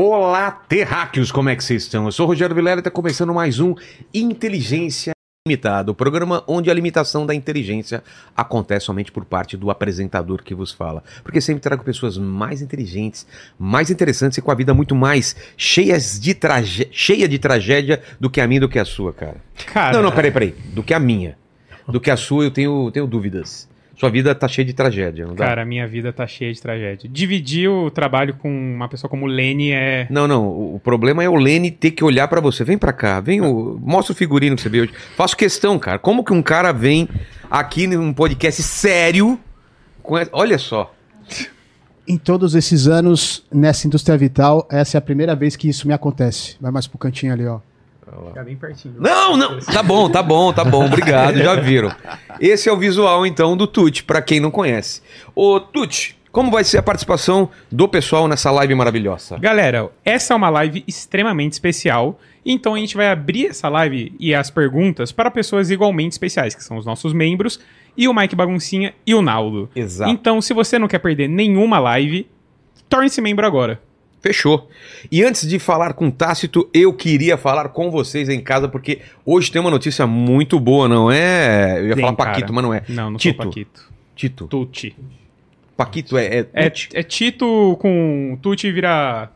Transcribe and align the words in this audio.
Olá, 0.00 0.52
terráqueos, 0.52 1.32
como 1.32 1.48
é 1.48 1.56
que 1.56 1.64
vocês 1.64 1.82
estão? 1.82 2.04
Eu 2.04 2.12
sou 2.12 2.24
o 2.24 2.28
Rogério 2.28 2.54
Vilela 2.54 2.78
e 2.78 2.82
está 2.82 2.88
começando 2.88 3.34
mais 3.34 3.58
um 3.58 3.74
Inteligência 4.14 5.10
Limitada, 5.44 5.90
o 5.90 5.94
programa 5.94 6.44
onde 6.46 6.70
a 6.70 6.74
limitação 6.74 7.26
da 7.26 7.34
inteligência 7.34 8.04
acontece 8.36 8.86
somente 8.86 9.10
por 9.10 9.24
parte 9.24 9.56
do 9.56 9.72
apresentador 9.72 10.44
que 10.44 10.54
vos 10.54 10.70
fala. 10.70 11.02
Porque 11.24 11.40
sempre 11.40 11.60
trago 11.60 11.82
pessoas 11.82 12.16
mais 12.16 12.62
inteligentes, 12.62 13.26
mais 13.58 13.90
interessantes 13.90 14.38
e 14.38 14.40
com 14.40 14.52
a 14.52 14.54
vida 14.54 14.72
muito 14.72 14.94
mais 14.94 15.34
cheias 15.56 16.20
de 16.20 16.32
trage... 16.32 16.86
cheia 16.92 17.26
de 17.26 17.40
tragédia 17.40 18.00
do 18.20 18.30
que 18.30 18.40
a 18.40 18.46
minha 18.46 18.58
e 18.58 18.60
do 18.60 18.68
que 18.68 18.78
a 18.78 18.84
sua, 18.84 19.12
cara. 19.12 19.38
Cara, 19.66 19.96
Não, 19.96 20.02
não, 20.04 20.12
peraí, 20.12 20.30
peraí. 20.30 20.54
Do 20.72 20.84
que 20.84 20.94
a 20.94 21.00
minha. 21.00 21.36
Do 21.88 22.00
que 22.00 22.12
a 22.12 22.16
sua 22.16 22.44
eu 22.44 22.52
tenho, 22.52 22.88
tenho 22.92 23.08
dúvidas. 23.08 23.67
Sua 23.98 24.08
vida 24.10 24.34
tá 24.34 24.48
cheia 24.48 24.64
de 24.64 24.72
tragédia, 24.72 25.26
não 25.26 25.34
dá? 25.34 25.44
cara, 25.44 25.62
a 25.62 25.64
minha 25.64 25.86
vida 25.86 26.12
tá 26.12 26.26
cheia 26.26 26.52
de 26.52 26.62
tragédia. 26.62 27.10
Dividir 27.12 27.68
o 27.68 27.90
trabalho 27.90 28.34
com 28.34 28.48
uma 28.48 28.88
pessoa 28.88 29.10
como 29.10 29.26
Lene 29.26 29.72
é. 29.72 30.06
Não, 30.08 30.26
não. 30.26 30.46
O 30.46 30.78
o 30.78 30.80
problema 30.80 31.24
é 31.24 31.28
o 31.28 31.34
Lene 31.34 31.72
ter 31.72 31.90
que 31.90 32.04
olhar 32.04 32.28
pra 32.28 32.40
você. 32.40 32.62
Vem 32.62 32.78
pra 32.78 32.92
cá, 32.92 33.20
vem 33.20 33.40
o... 33.40 33.78
mostra 33.82 34.12
o 34.12 34.16
figurino 34.16 34.54
que 34.54 34.62
você 34.62 34.68
veio 34.68 34.84
hoje. 34.84 34.92
Faço 35.16 35.36
questão, 35.36 35.76
cara. 35.76 35.98
Como 35.98 36.24
que 36.24 36.32
um 36.32 36.40
cara 36.40 36.72
vem 36.72 37.08
aqui 37.50 37.88
num 37.88 38.12
podcast 38.12 38.62
sério 38.62 39.38
com 40.00 40.16
essa... 40.16 40.30
Olha 40.32 40.56
só. 40.56 40.94
Em 42.06 42.16
todos 42.16 42.54
esses 42.54 42.86
anos 42.86 43.44
nessa 43.52 43.88
indústria 43.88 44.16
vital, 44.16 44.68
essa 44.70 44.96
é 44.96 44.98
a 44.98 45.02
primeira 45.02 45.34
vez 45.34 45.56
que 45.56 45.68
isso 45.68 45.88
me 45.88 45.92
acontece. 45.92 46.56
Vai 46.60 46.70
mais 46.70 46.86
pro 46.86 46.96
cantinho 46.96 47.32
ali, 47.32 47.44
ó. 47.44 47.58
Fica 48.28 48.44
bem 48.44 48.56
pertinho. 48.56 48.94
Não, 48.98 49.36
não. 49.36 49.58
Tá 49.60 49.82
bom, 49.82 50.08
tá 50.10 50.22
bom, 50.22 50.52
tá 50.52 50.64
bom. 50.64 50.86
Obrigado, 50.86 51.38
já 51.38 51.54
viram. 51.56 51.90
Esse 52.40 52.68
é 52.68 52.72
o 52.72 52.76
visual, 52.76 53.26
então, 53.26 53.56
do 53.56 53.66
Tuti, 53.66 54.02
pra 54.02 54.22
quem 54.22 54.40
não 54.40 54.50
conhece. 54.50 55.02
Ô, 55.34 55.60
Tuti, 55.60 56.18
como 56.30 56.50
vai 56.50 56.62
ser 56.62 56.78
a 56.78 56.82
participação 56.82 57.50
do 57.70 57.88
pessoal 57.88 58.28
nessa 58.28 58.50
live 58.50 58.74
maravilhosa? 58.74 59.38
Galera, 59.38 59.90
essa 60.04 60.34
é 60.34 60.36
uma 60.36 60.50
live 60.50 60.84
extremamente 60.86 61.52
especial. 61.54 62.18
Então 62.44 62.74
a 62.74 62.78
gente 62.78 62.96
vai 62.96 63.08
abrir 63.08 63.46
essa 63.46 63.68
live 63.68 64.14
e 64.18 64.34
as 64.34 64.50
perguntas 64.50 65.10
para 65.10 65.30
pessoas 65.30 65.70
igualmente 65.70 66.12
especiais, 66.12 66.54
que 66.54 66.62
são 66.62 66.76
os 66.76 66.86
nossos 66.86 67.12
membros, 67.12 67.60
e 67.96 68.06
o 68.06 68.14
Mike 68.14 68.36
Baguncinha 68.36 68.94
e 69.06 69.14
o 69.14 69.20
Naldo. 69.20 69.68
Exato. 69.74 70.10
Então, 70.10 70.40
se 70.40 70.54
você 70.54 70.78
não 70.78 70.86
quer 70.86 71.00
perder 71.00 71.28
nenhuma 71.28 71.78
live, 71.78 72.28
torne-se 72.88 73.20
membro 73.20 73.44
agora. 73.44 73.80
Fechou. 74.20 74.68
E 75.10 75.22
antes 75.22 75.48
de 75.48 75.58
falar 75.58 75.92
com 75.92 76.10
Tácito, 76.10 76.68
eu 76.74 76.92
queria 76.92 77.36
falar 77.36 77.68
com 77.68 77.90
vocês 77.90 78.28
em 78.28 78.40
casa, 78.40 78.68
porque 78.68 79.00
hoje 79.24 79.50
tem 79.50 79.60
uma 79.60 79.70
notícia 79.70 80.06
muito 80.06 80.58
boa, 80.58 80.88
não 80.88 81.10
é? 81.10 81.78
Eu 81.78 81.88
ia 81.88 81.94
Tem, 81.94 82.04
falar 82.04 82.16
cara. 82.16 82.30
Paquito, 82.30 82.52
mas 82.52 82.64
não 82.64 82.74
é. 82.74 82.82
Não, 82.88 83.10
não 83.10 83.18
Tito. 83.18 83.38
Paquito. 83.38 83.88
Tito. 84.16 84.46
Tuti. 84.48 84.96
Paquito 85.76 86.18
é. 86.18 86.26
É. 86.26 86.46
É, 86.52 86.72
é 86.94 87.02
Tito 87.04 87.76
com 87.80 88.36
Tuti 88.42 88.72
vira. 88.72 89.30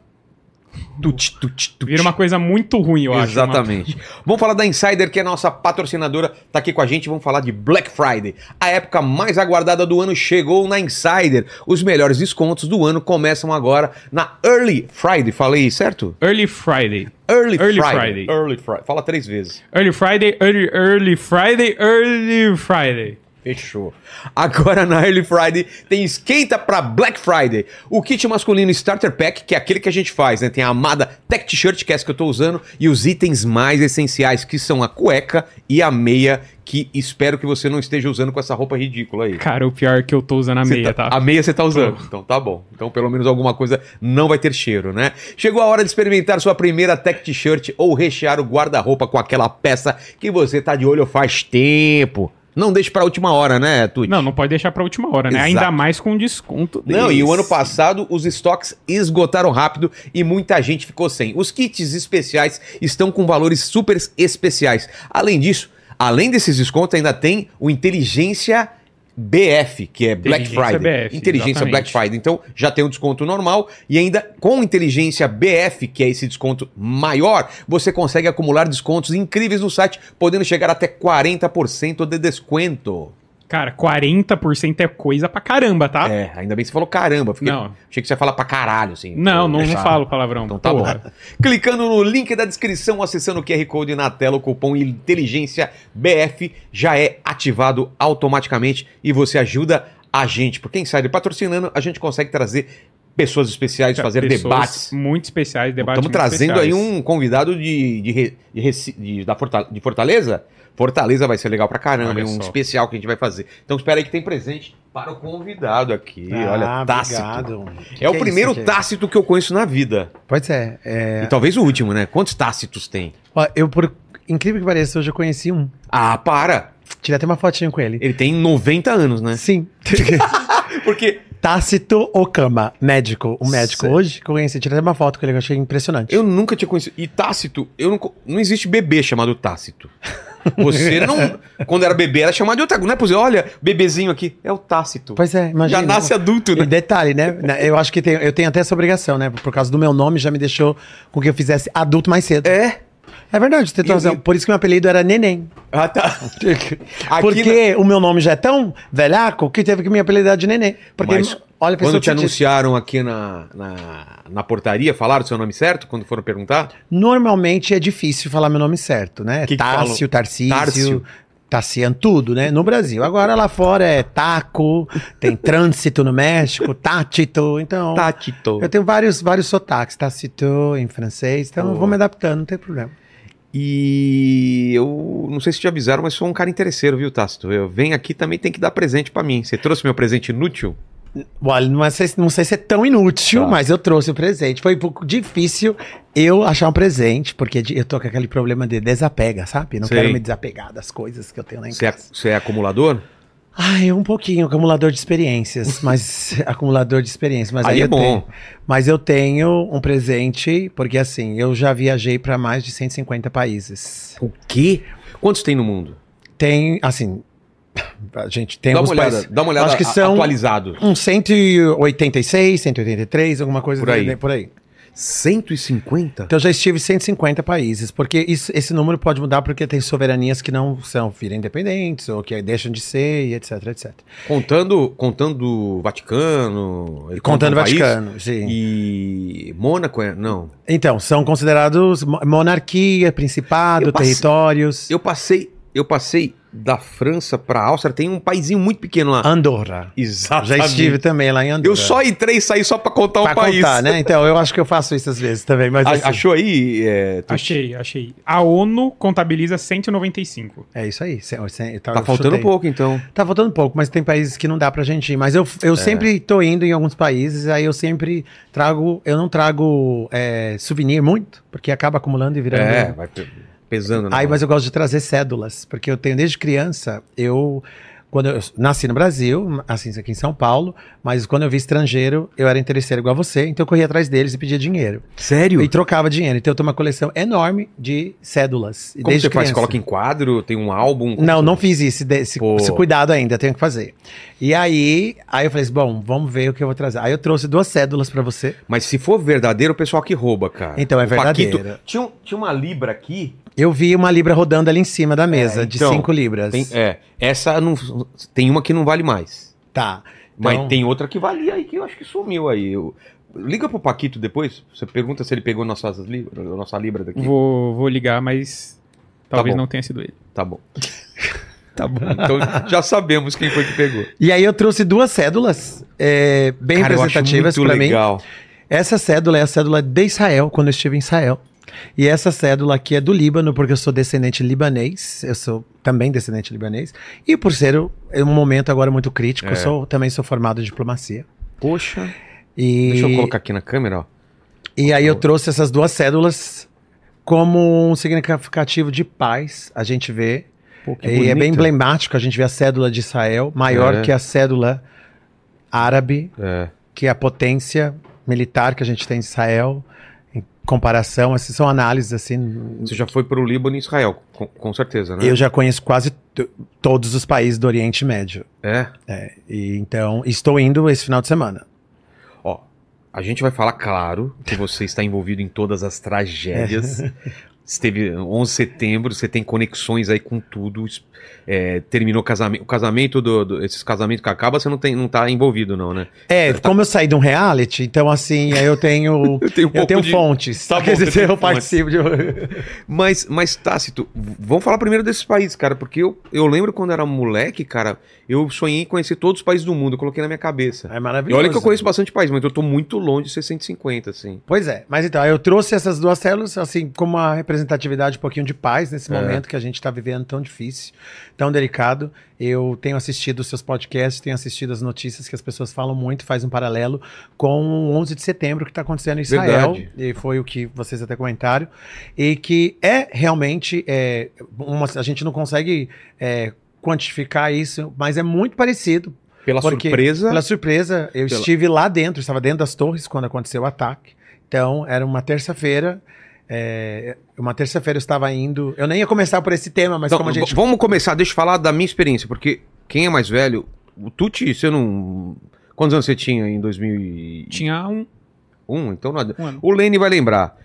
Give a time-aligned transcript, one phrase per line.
[1.01, 1.77] Tuti.
[1.85, 3.33] Vira uma coisa muito ruim, eu acho.
[3.33, 3.97] Exatamente.
[4.25, 7.09] Vamos falar da Insider, que é a nossa patrocinadora, tá aqui com a gente.
[7.09, 8.35] Vamos falar de Black Friday.
[8.61, 11.47] A época mais aguardada do ano chegou na Insider.
[11.67, 15.33] Os melhores descontos do ano começam agora na Early Friday.
[15.33, 16.17] Falei certo?
[16.21, 17.09] Early Friday.
[17.29, 18.01] Early, Early Friday.
[18.01, 18.27] Friday.
[18.29, 18.85] Early Friday.
[18.85, 19.63] Fala três vezes.
[19.75, 23.22] Early Friday, early, early Friday, early Friday.
[23.43, 23.93] Fechou.
[24.37, 27.67] Agora na Early Friday tem esquenta pra Black Friday.
[27.91, 30.49] O kit masculino Starter Pack, que é aquele que a gente faz, né?
[30.49, 33.45] Tem a amada Tech T-shirt, que é essa que eu tô usando, e os itens
[33.45, 38.09] mais essenciais, que são a cueca e a meia, que espero que você não esteja
[38.09, 39.37] usando com essa roupa ridícula aí.
[39.39, 41.09] Cara, o pior é que eu tô usando a meia, tá?
[41.11, 41.99] A meia você tá usando.
[42.07, 42.65] Então tá bom.
[42.73, 45.11] Então pelo menos alguma coisa não vai ter cheiro, né?
[45.37, 49.49] Chegou a hora de experimentar sua primeira tech t-shirt ou rechear o guarda-roupa com aquela
[49.49, 52.33] peça que você tá de olho faz tempo.
[52.55, 54.09] Não deixe pra última hora, né, Tuti?
[54.09, 55.39] Não, não pode deixar pra última hora, né?
[55.39, 55.47] Exato.
[55.49, 60.61] Ainda mais com desconto Não, e o ano passado os estoques esgotaram rápido e muita
[60.61, 61.33] gente ficou sem.
[61.37, 64.89] Os kits especiais estão com valores super especiais.
[65.09, 68.69] Além disso, além desses descontos, ainda tem o Inteligência
[69.17, 71.09] BF, que é Black Friday.
[71.09, 71.71] BF, inteligência exatamente.
[71.71, 72.19] Black Friday.
[72.19, 76.69] Então já tem um desconto normal e ainda com Inteligência BF, que é esse desconto
[76.77, 83.13] maior, você consegue acumular descontos incríveis no site, podendo chegar até 40% de desconto.
[83.53, 86.09] Cara, 40% é coisa pra caramba, tá?
[86.09, 87.35] É, ainda bem que você falou caramba.
[87.35, 87.75] Fiquei, Não.
[87.91, 89.15] Achei que você ia falar pra caralho, assim.
[89.15, 90.47] Não, não, não falo palavrão.
[90.47, 91.03] Então tá porra.
[91.05, 91.11] bom.
[91.43, 96.51] Clicando no link da descrição, acessando o QR Code na tela, o cupom Inteligência BF
[96.73, 100.61] já é ativado automaticamente e você ajuda a gente.
[100.61, 102.69] Porque Insider patrocinando, a gente consegue trazer
[103.17, 104.93] pessoas especiais, fazer Pessoas debates.
[104.93, 106.97] Muito especiais, debates Estamos trazendo aí especiais.
[106.99, 109.37] um convidado de, de, de de- da
[109.71, 110.43] de Fortaleza.
[110.75, 112.41] Fortaleza vai ser legal pra caramba, é um só.
[112.41, 113.45] especial que a gente vai fazer.
[113.63, 116.31] Então espera aí que tem presente para o convidado aqui.
[116.33, 117.21] Ah, Olha, Tácito.
[117.21, 117.73] obrigado.
[117.95, 118.71] Que É o que primeiro isso aqui?
[118.73, 120.11] Tácito que eu conheço na vida.
[120.27, 120.79] Pois é.
[120.83, 121.23] é...
[121.25, 122.07] E talvez o último, né?
[122.07, 123.13] Quantos Tácitos tem?
[123.35, 123.93] Ó, eu, por
[124.27, 125.69] incrível que pareça, hoje eu conheci um.
[125.91, 126.73] Ah, para!
[127.01, 127.99] Tirei até uma fotinha com ele.
[128.01, 129.37] Ele tem 90 anos, né?
[129.37, 129.67] Sim.
[130.85, 133.37] Porque Tácito Okama, médico.
[133.41, 133.87] O médico.
[133.89, 136.15] Hoje que eu conheci, tirei até uma foto com ele que eu achei impressionante.
[136.15, 136.95] eu nunca tinha conhecido.
[136.97, 139.91] E Tácito, eu não, não existe bebê chamado Tácito.
[140.59, 141.39] Você não.
[141.67, 142.79] Quando era bebê, era chamado de outra.
[142.79, 143.21] Não é possível.
[143.21, 144.37] Olha, bebezinho aqui.
[144.43, 145.15] É o Tácito.
[145.15, 145.81] Pois é, imagina.
[145.81, 146.67] Já nasce adulto, E né?
[146.67, 147.37] detalhe, né?
[147.61, 149.31] Eu acho que tem- eu tenho até essa obrigação, né?
[149.31, 150.77] Por causa do meu nome, já me deixou
[151.11, 152.47] com que eu fizesse adulto mais cedo.
[152.47, 152.81] É.
[153.33, 154.17] É verdade, tem razão.
[154.17, 155.49] Por isso que meu apelido era Neném.
[155.75, 156.21] Ah, tá.
[157.23, 160.77] Porque o meu nome já é tão velhaco que teve que me apelidar de Neném.
[160.95, 163.75] Porque, Mas olha, Quando te anunciaram aqui na, na,
[164.29, 165.87] na portaria, falaram o seu nome certo?
[165.87, 166.69] Quando foram perguntar?
[166.91, 169.47] Normalmente é difícil falar meu nome certo, né?
[169.47, 170.09] Que que Tássio, falam?
[170.11, 171.03] Tarcísio, Tárcio.
[171.53, 172.51] Tassiano, tudo, né?
[172.51, 173.05] No Brasil.
[173.05, 174.89] Agora lá fora é taco,
[175.21, 177.95] tem trânsito no México, tátito, então...
[177.95, 178.59] Tátito.
[178.63, 182.57] Eu tenho vários, vários sotaques, tacito em francês, então eu vou me adaptando, não tem
[182.57, 182.91] problema.
[183.53, 187.53] E eu não sei se te avisaram, mas sou um cara interesseiro, viu, Tácito?
[187.53, 189.45] Eu venho aqui também tem que dar presente pra mim.
[189.45, 190.75] Você trouxe meu presente inútil?
[191.43, 193.49] Olha, não sei, não sei se é tão inútil, Tá.
[193.49, 194.63] mas eu trouxe o presente.
[194.63, 195.77] Foi um pouco difícil
[196.15, 199.79] eu achar um presente, porque eu tô com aquele problema de desapega, sabe?
[199.79, 202.05] Não quero me desapegar das coisas que eu tenho lá em Você é, casa.
[202.13, 202.99] você é acumulador?
[203.55, 207.89] Ai, um pouquinho, acumulador de experiências, mas acumulador de experiências, mas Aí aí, é eu
[207.89, 207.99] bom.
[208.01, 208.25] tenho,
[208.67, 214.17] mas eu tenho um presente, porque assim, eu já viajei para mais de 150 países.
[214.23, 214.81] O quê?
[215.21, 215.95] Quantos tem no mundo?
[216.39, 217.23] Tem, assim,
[218.15, 220.77] a gente tem dá uma alguns olhada, países, dá uma olhada acho que são atualizado.
[220.83, 224.17] uns 186, 183, alguma coisa Por aí.
[224.17, 224.49] por aí.
[224.95, 226.25] 150?
[226.25, 229.81] Então eu já estive em 150 países, porque isso- esse número pode mudar porque tem
[229.81, 233.93] soberanias que não são viram independentes ou que deixam de ser e etc, etc.
[234.29, 237.09] Contando, contando Vaticano.
[237.23, 238.47] Contando o um país, Vaticano, sim.
[238.49, 240.51] E Mônaco, é- não.
[240.69, 244.91] Então, são considerados mo- monarquia, principado, Eu passei- territórios.
[244.91, 249.23] Eu passei, eu passei da França pra Áustria, tem um paizinho muito pequeno lá.
[249.25, 249.91] Andorra.
[249.97, 250.49] Exatamente.
[250.59, 251.73] Já estive também lá em Andorra.
[251.73, 253.57] Eu só entrei e saí só pra contar um pra país.
[253.57, 253.99] contar, né?
[253.99, 256.87] Então, eu acho que eu faço isso às vezes também, mas A- assim, Achou aí?
[256.87, 258.15] É, tu- Achei, achei.
[258.27, 260.67] A ONU contabiliza 195.
[260.75, 261.21] é isso aí.
[261.83, 262.41] Tá eu faltando chutei.
[262.41, 263.01] pouco, então.
[263.15, 265.17] Tá faltando pouco, mas tem países que não dá pra gente ir.
[265.17, 265.69] Mas eu, É.
[265.69, 269.01] eu sempre tô indo em alguns países, aí eu sempre trago.
[269.05, 272.63] Eu não trago é, souvenir muito, porque acaba acumulando e virando.
[272.63, 273.27] É, vai pe-
[273.73, 274.11] pesando.
[274.11, 274.17] né?
[274.17, 277.63] Aí, mas eu gosto de trazer cédulas, porque eu tenho desde criança, eu.
[278.11, 282.29] Quando eu nasci no Brasil, assim, aqui em São Paulo, mas quando eu vi estrangeiro,
[282.37, 285.03] eu era interesseiro igual você, então eu corria atrás deles e pedia dinheiro.
[285.17, 285.63] Sério?
[285.63, 286.37] E trocava dinheiro.
[286.37, 288.95] Então eu tenho uma coleção enorme de cédulas.
[288.95, 289.33] E Como você faz?
[289.33, 289.55] criança.
[289.55, 290.43] Coloca em quadro?
[290.43, 291.17] Tem um álbum?
[291.19, 292.05] Não, não fiz isso.
[292.11, 293.95] esse- Esse, cuidado ainda, tenho que fazer.
[294.39, 296.99] E aí, aí eu falei assim, bom, vamos ver o que eu vou trazer.
[296.99, 298.55] Aí eu trouxe duas cédulas pra você.
[298.69, 300.75] Mas se for verdadeiro, o pessoal que rouba, cara.
[300.77, 301.79] Então, é O Paquito- verdadeiro.
[301.87, 303.35] Tinha, tinha uma libra aqui.
[303.57, 306.51] Eu vi uma libra rodando ali em cima da mesa, É, de então, 5 libras.
[306.53, 307.75] Tem, é, essa não.
[308.35, 309.55] Tem uma que não vale mais.
[309.73, 310.03] Tá.
[310.39, 312.73] Mas Então- tem outra que valia aí que eu acho que sumiu aí.
[312.73, 312.95] Eu-
[313.37, 314.63] liga pro Paquito depois.
[314.75, 317.21] Você pergunta se ele pegou nossas libra, nossa libra daqui.
[317.21, 318.79] Vou, vou ligar, mas
[319.29, 319.61] talvez bom.
[319.63, 320.15] não tenha sido ele.
[320.35, 320.59] Tá bom.
[321.77, 322.01] tá bom.
[322.11, 324.05] Então já sabemos quem foi que pegou.
[324.19, 327.79] E aí eu trouxe duas cédulas é, bem Cara, representativas pra mim.
[327.87, 328.21] legal.
[328.69, 331.39] Essa cédula é a cédula de Israel, quando eu estive em Israel.
[331.97, 335.23] E essa cédula aqui é do Líbano, porque eu sou descendente libanês.
[335.25, 336.93] Eu sou também descendente libanês.
[337.27, 339.53] E por ser um um momento agora muito crítico, É.
[339.53, 341.25] eu sou, também sou formado em diplomacia.
[341.61, 342.13] Poxa.
[342.57, 344.05] E, Deixa eu colocar aqui na câmera, ó.
[344.77, 346.69] e aí eu trouxe essas duas cédulas
[347.25, 350.45] como um significativo de paz, a gente vê.
[350.85, 354.03] Pô, E é bem emblemático, a gente vê a cédula de Israel, maior É.
[354.03, 354.83] que a cédula
[355.71, 356.69] árabe, É.
[356.95, 357.95] que é a potência
[358.27, 359.85] militar que a gente tem de Israel,
[360.35, 362.79] em comparação, assim, são análises assim.
[362.81, 365.25] Você já foi pro Líbano e Israel, com, com certeza, né?
[365.25, 366.13] Eu já conheço quase
[366.81, 368.45] todos os países do Oriente Médio.
[368.63, 368.87] É.
[369.07, 371.67] É, e então estou indo esse final de semana.
[372.43, 372.61] Ó,
[373.13, 377.03] a gente vai falar, claro, que você está envolvido em todas as tragédias.
[377.65, 380.85] Esteve 11 de setembro, você tem conexões aí com tudo.
[381.47, 382.63] é, terminou o casamento.
[382.63, 385.95] O casamento do, do- Esses casamentos que acabam, você não, tem, não tá envolvido, não,
[385.95, 386.09] né?
[386.29, 389.39] É, como eu saí de um reality, então assim, aí eu tenho.
[389.43, 390.67] Eu tenho um eu tenho de- fontes.
[390.67, 391.99] Tá Quer dizer, eu participo de.
[392.87, 397.05] Mas, mas Tácito, vamos falar primeiro desses países, cara, porque eu, eu lembro quando era
[397.07, 397.99] moleque, cara,
[398.29, 400.89] eu sonhei em conhecer todos os países do mundo, eu coloquei na minha cabeça.
[400.93, 401.39] É E maravilhoso.
[401.41, 404.41] olha que eu conheço bastante países, mas eu tô muito longe de ser 150, assim.
[404.47, 408.47] Pois é, mas então, eu trouxe essas duas células, assim, como uma representatividade um pouquinho
[408.47, 409.21] de paz nesse É.
[409.21, 410.93] momento que a gente está vivendo tão difícil,
[411.37, 412.11] tão delicado.
[412.41, 416.25] Eu tenho assistido os seus podcasts, tenho assistido as notícias que as pessoas falam muito,
[416.25, 417.01] faz um paralelo
[417.37, 419.93] com o 11 de setembro que está acontecendo em Israel, Verdade.
[419.97, 421.69] e foi o que vocês até comentaram,
[422.17, 428.23] e que é realmente, é, uma, a gente não consegue é, quantificar isso, mas é
[428.23, 430.29] muito parecido Pela porque, surpresa.
[430.29, 434.15] Pela surpresa, eu Pela- estive lá dentro, estava dentro das torres quando aconteceu o ataque.
[434.49, 436.03] Então, era uma terça-feira.
[436.55, 438.75] É, uma terça-feira eu estava indo.
[438.77, 440.55] Eu nem ia começar por esse tema, mas Então, como a gente.
[440.55, 443.65] Vamos começar, deixa eu falar da minha experiência, porque quem é mais velho,
[443.97, 445.35] o Tuti, você não.
[445.75, 447.49] Quantos anos você tinha em 2001?
[447.49, 447.89] Tinha
[448.69, 449.35] um, Então nada.
[449.39, 449.59] um.
[449.63, 450.59] O Lene vai lembrar.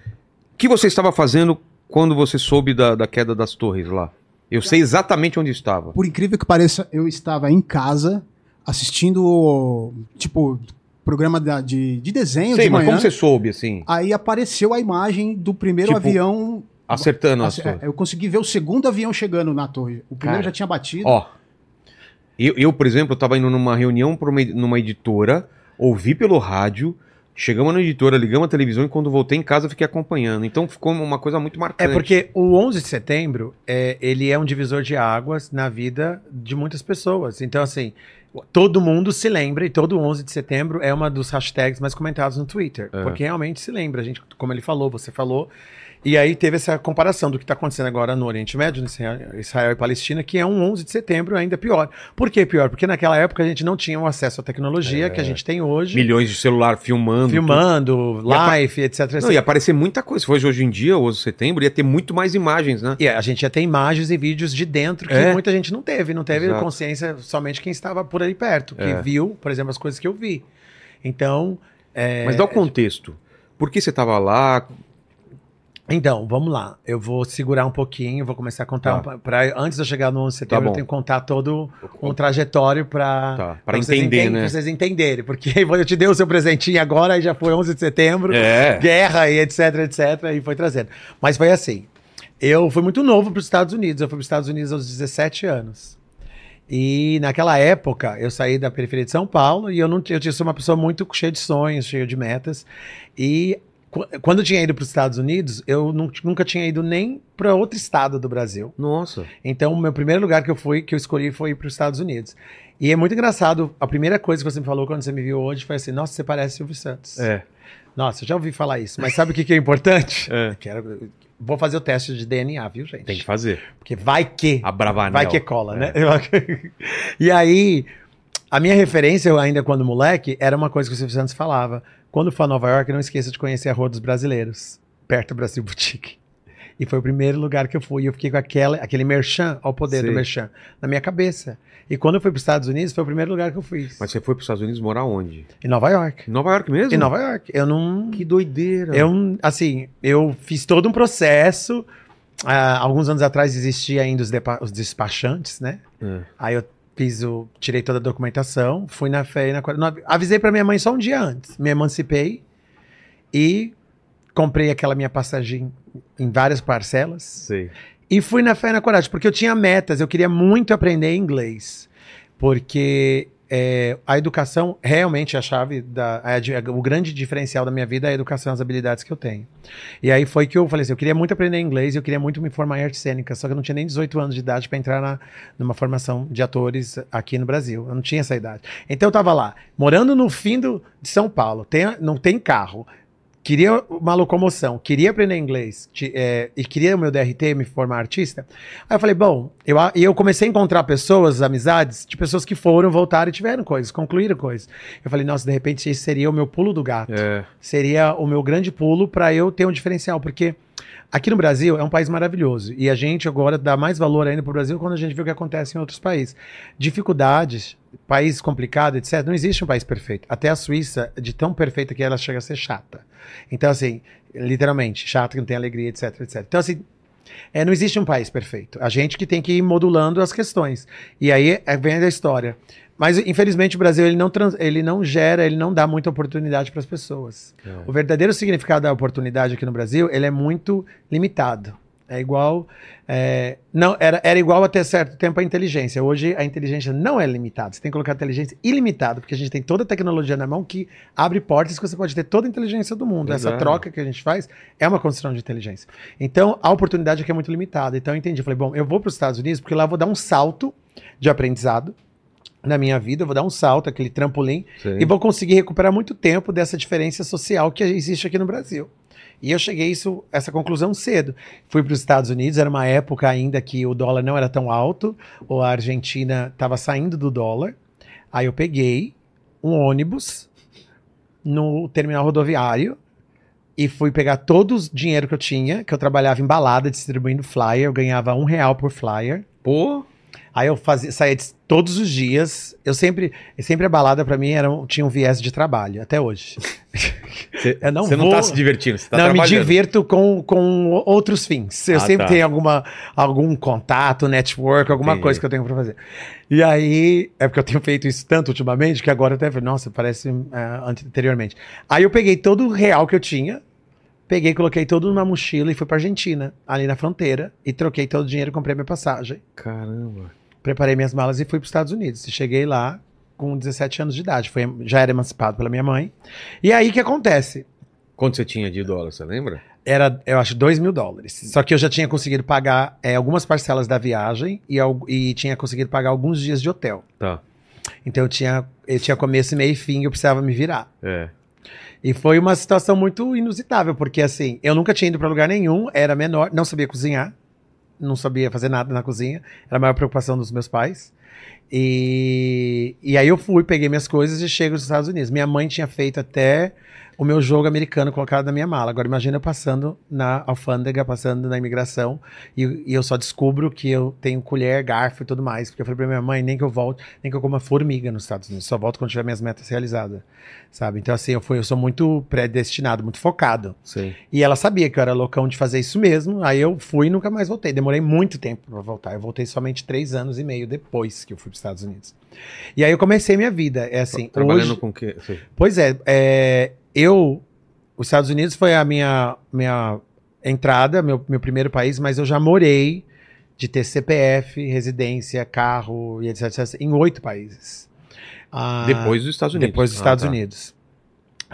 [0.54, 4.12] O que você estava fazendo quando você soube da, da queda das torres lá?
[4.52, 5.94] Eu sei exatamente onde estava.
[5.94, 8.26] Por incrível que pareça, eu estava em casa
[8.66, 10.60] assistindo, tipo,
[11.08, 12.90] programa da- de, de desenho Sei, de mas manhã.
[12.92, 13.84] como você soube, assim?
[13.88, 16.64] Aí apareceu a imagem do primeiro Tipo, avião.
[16.88, 17.82] Acertando Assim, torres.
[17.84, 20.04] é, eu consegui ver o segundo avião chegando na torre.
[20.10, 21.04] O primeiro Cara, já tinha batido.
[21.08, 21.26] Ó,
[22.40, 26.96] eu, eu, por exemplo, eu tava indo numa reunião uma, numa editora, ouvi pelo rádio,
[27.36, 30.46] chegamos na editora, ligamos a televisão e quando voltei em casa eu fiquei acompanhando.
[30.46, 31.94] Então ficou uma coisa muito É marcante.
[31.94, 36.56] porque o 11 de setembro, é, ele é um divisor de águas na vida de
[36.56, 37.42] muitas pessoas.
[37.42, 37.92] Então, assim,
[38.52, 42.38] todo mundo se lembra, e todo 11 de setembro é uma dos hashtags mais comentados
[42.38, 42.90] no Twitter.
[42.92, 43.04] É.
[43.04, 45.50] Porque realmente se lembra, a gente, como ele falou, você falou.
[46.10, 49.72] E aí teve essa comparação do que está acontecendo agora no Oriente Médio, no Israel
[49.72, 51.90] e Palestina, que é um 11 de setembro ainda pior.
[52.16, 52.70] Por que pior?
[52.70, 55.62] Porque naquela época a gente não tinha o acesso à tecnologia que a gente tem
[55.62, 55.96] hoje.
[55.96, 57.30] Milhões de celular filmando.
[57.32, 59.00] Filmando, apa- live, etc.
[59.00, 59.16] tudo.
[59.18, 59.24] etc.
[59.24, 60.22] Não, ia aparecer muita coisa.
[60.22, 62.96] Se fosse hoje em dia, 11 de setembro, ia ter muito mais imagens, né?
[62.98, 65.34] E a gente ia ter imagens e vídeos de dentro que É.
[65.34, 66.14] muita gente não teve.
[66.14, 66.64] Não teve Exato.
[66.64, 69.02] consciência somente quem estava por ali perto, que É.
[69.02, 70.42] viu, por exemplo, as coisas que eu vi.
[71.04, 71.58] Então.
[71.94, 73.14] é, Mas dá o contexto.
[73.58, 74.66] Por que você tava lá?
[75.90, 76.78] Então, vamos lá.
[76.86, 79.00] Eu vou segurar um pouquinho, vou começar a contar.
[79.02, 79.16] Tá.
[79.16, 80.70] um- pra, antes de eu chegar no 11 de setembro, bom.
[80.72, 81.70] eu tenho que contar todo
[82.02, 84.42] um trajetório para Tá, pra entender, né?
[84.42, 85.24] Pra vocês entenderem.
[85.24, 88.78] Porque eu te dei o seu presentinho agora, aí já foi 11 de setembro, É.
[88.80, 90.00] guerra e etc, etc,
[90.36, 90.90] e foi trazendo.
[91.22, 91.86] Mas foi assim.
[92.40, 94.02] Eu fui muito novo para os Estados Unidos.
[94.02, 95.98] Eu fui para os Estados Unidos aos 17 anos.
[96.70, 100.34] E naquela época, eu saí da periferia de São Paulo e eu não eu tinha
[100.42, 102.66] uma pessoa muito cheia de sonhos, cheia de metas.
[103.18, 103.58] E
[104.22, 107.56] quando eu tinha ido para os Estados Unidos, eu nu- nunca tinha ido nem para
[107.56, 108.74] outro estado do Brasil.
[108.78, 109.26] Nossa.
[109.44, 112.00] Então, o meu primeiro lugar que eu fui, que eu escolhi, foi para os Estados
[112.00, 112.36] Unidos.
[112.80, 113.74] E é muito engraçado.
[113.80, 116.14] A primeira coisa que você me falou quando você me viu hoje foi assim: Nossa,
[116.14, 117.18] você parece Silvio Santos.
[117.20, 117.44] É.
[117.96, 119.02] Nossa, eu já ouvi falar isso.
[119.02, 120.30] Mas sabe o que, que é importante?
[120.32, 120.56] É.
[120.60, 123.06] Quero, vou fazer o teste de DNA, viu, gente?
[123.06, 123.60] Tem que fazer.
[123.80, 124.60] Porque vai que.
[124.64, 125.14] A Bravanel.
[125.14, 125.80] Vai que cola, É.
[125.80, 125.94] né?
[127.20, 127.86] e aí,
[128.52, 131.82] a minha referência, eu ainda quando moleque, era uma coisa que o Silvio Santos falava.
[132.12, 135.36] Quando for a Nova York, não esqueça de conhecer a Rua dos Brasileiros, perto do
[135.36, 136.18] Brasil Boutique.
[136.80, 138.04] E foi o primeiro lugar que eu fui.
[138.04, 140.10] E eu fiquei com aquela, aquele merchan, ao poder Sei.
[140.10, 140.50] do merchan,
[140.82, 141.58] na minha cabeça.
[141.90, 143.90] E quando eu fui para os Estados Unidos, foi o primeiro lugar que eu fui.
[144.00, 145.46] Mas você foi para os Estados Unidos morar onde?
[145.64, 146.30] Em Nova York.
[146.30, 146.94] Em Nova York mesmo?
[146.94, 147.52] Em Nova York.
[147.54, 148.12] Eu não.
[148.12, 148.96] Que doideira.
[148.96, 151.86] Eu, assim, eu fiz todo um processo.
[152.46, 155.80] Ah, alguns anos atrás existia ainda os, os despachantes, né?
[156.02, 156.20] É.
[156.38, 156.64] Aí eu
[156.98, 157.48] fiz o.
[157.60, 160.92] tirei toda a documentação, fui na fé e na não, Avisei pra minha mãe só
[160.92, 161.58] um dia antes.
[161.58, 162.44] Me emancipei
[163.34, 163.74] e
[164.34, 165.72] comprei aquela minha passagem
[166.20, 167.24] em várias parcelas.
[167.24, 167.70] Sei.
[168.10, 171.16] E fui na fé e na coragem, porque eu tinha metas, eu queria muito aprender
[171.16, 171.88] inglês.
[172.38, 177.72] Porque é, a educação realmente é a chave, da, a di- o grande diferencial da
[177.72, 179.48] minha vida é a educação as habilidades que eu tenho.
[180.02, 182.42] E aí foi que eu falei assim, eu queria muito aprender inglês, eu queria muito
[182.42, 184.68] me formar em arte cênica, só que eu não tinha nem 18 anos de idade
[184.68, 185.20] para entrar na,
[185.58, 187.86] numa formação de atores aqui no Brasil.
[187.88, 188.64] Eu não tinha essa idade.
[188.90, 192.86] Então eu tava lá, morando no fim do, de São Paulo, tem, não tem carro,
[193.48, 198.46] queria uma locomoção, queria aprender inglês é, e queria o meu DRT, me formar artista.
[198.90, 202.56] Aí eu falei, bom, eu, e eu comecei a encontrar pessoas, amizades, de pessoas que
[202.56, 204.68] foram, voltaram e tiveram coisas, concluíram coisas.
[205.02, 207.14] Eu falei, nossa, de repente esse seria o meu pulo do gato.
[207.14, 207.46] É.
[207.62, 210.54] Seria o meu grande pulo para eu ter um diferencial, porque
[211.10, 214.44] aqui no Brasil é um país maravilhoso e a gente agora dá mais valor ainda
[214.44, 216.36] para o Brasil quando a gente vê o que acontece em outros países.
[216.78, 219.24] Dificuldades, país complicado, etc.
[219.26, 220.26] Não existe um país perfeito.
[220.28, 223.07] Até a Suíça, de tão perfeita que ela chega a ser chata.
[223.52, 224.02] Então, assim,
[224.34, 226.44] literalmente, chata que não tem alegria, etc, etc.
[226.48, 226.82] Então, assim,
[227.54, 228.78] é, não existe um país perfeito.
[228.82, 230.88] A gente que tem que ir modulando as questões.
[231.20, 232.56] E aí é, vem a história.
[232.98, 236.72] Mas, infelizmente, o Brasil ele não, trans- ele não gera, ele não dá muita oportunidade
[236.72, 237.54] para as pessoas.
[237.86, 241.78] O verdadeiro significado da oportunidade aqui no Brasil, ele é muito limitado.
[242.10, 242.68] É igual.
[243.08, 246.02] é, não, era, era igual até certo tempo a inteligência.
[246.02, 247.74] Hoje a inteligência não é limitada.
[247.74, 250.48] Você tem que colocar a inteligência ilimitada, porque a gente tem toda a tecnologia na
[250.48, 253.34] mão que abre portas que você pode ter toda a inteligência do mundo.
[253.34, 253.60] Essa Exato.
[253.60, 254.48] troca que a gente faz
[254.80, 255.88] é uma construção de inteligência.
[256.20, 257.98] Então a oportunidade aqui é muito limitada.
[257.98, 258.42] Então eu entendi.
[258.42, 260.74] Falei, bom, eu vou para os Estados Unidos porque lá eu vou dar um salto
[261.20, 261.94] de aprendizado
[262.64, 264.98] na minha vida, eu vou dar um salto, aquele trampolim, Sei.
[265.00, 268.90] e vou conseguir recuperar muito tempo dessa diferença social que existe aqui no Brasil.
[269.42, 271.36] E eu cheguei a isso, essa conclusão cedo.
[271.68, 274.72] Fui para os Estados Unidos, era uma época ainda que o dólar não era tão
[274.72, 275.16] alto,
[275.48, 277.76] ou a Argentina estava saindo do dólar.
[278.32, 279.14] Aí eu peguei
[279.64, 280.50] um ônibus
[281.44, 282.98] no terminal rodoviário
[283.78, 287.44] e fui pegar todo o dinheiro que eu tinha, que eu trabalhava em balada distribuindo
[287.44, 289.46] flyer, eu ganhava um real por flyer.
[289.62, 290.04] Pô,
[290.58, 292.76] Aí eu fazia, saía de- todos os dias.
[292.84, 296.56] Eu sempre, sempre a balada pra mim era, tinha um viés de trabalho, até hoje.
[297.82, 300.92] Eu não você não tá se divertindo, você tá não, eu me divirto com, com
[301.06, 301.88] outros fins.
[301.88, 302.32] Eu Ah, sempre tá.
[302.32, 302.84] tenho alguma,
[303.16, 305.22] algum contato, network, alguma Entendi.
[305.24, 305.96] coisa que eu tenho pra fazer.
[306.50, 310.30] E aí, é porque eu tenho feito isso tanto ultimamente que agora até, nossa, parece
[310.30, 311.56] é, ante- anteriormente.
[311.88, 313.62] Aí eu peguei todo o real que eu tinha,
[314.28, 318.24] peguei, coloquei todo numa mochila e fui pra Argentina, ali na fronteira, e troquei todo
[318.24, 319.42] o dinheiro e comprei minha passagem.
[319.56, 320.32] Caramba.
[320.62, 322.28] Preparei minhas malas e fui para os Estados Unidos.
[322.28, 323.00] E cheguei lá
[323.38, 324.50] com 17 anos de idade.
[324.50, 326.12] Foi, já era emancipado pela minha mãe.
[326.62, 327.66] E aí o que acontece?
[328.16, 329.62] Quanto você tinha de dólar, você lembra?
[329.86, 331.40] Era, eu acho, 2 mil dólares.
[331.52, 335.56] Só que eu já tinha conseguido pagar é, algumas parcelas da viagem e, e tinha
[335.56, 337.06] conseguido pagar alguns dias de hotel.
[337.20, 337.40] Tá.
[338.06, 340.92] Então eu tinha, eu tinha começo, meio e fim e eu precisava me virar.
[341.02, 341.30] É.
[342.04, 345.88] E foi uma situação muito inusitável, porque assim, eu nunca tinha ido para lugar nenhum,
[345.94, 347.34] era menor, não sabia cozinhar,
[348.00, 351.14] não sabia fazer nada na cozinha, era a maior preocupação dos meus pais.
[351.72, 355.30] E, e aí eu fui, peguei minhas coisas e chego nos Estados Unidos.
[355.30, 356.74] Minha mãe tinha feito até
[357.18, 358.92] o meu jogo americano colocado na minha mala.
[358.92, 362.20] Agora imagina eu passando na alfândega, passando na imigração,
[362.56, 365.70] e, e eu só descubro que eu tenho colher, garfo e tudo mais.
[365.70, 368.12] Porque eu falei pra minha mãe, nem que eu volte, nem que eu coma formiga
[368.12, 368.68] nos Estados Unidos.
[368.68, 370.22] Só volto quando tiver minhas metas realizadas.
[370.72, 371.00] Sabe?
[371.00, 373.76] Então, assim, eu, fui, eu sou muito predestinado, muito focado.
[373.84, 374.14] Sim.
[374.32, 376.44] E ela sabia que eu era loucão de fazer isso mesmo.
[376.44, 377.74] Aí eu fui e nunca mais voltei.
[377.74, 379.14] Demorei muito tempo pra voltar.
[379.14, 382.14] Eu voltei somente três anos e meio depois que eu fui pros Estados Unidos.
[382.76, 383.88] E aí eu comecei minha vida.
[383.88, 384.80] É assim, Trabalhando hoje...
[384.80, 385.16] com o quê?
[385.26, 385.38] Sim.
[385.56, 387.42] Pois é, é, eu.
[387.96, 390.00] Os Estados Unidos foi a minha, minha
[390.44, 393.04] entrada, meu, meu primeiro país, mas eu já morei
[393.58, 397.90] de ter CPF, residência, carro e etc, etc em oito países.
[398.52, 399.72] Ah, Depois dos Estados Unidos.
[399.72, 400.30] Depois dos Ah, Estados tá.
[400.30, 400.76] Unidos.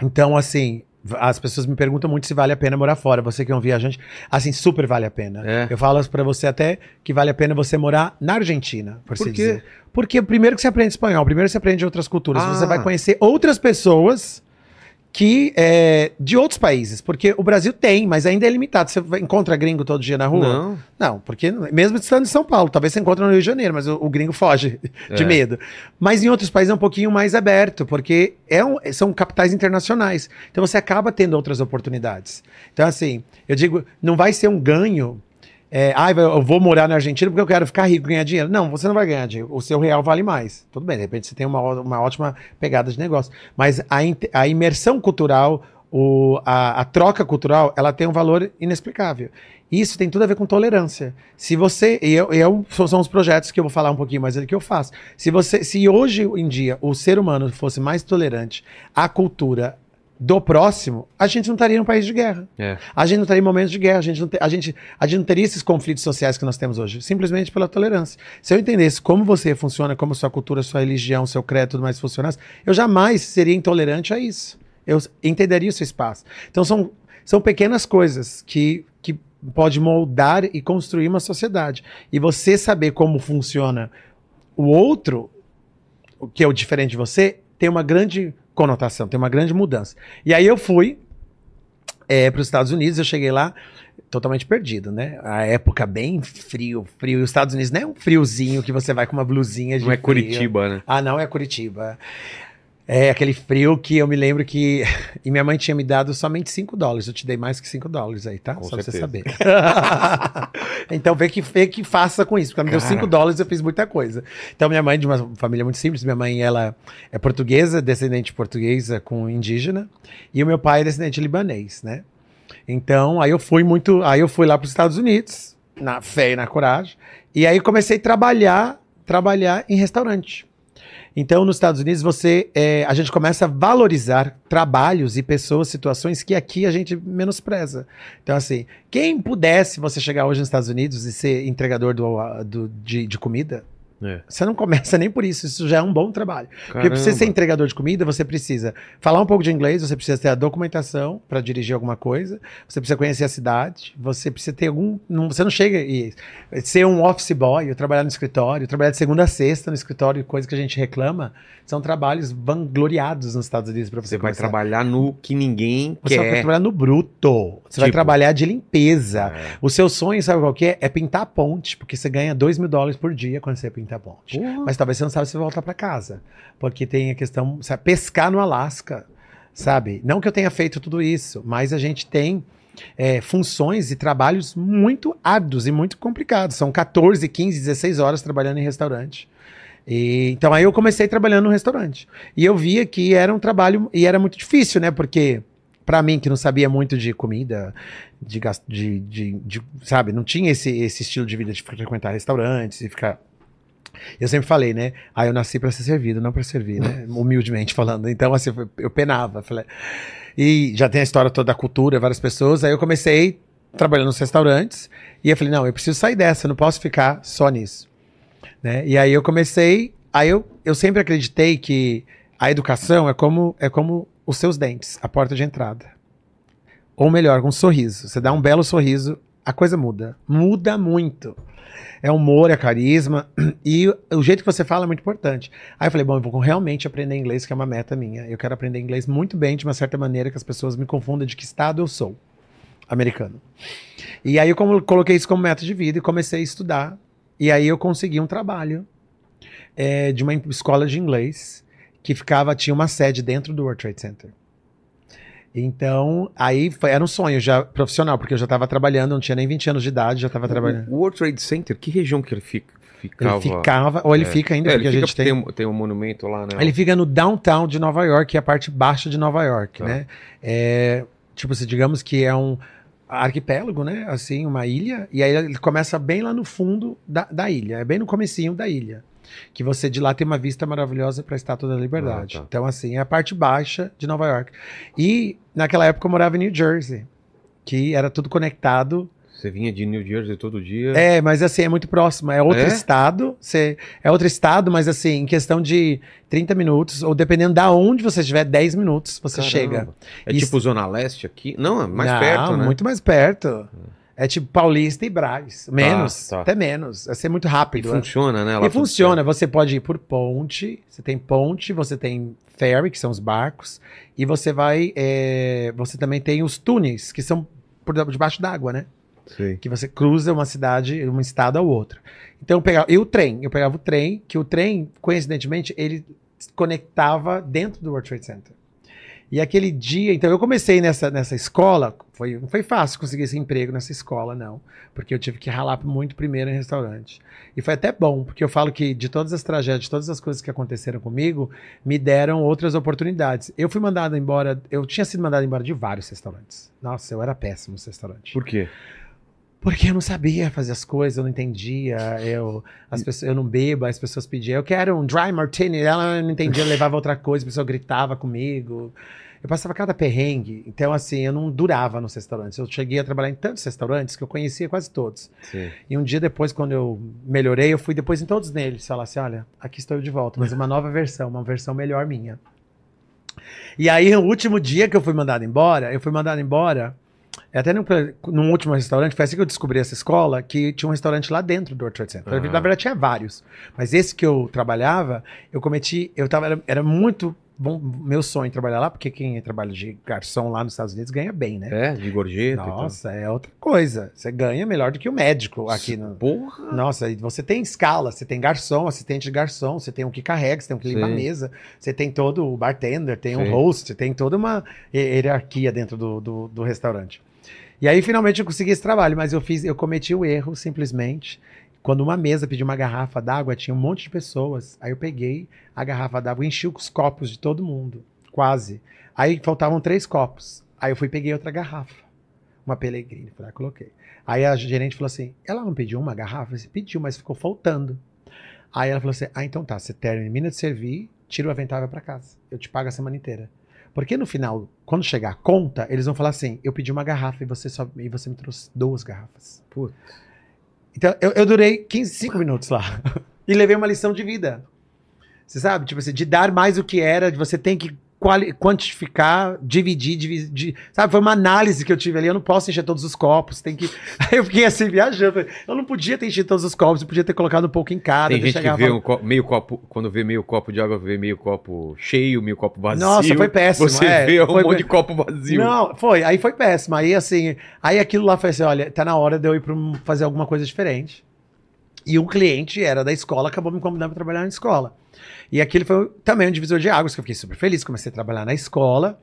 [0.02, 0.82] Então, assim,
[1.18, 3.22] as pessoas me perguntam muito se vale a pena morar fora.
[3.22, 3.98] Você que é um viajante,
[4.30, 5.42] assim, super vale a pena.
[5.50, 5.66] É.
[5.70, 9.30] Eu falo pra você até que vale a pena você morar na Argentina, por, Por
[9.32, 9.64] dizer.
[9.94, 12.54] Porque primeiro que você aprende espanhol, primeiro você aprende outras culturas, Ah.
[12.54, 14.43] você vai conhecer outras pessoas
[15.16, 18.90] que é, de outros países, porque o Brasil tem, mas ainda é limitado.
[18.90, 20.40] Você encontra gringo todo dia na rua?
[20.52, 20.78] Não.
[20.98, 23.86] Não, porque mesmo estando em São Paulo, talvez você encontre no Rio de Janeiro, mas
[23.86, 24.80] o, o gringo foge
[25.14, 25.24] de É.
[25.24, 25.56] medo.
[26.00, 30.28] Mas em outros países é um pouquinho mais aberto, porque é um- são capitais internacionais.
[30.50, 32.42] Então você acaba tendo outras oportunidades.
[32.72, 35.22] Então, assim, eu digo, não vai ser um ganho.
[35.76, 38.48] É, ah, eu vou morar na Argentina porque eu quero ficar rico, ganhar dinheiro.
[38.48, 39.52] Não, você não vai ganhar dinheiro.
[39.52, 40.64] O seu real vale mais.
[40.70, 43.32] Tudo bem, de repente você tem uma, uma ótima pegada de negócio.
[43.56, 43.96] Mas a,
[44.32, 49.30] a imersão cultural, o, a, a troca cultural, ela tem um valor inexplicável.
[49.72, 51.12] Isso tem tudo a ver com tolerância.
[51.36, 51.98] Se você.
[52.00, 54.46] E eu, eu- são são os projetos que eu vou falar um pouquinho mais do
[54.46, 54.92] que eu faço.
[55.16, 55.64] Se você.
[55.64, 58.62] Se hoje em dia o ser humano fosse mais tolerante
[58.94, 59.76] à cultura
[60.18, 62.48] do próximo, a gente não estaria num país de guerra.
[62.56, 62.78] É.
[62.94, 65.06] A gente não estaria em momentos de guerra, a gente, não te- a, gente, a
[65.06, 68.18] gente não teria esses conflitos sociais que nós temos hoje, simplesmente pela tolerância.
[68.40, 71.98] Se eu entendesse como você funciona, como sua cultura, sua religião, seu credo, tudo mais
[71.98, 74.58] funcionasse, eu jamais seria intolerante a isso.
[74.86, 76.24] Eu entenderia o seu espaço.
[76.50, 76.92] Então são,
[77.24, 79.18] são pequenas coisas que, que
[79.52, 81.82] pode moldar e construir uma sociedade.
[82.12, 83.90] E você saber como funciona
[84.56, 85.28] o outro,
[86.20, 89.96] o que é o diferente de você, tem uma grande conotação, tem uma grande mudança.
[90.24, 90.98] E aí eu fui
[92.32, 93.54] para os Estados Unidos, eu cheguei lá
[94.10, 95.18] totalmente perdido, né?
[95.22, 97.20] A época bem frio, frio.
[97.20, 99.84] E os Estados Unidos não é um friozinho que você vai com uma blusinha de
[99.84, 100.04] Não é frio.
[100.04, 100.82] Curitiba, né?
[100.86, 101.98] Ah, não é Curitiba.
[102.86, 104.82] É aquele frio que eu me lembro que.
[105.24, 107.06] E minha mãe tinha me dado somente 5 dólares.
[107.06, 108.54] Eu te dei mais que 5 dólares aí, tá?
[108.54, 109.06] Com Só pra você certeza.
[109.06, 109.24] saber.
[110.90, 112.50] então vê que, vê que faça com isso.
[112.50, 112.92] Porque ela me deu Cara.
[112.92, 114.22] 5 dólares eu fiz muita coisa.
[114.54, 116.76] Então minha mãe, de uma família muito simples, minha mãe ela
[117.10, 119.88] é portuguesa, descendente portuguesa com indígena.
[120.34, 122.04] E o meu pai é descendente libanês, né?
[122.68, 124.02] Então, aí eu fui muito.
[124.02, 126.96] Aí eu fui lá para os Estados Unidos, na fé e na coragem.
[127.34, 130.46] E aí comecei a trabalhar, trabalhar em restaurante.
[131.16, 136.22] Então, nos Estados Unidos, você, é, a gente começa a valorizar trabalhos e pessoas, situações
[136.24, 137.86] que aqui a gente menospreza.
[138.22, 142.68] Então, assim, quem pudesse você chegar hoje nos Estados Unidos e ser entregador do, do-
[142.82, 143.64] de, de comida,
[144.02, 144.20] É.
[144.28, 145.46] você não começa nem por isso.
[145.46, 146.48] Isso já é um bom trabalho.
[146.66, 147.30] Porque pra você ser Caramba.
[147.30, 151.20] entregador de comida, você precisa falar um pouco de inglês, você precisa ter a documentação
[151.28, 154.98] para dirigir alguma coisa, você precisa conhecer a cidade, você precisa ter algum.
[155.08, 156.12] Não, você não chega e
[156.62, 160.46] ser um office boy, trabalhar no escritório, trabalhar de segunda a sexta no escritório, coisa
[160.46, 161.32] que a gente reclama,
[161.66, 164.42] são trabalhos vangloriados nos Estados Unidos para você Você vai começar.
[164.42, 166.34] trabalhar no que ninguém Você vai quer.
[166.40, 167.60] trabalhar no bruto.
[167.68, 167.96] Você vai Tipo?
[167.96, 169.32] trabalhar de limpeza.
[169.34, 169.56] É.
[169.62, 170.78] O seu sonho, sabe qual que é?
[170.80, 173.83] É pintar a ponte, porque você ganha 2 mil dólares por dia quando você pinta
[173.92, 174.38] a ponte.
[174.38, 174.64] Porra.
[174.64, 176.22] Mas talvez você não sabe se vai voltar para casa.
[176.58, 179.04] Porque tem a questão, sabe, pescar no Alasca,
[179.52, 180.00] sabe?
[180.04, 182.44] Não que eu tenha feito tudo isso, mas a gente tem
[182.96, 186.56] é, funções e trabalhos muito árduos e muito complicados.
[186.56, 189.28] São 14, 15, 16 horas trabalhando em restaurante.
[189.86, 192.08] E, então aí eu comecei trabalhando no restaurante.
[192.36, 194.90] E eu via que era um trabalho, e era muito difícil, né?
[194.90, 195.42] Porque
[195.84, 197.74] para mim, que não sabia muito de comida,
[198.20, 202.80] de, de, de, de- sabe, não tinha esse, esse estilo de vida de frequentar restaurantes
[202.80, 203.20] e ficar.
[204.20, 204.92] Eu sempre falei, né?
[205.14, 207.06] Ah, eu nasci para ser servido, não para servir, né?
[207.10, 208.08] Humildemente falando.
[208.08, 209.42] Então, assim, eu- penava.
[209.42, 209.64] Falei...
[210.36, 212.64] E já tem a história toda da cultura, várias pessoas.
[212.64, 213.38] Aí eu comecei
[213.76, 214.90] trabalhando nos restaurantes.
[215.22, 217.88] E eu falei, não, eu preciso sair dessa, eu não posso ficar só nisso.
[218.62, 218.86] Né?
[218.86, 219.94] E aí eu comecei.
[220.12, 222.04] Aí eu, eu sempre acreditei que
[222.38, 225.86] a educação é como, é como os seus dentes, a porta de entrada.
[226.96, 228.08] Ou melhor, um sorriso.
[228.08, 230.16] Você dá um belo sorriso, a coisa muda.
[230.26, 231.36] Muda muito.
[232.02, 233.28] É humor, é carisma.
[233.64, 235.50] E o jeito que você fala é muito importante.
[235.78, 238.26] Aí eu falei, bom, eu vou realmente aprender inglês, que é uma meta minha.
[238.26, 241.26] Eu quero aprender inglês muito bem, de uma certa maneira, que as pessoas me confundam
[241.26, 242.16] de que estado eu sou.
[242.86, 243.40] Americano.
[244.22, 246.98] E aí eu coloquei isso como meta de vida e comecei a estudar.
[247.40, 248.86] E aí eu consegui um trabalho
[249.74, 251.64] é, de uma escola de inglês
[252.02, 254.30] que ficava, tinha uma sede dentro do World Trade Center.
[255.54, 259.36] Então, aí foi- era um sonho já profissional, porque eu já estava trabalhando, não tinha
[259.36, 260.88] nem 20 anos de idade, já estava trabalhando.
[260.90, 263.34] O World Trade Center, que região que ele fica, ficava?
[263.36, 264.26] Ele ficava, ou ele É.
[264.26, 265.32] fica ainda, É, porque a gente tem.
[265.32, 266.54] um, tem um monumento lá, né?
[266.58, 269.78] Ele fica no downtown de Nova York, que é a parte baixa de Nova York,
[269.78, 269.84] Tá.
[269.84, 270.06] né?
[270.42, 271.04] É,
[271.36, 272.58] tipo, se digamos que é um
[273.08, 274.06] arquipélago, né?
[274.08, 277.84] Assim, uma ilha, e aí ele começa bem lá no fundo da, da ilha, é
[277.84, 279.04] bem no comecinho da ilha.
[279.52, 282.36] Que você de lá tem uma vista maravilhosa para a Estátua da Liberdade.
[282.36, 282.46] Ah, tá.
[282.48, 284.52] Então, assim, é a parte baixa de Nova York.
[284.96, 287.04] E naquela época eu morava em New Jersey,
[287.64, 290.92] que era tudo conectado Você vinha de New Jersey todo dia.
[290.92, 292.30] é, mas assim, é muito próximo.
[292.32, 292.66] É outro É?
[292.68, 293.36] estado.
[293.40, 298.02] Você, é outro estado, mas assim, em questão de 30 minutos, ou dependendo da onde
[298.02, 299.50] você estiver, 10 minutos, você Caramba.
[299.50, 299.88] chega.
[300.24, 301.54] É Isso- tipo Zona Leste aqui?
[301.58, 302.64] Não, é mais Não, perto, né?
[302.64, 303.48] Muito mais perto.
[303.48, 303.64] É
[304.28, 305.68] tipo Paulista e Braz.
[305.72, 306.28] Menos.
[306.28, 306.40] tá.
[306.42, 307.06] Até menos.
[307.06, 307.92] Vai ser muito E rápido.
[307.92, 307.96] né?
[307.98, 308.52] funciona, né?
[308.58, 309.22] lá E tudo funciona.
[309.24, 310.80] Você pode ir por ponte.
[310.88, 313.80] Você tem ponte, você tem ferry, que são os barcos.
[314.16, 314.92] E você vai.
[314.94, 317.46] é, você também tem os túneis, que são
[317.84, 318.86] por debaixo d'água, né?
[319.26, 319.56] Sei.
[319.56, 321.98] que você cruza uma cidade, um estado ao outro.
[322.42, 326.04] Então eu pegava, e o trem, eu pegava o trem, que o trem, coincidentemente, ele
[326.54, 328.52] conectava dentro do World Trade Center.
[329.34, 333.36] E aquele dia, então eu comecei nessa, nessa escola, foi, não foi fácil conseguir esse
[333.36, 334.60] emprego nessa escola, não,
[334.94, 337.20] porque eu tive que ralar muito primeiro em restaurante.
[337.56, 340.20] E foi até bom, porque eu falo que de todas as tragédias, de todas as
[340.20, 341.50] coisas que aconteceram comigo,
[341.84, 343.50] me deram outras oportunidades.
[343.58, 346.72] Eu fui mandado embora, eu tinha sido mandado embora de vários restaurantes.
[346.80, 348.32] Nossa, eu era péssimo nos restaurantes.
[348.32, 348.68] Por quê?
[349.60, 353.42] Porque eu não sabia fazer as coisas, eu não entendia, eu, as pessoas, eu não
[353.42, 357.44] bebo, as pessoas pediam, eu quero um dry martini, ela não entendia, levava outra coisa,
[357.44, 358.94] a pessoa gritava comigo.
[359.44, 362.56] Eu passava cada perrengue, então assim, eu não durava nos restaurantes.
[362.56, 365.30] Eu cheguei a trabalhar em tantos restaurantes que eu conhecia quase todos.
[365.42, 365.70] Sim.
[365.90, 368.86] E um dia depois, quando eu melhorei, eu fui depois em todos neles.
[368.86, 372.06] Falar assim: olha, aqui estou eu de volta, mas uma nova versão, uma versão melhor
[372.06, 372.40] minha.
[373.78, 376.96] E aí, no último dia que eu fui mandado embora, eu fui mandado embora.
[377.52, 377.84] Até num,
[378.28, 381.42] num último restaurante, foi assim que eu descobri essa escola, que tinha um restaurante lá
[381.42, 382.32] dentro do World Trade Center.
[382.32, 382.40] Ah.
[382.40, 383.44] Na verdade, tinha vários.
[383.76, 386.10] Mas esse que eu trabalhava, eu cometi.
[386.16, 390.50] Eu tava, era, era muito bom meu sonho trabalhar lá, porque quem trabalha de garçom
[390.50, 391.68] lá nos Estados Unidos ganha bem, né?
[391.70, 394.12] É, de gorjeta Nossa, é outra coisa.
[394.14, 396.14] Você ganha melhor do que o médico aqui no.
[396.14, 396.72] Porra!
[396.72, 400.22] Nossa, e você tem escala, você tem garçom, assistente de garçom, você tem um que
[400.22, 403.42] carrega, você tem um que limpa a mesa, você tem todo o bartender, tem Sim.
[403.42, 407.22] um host, tem toda uma hi- hierarquia dentro do, do, do restaurante.
[407.80, 411.40] E aí, finalmente, eu consegui esse trabalho, mas eu fiz, eu cometi o erro, simplesmente.
[411.84, 414.78] Quando uma mesa pediu uma garrafa d'água, tinha um monte de pessoas.
[414.80, 418.02] Aí eu peguei a garrafa d'água e enchi os copos de todo mundo.
[418.32, 418.80] Quase.
[419.14, 420.64] Aí faltavam três copos.
[420.80, 422.02] Aí eu fui e peguei outra garrafa.
[422.64, 423.30] Uma Pellegrini.
[423.36, 423.92] Fui lá e coloquei.
[424.26, 426.54] Aí a gerente falou assim: ela não pediu uma garrafa?
[426.54, 427.98] Disse, pediu, mas ficou faltando.
[428.72, 431.88] Aí ela falou assim: ah, então tá, você termina de servir, tira o avental vai
[431.88, 432.38] pra casa.
[432.50, 433.50] Eu te pago a semana inteira.
[433.92, 437.42] Porque no final, quando chegar a conta, eles vão falar assim: eu pedi uma garrafa
[437.42, 439.62] e você, só, e você me trouxe duas garrafas.
[439.68, 439.94] Putz.
[440.96, 443.00] Então eu, eu durei 15, 5 minutos lá.
[443.46, 444.64] e levei uma lição de vida.
[445.46, 445.84] Você sabe?
[445.84, 447.96] Tipo assim, de dar mais o que era, de você tem que
[448.58, 450.74] quantificar, dividir, dividir.
[450.92, 451.10] Sabe?
[451.10, 452.26] Foi uma análise que eu tive ali.
[452.26, 453.60] Eu não posso encher todos os copos.
[453.62, 453.86] Tem que.
[454.18, 455.46] Aí eu fiquei assim, viajando.
[455.66, 457.98] Eu não podia ter enchido todos os copos, eu podia ter colocado um pouco em
[457.98, 458.34] cada.
[458.34, 461.16] Tem gente que vê um copo- meio copo, quando vê meio copo de água, vê
[461.16, 463.04] meio copo cheio, meio copo vazio.
[463.06, 465.60] Nossa, foi péssimo, Você é, vê um foi- monte de copo vazio.
[465.62, 466.22] Não, foi.
[466.24, 466.94] Aí foi péssimo.
[466.96, 469.74] Aí assim, aí aquilo lá foi assim: olha, tá na hora de eu ir pra
[470.04, 471.24] fazer alguma coisa diferente.
[472.06, 474.94] E um cliente era da escola, acabou me convidando para trabalhar na escola.
[475.54, 477.84] E aquele foi também um divisor de águas, que eu fiquei super feliz.
[477.84, 479.16] Comecei a trabalhar na escola.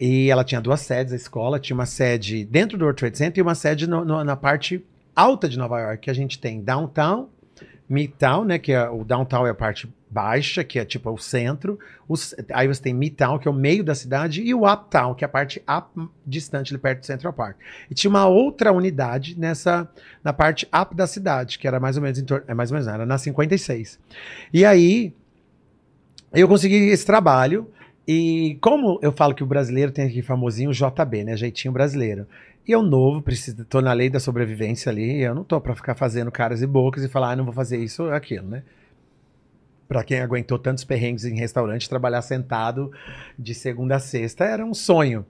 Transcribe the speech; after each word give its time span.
E 0.00 0.30
ela 0.30 0.44
tinha 0.44 0.60
duas 0.60 0.80
sedes, 0.80 1.12
a 1.12 1.16
escola. 1.16 1.58
Tinha 1.58 1.74
uma 1.74 1.86
sede 1.86 2.44
dentro 2.44 2.78
do 2.78 2.84
World 2.84 3.00
Trade 3.00 3.18
Center 3.18 3.40
e 3.40 3.42
uma 3.42 3.56
sede 3.56 3.88
no- 3.88 4.04
no- 4.04 4.22
na 4.22 4.36
parte 4.36 4.84
alta 5.16 5.48
de 5.48 5.58
Nova 5.58 5.80
York, 5.80 6.02
que 6.02 6.08
a 6.10 6.14
gente 6.14 6.38
tem 6.38 6.60
downtown, 6.62 7.28
midtown, 7.88 8.44
né? 8.44 8.60
Que 8.60 8.70
é, 8.70 8.88
o 8.88 9.02
downtown 9.02 9.44
é 9.44 9.50
a 9.50 9.54
parte 9.54 9.92
baixa, 10.08 10.62
que 10.62 10.78
é 10.78 10.84
tipo 10.84 11.10
o 11.10 11.18
centro. 11.18 11.76
Os- 12.08 12.32
aí 12.52 12.68
você 12.68 12.80
tem 12.80 12.94
midtown, 12.94 13.40
que 13.40 13.48
é 13.48 13.50
o 13.50 13.54
meio 13.54 13.82
da 13.82 13.96
cidade, 13.96 14.40
e 14.40 14.54
o 14.54 14.72
uptown, 14.72 15.14
que 15.16 15.24
é 15.24 15.26
a 15.26 15.28
parte 15.28 15.60
up, 15.68 16.08
distante, 16.24 16.72
ali 16.72 16.80
perto 16.80 17.00
do 17.00 17.06
Central 17.06 17.32
Park. 17.32 17.56
E 17.90 17.94
tinha 17.94 18.08
uma 18.08 18.26
outra 18.28 18.70
unidade 18.72 19.36
nessa 19.36 19.88
na 20.22 20.32
parte 20.32 20.64
up 20.80 20.94
da 20.94 21.08
cidade, 21.08 21.58
que 21.58 21.66
era 21.66 21.80
mais 21.80 21.96
ou 21.96 22.02
menos 22.04 22.20
em 22.20 22.24
torno, 22.24 22.44
é 22.46 22.54
mais 22.54 22.70
ou 22.70 22.74
menos, 22.76 22.86
não, 22.86 22.94
era 22.94 23.04
na 23.04 23.18
56. 23.18 23.98
E 24.52 24.64
aí 24.64 25.12
eu 26.40 26.48
consegui 26.48 26.88
esse 26.88 27.04
trabalho 27.04 27.68
e 28.06 28.58
como 28.60 28.98
eu 29.02 29.12
falo 29.12 29.34
que 29.34 29.42
o 29.42 29.46
brasileiro 29.46 29.92
tem 29.92 30.06
aqui 30.06 30.22
famosinho 30.22 30.72
JB, 30.72 31.24
né, 31.24 31.36
jeitinho 31.36 31.72
brasileiro. 31.72 32.26
E 32.66 32.72
eu 32.72 32.82
novo, 32.82 33.20
preciso, 33.20 33.64
tô 33.64 33.80
na 33.80 33.92
lei 33.92 34.08
da 34.08 34.20
sobrevivência 34.20 34.90
ali, 34.90 35.20
eu 35.20 35.34
não 35.34 35.44
tô 35.44 35.60
pra 35.60 35.74
ficar 35.74 35.94
fazendo 35.94 36.30
caras 36.30 36.62
e 36.62 36.66
bocas 36.66 37.02
e 37.02 37.08
falar, 37.08 37.32
ah, 37.32 37.36
não 37.36 37.44
vou 37.44 37.52
fazer 37.52 37.78
isso 37.78 38.04
ou 38.04 38.12
aquilo, 38.12 38.46
né? 38.46 38.62
Pra 39.88 40.04
quem 40.04 40.20
aguentou 40.20 40.58
tantos 40.58 40.84
perrengues 40.84 41.24
em 41.24 41.34
restaurante, 41.34 41.88
trabalhar 41.88 42.22
sentado 42.22 42.90
de 43.38 43.54
segunda 43.54 43.96
a 43.96 43.98
sexta 43.98 44.44
era 44.44 44.64
um 44.64 44.72
sonho. 44.72 45.26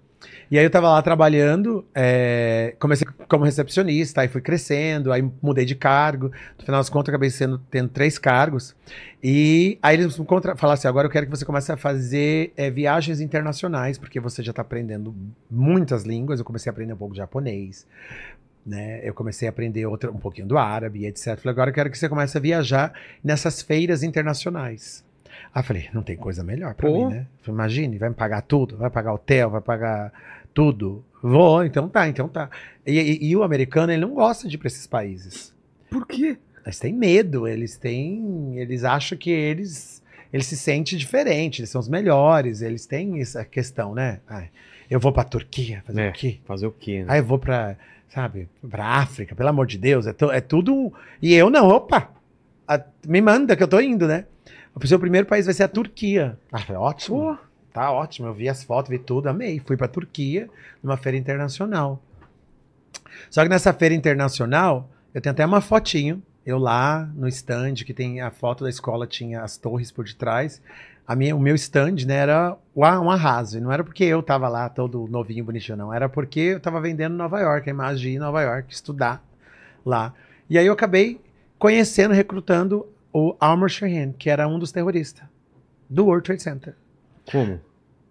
E 0.51 0.59
aí 0.59 0.65
eu 0.65 0.71
tava 0.71 0.91
lá 0.91 1.01
trabalhando, 1.01 1.85
é, 1.95 2.75
comecei 2.79 3.07
como 3.29 3.45
recepcionista, 3.45 4.21
aí 4.21 4.29
fui 4.29 4.41
crescendo, 4.41 5.11
aí 5.11 5.25
mudei 5.41 5.65
de 5.65 5.75
cargo. 5.75 6.31
No 6.59 6.65
final 6.65 6.81
das 6.81 6.91
contas, 6.91 7.09
acabei 7.09 7.31
sendo, 7.31 7.59
tendo 7.71 7.89
três 7.89 8.19
cargos. 8.19 8.77
E 9.23 9.79
aí 9.83 9.97
eles 9.97 10.19
me 10.19 10.27
contra- 10.27 10.57
falaram 10.57 10.75
assim: 10.75 10.89
agora 10.89 11.07
eu 11.07 11.11
quero 11.11 11.27
que 11.27 11.31
você 11.31 11.45
comece 11.45 11.73
a 11.73 11.77
fazer 11.77 12.53
é, 12.57 12.71
viagens 12.71 13.21
internacionais, 13.21 13.97
porque 13.97 14.21
você 14.21 14.43
já 14.43 14.53
tá 14.53 14.63
aprendendo 14.63 15.15
muitas 15.51 16.05
línguas. 16.05 16.39
Eu 16.39 16.45
comecei 16.45 16.69
a 16.69 16.73
aprender 16.73 16.93
um 16.93 16.97
pouco 16.99 17.15
de 17.15 17.19
japonês. 17.19 17.87
Né? 18.65 19.01
Eu 19.03 19.13
comecei 19.15 19.49
a 19.49 19.51
aprender 19.51 19.87
um 19.87 20.19
pouquinho 20.19 20.47
do 20.47 20.57
árabe, 20.57 21.07
etc. 21.07 21.37
Falei, 21.39 21.51
agora 21.51 21.71
eu 21.71 21.75
quero 21.75 21.91
que 21.91 21.99
você 21.99 22.09
comece 22.09 22.37
a 22.39 22.41
viajar 22.41 22.93
nessas 23.25 23.61
feiras 23.61 24.03
internacionais. 24.03 25.05
Aí 25.55 25.61
eu 25.61 25.65
falei, 25.65 25.89
não 25.93 26.03
tem 26.03 26.17
coisa 26.17 26.43
melhor 26.43 26.75
pra 26.75 26.89
Pô. 26.89 27.09
mim, 27.09 27.15
né? 27.15 27.27
Falei, 27.43 27.55
Imagine, 27.55 27.99
vai 27.99 28.09
me 28.09 28.15
pagar 28.15 28.43
tudo, 28.43 28.77
vai 28.77 28.89
pagar 28.91 29.13
hotel, 29.13 29.51
vai 29.51 29.61
pagar 29.61 30.13
tudo. 30.55 31.05
Vou, 31.23 31.65
então 31.65 31.89
tá, 31.89 32.09
então 32.09 32.29
tá. 32.29 32.49
E, 32.87 32.99
e- 32.99 33.29
e 33.31 33.37
o 33.37 33.43
americano, 33.43 33.93
ele 33.93 34.01
não 34.01 34.15
gosta 34.15 34.49
de 34.49 34.55
ir 34.57 34.59
pra 34.59 34.67
esses 34.69 34.87
países. 34.87 35.55
Por 35.91 36.07
quê? 36.07 36.39
Eles 36.65 36.79
têm 36.79 36.93
medo, 36.93 37.47
eles 37.47 37.77
têm. 37.77 38.57
Eles 38.59 38.83
acham 38.85 39.17
que 39.19 39.31
eles. 39.31 40.03
Eles 40.33 40.47
se 40.47 40.57
sentem 40.57 40.97
diferentes, 40.97 41.59
eles 41.61 41.69
são 41.71 41.81
os 41.81 41.89
melhores, 41.89 42.63
eles 42.63 42.87
têm 42.87 43.21
essa 43.21 43.45
questão, 43.45 43.95
né? 43.95 44.21
Ai, 44.27 44.49
eu 44.91 44.99
vou 44.99 45.13
pra 45.13 45.25
Turquia 45.25 45.83
fazer 45.87 46.01
É. 46.01 46.09
o 46.09 46.13
quê? 46.15 46.39
Fazer 46.47 46.67
o 46.67 46.73
quê, 46.73 47.01
né? 47.01 47.07
Aí 47.09 47.21
eu 47.21 47.25
vou 47.25 47.39
pra, 47.39 47.77
sabe, 48.09 48.49
pra 48.71 48.87
África, 48.87 49.35
pelo 49.35 49.51
amor 49.51 49.67
de 49.67 49.77
Deus, 49.77 50.07
é, 50.07 50.15
é 50.33 50.41
tudo. 50.41 50.91
E 51.21 51.35
eu 51.35 51.51
não, 51.51 51.69
opa! 51.69 52.11
a- 52.67 52.81
me 53.07 53.21
manda 53.21 53.55
que 53.55 53.63
eu 53.63 53.69
tô 53.69 53.79
indo, 53.81 54.09
né? 54.09 54.25
O 54.75 54.87
seu 54.87 54.99
primeiro 54.99 55.27
país 55.27 55.45
vai 55.45 55.55
ser 55.55 55.65
a 55.65 55.69
Turquia. 55.69 56.39
Ah, 56.51 56.59
foi 56.59 56.77
ótimo. 56.77 57.39
Tá 57.73 57.91
ótimo. 57.91 58.29
Eu 58.29 58.35
vi 58.35 58.49
as 58.49 58.65
fotos, 58.65 58.91
vi 58.91 58.99
tudo, 58.99 59.29
amei. 59.29 59.61
Fui 59.65 59.77
pra 59.77 59.89
Turquia, 59.89 60.49
numa 60.83 60.97
feira 60.97 61.17
internacional. 61.17 62.03
Só 63.31 63.43
que 63.43 63.49
nessa 63.49 63.73
feira 63.73 63.95
internacional, 63.95 64.89
eu 65.15 65.21
tenho 65.21 65.33
até 65.33 65.45
uma 65.45 65.61
fotinho. 65.61 66.23
Eu 66.45 66.59
lá 66.59 67.09
no 67.15 67.29
stand, 67.29 67.75
que 67.75 67.95
tem 67.95 68.21
a 68.21 68.31
foto 68.31 68.65
da 68.65 68.71
escola, 68.71 69.07
tinha 69.07 69.43
as 69.43 69.57
torres 69.57 69.93
por 69.93 70.05
detrás. 70.05 70.61
A 71.07 71.15
minha, 71.15 71.37
o 71.37 71.41
meu 71.41 71.55
stand, 71.55 72.05
né, 72.07 72.17
era 72.17 72.57
um 72.75 73.11
arraso. 73.11 73.59
E 73.59 73.61
não 73.61 73.71
era 73.71 73.85
porque 73.85 74.05
eu 74.05 74.23
tava 74.23 74.49
lá 74.49 74.69
todo 74.69 75.07
novinho, 75.07 75.45
bonitinho, 75.45 75.77
não. 75.77 75.95
Era 75.95 76.09
porque 76.09 76.41
eu 76.41 76.61
tava 76.61 76.81
vendendo 76.81 77.15
Nova 77.15 77.41
York, 77.41 77.69
a 77.69 77.73
imagem 77.73 78.03
de 78.03 78.09
ir 78.11 78.15
em 78.17 78.19
Nova 78.19 78.43
York, 78.43 78.73
estudar 78.73 79.23
lá. 79.85 80.13
E 80.51 80.59
aí 80.59 80.67
eu 80.67 80.73
acabei 80.73 81.21
conhecendo, 81.59 82.13
recrutando 82.13 82.87
o 83.13 83.37
Almar 83.41 83.69
Shahin, 83.69 84.13
que 84.13 84.31
era 84.31 84.47
um 84.49 84.59
dos 84.59 84.73
terroristas 84.73 85.25
do 85.89 86.07
World 86.07 86.25
Trade 86.25 86.43
Center. 86.43 86.75
Como? 87.31 87.61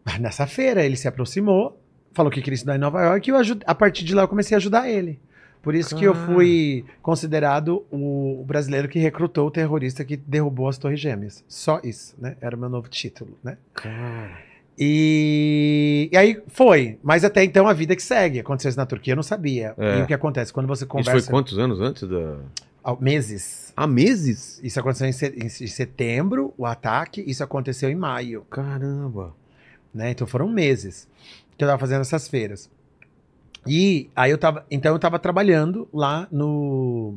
Ah, 0.06 0.20
Nessa 0.20 0.46
feira, 0.48 0.84
ele 0.84 0.96
se 0.96 1.08
aproximou, 1.08 1.80
falou 2.14 2.32
que 2.32 2.42
queria 2.42 2.56
estudar 2.56 2.76
em 2.76 2.80
Nova 2.80 3.02
York 3.04 3.30
e 3.30 3.32
eu 3.32 3.38
aju- 3.38 3.60
a 3.66 3.74
partir 3.76 4.04
de 4.06 4.14
lá 4.16 4.24
eu 4.24 4.28
comecei 4.28 4.56
a 4.56 4.58
ajudar 4.60 4.90
ele. 4.90 5.20
Por 5.62 5.76
isso 5.76 5.96
que 5.96 6.04
eu 6.06 6.14
Cara. 6.14 6.26
fui 6.26 6.84
considerado 7.04 7.86
o 7.92 8.44
brasileiro 8.48 8.88
que 8.90 8.98
recrutou 8.98 9.46
o 9.48 9.52
terrorista 9.52 10.04
que 10.04 10.18
derrubou 10.18 10.68
as 10.68 10.78
Torres 10.80 11.00
Gêmeas. 11.00 11.44
Só 11.48 11.80
isso, 11.84 12.16
né? 12.20 12.36
Era 12.42 12.56
o 12.56 12.60
meu 12.60 12.68
novo 12.68 12.90
título, 12.90 13.38
né? 13.44 13.58
Cara. 13.76 14.40
E, 14.80 16.10
e 16.12 16.18
aí 16.18 16.42
foi. 16.48 16.98
Mas 17.04 17.24
até 17.24 17.44
então 17.44 17.68
a 17.68 17.74
vida 17.74 17.96
que 17.96 18.02
segue. 18.02 18.40
Aconteceu 18.40 18.70
isso 18.70 18.78
na 18.80 18.88
Turquia, 18.88 19.12
eu 19.14 19.16
não 19.16 19.22
sabia. 19.24 19.76
É. 19.78 20.00
E 20.00 20.02
o 20.02 20.08
que 20.08 20.14
acontece? 20.16 20.52
Quando 20.52 20.66
você 20.68 20.84
Isso 20.84 20.90
conversa. 20.90 21.12
foi 21.28 21.30
quantos 21.32 21.60
anos 21.60 21.80
antes 21.80 22.08
da. 22.10 22.38
Há 22.84 22.96
meses. 22.96 23.74
Há 23.76 23.88
meses? 23.88 24.60
Isso 24.64 24.80
aconteceu 24.80 25.08
em, 25.08 25.12
se- 25.12 25.36
em 25.64 25.68
setembro, 25.68 26.54
o 26.58 26.66
ataque. 26.66 27.24
Isso 27.26 27.44
aconteceu 27.44 27.90
em 27.90 27.96
maio. 27.96 28.42
Caramba. 28.50 29.34
né? 29.94 30.12
Então 30.12 30.26
foram 30.28 30.48
meses 30.48 31.08
que 31.58 31.64
eu 31.64 31.68
tava 31.68 31.80
fazendo 31.80 32.02
essas 32.02 32.28
feiras. 32.28 32.70
E 33.68 34.10
aí 34.16 34.32
eu 34.32 34.38
tava, 34.38 34.66
então 34.72 34.94
eu 34.94 35.00
tava 35.00 35.20
trabalhando 35.20 35.88
lá 35.94 36.28
no 36.32 37.16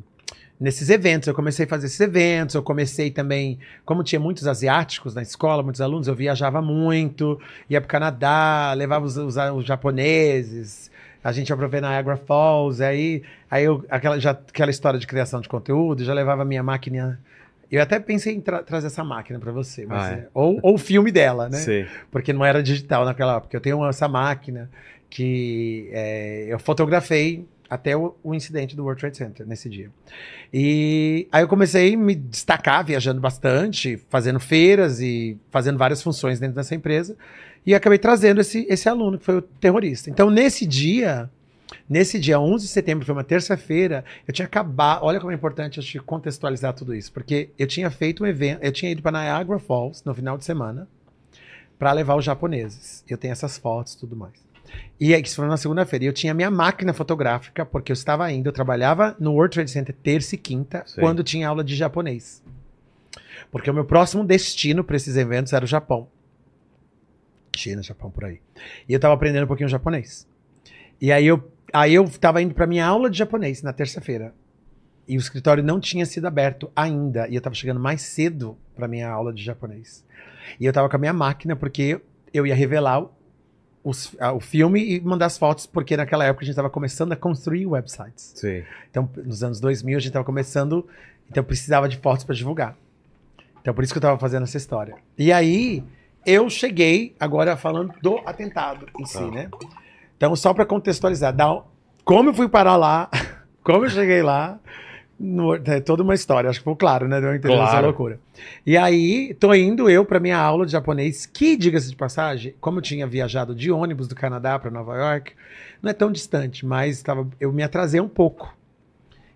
nesses 0.60 0.88
eventos. 0.90 1.26
Eu 1.26 1.34
comecei 1.34 1.64
a 1.64 1.68
fazer 1.68 1.86
esses 1.86 2.00
eventos, 2.00 2.54
eu 2.54 2.62
comecei 2.62 3.10
também, 3.10 3.58
como 3.84 4.04
tinha 4.04 4.20
muitos 4.20 4.46
asiáticos 4.46 5.14
na 5.14 5.22
escola, 5.22 5.62
muitos 5.62 5.80
alunos, 5.80 6.06
eu 6.06 6.14
viajava 6.14 6.60
muito, 6.62 7.40
ia 7.68 7.80
pro 7.80 7.88
Canadá, 7.88 8.72
levava 8.76 9.04
os, 9.06 9.16
os, 9.16 9.36
os 9.36 9.64
japoneses, 9.66 10.90
a 11.24 11.32
gente 11.32 11.48
ia 11.48 11.56
pra 11.56 11.66
ver 11.66 11.80
Niagara 11.80 12.16
Falls, 12.18 12.80
aí, 12.84 13.22
aí 13.50 13.64
eu, 13.64 13.84
aquela, 13.88 14.20
já, 14.20 14.30
aquela 14.32 14.70
história 14.70 14.98
de 15.00 15.06
criação 15.06 15.40
de 15.40 15.48
conteúdo, 15.48 16.04
já 16.04 16.12
levava 16.14 16.42
a 16.42 16.44
minha 16.44 16.62
máquina. 16.62 17.18
Eu 17.72 17.82
até 17.82 17.98
pensei 17.98 18.34
em 18.34 18.40
tra- 18.40 18.62
trazer 18.62 18.86
essa 18.88 19.02
máquina 19.02 19.38
pra 19.40 19.50
você, 19.50 19.86
mas, 19.86 20.02
Ah, 20.04 20.12
é? 20.12 20.18
é, 20.18 20.28
ou, 20.34 20.60
o 20.62 20.78
filme 20.78 21.10
dela, 21.10 21.48
né? 21.48 21.56
Sei. 21.56 21.86
porque 22.10 22.32
não 22.32 22.44
era 22.44 22.62
digital 22.62 23.04
naquela 23.06 23.36
época. 23.38 23.56
Eu 23.56 23.60
tenho 23.60 23.84
essa 23.88 24.06
máquina 24.06 24.70
que 25.10 25.88
é, 25.92 26.46
eu 26.48 26.58
fotografei 26.58 27.46
até 27.70 27.96
o, 27.96 28.14
o 28.22 28.34
incidente 28.34 28.76
do 28.76 28.82
World 28.84 29.00
Trade 29.00 29.16
Center 29.16 29.46
nesse 29.46 29.68
dia. 29.70 29.90
E 30.52 31.26
aí 31.32 31.42
eu 31.42 31.48
comecei 31.48 31.94
a 31.94 31.96
me 31.96 32.14
destacar, 32.14 32.84
viajando 32.84 33.20
bastante, 33.20 33.96
fazendo 34.08 34.38
feiras 34.38 35.00
e 35.00 35.36
fazendo 35.50 35.78
várias 35.78 36.02
funções 36.02 36.38
dentro 36.38 36.54
dessa 36.56 36.74
empresa. 36.74 37.16
E 37.66 37.74
acabei 37.74 37.98
trazendo 37.98 38.40
esse, 38.40 38.66
esse 38.68 38.88
aluno, 38.88 39.18
que 39.18 39.24
foi 39.24 39.38
o 39.38 39.42
terrorista. 39.42 40.10
Então, 40.10 40.30
nesse 40.30 40.66
dia, 40.66 41.30
nesse 41.88 42.18
dia 42.18 42.38
11 42.38 42.66
de 42.66 42.70
setembro, 42.70 43.06
foi 43.06 43.14
uma 43.14 43.24
terça-feira, 43.24 44.04
eu 44.28 44.34
tinha 44.34 44.46
acabado. 44.46 45.04
Olha 45.04 45.18
como 45.18 45.32
é 45.32 45.34
importante 45.34 45.80
a 45.80 45.82
gente 45.82 45.98
contextualizar 46.00 46.74
tudo 46.74 46.94
isso, 46.94 47.12
porque 47.12 47.50
eu 47.58 47.66
tinha 47.66 47.90
feito 47.90 48.22
um 48.22 48.26
evento, 48.26 48.62
eu 48.62 48.72
tinha 48.72 48.92
ido 48.92 49.02
para 49.02 49.18
Niagara 49.18 49.58
Falls 49.58 50.02
no 50.04 50.14
final 50.14 50.36
de 50.36 50.44
semana 50.44 50.86
para 51.78 51.92
levar 51.92 52.16
os 52.16 52.24
japoneses. 52.24 53.04
Eu 53.08 53.16
tenho 53.16 53.32
essas 53.32 53.58
fotos 53.58 53.94
e 53.94 53.98
tudo 53.98 54.14
mais. 54.14 54.44
E 54.98 55.14
aí, 55.14 55.22
isso 55.22 55.36
foi 55.36 55.46
na 55.46 55.56
segunda-feira. 55.56 56.04
E 56.04 56.08
eu 56.08 56.12
tinha 56.12 56.34
minha 56.34 56.50
máquina 56.50 56.92
fotográfica, 56.92 57.64
porque 57.64 57.92
eu 57.92 57.94
estava 57.94 58.30
indo, 58.30 58.48
eu 58.48 58.52
trabalhava 58.52 59.16
no 59.18 59.32
World 59.32 59.54
Trade 59.54 59.70
Center 59.70 59.94
terça 60.02 60.34
e 60.34 60.38
quinta, 60.38 60.82
Sei. 60.86 61.02
quando 61.02 61.22
tinha 61.22 61.48
aula 61.48 61.64
de 61.64 61.74
japonês. 61.74 62.42
Porque 63.50 63.70
o 63.70 63.74
meu 63.74 63.84
próximo 63.84 64.24
destino 64.24 64.82
para 64.82 64.96
esses 64.96 65.16
eventos 65.16 65.52
era 65.52 65.64
o 65.64 65.68
Japão. 65.68 66.08
China, 67.56 67.82
Japão, 67.82 68.10
por 68.10 68.24
aí. 68.24 68.40
E 68.88 68.92
eu 68.92 68.96
estava 68.96 69.14
aprendendo 69.14 69.44
um 69.44 69.48
pouquinho 69.48 69.68
japonês. 69.68 70.26
E 71.00 71.10
aí 71.12 71.26
eu, 71.26 71.50
aí 71.72 71.94
eu 71.94 72.08
tava 72.08 72.40
indo 72.42 72.54
para 72.54 72.66
minha 72.66 72.86
aula 72.86 73.10
de 73.10 73.18
japonês 73.18 73.62
na 73.62 73.72
terça-feira. 73.72 74.34
E 75.06 75.16
o 75.16 75.20
escritório 75.20 75.62
não 75.62 75.78
tinha 75.78 76.06
sido 76.06 76.26
aberto 76.26 76.70
ainda. 76.74 77.28
E 77.28 77.34
eu 77.34 77.40
tava 77.40 77.54
chegando 77.54 77.78
mais 77.80 78.00
cedo 78.02 78.56
para 78.74 78.88
minha 78.88 79.08
aula 79.08 79.32
de 79.32 79.42
japonês. 79.42 80.04
E 80.58 80.64
eu 80.64 80.72
tava 80.72 80.88
com 80.88 80.96
a 80.96 80.98
minha 80.98 81.12
máquina, 81.12 81.54
porque 81.54 82.00
eu 82.32 82.46
ia 82.46 82.54
revelar 82.54 83.00
o, 83.02 83.10
os- 83.82 84.16
a- 84.18 84.32
o 84.32 84.40
filme 84.40 84.82
e 84.96 85.00
mandar 85.00 85.26
as 85.26 85.36
fotos, 85.36 85.66
porque 85.66 85.96
naquela 85.96 86.24
época 86.24 86.44
a 86.44 86.46
gente 86.46 86.56
tava 86.56 86.70
começando 86.70 87.12
a 87.12 87.16
construir 87.16 87.66
websites. 87.66 88.32
Sei. 88.34 88.64
Então, 88.90 89.08
nos 89.24 89.42
anos 89.44 89.60
2000, 89.60 89.98
a 89.98 90.00
gente 90.00 90.12
tava 90.12 90.24
começando, 90.24 90.86
então 91.30 91.44
precisava 91.44 91.86
de 91.88 91.98
fotos 91.98 92.24
para 92.24 92.34
divulgar. 92.34 92.76
Então, 93.60 93.72
por 93.74 93.84
isso 93.84 93.92
que 93.92 93.98
eu 93.98 94.02
tava 94.02 94.18
fazendo 94.18 94.42
essa 94.44 94.56
história. 94.56 94.94
E 95.18 95.30
aí, 95.32 95.82
eu 96.26 96.48
cheguei, 96.50 97.14
agora 97.18 97.56
falando 97.56 97.92
do 98.00 98.18
atentado 98.26 98.86
em 98.98 99.04
si, 99.04 99.18
Tá. 99.18 99.30
né? 99.30 99.50
Então, 100.16 100.34
só 100.36 100.54
para 100.54 100.64
contextualizar, 100.64 101.32
dá, 101.34 101.60
como 102.04 102.30
eu 102.30 102.34
fui 102.34 102.48
parar 102.48 102.76
lá, 102.76 103.10
como 103.62 103.84
eu 103.84 103.90
cheguei 103.90 104.22
lá, 104.22 104.58
no- 105.18 105.54
é 105.54 105.80
toda 105.80 106.02
uma 106.02 106.14
história, 106.14 106.48
acho 106.50 106.58
que 106.58 106.62
ficou 106.62 106.76
claro, 106.76 107.06
né? 107.08 107.20
Deu 107.20 107.30
a 107.30 107.36
entender 107.36 107.54
essa 107.54 107.70
Claro. 107.70 107.86
loucura. 107.86 108.20
E 108.66 108.76
aí, 108.76 109.34
tô 109.34 109.52
indo 109.54 109.88
eu 109.90 110.04
para 110.04 110.18
minha 110.20 110.38
aula 110.38 110.64
de 110.66 110.72
japonês, 110.72 111.26
que, 111.26 111.56
diga-se 111.56 111.90
de 111.90 111.96
passagem, 111.96 112.54
como 112.60 112.78
eu 112.78 112.82
tinha 112.82 113.06
viajado 113.06 113.54
de 113.54 113.70
ônibus 113.70 114.08
do 114.08 114.14
Canadá 114.14 114.58
para 114.58 114.70
Nova 114.70 114.96
York, 114.96 115.32
não 115.82 115.90
é 115.90 115.94
tão 115.94 116.10
distante, 116.10 116.64
mas 116.64 117.02
tava, 117.02 117.28
eu 117.40 117.52
me 117.52 117.62
atrasei 117.62 118.00
um 118.00 118.08
pouco. 118.08 118.56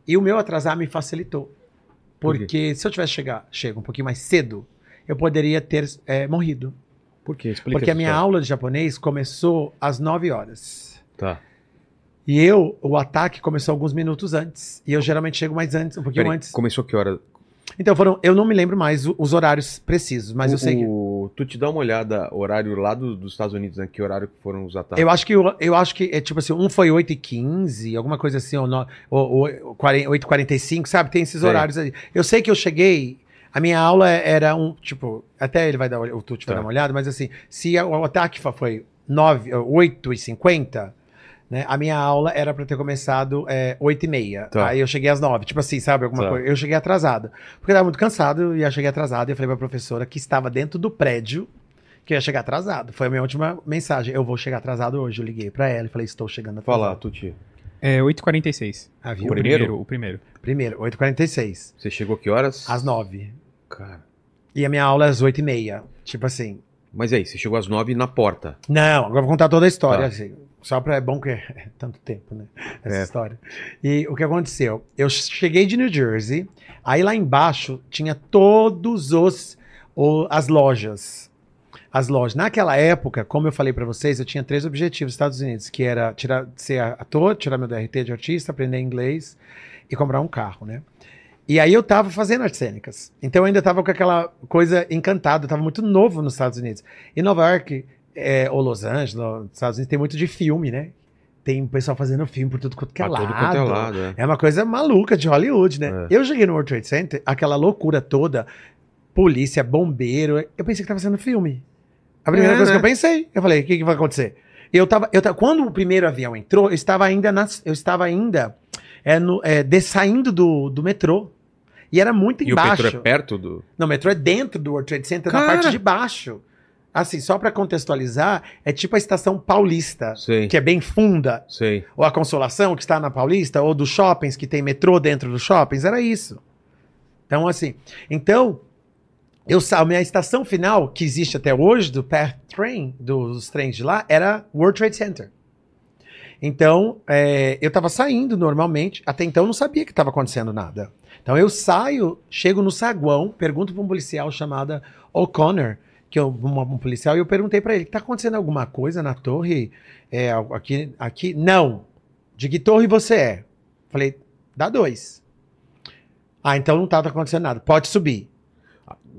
E 0.06 0.16
o 0.16 0.22
meu 0.22 0.38
atrasar 0.38 0.76
me 0.76 0.86
facilitou. 0.86 1.52
Por? 2.18 2.36
Porque 2.38 2.74
se 2.74 2.86
eu 2.86 2.90
tivesse 2.90 3.12
chegar, 3.12 3.46
chego 3.52 3.78
um 3.80 3.82
pouquinho 3.82 4.06
mais 4.06 4.18
cedo, 4.18 4.66
eu 5.08 5.16
poderia 5.16 5.60
ter 5.60 5.88
é, 6.06 6.28
morrido. 6.28 6.72
Por 7.24 7.34
quê? 7.36 7.48
Explica 7.48 7.78
porque 7.78 7.90
a 7.90 7.94
minha 7.94 8.08
história. 8.08 8.22
aula 8.22 8.40
de 8.40 8.46
japonês 8.46 8.96
começou 8.98 9.74
às 9.80 9.98
9 9.98 10.30
horas. 10.30 11.02
Tá. 11.16 11.40
E 12.26 12.38
eu, 12.44 12.76
o 12.82 12.96
ataque 12.96 13.40
começou 13.40 13.72
alguns 13.72 13.92
minutos 13.94 14.34
antes. 14.34 14.82
E 14.86 14.92
eu 14.92 15.00
geralmente 15.00 15.38
chego 15.38 15.54
mais 15.54 15.74
antes, 15.74 15.96
um 15.96 16.02
pouquinho 16.02 16.24
Peraí, 16.24 16.36
antes. 16.36 16.50
Começou 16.50 16.84
que 16.84 16.94
hora? 16.94 17.18
Então 17.78 17.94
foram, 17.94 18.18
eu 18.22 18.34
não 18.34 18.44
me 18.46 18.54
lembro 18.54 18.76
mais 18.76 19.06
os 19.06 19.32
horários 19.32 19.78
precisos, 19.78 20.32
mas 20.32 20.52
o, 20.52 20.54
eu 20.54 20.58
sei 20.58 20.76
que. 20.76 20.84
o- 20.86 21.30
Tu 21.36 21.44
te 21.44 21.58
dá 21.58 21.68
uma 21.68 21.78
olhada, 21.80 22.28
horário 22.34 22.74
lá 22.76 22.94
do- 22.94 23.14
dos 23.14 23.32
Estados 23.32 23.52
Unidos, 23.54 23.76
né? 23.76 23.86
Que 23.90 24.00
horário 24.00 24.26
que 24.26 24.34
foram 24.42 24.64
os 24.64 24.74
ataques? 24.74 25.02
Eu 25.02 25.10
acho 25.10 25.26
que 25.26 25.34
eu, 25.34 25.54
eu 25.60 25.74
acho 25.74 25.94
que 25.94 26.08
é 26.12 26.20
tipo 26.20 26.38
assim, 26.40 26.52
um 26.54 26.68
foi 26.70 26.90
8 26.90 27.12
e 27.12 27.16
15 27.16 27.94
alguma 27.94 28.16
coisa 28.16 28.38
assim, 28.38 28.56
ou, 28.56 28.66
no, 28.66 28.86
ou, 29.10 29.48
ou 29.64 29.74
40 29.74 30.08
8 30.08 30.22
e 30.22 30.26
45 30.26 30.88
sabe? 30.88 31.10
Tem 31.10 31.22
esses 31.22 31.42
horários 31.42 31.76
aí. 31.76 31.92
Eu 32.14 32.24
sei 32.24 32.40
que 32.40 32.50
eu 32.50 32.54
cheguei, 32.54 33.18
a 33.52 33.60
minha 33.60 33.78
aula 33.78 34.08
era 34.10 34.54
um, 34.54 34.74
tipo, 34.80 35.24
até 35.38 35.68
ele 35.68 35.76
vai 35.78 35.88
dar, 35.88 36.00
o 36.00 36.22
Tuti 36.22 36.46
vai 36.46 36.54
Tá. 36.54 36.60
dar 36.60 36.64
uma 36.64 36.68
olhada, 36.68 36.92
mas 36.92 37.06
assim, 37.08 37.28
se 37.48 37.78
o 37.80 38.04
ataque 38.04 38.40
foi 38.40 38.84
9, 39.08 39.54
8 39.54 40.12
e 40.12 40.18
50, 40.18 40.94
né, 41.50 41.64
a 41.66 41.78
minha 41.78 41.96
aula 41.96 42.30
era 42.34 42.52
pra 42.52 42.66
ter 42.66 42.76
começado 42.76 43.46
é, 43.48 43.76
8 43.80 44.04
e 44.04 44.08
meia. 44.08 44.44
Tá. 44.50 44.68
Aí 44.68 44.80
eu 44.80 44.86
cheguei 44.86 45.08
às 45.08 45.18
9, 45.20 45.46
tipo 45.46 45.58
assim, 45.60 45.80
sabe? 45.80 46.04
Alguma 46.04 46.24
Tá. 46.24 46.28
coisa. 46.28 46.46
Eu 46.46 46.54
cheguei 46.54 46.76
atrasado. 46.76 47.30
Porque 47.58 47.72
eu 47.72 47.74
tava 47.74 47.84
muito 47.84 47.98
cansado 47.98 48.54
e 48.54 48.62
eu 48.62 48.70
cheguei 48.70 48.88
atrasado 48.90 49.30
e 49.30 49.32
eu 49.32 49.36
falei 49.36 49.48
pra 49.48 49.56
professora 49.56 50.04
que 50.04 50.18
estava 50.18 50.50
dentro 50.50 50.78
do 50.78 50.90
prédio 50.90 51.48
que 52.04 52.12
eu 52.12 52.16
ia 52.16 52.20
chegar 52.20 52.40
atrasado. 52.40 52.92
Foi 52.92 53.06
a 53.06 53.10
minha 53.10 53.22
última 53.22 53.58
mensagem. 53.66 54.14
Eu 54.14 54.24
vou 54.24 54.36
chegar 54.36 54.58
atrasado 54.58 55.00
hoje. 55.00 55.20
Eu 55.22 55.26
liguei 55.26 55.50
pra 55.50 55.68
ela 55.68 55.86
e 55.86 55.90
falei, 55.90 56.04
estou 56.04 56.26
chegando 56.28 56.58
atrasado. 56.58 56.82
Fala, 56.82 56.96
Tuti. 56.96 57.34
É 57.80 57.98
8h46. 58.00 58.88
Ah, 59.02 59.14
viu? 59.14 59.26
O 59.26 59.28
primeiro? 59.28 59.80
O 59.80 59.84
primeiro. 59.84 60.20
Primeiro, 60.42 60.78
8h46. 60.80 61.74
Você 61.78 61.90
chegou 61.90 62.16
que 62.16 62.30
horas? 62.30 62.68
Às 62.68 62.82
9 62.82 63.32
Cara. 63.68 64.04
E 64.54 64.64
a 64.64 64.68
minha 64.68 64.82
aula 64.82 65.06
é 65.06 65.08
às 65.08 65.22
8h30. 65.22 65.82
Tipo 66.04 66.26
assim. 66.26 66.60
Mas 66.92 67.12
aí, 67.12 67.24
você 67.24 67.36
chegou 67.36 67.58
às 67.58 67.68
nove 67.68 67.94
na 67.94 68.08
porta. 68.08 68.56
Não, 68.68 69.04
agora 69.04 69.18
eu 69.18 69.22
vou 69.22 69.30
contar 69.32 69.48
toda 69.48 69.66
a 69.66 69.68
história. 69.68 70.00
Tá. 70.00 70.06
Assim, 70.08 70.34
só 70.62 70.80
pra. 70.80 70.96
É 70.96 71.00
bom 71.00 71.20
que 71.20 71.28
é 71.28 71.66
tanto 71.78 71.98
tempo, 72.00 72.34
né? 72.34 72.46
Essa 72.82 72.96
É. 72.96 73.02
história. 73.02 73.38
E 73.84 74.06
o 74.08 74.14
que 74.14 74.24
aconteceu? 74.24 74.84
Eu 74.96 75.08
cheguei 75.10 75.66
de 75.66 75.76
New 75.76 75.92
Jersey, 75.92 76.48
aí 76.82 77.02
lá 77.02 77.14
embaixo 77.14 77.80
tinha 77.90 78.14
todos 78.14 79.12
os. 79.12 79.56
o- 79.94 80.26
as 80.30 80.48
lojas. 80.48 81.27
As 81.92 82.08
lojas. 82.08 82.34
Naquela 82.34 82.76
época, 82.76 83.24
como 83.24 83.48
eu 83.48 83.52
falei 83.52 83.72
pra 83.72 83.84
vocês, 83.84 84.18
eu 84.18 84.24
tinha 84.24 84.44
três 84.44 84.64
objetivos 84.64 85.12
nos 85.12 85.14
Estados 85.14 85.40
Unidos, 85.40 85.70
que 85.70 85.82
era 85.82 86.12
tirar, 86.12 86.46
ser 86.54 86.80
ator, 86.80 87.34
tirar 87.34 87.56
meu 87.56 87.66
DRT 87.66 88.04
de 88.04 88.12
artista, 88.12 88.52
aprender 88.52 88.78
inglês 88.78 89.36
e 89.90 89.96
comprar 89.96 90.20
um 90.20 90.28
carro, 90.28 90.66
né? 90.66 90.82
E 91.48 91.58
aí 91.58 91.72
eu 91.72 91.82
tava 91.82 92.10
fazendo 92.10 92.42
artes 92.42 92.58
cênicas. 92.58 93.10
Então 93.22 93.40
eu 93.40 93.46
ainda 93.46 93.62
tava 93.62 93.82
com 93.82 93.90
aquela 93.90 94.30
coisa 94.48 94.86
encantada, 94.90 95.46
eu 95.46 95.48
tava 95.48 95.62
muito 95.62 95.80
novo 95.80 96.20
nos 96.20 96.34
Estados 96.34 96.58
Unidos. 96.58 96.84
Em 97.16 97.22
Nova 97.22 97.48
York, 97.50 97.86
é, 98.14 98.50
ou 98.50 98.60
Los 98.60 98.84
Angeles, 98.84 99.14
nos 99.14 99.50
Estados 99.52 99.78
Unidos, 99.78 99.88
tem 99.88 99.98
muito 99.98 100.16
de 100.16 100.26
filme, 100.26 100.70
né? 100.70 100.90
Tem 101.42 101.66
pessoal 101.66 101.96
fazendo 101.96 102.26
filme 102.26 102.50
por 102.50 102.60
tudo 102.60 102.76
quanto 102.76 102.92
que 102.92 103.00
é 103.00 103.06
lado. 103.06 103.26
quanto 103.26 103.56
é 103.56 103.60
lado, 103.62 103.98
é. 103.98 104.14
É 104.18 104.26
uma 104.26 104.36
coisa 104.36 104.62
maluca 104.66 105.16
de 105.16 105.26
Hollywood, 105.26 105.80
né? 105.80 106.06
É. 106.10 106.14
Eu 106.14 106.22
cheguei 106.22 106.44
no 106.44 106.52
World 106.52 106.68
Trade 106.68 106.86
Center, 106.86 107.22
aquela 107.24 107.56
loucura 107.56 108.02
toda, 108.02 108.46
polícia, 109.14 109.64
bombeiro, 109.64 110.38
eu 110.58 110.64
pensei 110.66 110.84
que 110.84 110.88
tava 110.88 111.00
sendo 111.00 111.16
filme. 111.16 111.62
A 112.28 112.32
primeira 112.32 112.54
É, 112.54 112.56
coisa 112.56 112.72
né? 112.72 112.78
que 112.78 112.84
eu 112.86 112.90
pensei, 112.90 113.28
eu 113.34 113.42
falei, 113.42 113.60
o 113.60 113.64
que, 113.64 113.78
que 113.78 113.84
vai 113.84 113.94
acontecer? 113.94 114.36
Eu 114.72 114.86
tava, 114.86 115.08
eu 115.12 115.22
tava, 115.22 115.34
quando 115.34 115.64
o 115.64 115.70
primeiro 115.70 116.06
avião 116.06 116.36
entrou, 116.36 116.68
eu 116.68 116.74
estava 116.74 117.04
ainda, 117.04 117.32
nas, 117.32 117.62
eu 117.64 117.72
estava 117.72 118.04
ainda 118.04 118.56
é, 119.04 119.18
no, 119.18 119.40
é, 119.42 119.62
de- 119.62 119.80
saindo 119.80 120.30
do, 120.30 120.68
do 120.68 120.82
metrô. 120.82 121.30
E 121.90 122.00
era 122.02 122.12
muito 122.12 122.44
E 122.44 122.48
o 122.48 122.52
embaixo. 122.52 122.82
Petro 122.82 122.98
é 122.98 123.00
perto 123.02 123.38
do. 123.38 123.64
Não, 123.78 123.86
o 123.86 123.88
metrô 123.88 124.10
é 124.10 124.14
dentro 124.14 124.60
do 124.60 124.72
World 124.72 124.86
Trade 124.86 125.08
Center, 125.08 125.32
na 125.32 125.40
Cara! 125.40 125.52
parte 125.54 125.70
de 125.70 125.78
baixo. 125.78 126.42
Assim, 126.92 127.18
só 127.20 127.38
pra 127.38 127.50
contextualizar, 127.50 128.42
é 128.64 128.72
tipo 128.72 128.94
a 128.94 128.98
estação 128.98 129.38
paulista, 129.38 130.14
Sei. 130.16 130.48
que 130.48 130.56
é 130.56 130.60
bem 130.60 130.80
funda, 130.82 131.44
Sei. 131.48 131.84
ou 131.96 132.04
a 132.04 132.10
Consolação, 132.10 132.74
que 132.74 132.82
está 132.82 132.98
na 133.00 133.10
Paulista, 133.10 133.62
ou 133.62 133.72
dos 133.72 133.88
shoppings, 133.88 134.36
que 134.36 134.46
tem 134.46 134.60
metrô 134.62 134.98
dentro 135.00 135.30
dos 135.30 135.40
shoppings, 135.42 135.84
era 135.84 136.00
isso. 136.00 136.38
Então, 137.26 137.46
assim, 137.48 137.74
então, 138.10 138.60
eu 139.48 139.60
a 139.72 139.84
minha 139.84 140.00
estação 140.00 140.44
final, 140.44 140.88
que 140.88 141.04
existe 141.04 141.36
até 141.36 141.54
hoje, 141.54 141.90
do 141.90 142.04
Path 142.04 142.36
Train, 142.48 142.94
dos 143.00 143.48
trens 143.48 143.76
de 143.76 143.82
lá, 143.82 144.04
era 144.08 144.44
World 144.54 144.78
Trade 144.78 144.94
Center. 144.94 145.30
Então, 146.40 147.00
é, 147.08 147.58
eu 147.60 147.70
tava 147.70 147.88
saindo 147.88 148.36
normalmente, 148.36 149.02
até 149.06 149.24
então 149.24 149.46
não 149.46 149.52
sabia 149.52 149.84
que 149.84 149.90
estava 149.90 150.10
acontecendo 150.10 150.52
nada. 150.52 150.92
Então 151.22 151.36
eu 151.36 151.48
saio, 151.48 152.18
chego 152.30 152.62
no 152.62 152.70
saguão, 152.70 153.34
pergunto 153.36 153.74
para 153.74 153.82
um 153.82 153.88
policial 153.88 154.30
chamado 154.30 154.80
O'Connor, 155.12 155.78
que 156.10 156.18
é 156.18 156.22
um, 156.22 156.28
um 156.28 156.78
policial, 156.78 157.16
e 157.16 157.18
eu 157.18 157.26
perguntei 157.26 157.60
para 157.60 157.74
ele, 157.74 157.84
tá 157.84 157.98
acontecendo 157.98 158.34
alguma 158.34 158.66
coisa 158.66 159.02
na 159.02 159.14
torre? 159.14 159.70
É, 160.10 160.30
aqui, 160.30 160.94
aqui? 160.98 161.34
Não. 161.34 161.84
De 162.36 162.48
que 162.48 162.58
torre 162.58 162.86
você 162.86 163.14
é? 163.14 163.44
Falei, 163.90 164.16
dá 164.56 164.68
dois. 164.68 165.22
Ah, 166.42 166.56
então 166.56 166.78
não 166.78 166.86
tava 166.86 167.08
acontecendo 167.08 167.42
nada. 167.42 167.60
Pode 167.60 167.88
subir. 167.88 168.30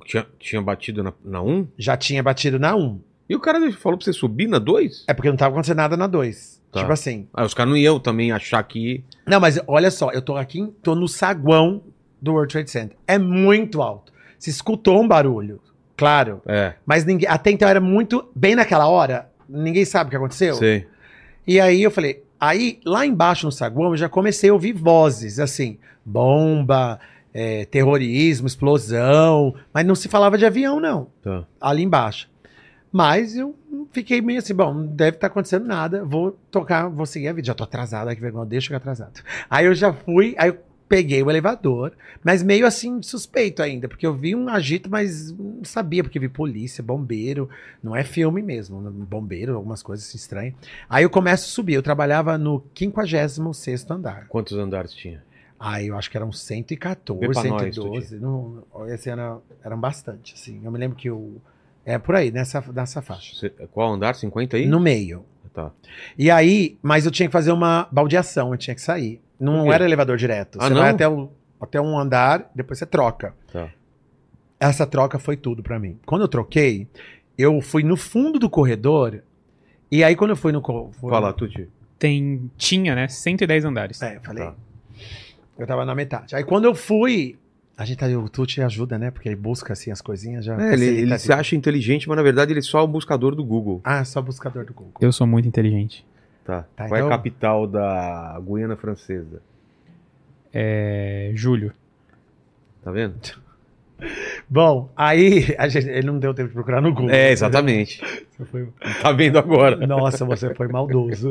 Tinha, 0.05 0.25
tinha 0.39 0.61
batido 0.61 1.03
na, 1.03 1.13
na 1.23 1.41
1? 1.41 1.67
Já 1.77 1.95
tinha 1.97 2.21
batido 2.23 2.57
na 2.59 2.75
um. 2.75 2.99
E 3.29 3.35
o 3.35 3.39
cara 3.39 3.59
falou 3.73 3.97
pra 3.97 4.05
você 4.05 4.13
subir 4.13 4.47
na 4.47 4.57
2? 4.57 5.05
É 5.07 5.13
porque 5.13 5.29
não 5.29 5.37
tava 5.37 5.51
acontecendo 5.51 5.77
nada 5.77 5.95
na 5.95 6.07
dois. 6.07 6.59
Tá. 6.71 6.79
Tipo 6.79 6.91
assim. 6.91 7.27
Ah, 7.33 7.43
os 7.43 7.53
caras 7.53 7.69
não 7.69 7.77
iam 7.77 7.99
também 7.99 8.31
achar 8.31 8.61
que. 8.63 9.03
Não, 9.25 9.39
mas 9.39 9.59
olha 9.67 9.91
só, 9.91 10.11
eu 10.11 10.21
tô 10.21 10.35
aqui, 10.35 10.71
tô 10.81 10.95
no 10.95 11.07
saguão 11.07 11.83
do 12.21 12.33
World 12.33 12.51
Trade 12.51 12.69
Center. 12.69 12.97
É 13.07 13.17
muito 13.17 13.81
alto. 13.81 14.11
Se 14.37 14.49
escutou 14.49 15.01
um 15.01 15.07
barulho, 15.07 15.59
claro. 15.97 16.41
É, 16.45 16.73
Mas 16.85 17.05
ninguém, 17.05 17.27
até 17.29 17.51
então 17.51 17.67
era 17.67 17.79
muito. 17.79 18.29
Bem 18.35 18.55
naquela 18.55 18.87
hora, 18.87 19.29
ninguém 19.47 19.83
sabe 19.85 20.07
o 20.07 20.09
que 20.11 20.15
aconteceu. 20.15 20.55
sei. 20.55 20.87
E 21.45 21.59
aí 21.59 21.81
eu 21.81 21.91
falei, 21.91 22.23
aí 22.39 22.79
lá 22.85 23.05
embaixo 23.05 23.45
no 23.45 23.51
saguão 23.51 23.91
eu 23.91 23.97
já 23.97 24.07
comecei 24.07 24.49
a 24.49 24.53
ouvir 24.53 24.73
vozes, 24.73 25.39
assim, 25.39 25.77
bomba, 26.05 26.99
é, 27.39 27.65
terrorismo, 27.65 28.47
explosão, 28.47 29.55
mas 29.73 29.85
não 29.85 29.95
se 29.95 30.09
falava 30.09 30.37
de 30.37 30.45
avião, 30.45 30.79
não, 30.79 31.07
Tá. 31.21 31.45
ali 31.61 31.83
embaixo. 31.83 32.29
Mas 32.91 33.35
eu 33.37 33.55
fiquei 33.91 34.19
meio 34.19 34.39
assim, 34.39 34.53
bom, 34.53 34.73
não 34.73 34.85
deve 34.87 35.17
estar 35.17 35.27
acontecendo 35.27 35.65
nada, 35.65 36.03
vou 36.03 36.31
tocar, 36.51 36.89
vou 36.89 37.05
seguir 37.05 37.27
a 37.27 37.33
vida. 37.33 37.45
Já 37.47 37.53
tô 37.53 37.63
atrasado, 37.63 38.13
que 38.13 38.19
vergonha, 38.21 38.45
deixa 38.45 38.73
eu 38.73 38.77
atrasado. 38.77 39.21
Aí 39.49 39.65
eu 39.67 39.75
já 39.75 39.93
fui, 39.93 40.33
aí 40.39 40.49
eu 40.49 40.57
peguei 40.87 41.21
o 41.21 41.29
elevador, 41.29 41.91
mas 42.23 42.41
meio 42.41 42.65
assim, 42.65 42.99
suspeito 43.03 43.61
ainda, 43.61 43.87
porque 43.87 44.07
eu 44.07 44.13
vi 44.15 44.35
um 44.35 44.49
agito, 44.49 44.89
mas 44.89 45.31
não 45.31 45.63
sabia, 45.63 46.03
porque 46.03 46.17
vi 46.19 46.27
polícia, 46.27 46.83
bombeiro, 46.83 47.47
não 47.83 47.95
é 47.95 48.03
filme 48.03 48.41
mesmo, 48.41 48.81
bombeiro, 48.91 49.55
algumas 49.55 49.83
coisas 49.83 50.07
assim 50.07 50.17
estranhas. 50.17 50.55
Aí 50.89 51.03
eu 51.03 51.09
começo 51.11 51.45
a 51.45 51.49
subir, 51.49 51.75
eu 51.75 51.83
trabalhava 51.83 52.39
no 52.39 52.59
56º 52.73 53.91
andar. 53.91 54.25
Quantos 54.27 54.57
andares 54.57 54.91
tinha? 54.91 55.23
Aí 55.59 55.87
eu 55.87 55.97
acho 55.97 56.09
que 56.09 56.15
eram 56.15 56.31
114, 56.31 57.19
Vê 57.19 57.33
pra 57.33 57.43
nós, 57.43 57.75
112. 57.75 58.17
Não, 58.19 58.63
esse 58.87 59.09
era, 59.09 59.37
eram 59.63 59.77
bastante, 59.79 60.33
assim. 60.33 60.61
Eu 60.63 60.71
me 60.71 60.77
lembro 60.79 60.95
que 60.97 61.09
eu. 61.09 61.41
É 61.85 61.97
por 61.97 62.15
aí, 62.15 62.31
nessa, 62.31 62.63
nessa 62.73 63.01
faixa. 63.01 63.35
Cê- 63.35 63.49
qual 63.71 63.91
andar? 63.93 64.15
50 64.15 64.55
aí? 64.57 64.65
No 64.65 64.79
meio. 64.79 65.25
Tá. 65.53 65.71
E 66.17 66.29
aí, 66.31 66.77
mas 66.81 67.05
eu 67.05 67.11
tinha 67.11 67.27
que 67.27 67.33
fazer 67.33 67.51
uma 67.51 67.87
baldeação, 67.91 68.51
eu 68.53 68.57
tinha 68.57 68.75
que 68.75 68.81
sair. 68.81 69.19
Não 69.39 69.71
era 69.73 69.83
elevador 69.83 70.15
direto. 70.15 70.59
Ah, 70.61 70.67
você 70.67 70.73
não? 70.73 70.81
vai 70.81 70.91
até, 70.91 71.07
o, 71.09 71.29
até 71.59 71.81
um 71.81 71.97
andar, 71.97 72.49
depois 72.55 72.77
você 72.79 72.85
troca. 72.85 73.33
Tá. 73.51 73.69
Essa 74.59 74.85
troca 74.85 75.17
foi 75.17 75.35
tudo 75.35 75.63
pra 75.63 75.79
mim. 75.79 75.97
Quando 76.05 76.21
eu 76.21 76.27
troquei, 76.27 76.87
eu 77.37 77.59
fui 77.61 77.83
no 77.83 77.97
fundo 77.97 78.37
do 78.37 78.49
corredor. 78.49 79.23
E 79.91 80.03
aí, 80.03 80.15
quando 80.15 80.31
eu 80.31 80.35
fui 80.35 80.51
no. 80.51 80.61
fui- 80.61 81.09
Fala, 81.09 81.33
Tuti. 81.33 81.67
Tem, 81.97 82.49
tinha, 82.55 82.93
né? 82.95 83.07
110 83.07 83.65
andares. 83.65 84.01
É, 84.01 84.17
eu 84.17 84.21
falei. 84.21 84.43
Tá. 84.45 84.55
Eu 85.59 85.67
tava 85.67 85.85
na 85.85 85.93
metade. 85.93 86.35
Aí 86.35 86.43
quando 86.43 86.65
eu 86.65 86.73
fui. 86.73 87.37
A 87.77 87.85
gente 87.85 87.97
tá, 87.97 88.07
o 88.07 88.27
Tuti 88.27 88.61
ajuda, 88.61 88.97
né? 88.97 89.09
Porque 89.11 89.29
ele 89.29 89.35
busca 89.37 89.71
assim 89.73 89.89
as 89.91 90.01
coisinhas 90.01 90.43
já. 90.43 90.59
É, 90.61 90.73
ele, 90.73 90.85
ele 90.85 91.17
se 91.17 91.27
vida. 91.27 91.39
acha 91.39 91.55
inteligente, 91.55 92.07
mas 92.09 92.17
na 92.17 92.23
verdade 92.23 92.51
ele 92.51 92.59
é 92.59 92.63
só 92.63 92.83
o 92.83 92.87
buscador 92.87 93.35
do 93.35 93.43
Google. 93.43 93.79
Ah, 93.83 94.03
só 94.03 94.21
buscador 94.21 94.65
do 94.65 94.73
Google. 94.73 94.93
Eu 94.99 95.11
sou 95.13 95.25
muito 95.27 95.47
inteligente. 95.47 96.05
Tá. 96.43 96.65
Tá, 96.75 96.87
Qual 96.87 96.95
é 96.95 96.99
então- 96.99 97.07
a 97.07 97.11
capital 97.11 97.67
da 97.67 98.41
Guiana 98.45 98.75
Francesa? 98.75 99.41
É. 100.51 101.31
Júlio. 101.35 101.71
Tá 102.83 102.91
vendo? 102.91 103.15
Bom, 104.49 104.89
aí 104.95 105.55
a 105.57 105.67
gente, 105.67 105.87
ele 105.87 106.07
não 106.07 106.17
deu 106.19 106.33
tempo 106.33 106.47
de 106.49 106.53
procurar 106.53 106.81
no 106.81 106.93
Google. 106.93 107.11
É, 107.11 107.31
exatamente. 107.31 108.01
Você 108.37 108.45
foi- 108.45 108.67
tá 109.01 109.11
vendo 109.11 109.37
agora. 109.37 109.75
Nossa, 109.85 110.23
você 110.25 110.53
foi 110.55 110.67
maldoso. 110.69 111.29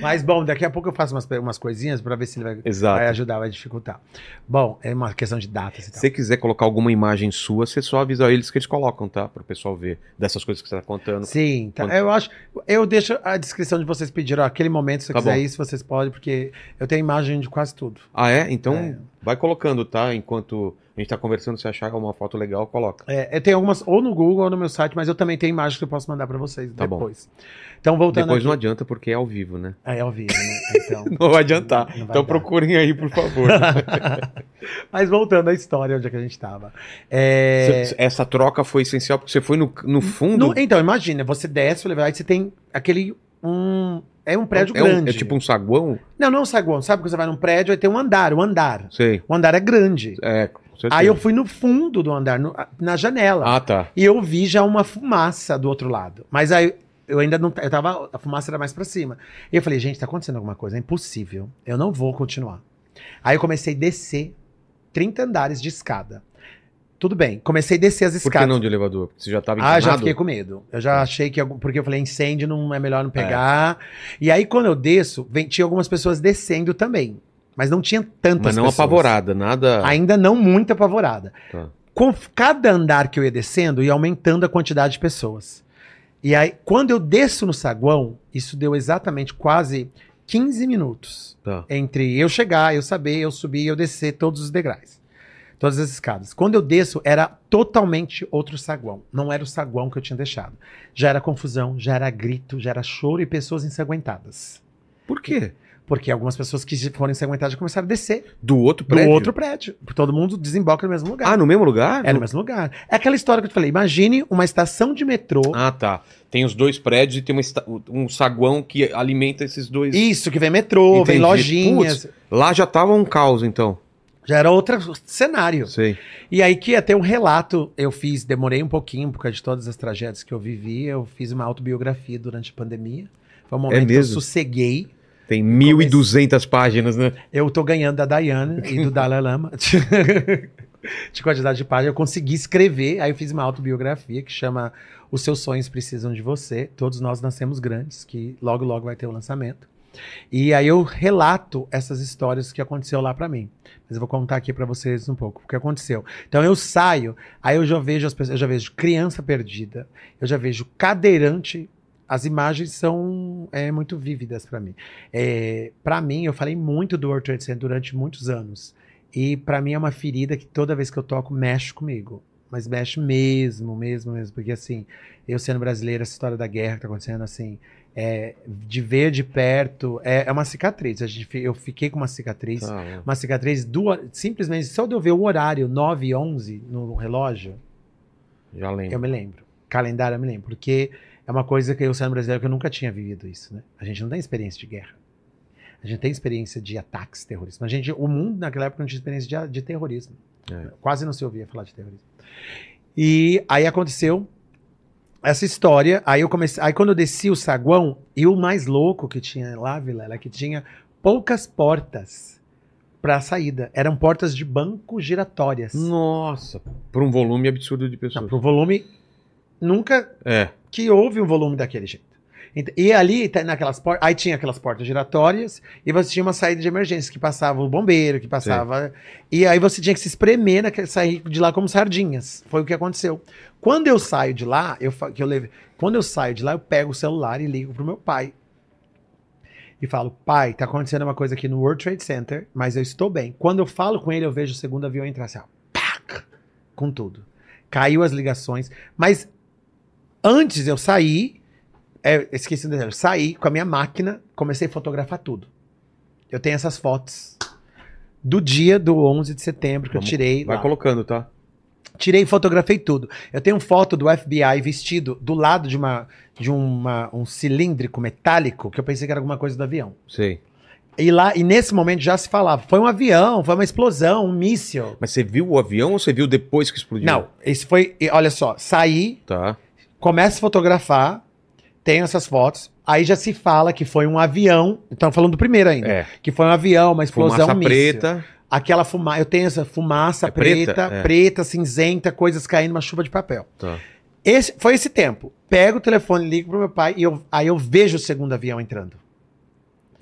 Mas 0.00 0.22
bom, 0.22 0.44
daqui 0.44 0.64
a 0.64 0.70
pouco 0.70 0.88
eu 0.88 0.92
faço 0.92 1.14
umas, 1.14 1.26
umas 1.32 1.58
coisinhas 1.58 2.00
pra 2.00 2.14
ver 2.16 2.26
se 2.26 2.38
ele 2.38 2.44
vai, 2.62 2.72
vai 2.80 3.08
ajudar, 3.08 3.38
vai 3.38 3.50
dificultar. 3.50 4.00
Bom, 4.48 4.78
é 4.82 4.94
uma 4.94 5.12
questão 5.14 5.38
de 5.38 5.48
datas 5.48 5.84
Se 5.86 5.90
você 5.98 6.10
quiser 6.10 6.36
colocar 6.36 6.64
alguma 6.64 6.92
imagem 6.92 7.30
sua, 7.30 7.66
você 7.66 7.82
só 7.82 7.98
avisa 8.00 8.32
eles 8.32 8.50
que 8.50 8.58
eles 8.58 8.66
colocam, 8.66 9.08
tá? 9.08 9.28
Para 9.28 9.42
o 9.42 9.44
pessoal 9.44 9.76
ver 9.76 9.98
dessas 10.18 10.44
coisas 10.44 10.62
que 10.62 10.68
você 10.68 10.76
tá 10.76 10.82
contando. 10.82 11.24
Sim, 11.24 11.72
tá. 11.74 11.84
Quanto- 11.84 11.94
eu 11.94 12.10
acho. 12.10 12.30
Eu 12.66 12.86
deixo 12.86 13.18
a 13.24 13.36
descrição 13.36 13.78
de 13.78 13.84
vocês 13.84 14.10
pediram 14.10 14.44
aquele 14.44 14.68
momento, 14.68 15.00
se 15.00 15.06
você 15.08 15.12
Tá 15.12 15.18
quiser 15.18 15.34
bom. 15.34 15.40
isso, 15.40 15.56
vocês 15.58 15.82
podem, 15.82 16.10
porque 16.12 16.52
eu 16.78 16.86
tenho 16.86 17.00
imagem 17.00 17.40
de 17.40 17.48
quase 17.48 17.74
tudo. 17.74 18.00
Ah, 18.14 18.30
é? 18.30 18.50
Então 18.50 18.74
É. 18.74 18.96
vai 19.22 19.36
colocando, 19.36 19.84
tá? 19.84 20.14
Enquanto 20.14 20.74
a 20.96 21.00
gente 21.00 21.08
tá 21.08 21.16
conversando, 21.16 21.58
se 21.58 21.66
achar 21.66 21.94
uma 21.94 22.12
foto 22.12 22.36
legal, 22.36 22.66
coloca. 22.66 23.04
É, 23.08 23.34
eu 23.36 23.40
tenho 23.40 23.56
algumas, 23.56 23.82
ou 23.86 24.02
no 24.02 24.14
Google 24.14 24.44
ou 24.44 24.50
no 24.50 24.56
meu 24.56 24.68
site, 24.68 24.94
mas 24.94 25.08
eu 25.08 25.14
também 25.14 25.38
tenho 25.38 25.50
imagens 25.50 25.78
que 25.78 25.84
eu 25.84 25.88
posso 25.88 26.10
mandar 26.10 26.26
pra 26.26 26.36
vocês 26.38 26.70
Tá 26.74 26.86
bom. 26.86 26.98
depois. 26.98 27.28
Então, 27.80 27.98
voltando 27.98 28.24
Depois 28.26 28.38
aqui. 28.38 28.46
não 28.46 28.52
adianta 28.52 28.84
porque 28.84 29.10
é 29.10 29.14
ao 29.14 29.26
vivo, 29.26 29.58
né? 29.58 29.74
É, 29.84 29.98
ao 30.00 30.10
vivo, 30.12 30.32
né? 30.32 30.58
Então. 30.84 31.04
Não 31.18 31.30
vai 31.30 31.40
adiantar. 31.40 31.86
Não 31.86 31.92
vai 31.94 32.02
então 32.04 32.22
dar. 32.22 32.24
procurem 32.24 32.76
aí, 32.76 32.94
por 32.94 33.10
favor. 33.10 33.48
Mas 34.92 35.08
voltando 35.10 35.48
à 35.50 35.54
história 35.54 35.96
onde 35.96 36.06
é 36.06 36.10
que 36.10 36.16
a 36.16 36.20
gente 36.20 36.38
tava. 36.38 36.72
É, 37.10 37.92
Essa 37.98 38.24
troca 38.24 38.62
foi 38.62 38.82
essencial 38.82 39.18
porque 39.18 39.32
você 39.32 39.40
foi 39.40 39.56
no, 39.56 39.72
no 39.84 40.00
fundo. 40.00 40.48
no- 40.48 40.54
então, 40.58 40.78
imagina, 40.78 41.24
você 41.24 41.48
desce 41.48 41.88
aí 41.90 42.14
você 42.14 42.22
tem 42.24 42.52
aquele. 42.72 43.16
Um, 43.42 44.02
é 44.24 44.38
um 44.38 44.46
prédio 44.46 44.76
é, 44.76 44.82
um- 44.82 44.86
grande. 44.86 45.10
é 45.10 45.12
tipo 45.12 45.34
um 45.34 45.40
saguão? 45.40 45.98
Não, 46.18 46.30
não 46.30 46.42
um 46.42 46.46
saguão. 46.46 46.80
Sabe 46.80 47.02
que 47.02 47.10
você 47.10 47.16
vai 47.16 47.26
num 47.26 47.36
prédio 47.36 47.72
e 47.72 47.76
tem 47.76 47.90
um 47.90 47.98
andar, 47.98 48.32
o 48.32 48.40
andar. 48.40 48.86
Sei. 48.90 49.22
O 49.26 49.34
andar 49.34 49.54
é 49.54 49.60
grande. 49.60 50.14
É. 50.22 50.48
Aí 50.90 51.06
eu 51.06 51.14
fui 51.14 51.32
no 51.32 51.44
fundo 51.46 52.02
do 52.02 52.12
andar, 52.12 52.38
no- 52.38 52.54
na 52.80 52.96
janela. 52.96 53.56
Ah, 53.56 53.60
tá. 53.60 53.88
E 53.96 54.04
eu 54.04 54.20
vi 54.20 54.46
já 54.46 54.62
uma 54.64 54.82
fumaça 54.84 55.58
do 55.58 55.68
outro 55.68 55.88
lado. 55.88 56.26
Mas 56.30 56.50
aí 56.50 56.74
eu 57.06 57.18
ainda 57.20 57.38
não. 57.38 57.52
Eu 57.62 57.70
tava. 57.70 58.08
A 58.12 58.18
fumaça 58.18 58.50
era 58.50 58.58
mais 58.58 58.72
pra 58.72 58.84
cima. 58.84 59.16
E 59.52 59.56
eu 59.56 59.62
falei, 59.62 59.78
gente, 59.78 59.98
tá 59.98 60.06
acontecendo 60.06 60.36
alguma 60.36 60.54
coisa. 60.56 60.76
É 60.76 60.78
impossível. 60.80 61.48
Eu 61.64 61.76
não 61.76 61.92
vou 61.92 62.12
continuar. 62.14 62.60
Aí 63.22 63.36
eu 63.36 63.40
comecei 63.40 63.74
a 63.74 63.76
descer 63.76 64.34
30 64.92 65.22
andares 65.24 65.60
de 65.62 65.68
escada. 65.68 66.22
Tudo 67.02 67.16
bem. 67.16 67.40
Comecei 67.42 67.76
a 67.76 67.80
descer 67.80 68.04
as 68.04 68.12
Por 68.12 68.18
escadas. 68.18 68.46
que 68.46 68.52
não 68.52 68.60
de 68.60 68.66
elevador? 68.68 69.10
Você 69.18 69.28
já 69.28 69.40
tava 69.42 69.60
Ah, 69.60 69.72
já 69.74 69.78
encanado? 69.80 69.98
fiquei 69.98 70.14
com 70.14 70.22
medo. 70.22 70.62
Eu 70.70 70.80
já 70.80 71.02
achei 71.02 71.28
que. 71.30 71.40
algum- 71.40 71.58
Porque 71.58 71.78
eu 71.80 71.82
falei, 71.84 71.98
incêndio 72.00 72.46
não 72.46 72.72
é 72.72 72.78
melhor 72.78 73.02
não 73.02 73.10
pegar. 73.10 73.76
E 74.20 74.30
aí, 74.30 74.46
quando 74.46 74.66
eu 74.66 74.74
desço, 74.76 75.26
vem- 75.28 75.48
tinha 75.48 75.64
algumas 75.64 75.88
pessoas 75.88 76.20
descendo 76.20 76.72
também. 76.72 77.20
Mas 77.56 77.68
não 77.68 77.80
tinha 77.82 78.06
tantas 78.22 78.46
Mas 78.46 78.56
não 78.56 78.64
pessoas. 78.66 78.78
apavorada, 78.78 79.34
nada... 79.34 79.84
Ainda 79.84 80.16
não 80.16 80.36
muito 80.36 80.72
apavorada. 80.72 81.32
Tá. 81.50 81.66
Com 81.92 82.14
cada 82.34 82.70
andar 82.70 83.08
que 83.08 83.18
eu 83.20 83.24
ia 83.24 83.30
descendo, 83.30 83.82
ia 83.82 83.92
aumentando 83.92 84.46
a 84.46 84.48
quantidade 84.48 84.92
de 84.94 84.98
pessoas. 85.00 85.62
E 86.22 86.34
aí, 86.36 86.54
quando 86.64 86.92
eu 86.92 87.00
desço 87.00 87.44
no 87.44 87.52
saguão, 87.52 88.16
isso 88.32 88.56
deu 88.56 88.76
exatamente 88.76 89.34
quase 89.34 89.90
15 90.24 90.66
minutos 90.68 91.36
Tá. 91.42 91.64
entre 91.68 92.16
eu 92.16 92.28
chegar, 92.28 92.74
eu 92.74 92.80
saber, 92.80 93.18
eu 93.18 93.30
subir 93.32 93.66
eu 93.66 93.74
descer 93.76 94.12
todos 94.12 94.40
os 94.40 94.50
degraus. 94.50 95.01
Todas 95.62 95.78
as 95.78 95.90
escadas. 95.90 96.34
Quando 96.34 96.56
eu 96.56 96.60
desço, 96.60 97.00
era 97.04 97.28
totalmente 97.48 98.26
outro 98.32 98.58
saguão. 98.58 99.02
Não 99.12 99.32
era 99.32 99.44
o 99.44 99.46
saguão 99.46 99.88
que 99.88 99.96
eu 99.96 100.02
tinha 100.02 100.16
deixado. 100.16 100.54
Já 100.92 101.08
era 101.10 101.20
confusão, 101.20 101.76
já 101.78 101.94
era 101.94 102.10
grito, 102.10 102.58
já 102.58 102.70
era 102.70 102.82
choro 102.82 103.22
e 103.22 103.26
pessoas 103.26 103.62
ensanguentadas. 103.64 104.60
Por 105.06 105.22
quê? 105.22 105.52
Porque 105.86 106.10
algumas 106.10 106.36
pessoas 106.36 106.64
que 106.64 106.76
foram 106.90 107.12
ensanguentadas 107.12 107.52
já 107.52 107.58
começaram 107.58 107.84
a 107.84 107.88
descer 107.88 108.34
Do 108.42 108.58
outro 108.58 108.84
do 108.84 108.88
prédio? 108.88 109.12
outro 109.12 109.32
prédio. 109.32 109.74
Todo 109.94 110.12
mundo 110.12 110.36
desemboca 110.36 110.84
no 110.84 110.92
mesmo 110.92 111.08
lugar. 111.10 111.32
Ah, 111.32 111.36
no 111.36 111.46
mesmo 111.46 111.62
lugar? 111.62 112.04
É 112.04 112.12
no 112.12 112.18
mesmo 112.18 112.40
lugar. 112.40 112.72
É 112.90 112.96
aquela 112.96 113.14
história 113.14 113.40
que 113.40 113.46
eu 113.46 113.50
te 113.50 113.54
falei. 113.54 113.68
Imagine 113.70 114.24
uma 114.28 114.44
estação 114.44 114.92
de 114.92 115.04
metrô. 115.04 115.42
Ah, 115.54 115.70
tá. 115.70 116.02
Tem 116.28 116.44
os 116.44 116.54
dois 116.56 116.76
prédios 116.76 117.18
e 117.18 117.22
tem 117.22 117.38
esta- 117.38 117.64
um 117.88 118.08
saguão 118.08 118.64
que 118.64 118.92
alimenta 118.92 119.44
esses 119.44 119.68
dois. 119.68 119.94
Isso, 119.94 120.28
que 120.28 120.40
vem 120.40 120.50
metrô, 120.50 120.96
Entendi. 121.02 121.12
vem 121.12 121.20
lojinhas. 121.20 122.08
Lá 122.28 122.52
já 122.52 122.66
tava 122.66 122.92
um 122.92 123.04
caos, 123.04 123.44
então. 123.44 123.78
Já 124.24 124.38
era 124.38 124.50
outro 124.50 124.78
cenário. 125.04 125.66
Sei. 125.66 125.98
E 126.30 126.42
aí 126.42 126.54
que 126.56 126.80
ter 126.80 126.94
um 126.94 127.00
relato, 127.00 127.72
eu 127.76 127.90
fiz, 127.90 128.24
demorei 128.24 128.62
um 128.62 128.68
pouquinho 128.68 129.10
por 129.10 129.20
causa 129.20 129.34
de 129.34 129.42
todas 129.42 129.66
as 129.66 129.76
tragédias 129.76 130.22
que 130.22 130.32
eu 130.32 130.38
vivi, 130.38 130.84
eu 130.84 131.06
fiz 131.16 131.32
uma 131.32 131.44
autobiografia 131.44 132.18
durante 132.18 132.52
a 132.52 132.54
pandemia. 132.54 133.06
Foi 133.48 133.58
um 133.58 133.62
momento 133.62 133.86
que 133.86 133.94
eu 133.94 134.04
sosseguei. 134.04 134.88
Tem 135.28 135.44
1.200 135.44 136.48
páginas, 136.48 136.96
né? 136.96 137.12
Eu 137.32 137.50
tô 137.50 137.64
ganhando 137.64 137.96
da 137.96 138.06
Diana 138.20 138.62
e 138.64 138.84
do 138.84 138.90
Dalai 138.90 139.20
Lama. 139.20 139.52
de 141.12 141.22
quantidade 141.22 141.58
de 141.58 141.64
páginas, 141.64 141.88
eu 141.88 141.94
consegui 141.94 142.34
escrever, 142.34 143.00
aí 143.00 143.10
eu 143.10 143.14
fiz 143.14 143.32
uma 143.32 143.42
autobiografia 143.42 144.22
que 144.22 144.32
chama 144.32 144.72
Os 145.10 145.22
Seus 145.22 145.40
Sonhos 145.40 145.68
Precisam 145.68 146.12
de 146.12 146.22
Você. 146.22 146.70
Todos 146.76 147.00
nós 147.00 147.20
nascemos 147.20 147.58
grandes, 147.58 148.04
que 148.04 148.36
logo, 148.40 148.64
logo 148.64 148.86
vai 148.86 148.96
ter 148.96 149.06
o 149.06 149.12
lançamento. 149.12 149.68
E 150.30 150.54
aí 150.54 150.66
eu 150.66 150.82
relato 150.82 151.68
essas 151.70 152.00
histórias 152.00 152.52
que 152.52 152.62
aconteceu 152.62 153.00
lá 153.00 153.12
pra 153.12 153.28
mim. 153.28 153.48
Mas 153.92 153.96
eu 153.96 154.00
vou 154.00 154.08
contar 154.08 154.36
aqui 154.36 154.54
pra 154.54 154.64
vocês 154.64 155.06
um 155.06 155.14
pouco 155.14 155.42
o 155.44 155.46
que 155.46 155.54
aconteceu. 155.54 156.02
Então 156.26 156.42
eu 156.42 156.56
saio, 156.56 157.14
aí 157.42 157.56
eu 157.56 157.66
já 157.66 157.78
vejo 157.78 158.06
as 158.06 158.14
pessoas, 158.14 158.30
eu 158.30 158.38
já 158.38 158.46
vejo 158.46 158.72
criança 158.72 159.22
perdida, 159.22 159.86
eu 160.18 160.26
já 160.26 160.38
vejo 160.38 160.64
cadeirante. 160.78 161.68
As 162.08 162.24
imagens 162.24 162.72
são 162.72 163.50
é, 163.52 163.70
muito 163.70 163.98
vívidas 163.98 164.46
pra 164.46 164.58
mim. 164.58 164.74
É, 165.12 165.72
para 165.84 166.00
mim, 166.00 166.24
eu 166.24 166.32
falei 166.32 166.56
muito 166.56 166.96
do 166.96 167.08
World 167.08 167.24
Trade 167.24 167.44
Center 167.44 167.60
durante 167.60 167.94
muitos 167.94 168.30
anos. 168.30 168.74
E 169.14 169.36
pra 169.36 169.60
mim 169.60 169.74
é 169.74 169.78
uma 169.78 169.92
ferida 169.92 170.38
que 170.38 170.46
toda 170.46 170.74
vez 170.74 170.90
que 170.90 170.98
eu 170.98 171.02
toco 171.02 171.34
mexe 171.34 171.70
comigo. 171.74 172.22
Mas 172.50 172.66
mexe 172.66 172.98
mesmo, 172.98 173.76
mesmo, 173.76 174.12
mesmo. 174.12 174.34
Porque 174.34 174.52
assim, 174.52 174.86
eu 175.28 175.38
sendo 175.38 175.60
brasileiro, 175.60 176.02
essa 176.02 176.12
história 176.12 176.36
da 176.36 176.46
guerra 176.46 176.76
que 176.76 176.82
tá 176.82 176.88
acontecendo, 176.88 177.22
assim, 177.24 177.58
é, 177.94 178.34
de 178.46 178.80
ver 178.80 179.10
de 179.10 179.22
perto, 179.22 180.00
é, 180.02 180.24
é 180.26 180.32
uma 180.32 180.44
cicatriz. 180.44 181.02
A 181.02 181.06
gente, 181.06 181.28
eu 181.36 181.54
fiquei 181.54 181.90
com 181.90 181.98
uma 181.98 182.08
cicatriz. 182.08 182.60
Tá, 182.60 182.82
é. 182.82 183.00
Uma 183.00 183.14
cicatriz 183.14 183.64
do, 183.64 183.84
simplesmente 184.12 184.66
só 184.66 184.86
de 184.86 184.94
eu 184.94 185.00
ver 185.00 185.12
o 185.12 185.22
horário 185.22 185.68
9 185.68 186.06
e 186.06 186.14
11 186.14 186.62
no 186.68 186.94
relógio, 186.94 187.54
Já 188.56 188.70
lembro. 188.70 188.94
eu 188.94 188.98
me 188.98 189.08
lembro. 189.08 189.44
Calendário 189.68 190.16
eu 190.16 190.20
me 190.20 190.26
lembro. 190.26 190.48
Porque 190.48 190.90
é 191.26 191.30
uma 191.30 191.44
coisa 191.44 191.74
que 191.74 191.84
eu 191.84 191.92
sendo 191.92 192.10
brasileiro 192.10 192.40
que 192.40 192.46
eu 192.46 192.50
nunca 192.50 192.70
tinha 192.70 192.90
vivido 192.90 193.26
isso, 193.28 193.54
né? 193.54 193.62
A 193.78 193.84
gente 193.84 194.02
não 194.02 194.08
tem 194.08 194.18
experiência 194.18 194.58
de 194.58 194.66
guerra. 194.66 194.94
A 195.82 195.86
gente 195.86 195.98
tem 195.98 196.10
experiência 196.10 196.60
de 196.60 196.78
ataques 196.78 197.24
terroristas. 197.24 197.58
Mas 197.60 197.72
a 197.72 197.76
gente, 197.76 197.92
o 197.92 198.06
mundo 198.06 198.38
naquela 198.38 198.66
época 198.66 198.82
não 198.82 198.86
tinha 198.86 198.98
experiência 198.98 199.46
de, 199.46 199.52
de 199.52 199.62
terrorismo. 199.62 200.14
É. 200.50 200.70
Quase 200.80 201.04
não 201.04 201.12
se 201.12 201.24
ouvia 201.24 201.46
falar 201.46 201.64
de 201.64 201.74
terrorismo. 201.74 202.06
E 202.96 203.44
aí 203.48 203.66
aconteceu 203.66 204.26
essa 205.22 205.44
história. 205.44 206.02
Aí 206.04 206.20
eu 206.22 206.28
comecei. 206.28 206.62
Aí 206.62 206.72
quando 206.72 206.90
eu 206.90 206.94
desci 206.94 207.30
o 207.30 207.36
saguão, 207.36 207.98
e 208.16 208.26
o 208.26 208.36
mais 208.36 208.66
louco 208.66 209.08
que 209.08 209.20
tinha 209.20 209.58
lá, 209.58 209.78
Vilela, 209.78 210.14
é 210.14 210.18
que 210.18 210.28
tinha 210.28 210.64
poucas 211.02 211.46
portas 211.46 212.40
para 213.00 213.20
saída. 213.20 213.70
Eram 213.74 213.96
portas 213.96 214.34
de 214.34 214.44
banco 214.44 215.00
giratórias. 215.00 215.74
Nossa, 215.74 216.60
por 216.90 217.02
um 217.02 217.10
volume 217.10 217.48
absurdo 217.48 217.88
de 217.88 217.96
pessoas. 217.96 218.26
pro 218.26 218.40
volume. 218.40 218.84
Nunca 219.60 220.10
É. 220.24 220.48
que 220.70 220.90
houve 220.90 221.20
um 221.20 221.26
volume 221.26 221.56
daquele 221.56 221.86
jeito. 221.86 222.11
E 222.76 222.92
ali, 222.92 223.30
tá 223.30 223.42
naquelas 223.42 223.80
portas, 223.80 224.06
aí 224.06 224.14
tinha 224.14 224.34
aquelas 224.34 224.58
portas 224.58 224.86
giratórias 224.86 225.62
e 225.86 225.92
você 225.92 226.10
tinha 226.10 226.22
uma 226.22 226.34
saída 226.34 226.60
de 226.60 226.68
emergência 226.68 227.10
que 227.10 227.18
passava 227.18 227.62
o 227.62 227.68
bombeiro, 227.68 228.20
que 228.20 228.28
passava. 228.28 228.92
E 229.30 229.46
aí 229.46 229.58
você 229.58 229.80
tinha 229.80 229.94
que 229.94 230.00
se 230.00 230.08
espremer, 230.08 230.62
naquele, 230.62 230.86
sair 230.86 231.22
de 231.22 231.40
lá 231.40 231.50
como 231.50 231.66
sardinhas. 231.66 232.44
Foi 232.48 232.60
o 232.60 232.64
que 232.64 232.74
aconteceu. 232.74 233.22
Quando 233.58 233.86
eu 233.86 233.98
saio 233.98 234.34
de 234.34 234.44
lá, 234.44 234.76
eu, 234.80 234.92
que 235.14 235.22
eu 235.22 235.26
levei, 235.26 235.48
quando 235.78 235.94
eu 235.94 236.02
saio 236.02 236.34
de 236.34 236.42
lá, 236.42 236.52
eu 236.52 236.58
pego 236.58 236.90
o 236.90 236.94
celular 236.94 237.40
e 237.40 237.46
ligo 237.46 237.72
pro 237.72 237.84
meu 237.84 237.96
pai. 237.96 238.34
E 239.80 239.86
falo, 239.86 240.10
pai, 240.24 240.52
tá 240.52 240.66
acontecendo 240.66 241.02
uma 241.02 241.14
coisa 241.14 241.34
aqui 241.34 241.48
no 241.48 241.58
World 241.58 241.82
Trade 241.82 242.04
Center, 242.04 242.46
mas 242.54 242.76
eu 242.76 242.82
estou 242.82 243.08
bem. 243.10 243.34
Quando 243.36 243.58
eu 243.58 243.66
falo 243.66 244.00
com 244.00 244.12
ele, 244.12 244.24
eu 244.24 244.30
vejo 244.30 244.52
o 244.52 244.56
segundo 244.56 244.86
avião 244.86 245.04
entrar 245.04 245.24
assim, 245.24 245.38
ó, 245.38 245.44
pac, 245.72 246.22
com 246.76 246.90
tudo. 246.90 247.24
Caiu 247.68 248.02
as 248.02 248.12
ligações, 248.12 248.70
mas 248.96 249.28
antes 250.22 250.68
eu 250.68 250.76
saí, 250.76 251.41
é, 252.02 252.28
esqueci 252.32 252.68
dizer, 252.68 252.84
eu 252.86 252.92
saí 252.92 253.34
com 253.34 253.48
a 253.48 253.50
minha 253.50 253.64
máquina, 253.64 254.20
comecei 254.34 254.66
a 254.68 254.70
fotografar 254.70 255.18
tudo. 255.18 255.46
Eu 256.30 256.40
tenho 256.40 256.54
essas 256.54 256.78
fotos 256.78 257.36
do 258.22 258.40
dia 258.40 258.78
do 258.78 258.96
11 259.04 259.34
de 259.34 259.42
setembro 259.42 259.90
que 259.90 259.94
Vamos- 259.94 260.06
eu 260.08 260.10
tirei. 260.10 260.44
Vai 260.44 260.56
lá. 260.56 260.62
colocando, 260.62 261.04
tá? 261.04 261.28
Tirei 261.98 262.22
e 262.22 262.26
fotografei 262.26 262.78
tudo. 262.78 263.08
Eu 263.32 263.40
tenho 263.40 263.60
foto 263.60 263.96
do 263.96 264.06
FBI 264.08 264.60
vestido 264.62 265.16
do 265.20 265.34
lado 265.34 265.68
de 265.68 265.76
uma 265.76 266.08
de 266.38 266.50
uma, 266.50 267.10
um 267.14 267.26
cilíndrico 267.26 268.00
metálico 268.00 268.70
que 268.70 268.80
eu 268.80 268.84
pensei 268.84 269.06
que 269.06 269.12
era 269.12 269.20
alguma 269.20 269.36
coisa 269.36 269.54
do 269.56 269.62
avião. 269.62 269.94
Sei. 270.08 270.40
E 270.96 271.10
lá 271.10 271.36
e 271.36 271.44
nesse 271.44 271.74
momento 271.74 272.00
já 272.00 272.16
se 272.16 272.28
falava, 272.28 272.62
foi 272.66 272.78
um 272.78 272.86
avião, 272.86 273.44
foi 273.44 273.54
uma 273.54 273.62
explosão, 273.64 274.24
um 274.26 274.32
míssil. 274.32 274.96
Mas 274.98 275.10
você 275.10 275.22
viu 275.22 275.46
o 275.50 275.58
avião 275.58 275.92
ou 275.92 275.98
você 275.98 276.12
viu 276.12 276.26
depois 276.26 276.70
que 276.70 276.78
explodiu? 276.78 277.06
Não, 277.06 277.28
esse 277.44 277.66
foi, 277.66 277.94
olha 278.10 278.30
só, 278.30 278.54
saí, 278.56 279.20
Tá. 279.26 279.56
começa 280.00 280.38
a 280.38 280.40
fotografar, 280.40 281.22
tenho 281.84 282.04
essas 282.04 282.26
fotos, 282.26 282.70
aí 282.86 283.04
já 283.04 283.16
se 283.16 283.32
fala 283.32 283.72
que 283.72 283.84
foi 283.84 284.06
um 284.06 284.18
avião, 284.18 284.78
estamos 284.90 285.14
falando 285.14 285.32
do 285.32 285.38
primeiro 285.38 285.68
ainda, 285.70 285.88
É. 285.88 286.06
que 286.22 286.30
foi 286.30 286.46
um 286.46 286.50
avião, 286.50 286.92
uma 286.92 287.04
explosão, 287.04 287.38
Fumaça 287.46 287.54
um 287.56 287.60
preta. 287.60 288.24
Aquela 288.50 288.84
fumaça, 288.84 289.18
eu 289.20 289.24
tenho 289.24 289.46
essa 289.46 289.64
fumaça 289.64 290.26
É 290.26 290.30
preta? 290.30 290.74
preta, 290.74 290.94
É. 290.94 291.02
preta, 291.02 291.42
cinzenta, 291.44 292.12
coisas 292.12 292.46
caindo, 292.46 292.72
uma 292.72 292.82
chuva 292.82 293.02
de 293.02 293.08
papel. 293.10 293.46
Tá. 293.58 293.78
Esse, 294.24 294.54
foi 294.58 294.74
esse 294.74 294.88
tempo. 294.90 295.32
Pego 295.48 295.78
o 295.78 295.80
telefone, 295.80 296.28
ligo 296.28 296.50
pro 296.50 296.58
meu 296.58 296.68
pai 296.68 296.94
e 296.96 297.02
eu, 297.02 297.22
aí 297.32 297.46
eu 297.46 297.56
vejo 297.58 297.96
o 297.96 298.00
segundo 298.00 298.32
avião 298.34 298.60
entrando. 298.60 298.96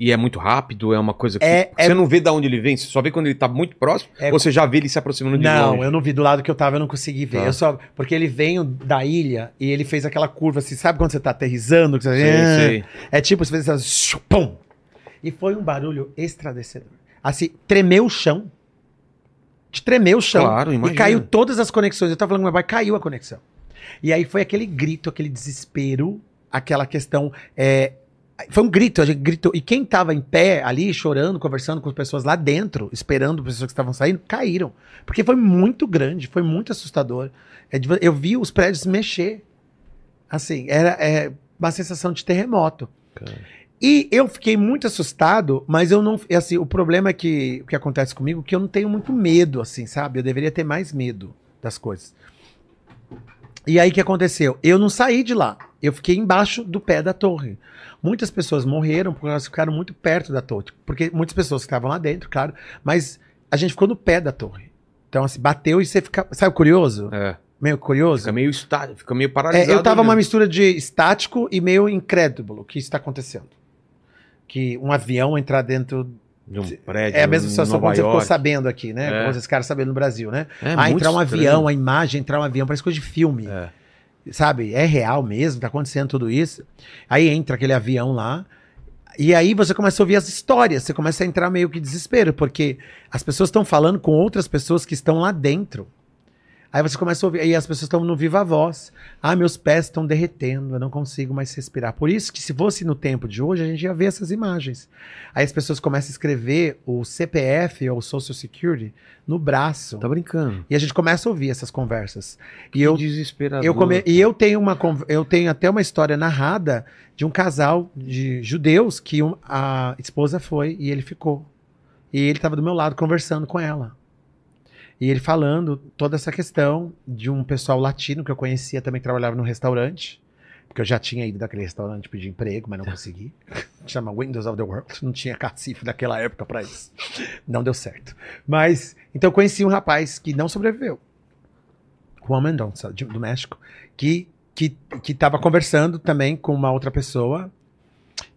E 0.03 0.11
é 0.11 0.17
muito 0.17 0.39
rápido, 0.39 0.95
é 0.95 0.99
uma 0.99 1.13
coisa 1.13 1.39
que. 1.39 1.45
É- 1.45 1.71
é- 1.77 1.85
Você 1.85 1.93
não 1.93 2.07
vê 2.07 2.21
de 2.21 2.31
onde 2.31 2.47
ele 2.47 2.59
vem, 2.59 2.75
você 2.75 2.87
só 2.87 3.03
vê 3.03 3.11
quando 3.11 3.27
ele 3.27 3.35
tá 3.35 3.47
muito 3.47 3.77
próximo, 3.77 4.11
É- 4.19 4.33
ou 4.33 4.39
você 4.39 4.51
já 4.51 4.65
vê 4.65 4.79
ele 4.79 4.89
se 4.89 4.99
aproximando 4.99 5.37
de 5.37 5.45
não, 5.45 5.73
longe. 5.73 5.83
eu 5.85 5.91
não 5.91 6.01
vi 6.01 6.15
do 6.15 6.23
lado 6.23 6.43
que 6.43 6.51
eu 6.51 6.55
tava, 6.55 6.77
eu 6.77 6.81
não 6.81 6.89
consegui 6.89 7.27
ver. 7.27 7.41
Tá. 7.41 7.45
Eu 7.45 7.53
só, 7.53 7.79
porque 7.95 8.15
ele 8.15 8.27
veio 8.27 8.65
da 8.65 9.05
ilha 9.05 9.53
e 9.61 9.71
ele 9.71 9.85
fez 9.85 10.07
aquela 10.07 10.27
curva 10.27 10.61
assim, 10.61 10.75
sabe 10.75 10.97
quando 10.97 11.11
você 11.13 11.21
tá 11.21 11.31
aterrizando? 11.33 11.99
Que 11.99 12.05
você, 12.05 12.17
Sei, 12.19 12.31
Ah, 12.31 12.57
sei. 12.57 12.85
É 13.13 13.21
tipo, 13.21 13.45
você 13.45 13.51
fez 13.51 13.69
assim, 13.69 14.19
pum! 14.27 14.57
E 15.23 15.31
foi 15.31 15.55
um 15.55 15.63
barulho 15.63 16.11
extradecedor. 16.17 16.89
Assim, 17.23 17.51
tremeu 17.69 18.07
o 18.07 18.09
chão. 18.09 18.51
De 19.71 19.83
tremer 19.83 20.17
o 20.17 20.21
chão. 20.23 20.45
Claro, 20.47 20.73
e 20.73 20.77
imagina. 20.77 20.97
caiu 20.99 21.21
todas 21.21 21.59
as 21.59 21.71
conexões. 21.71 22.11
Eu 22.11 22.17
tava 22.17 22.31
falando 22.31 22.41
com 22.41 22.45
meu 22.47 22.53
pai, 22.55 22.63
caiu 22.63 22.97
a 22.97 23.01
conexão. 23.01 23.39
E 24.03 24.13
aí 24.15 24.25
foi 24.25 24.41
aquele 24.41 24.65
grito, 24.67 25.11
aquele 25.11 25.29
desespero, 25.29 26.21
aquela 26.51 26.87
questão. 26.87 27.31
é, 27.57 27.93
foi 28.49 28.63
um 28.63 28.71
grito, 28.71 29.03
a 29.03 29.05
gente 29.05 29.19
gritou. 29.19 29.53
E 29.55 29.61
quem 29.61 29.85
tava 29.85 30.15
em 30.15 30.21
pé 30.21 30.63
ali, 30.63 30.93
chorando, 30.95 31.39
conversando 31.39 31.81
com 31.81 31.89
as 31.89 31.95
pessoas 31.95 32.25
lá 32.25 32.37
dentro, 32.37 32.89
esperando 32.93 33.41
as 33.41 33.47
pessoas 33.47 33.67
que 33.69 33.73
estavam 33.73 33.93
saindo, 33.93 34.21
caíram. 34.27 34.73
Porque 35.05 35.25
foi 35.25 35.37
muito 35.37 35.87
grande, 35.87 36.27
foi 36.27 36.43
muito 36.43 36.73
assustador. 36.73 37.31
É 37.73 37.81
Eu 38.01 38.15
vi 38.15 38.37
os 38.37 38.51
prédios 38.51 38.87
mexer. 38.87 39.45
Assim, 40.29 40.67
era 40.69 40.91
é, 41.01 41.33
uma 41.59 41.71
sensação 41.71 42.13
de 42.13 42.25
terremoto. 42.25 42.89
E 43.83 44.09
eu 44.13 44.29
fiquei 44.29 44.57
muito 44.57 44.87
assustado, 44.87 45.65
mas 45.67 45.91
eu 45.91 46.03
não. 46.03 46.21
Assim, 46.37 46.59
o 46.59 46.67
problema 46.67 47.09
é 47.11 47.13
que 47.13 47.61
o 47.63 47.67
que 47.67 47.75
acontece 47.75 48.15
comigo 48.15 48.41
é 48.41 48.49
que 48.49 48.55
eu 48.55 48.61
não 48.61 48.69
tenho 48.69 48.89
muito 48.89 49.13
medo, 49.13 49.61
assim, 49.61 49.87
sabe? 49.87 50.19
Eu 50.19 50.23
deveria 50.23 50.51
ter 50.51 50.65
mais 50.65 50.93
medo 50.93 51.35
das 51.63 51.79
coisas. 51.79 52.15
E 53.67 53.79
aí 53.79 53.91
o 53.91 53.93
que 53.93 54.01
aconteceu? 54.01 54.59
Eu 54.63 54.79
não 54.79 54.89
saí 54.89 55.23
de 55.23 55.35
lá. 55.35 55.57
Eu 55.83 55.93
fiquei 55.93 56.17
embaixo 56.17 56.63
do 56.63 56.81
pé 56.81 57.03
da 57.03 57.13
torre. 57.13 57.59
Muitas 58.03 58.31
pessoas 58.31 58.65
morreram 58.65 59.13
porque 59.13 59.29
elas 59.29 59.45
ficaram 59.45 59.73
muito 59.73 59.93
perto 59.93 60.33
da 60.33 60.41
torre. 60.41 60.67
Porque 60.87 61.11
muitas 61.13 61.35
pessoas 61.35 61.63
que 61.63 61.67
estavam 61.67 61.91
lá 61.91 61.99
dentro, 61.99 62.29
claro, 62.31 62.55
mas 62.83 63.21
a 63.51 63.57
gente 63.57 63.71
ficou 63.71 63.87
no 63.89 63.97
pé 63.97 64.21
da 64.21 64.33
torre. 64.33 64.71
Então, 65.09 65.25
assim, 65.25 65.41
bateu 65.41 65.81
e 65.81 65.87
você 65.87 66.01
fica. 66.01 66.27
Sabe 66.33 66.55
curioso? 66.55 67.11
É. 67.13 67.37
Meio 67.61 67.77
curioso? 67.77 68.23
Fica 68.23 68.33
meio 68.33 68.49
estático, 68.49 68.99
fica 69.01 69.15
meio 69.15 69.29
É, 69.29 69.33
paralisado. 69.33 69.73
eu 69.73 69.83
tava 69.83 70.01
uma 70.01 70.13
mesmo. 70.15 70.17
mistura 70.19 70.49
de 70.49 70.63
estático 70.63 71.47
e 71.53 71.61
meio 71.61 71.89
incrédulo 71.89 72.65
que 72.65 72.79
isso 72.79 72.87
está 72.87 72.97
acontecendo. 72.97 73.49
Que 74.49 74.79
um 74.79 74.91
avião 74.91 75.37
entrar 75.37 75.61
dentro. 75.63 76.11
de 76.49 76.59
um 76.59 76.65
prédio. 76.79 77.19
É 77.19 77.23
a 77.23 77.27
mesma 77.27 77.49
situação 77.51 77.75
Nova 77.75 77.87
quando 77.89 77.97
você 77.97 78.03
ficou 78.03 78.21
sabendo 78.23 78.67
aqui, 78.69 78.93
né? 78.95 79.09
É. 79.09 79.19
Como 79.21 79.31
esses 79.31 79.47
caras 79.47 79.67
sabendo 79.67 79.89
no 79.89 79.95
Brasil, 79.95 80.31
né? 80.31 80.47
É 80.63 80.75
ah, 80.77 80.91
entrar 80.91 81.11
um 81.13 81.21
estranho. 81.23 81.43
avião, 81.43 81.69
a 81.69 81.73
imagem, 81.73 82.21
entrar 82.21 82.41
um 82.41 82.43
avião, 82.43 82.67
parece 82.67 82.83
coisa 82.83 82.99
de 82.99 83.05
filme. 83.05 83.47
É. 83.47 83.69
Sabe? 84.31 84.75
É 84.75 84.85
real 84.85 85.23
mesmo, 85.23 85.61
tá 85.61 85.67
acontecendo 85.67 86.09
tudo 86.09 86.31
isso. 86.31 86.63
Aí 87.09 87.29
entra 87.29 87.57
aquele 87.57 87.73
avião 87.73 88.13
lá. 88.13 88.45
E 89.19 89.35
aí 89.35 89.55
você 89.55 89.75
começa 89.75 90.01
a 90.01 90.05
ouvir 90.05 90.17
as 90.17 90.29
histórias, 90.29 90.85
você 90.85 90.95
começa 90.95 91.25
a 91.25 91.27
entrar 91.27 91.51
meio 91.51 91.69
que 91.69 91.81
desespero, 91.81 92.33
porque 92.33 92.79
as 93.11 93.23
pessoas 93.23 93.49
estão 93.49 93.65
falando 93.65 93.99
com 93.99 94.13
outras 94.13 94.47
pessoas 94.47 94.87
que 94.87 94.95
estão 94.95 95.19
lá 95.19 95.33
dentro. 95.33 95.87
Aí 96.73 96.83
você 96.85 96.97
começa 96.97 97.25
a 97.25 97.29
ouvir, 97.29 97.41
aí 97.41 97.53
as 97.55 97.67
pessoas 97.67 97.83
estão 97.83 98.05
no 98.05 98.15
viva 98.15 98.45
voz. 98.45 98.93
Ah, 99.21 99.35
meus 99.35 99.57
pés 99.57 99.87
estão 99.87 100.07
derretendo, 100.07 100.77
eu 100.77 100.79
não 100.79 100.89
consigo 100.89 101.35
mais 101.35 101.53
respirar. 101.53 101.93
Por 101.95 102.09
isso 102.09 102.33
que 102.33 102.41
se 102.41 102.55
fosse 102.55 102.85
no 102.85 102.95
tempo 102.95 103.27
de 103.27 103.43
hoje, 103.43 103.65
a 103.65 103.67
gente 103.67 103.83
ia 103.83 103.93
ver 103.93 104.05
essas 104.05 104.31
imagens. 104.31 104.89
Aí 105.35 105.45
as 105.45 105.51
pessoas 105.51 105.81
começam 105.81 106.11
a 106.11 106.13
escrever 106.13 106.79
o 106.87 107.05
CPF 107.05 107.91
ou 107.91 107.99
o 107.99 108.03
Social 108.03 108.35
Security 108.35 108.95
no 109.27 109.37
braço. 109.37 109.99
Tá 109.99 110.09
brincando. 110.09 110.65
E 110.71 110.77
a 110.77 110.79
gente 110.79 110.95
começa 110.95 111.29
a 111.29 111.31
ouvir 111.31 111.51
essas 111.51 111.73
conversas. 111.73 112.39
E 112.69 112.71
Que 112.71 112.83
eu 112.83 112.97
desesperador. 112.97 113.65
eu 113.67 113.75
come... 113.75 114.03
E 114.07 114.21
eu 114.21 114.33
tenho, 114.33 114.61
uma, 114.61 114.79
eu 115.09 115.25
tenho 115.25 115.51
até 115.51 115.69
uma 115.69 115.81
história 115.81 116.17
narrada 116.17 116.87
de 117.17 117.25
um 117.25 117.31
casal 117.31 117.91
de 117.97 118.45
judeus 118.45 119.01
que 119.01 119.23
um- 119.25 119.35
a 119.43 119.97
esposa 119.99 120.39
foi 120.39 120.77
e 120.79 120.89
ele 120.89 121.03
ficou. 121.03 121.45
E 122.13 122.21
ele 122.21 122.39
estava 122.39 122.55
do 122.55 122.63
meu 122.63 122.75
lado 122.75 122.95
conversando 122.95 123.45
com 123.47 123.59
ela. 123.59 123.99
E 125.01 125.09
ele 125.09 125.21
falando 125.21 125.79
toda 125.97 126.17
essa 126.17 126.31
questão 126.31 126.93
de 127.09 127.31
um 127.31 127.43
pessoal 127.43 127.81
latino 127.81 128.23
que 128.23 128.31
eu 128.31 128.37
conhecia 128.37 128.83
também 128.83 129.01
que 129.01 129.05
trabalhava 129.05 129.35
no 129.35 129.43
restaurante. 129.43 130.21
Porque 130.69 130.83
eu 130.83 130.85
já 130.85 131.01
tinha 131.01 131.27
ido 131.27 131.39
daquele 131.39 131.63
restaurante 131.63 132.09
pedir 132.09 132.29
emprego, 132.29 132.71
mas 132.71 132.79
não 132.79 132.85
consegui. 132.85 133.33
Chama 133.87 134.13
Windows 134.13 134.47
of 134.47 134.57
the 134.57 134.63
World. 134.63 134.87
Não 135.03 135.11
tinha 135.11 135.35
cacife 135.35 135.85
naquela 135.85 136.21
época 136.21 136.45
para 136.45 136.63
isso. 136.63 136.93
Não 137.49 137.63
deu 137.63 137.75
certo. 137.75 138.15
Mas, 138.47 138.95
então 139.13 139.29
eu 139.29 139.33
conheci 139.33 139.65
um 139.65 139.69
rapaz 139.69 140.19
que 140.19 140.33
não 140.33 140.49
sobreviveu. 140.49 141.01
Juan 142.25 142.43
Mendonça, 142.43 142.93
do 142.93 143.19
México, 143.19 143.59
que 143.97 144.29
que 144.55 144.77
que 145.03 145.13
estava 145.13 145.39
conversando 145.39 145.99
também 145.99 146.37
com 146.37 146.55
uma 146.55 146.71
outra 146.71 146.91
pessoa. 146.91 147.51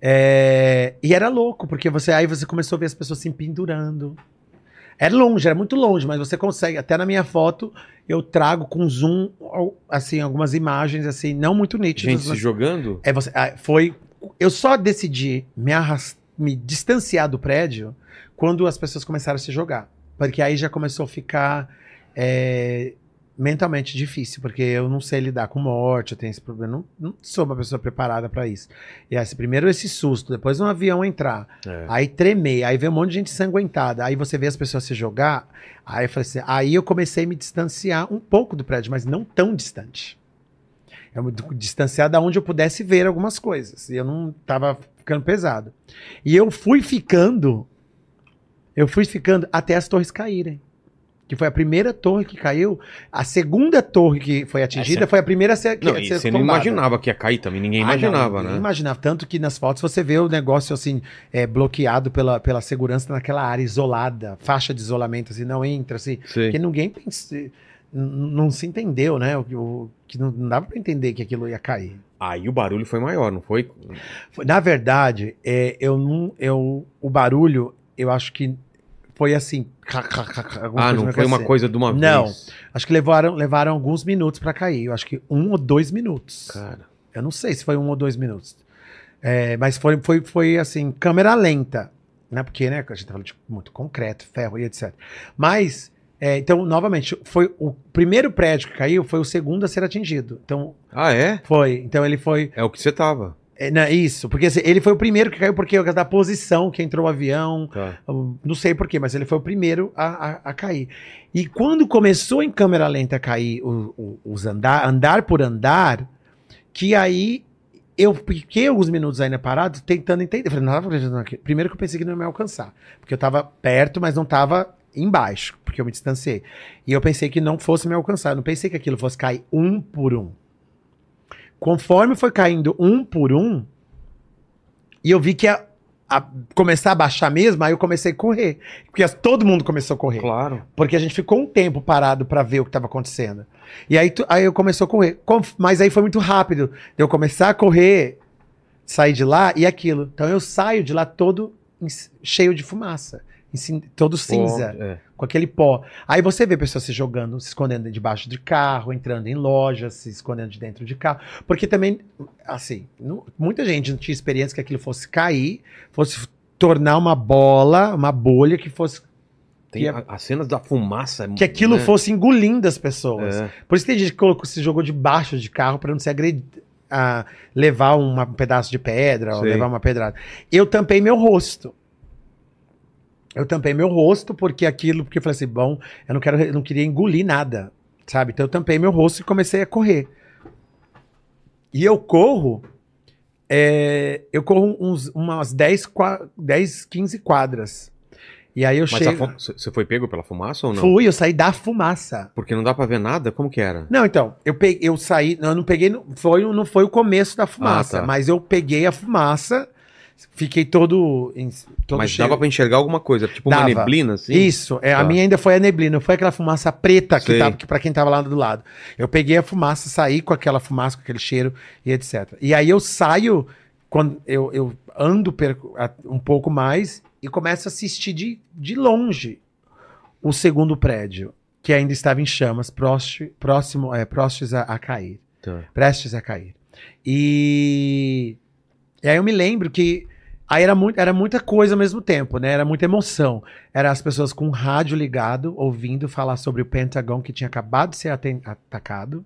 É, 0.02 0.96
e 1.04 1.14
era 1.14 1.28
louco, 1.28 1.68
porque 1.68 1.90
você 1.90 2.12
aí 2.12 2.26
você 2.26 2.46
começou 2.46 2.78
a 2.78 2.80
ver 2.80 2.86
as 2.86 2.94
pessoas 2.94 3.20
se 3.20 3.30
pendurando. 3.30 4.16
Era 4.98 5.16
longe, 5.16 5.48
era 5.48 5.56
muito 5.56 5.76
longe, 5.76 6.06
mas 6.08 6.20
você 6.20 6.38
consegue. 6.38 6.78
Até 6.78 6.98
na 6.98 7.06
minha 7.06 7.24
foto, 7.24 7.74
eu 8.08 8.22
trago 8.22 8.66
com 8.66 8.88
zoom, 8.88 9.30
assim, 9.90 10.20
algumas 10.20 10.54
imagens, 10.54 11.06
assim, 11.06 11.34
não 11.34 11.54
muito 11.56 11.78
nítidas. 11.78 12.12
Gente 12.14 12.24
se 12.24 12.30
mas- 12.30 12.40
jogando? 12.40 13.00
é, 13.04 13.12
você, 13.12 13.32
ah, 13.34 13.54
foi. 13.58 13.96
Eu 14.40 14.50
só 14.50 14.78
decidi 14.78 15.46
me, 15.58 15.74
arras- 15.74 16.18
me 16.38 16.56
distanciar 16.56 17.28
do 17.28 17.38
prédio 17.38 17.96
quando 18.36 18.66
as 18.68 18.78
pessoas 18.78 19.04
começaram 19.04 19.36
a 19.36 19.40
se 19.40 19.52
jogar. 19.52 19.90
Porque 20.18 20.42
aí 20.42 20.56
já 20.56 20.70
começou 20.70 21.04
a 21.06 21.08
ficar 21.08 21.70
é, 22.16 22.94
mentalmente 23.38 23.98
difícil, 23.98 24.42
porque 24.42 24.62
eu 24.62 24.88
não 24.88 25.00
sei 25.02 25.20
lidar 25.20 25.48
com 25.48 25.60
morte, 25.60 26.12
eu 26.12 26.18
tenho 26.18 26.30
esse 26.30 26.42
problema. 26.42 26.78
Não, 26.78 26.86
não 27.00 27.16
sou 27.22 27.46
uma 27.46 27.56
pessoa 27.56 27.80
preparada 27.80 28.30
para 28.30 28.48
isso. 28.48 28.68
E 29.10 29.18
assim, 29.18 29.36
primeiro 29.36 29.68
esse 29.68 29.90
susto, 29.90 30.32
depois 30.32 30.60
um 30.60 30.66
avião 30.66 31.04
entrar, 31.04 31.48
É. 31.66 31.86
aí 31.90 32.08
tremer, 32.08 32.64
aí 32.64 32.78
ver 32.78 32.90
um 32.90 32.94
monte 32.94 33.10
de 33.10 33.16
gente 33.16 33.32
sanguentada, 33.32 34.06
aí 34.06 34.16
você 34.16 34.38
vê 34.38 34.46
as 34.48 34.56
pessoas 34.56 34.84
se 34.84 34.94
jogar. 34.94 35.48
Aí 35.86 36.06
eu 36.06 36.10
falei 36.10 36.22
assim, 36.28 36.40
aí 36.46 36.76
eu 36.76 36.84
comecei 36.84 37.24
a 37.24 37.28
me 37.28 37.36
distanciar 37.36 38.12
um 38.14 38.20
pouco 38.20 38.56
do 38.56 38.64
prédio, 38.64 38.92
mas 38.92 39.04
não 39.06 39.24
tão 39.24 39.56
distante. 39.56 40.18
Eu 41.16 41.24
me 41.24 41.32
distanciar 41.56 42.10
da 42.10 42.20
onde 42.20 42.38
eu 42.40 42.42
pudesse 42.42 42.84
ver 42.84 43.06
algumas 43.06 43.38
coisas. 43.38 43.90
E 43.90 43.96
eu 43.96 44.04
não 44.04 44.34
tava 44.48 44.80
ficando 44.98 45.24
pesado. 45.24 45.72
E 46.26 46.36
eu 46.36 46.50
fui 46.50 46.82
ficando. 46.82 47.68
Eu 48.76 48.88
fui 48.88 49.06
ficando 49.06 49.48
até 49.52 49.76
as 49.76 49.88
torres 49.88 50.10
caírem. 50.10 50.60
Que 51.34 51.38
foi 51.40 51.48
a 51.48 51.52
primeira 51.52 51.92
torre 51.94 52.26
que 52.26 52.38
caiu. 52.38 52.80
A 53.12 53.24
segunda 53.24 53.82
torre 53.82 54.20
que 54.20 54.46
foi 54.46 54.62
atingida 54.62 55.00
Essa- 55.02 55.08
foi 55.08 55.20
a 55.20 55.24
primeira 55.24 55.54
a 55.54 55.56
ser, 55.56 55.80
Não, 55.82 55.94
a 55.94 55.96
ser 55.96 56.20
você 56.20 56.30
não 56.32 56.40
imaginava 56.42 57.00
que 57.00 57.10
ia 57.10 57.14
cair 57.16 57.40
também. 57.40 57.60
Ninguém 57.60 57.82
Ah, 57.82 57.86
não, 57.88 57.94
imaginava, 57.94 58.38
ninguém 58.38 58.52
né? 58.54 58.58
imaginava. 58.60 59.00
Tanto 59.00 59.26
que 59.28 59.40
nas 59.40 59.58
fotos 59.58 59.82
você 59.82 60.04
vê 60.04 60.20
o 60.20 60.30
negócio 60.30 60.74
assim, 60.74 61.02
é, 61.32 61.48
bloqueado 61.48 62.12
pela, 62.12 62.40
pela 62.40 62.62
segurança 62.62 63.12
naquela 63.12 63.42
área 63.44 63.64
isolada, 63.64 64.38
faixa 64.42 64.74
de 64.74 64.82
isolamento, 64.82 65.32
assim, 65.32 65.44
não 65.44 65.66
entra, 65.66 65.96
assim. 65.98 66.20
Sei. 66.26 66.46
Porque 66.46 66.60
ninguém 66.60 66.90
pensa, 66.90 67.36
não 67.92 68.50
se 68.52 68.66
entendeu, 68.68 69.18
né? 69.20 69.38
O, 69.38 69.42
o- 69.54 69.92
que 70.08 70.20
não, 70.20 70.32
não 70.32 70.48
dava 70.50 70.66
pra 70.68 70.78
entender 70.78 71.14
que 71.14 71.22
aquilo 71.24 71.48
ia 71.50 71.58
cair. 71.60 71.96
Aí 72.20 72.48
o 72.48 72.52
barulho 72.52 72.86
foi 72.86 73.00
maior, 73.00 73.32
não 73.32 73.42
foi? 73.42 73.70
Foi- 74.32 74.46
Na 74.46 74.60
verdade, 74.60 75.36
é, 75.44 75.76
eu 75.80 75.98
não. 75.98 76.32
Eu, 76.40 76.86
o 77.02 77.10
barulho, 77.10 77.74
eu 77.98 78.10
acho 78.12 78.32
que 78.32 78.54
foi 79.16 79.34
assim. 79.34 79.66
Ah, 80.76 80.94
não 80.94 81.12
foi 81.12 81.26
uma 81.26 81.38
assim. 81.38 81.46
coisa 81.46 81.70
de 81.70 81.76
uma 81.78 81.92
Não. 81.94 82.26
vez. 82.26 82.50
Acho 82.74 82.88
que 82.88 82.94
levaram, 82.94 83.36
levaram 83.36 83.72
alguns 83.74 84.04
minutos 84.04 84.40
pra 84.40 84.54
cair. 84.54 84.86
Eu 84.86 84.94
acho 84.94 85.06
que 85.06 85.22
um 85.30 85.52
ou 85.52 85.58
dois 85.58 85.92
minutos. 85.92 86.50
Cara. 86.52 86.82
Eu 87.14 87.22
não 87.22 87.32
sei 87.32 87.54
se 87.54 87.64
foi 87.64 87.78
um 87.78 87.88
ou 87.90 87.96
dois 87.96 88.16
minutos. 88.16 88.56
É, 89.22 89.56
mas 89.58 89.78
foi, 89.78 89.98
foi, 90.02 90.22
foi 90.22 90.58
assim, 90.58 90.92
câmera 90.92 91.34
lenta. 91.36 91.92
Né? 92.30 92.42
Porque, 92.44 92.70
né, 92.70 92.84
a 92.88 92.94
gente 92.96 93.06
tá 93.06 93.12
falando 93.14 93.26
de 93.28 93.36
muito 93.48 93.72
concreto, 93.72 94.26
ferro 94.34 94.58
e 94.58 94.64
etc. 94.64 94.92
Mas, 95.38 95.92
é, 96.20 96.38
então, 96.40 96.66
novamente, 96.66 97.16
foi 97.24 97.54
o 97.60 97.74
primeiro 97.94 98.32
prédio 98.32 98.70
que 98.70 98.78
caiu 98.78 99.04
foi 99.04 99.20
o 99.20 99.24
segundo 99.26 99.64
a 99.64 99.68
ser 99.68 99.84
atingido. 99.84 100.42
Então, 100.44 100.74
Ah, 100.92 101.14
é? 101.14 101.40
foi. 101.44 101.76
Então 101.86 102.04
ele 102.06 102.18
foi. 102.18 102.52
É 102.56 102.64
o 102.64 102.70
que 102.70 102.82
você 102.82 102.92
tava. 102.92 103.38
É, 103.56 103.70
não, 103.70 103.88
isso, 103.88 104.28
porque 104.28 104.48
assim, 104.48 104.62
ele 104.64 104.82
foi 104.82 104.94
o 104.94 104.98
primeiro 104.98 105.30
que 105.30 105.38
caiu, 105.40 105.54
porque 105.54 105.82
da 105.94 106.04
posição 106.04 106.72
que 106.72 106.82
entrou 106.82 107.06
o 107.06 107.08
avião. 107.10 107.68
Tá. 107.68 108.00
eu 108.08 108.38
Não 108.44 108.56
sei 108.56 108.74
porquê, 108.74 108.98
mas 109.00 109.14
ele 109.14 109.26
foi 109.26 109.38
o 109.38 109.42
primeiro 109.42 109.92
a, 109.96 110.06
a, 110.06 110.32
a 110.46 110.54
cair. 110.54 110.90
E 111.34 111.46
quando 111.46 111.88
começou 111.88 112.42
em 112.42 112.52
câmera 112.52 112.88
lenta 112.88 113.16
a 113.18 113.20
cair 113.20 113.62
o- 113.62 113.94
o- 113.98 114.20
os 114.34 114.46
andar, 114.46 114.88
andar 114.88 115.24
por 115.24 115.42
andar, 115.42 116.08
que 116.74 116.96
aí 116.96 117.44
eu 117.96 118.16
fiquei 118.16 118.68
alguns 118.68 118.90
minutos 118.90 119.22
ainda 119.22 119.38
parado, 119.38 119.80
tentando 119.82 120.24
entender. 120.24 120.48
Eu 120.48 120.52
Falei, 120.52 120.66
não, 120.66 121.12
naquilo. 121.12 121.42
primeiro 121.44 121.70
que 121.70 121.76
eu 121.76 121.80
pensei 121.80 122.00
que 122.00 122.06
não 122.06 122.14
ia 122.14 122.18
me 122.18 122.26
alcançar. 122.26 122.74
Porque 123.00 123.14
eu 123.14 123.18
tava 123.20 123.44
perto, 123.44 124.02
mas 124.02 124.16
não 124.16 124.26
tava 124.26 124.74
embaixo, 124.96 125.58
porque 125.64 125.80
eu 125.80 125.86
me 125.86 125.92
distanciei. 125.92 126.42
E 126.88 126.92
eu 126.92 127.00
pensei 127.02 127.30
que 127.30 127.40
não 127.40 127.60
fosse 127.60 127.88
me 127.88 127.94
alcançar. 127.94 128.32
Eu 128.32 128.36
não 128.38 128.44
pensei 128.44 128.68
que 128.70 128.76
aquilo 128.76 128.98
fosse 128.98 129.16
cair 129.18 129.44
um 129.52 129.80
por 129.80 130.14
um. 130.16 130.32
Conforme 131.64 132.14
foi 132.16 132.30
caindo 132.30 132.76
um 132.78 133.06
por 133.06 133.32
um, 133.32 133.66
e 135.04 135.12
eu 135.12 135.20
vi 135.20 135.34
que 135.34 135.46
ia 135.46 135.66
a- 136.10 136.26
começar 136.54 136.92
a 136.92 136.96
baixar 136.96 137.32
mesmo, 137.32 137.64
aí 137.64 137.72
eu 137.72 137.78
comecei 137.78 138.12
a 138.12 138.16
correr. 138.16 138.60
Porque 138.86 139.08
todo 139.08 139.46
mundo 139.46 139.64
começou 139.64 139.96
a 139.96 139.98
correr. 139.98 140.20
Claro. 140.20 140.62
Porque 140.76 140.96
a 140.96 141.00
gente 141.00 141.16
ficou 141.16 141.40
um 141.40 141.46
tempo 141.46 141.82
parado 141.82 142.26
pra 142.26 142.44
ver 142.44 142.60
o 142.60 142.64
que 142.66 142.70
estava 142.70 142.86
acontecendo. 142.86 143.46
E 143.90 143.98
aí, 143.98 144.12
tu- 144.12 144.26
aí 144.28 144.44
eu 144.44 144.52
começou 144.52 144.84
a 144.86 144.88
correr. 144.90 145.20
Mas 145.58 145.80
aí 145.80 145.90
foi 145.90 146.02
muito 146.02 146.20
rápido. 146.20 146.68
de 146.68 147.02
Eu 147.04 147.08
começar 147.08 147.50
a 147.50 147.54
correr, 147.54 148.20
sair 148.86 149.14
de 149.14 149.24
lá 149.24 149.54
e 149.56 149.66
aquilo. 149.66 150.12
Então 150.14 150.28
eu 150.28 150.42
saio 150.42 150.84
de 150.84 150.92
lá 150.94 151.06
todo 151.06 151.54
cheio 152.22 152.54
de 152.54 152.62
fumaça. 152.62 153.22
Todo 153.96 154.18
cinza 154.18 154.76
é. 154.80 154.98
com 155.16 155.26
aquele 155.26 155.46
pó. 155.48 155.84
Aí 156.08 156.22
você 156.22 156.46
vê 156.46 156.58
pessoas 156.58 156.84
se 156.84 156.92
jogando, 156.94 157.40
se 157.40 157.48
escondendo 157.50 157.92
debaixo 157.92 158.28
de 158.30 158.40
carro, 158.40 158.92
entrando 158.92 159.28
em 159.28 159.36
lojas, 159.36 159.94
se 159.94 160.10
escondendo 160.10 160.50
de 160.50 160.60
dentro 160.60 160.84
de 160.86 160.96
carro. 160.96 161.20
Porque 161.46 161.68
também, 161.68 162.00
assim, 162.46 162.88
não- 163.00 163.24
muita 163.38 163.64
gente 163.66 163.92
não 163.92 163.98
tinha 163.98 164.14
experiência 164.14 164.56
que 164.56 164.62
aquilo 164.62 164.80
fosse 164.80 165.08
cair, 165.08 165.62
fosse 165.92 166.28
tornar 166.58 166.98
uma 166.98 167.16
bola, 167.16 167.94
uma 167.94 168.12
bolha 168.12 168.58
que 168.58 168.70
fosse. 168.70 169.02
Tem 169.72 169.84
que- 169.84 169.88
a- 169.90 170.04
as 170.08 170.22
cenas 170.24 170.48
da 170.48 170.60
fumaça. 170.60 171.28
Que 171.30 171.44
aquilo 171.44 171.76
né? 171.78 171.82
fosse 171.82 172.12
engolindo 172.12 172.68
as 172.68 172.78
pessoas. 172.78 173.36
É. 173.42 173.50
Por 173.68 173.76
isso 173.76 173.86
tem 173.86 173.98
gente 173.98 174.12
que 174.12 174.18
colocou, 174.18 174.46
se 174.46 174.62
jogou 174.62 174.84
debaixo 174.84 175.38
de 175.38 175.50
carro 175.50 175.80
para 175.80 175.92
não 175.92 176.00
se 176.00 176.10
agredir. 176.10 176.44
Levar 177.56 177.96
uma- 177.96 178.24
um 178.24 178.34
pedaço 178.34 178.70
de 178.70 178.78
pedra 178.78 179.36
ou 179.36 179.42
levar 179.54 179.66
uma 179.68 179.80
pedrada. 179.80 180.16
Eu 180.52 180.66
tampei 180.66 181.02
meu 181.02 181.16
rosto. 181.16 181.74
Eu 183.36 183.46
tampei 183.46 183.74
meu 183.74 183.88
rosto 183.88 184.34
porque 184.34 184.66
aquilo, 184.66 185.04
porque 185.04 185.18
eu 185.18 185.22
falei 185.22 185.36
assim, 185.36 185.48
bom, 185.48 185.80
eu 186.08 186.14
não 186.14 186.22
quero, 186.22 186.40
eu 186.42 186.54
não 186.54 186.62
queria 186.62 186.84
engolir 186.84 187.26
nada, 187.26 187.72
sabe? 188.06 188.32
Então 188.32 188.44
eu 188.46 188.50
tampei 188.50 188.78
meu 188.78 188.92
rosto 188.92 189.22
e 189.22 189.24
comecei 189.24 189.62
a 189.62 189.66
correr. 189.66 190.08
E 191.74 191.84
eu 191.84 191.98
corro, 191.98 192.64
é, 193.50 194.22
eu 194.32 194.44
corro 194.44 194.78
uns, 194.80 195.08
umas 195.10 195.52
10, 195.54 195.86
qua- 195.88 196.28
10, 196.38 196.86
15 196.86 197.20
quadras. 197.20 197.92
E 198.56 198.64
aí 198.64 198.78
eu 198.78 198.86
Mas 198.86 199.00
chego, 199.04 199.34
você 199.36 199.72
foi 199.72 199.84
pego 199.84 200.08
pela 200.08 200.22
fumaça 200.22 200.68
ou 200.68 200.74
não? 200.74 200.82
fui, 200.82 201.08
eu 201.08 201.12
saí 201.12 201.34
da 201.34 201.52
fumaça. 201.52 202.32
Porque 202.36 202.54
não 202.54 202.62
dá 202.64 202.72
pra 202.72 202.86
ver 202.86 203.00
nada? 203.00 203.32
Como 203.32 203.50
que 203.50 203.60
era? 203.60 203.88
Não, 203.90 204.06
então, 204.06 204.36
eu, 204.46 204.54
peguei, 204.54 204.88
eu 204.88 204.96
saí, 204.96 205.36
não, 205.42 205.50
eu 205.50 205.56
não 205.56 205.64
peguei, 205.64 205.92
foi, 206.16 206.44
não 206.44 206.64
foi 206.64 206.84
o 206.84 206.90
começo 206.90 207.36
da 207.36 207.48
fumaça, 207.48 207.98
Ah, 207.98 208.02
tá. 208.02 208.06
mas 208.08 208.28
eu 208.28 208.40
peguei 208.40 208.86
a 208.86 208.92
fumaça, 208.92 209.68
Fiquei 210.36 210.66
todo. 210.66 211.32
em- 211.36 211.50
todo 211.86 211.98
Mas 212.00 212.12
cheio. 212.12 212.28
dava 212.28 212.38
pra 212.38 212.48
enxergar 212.48 212.78
alguma 212.78 213.00
coisa, 213.00 213.28
tipo 213.28 213.50
uma 213.50 213.58
Dava. 213.58 213.68
neblina, 213.70 214.14
assim? 214.14 214.34
Isso, 214.34 214.80
é, 214.82 214.94
a 214.94 214.98
Tá. 215.00 215.04
minha 215.04 215.22
ainda 215.22 215.38
foi 215.38 215.56
a 215.56 215.60
neblina, 215.60 216.00
foi 216.00 216.16
aquela 216.16 216.32
fumaça 216.32 216.72
preta 216.72 217.20
que 217.20 217.28
Sei. 217.28 217.40
tava, 217.40 217.56
que 217.56 217.66
para 217.68 217.80
quem 217.80 217.92
tava 217.94 218.10
lá 218.10 218.22
do 218.22 218.36
lado. 218.36 218.64
Eu 218.98 219.08
peguei 219.08 219.38
a 219.38 219.44
fumaça, 219.44 219.90
saí 219.90 220.22
com 220.22 220.34
aquela 220.34 220.60
fumaça, 220.60 220.96
com 220.98 221.04
aquele 221.04 221.20
cheiro 221.20 221.54
e 221.86 221.92
etc. 221.92 222.34
E 222.42 222.54
aí 222.54 222.70
eu 222.70 222.80
saio, 222.80 223.46
quando 223.90 224.22
eu, 224.26 224.52
eu 224.54 224.74
ando 224.98 225.36
a- 225.78 225.92
um 226.06 226.18
pouco 226.20 226.50
mais 226.50 227.04
e 227.22 227.28
começo 227.28 227.68
a 227.68 227.70
assistir 227.70 228.14
de, 228.14 228.40
de 228.54 228.76
longe 228.76 229.40
o 230.22 230.32
segundo 230.34 230.76
prédio, 230.78 231.34
que 231.62 231.74
ainda 231.74 231.94
estava 231.94 232.22
em 232.22 232.26
chamas, 232.26 232.70
próximo, 232.70 233.30
próximo 233.40 233.94
é, 233.94 234.04
prestes 234.06 234.54
a, 234.54 234.62
a 234.62 234.80
cair. 234.80 235.20
Tá. 235.42 235.60
Prestes 235.74 236.14
a 236.16 236.22
cair. 236.22 236.56
E, 237.06 238.36
e 239.04 239.10
aí 239.10 239.18
eu 239.18 239.24
me 239.24 239.32
lembro 239.34 239.70
que 239.70 240.08
aí 240.48 240.64
era, 240.64 240.74
muito, 240.74 241.00
era 241.00 241.12
muita 241.12 241.40
coisa 241.40 241.74
ao 241.74 241.80
mesmo 241.80 242.02
tempo, 242.02 242.38
né? 242.38 242.52
Era 242.52 242.64
muita 242.64 242.86
emoção. 242.86 243.44
Era 243.74 243.92
as 243.92 244.02
pessoas 244.02 244.32
com 244.32 244.48
o 244.48 244.52
rádio 244.52 244.96
ligado, 244.96 245.54
ouvindo 245.58 246.08
falar 246.08 246.38
sobre 246.38 246.62
o 246.62 246.66
Pentagon 246.66 247.22
que 247.22 247.34
tinha 247.34 247.48
acabado 247.48 247.92
de 247.92 247.98
ser 247.98 248.10
atacado. 248.10 249.26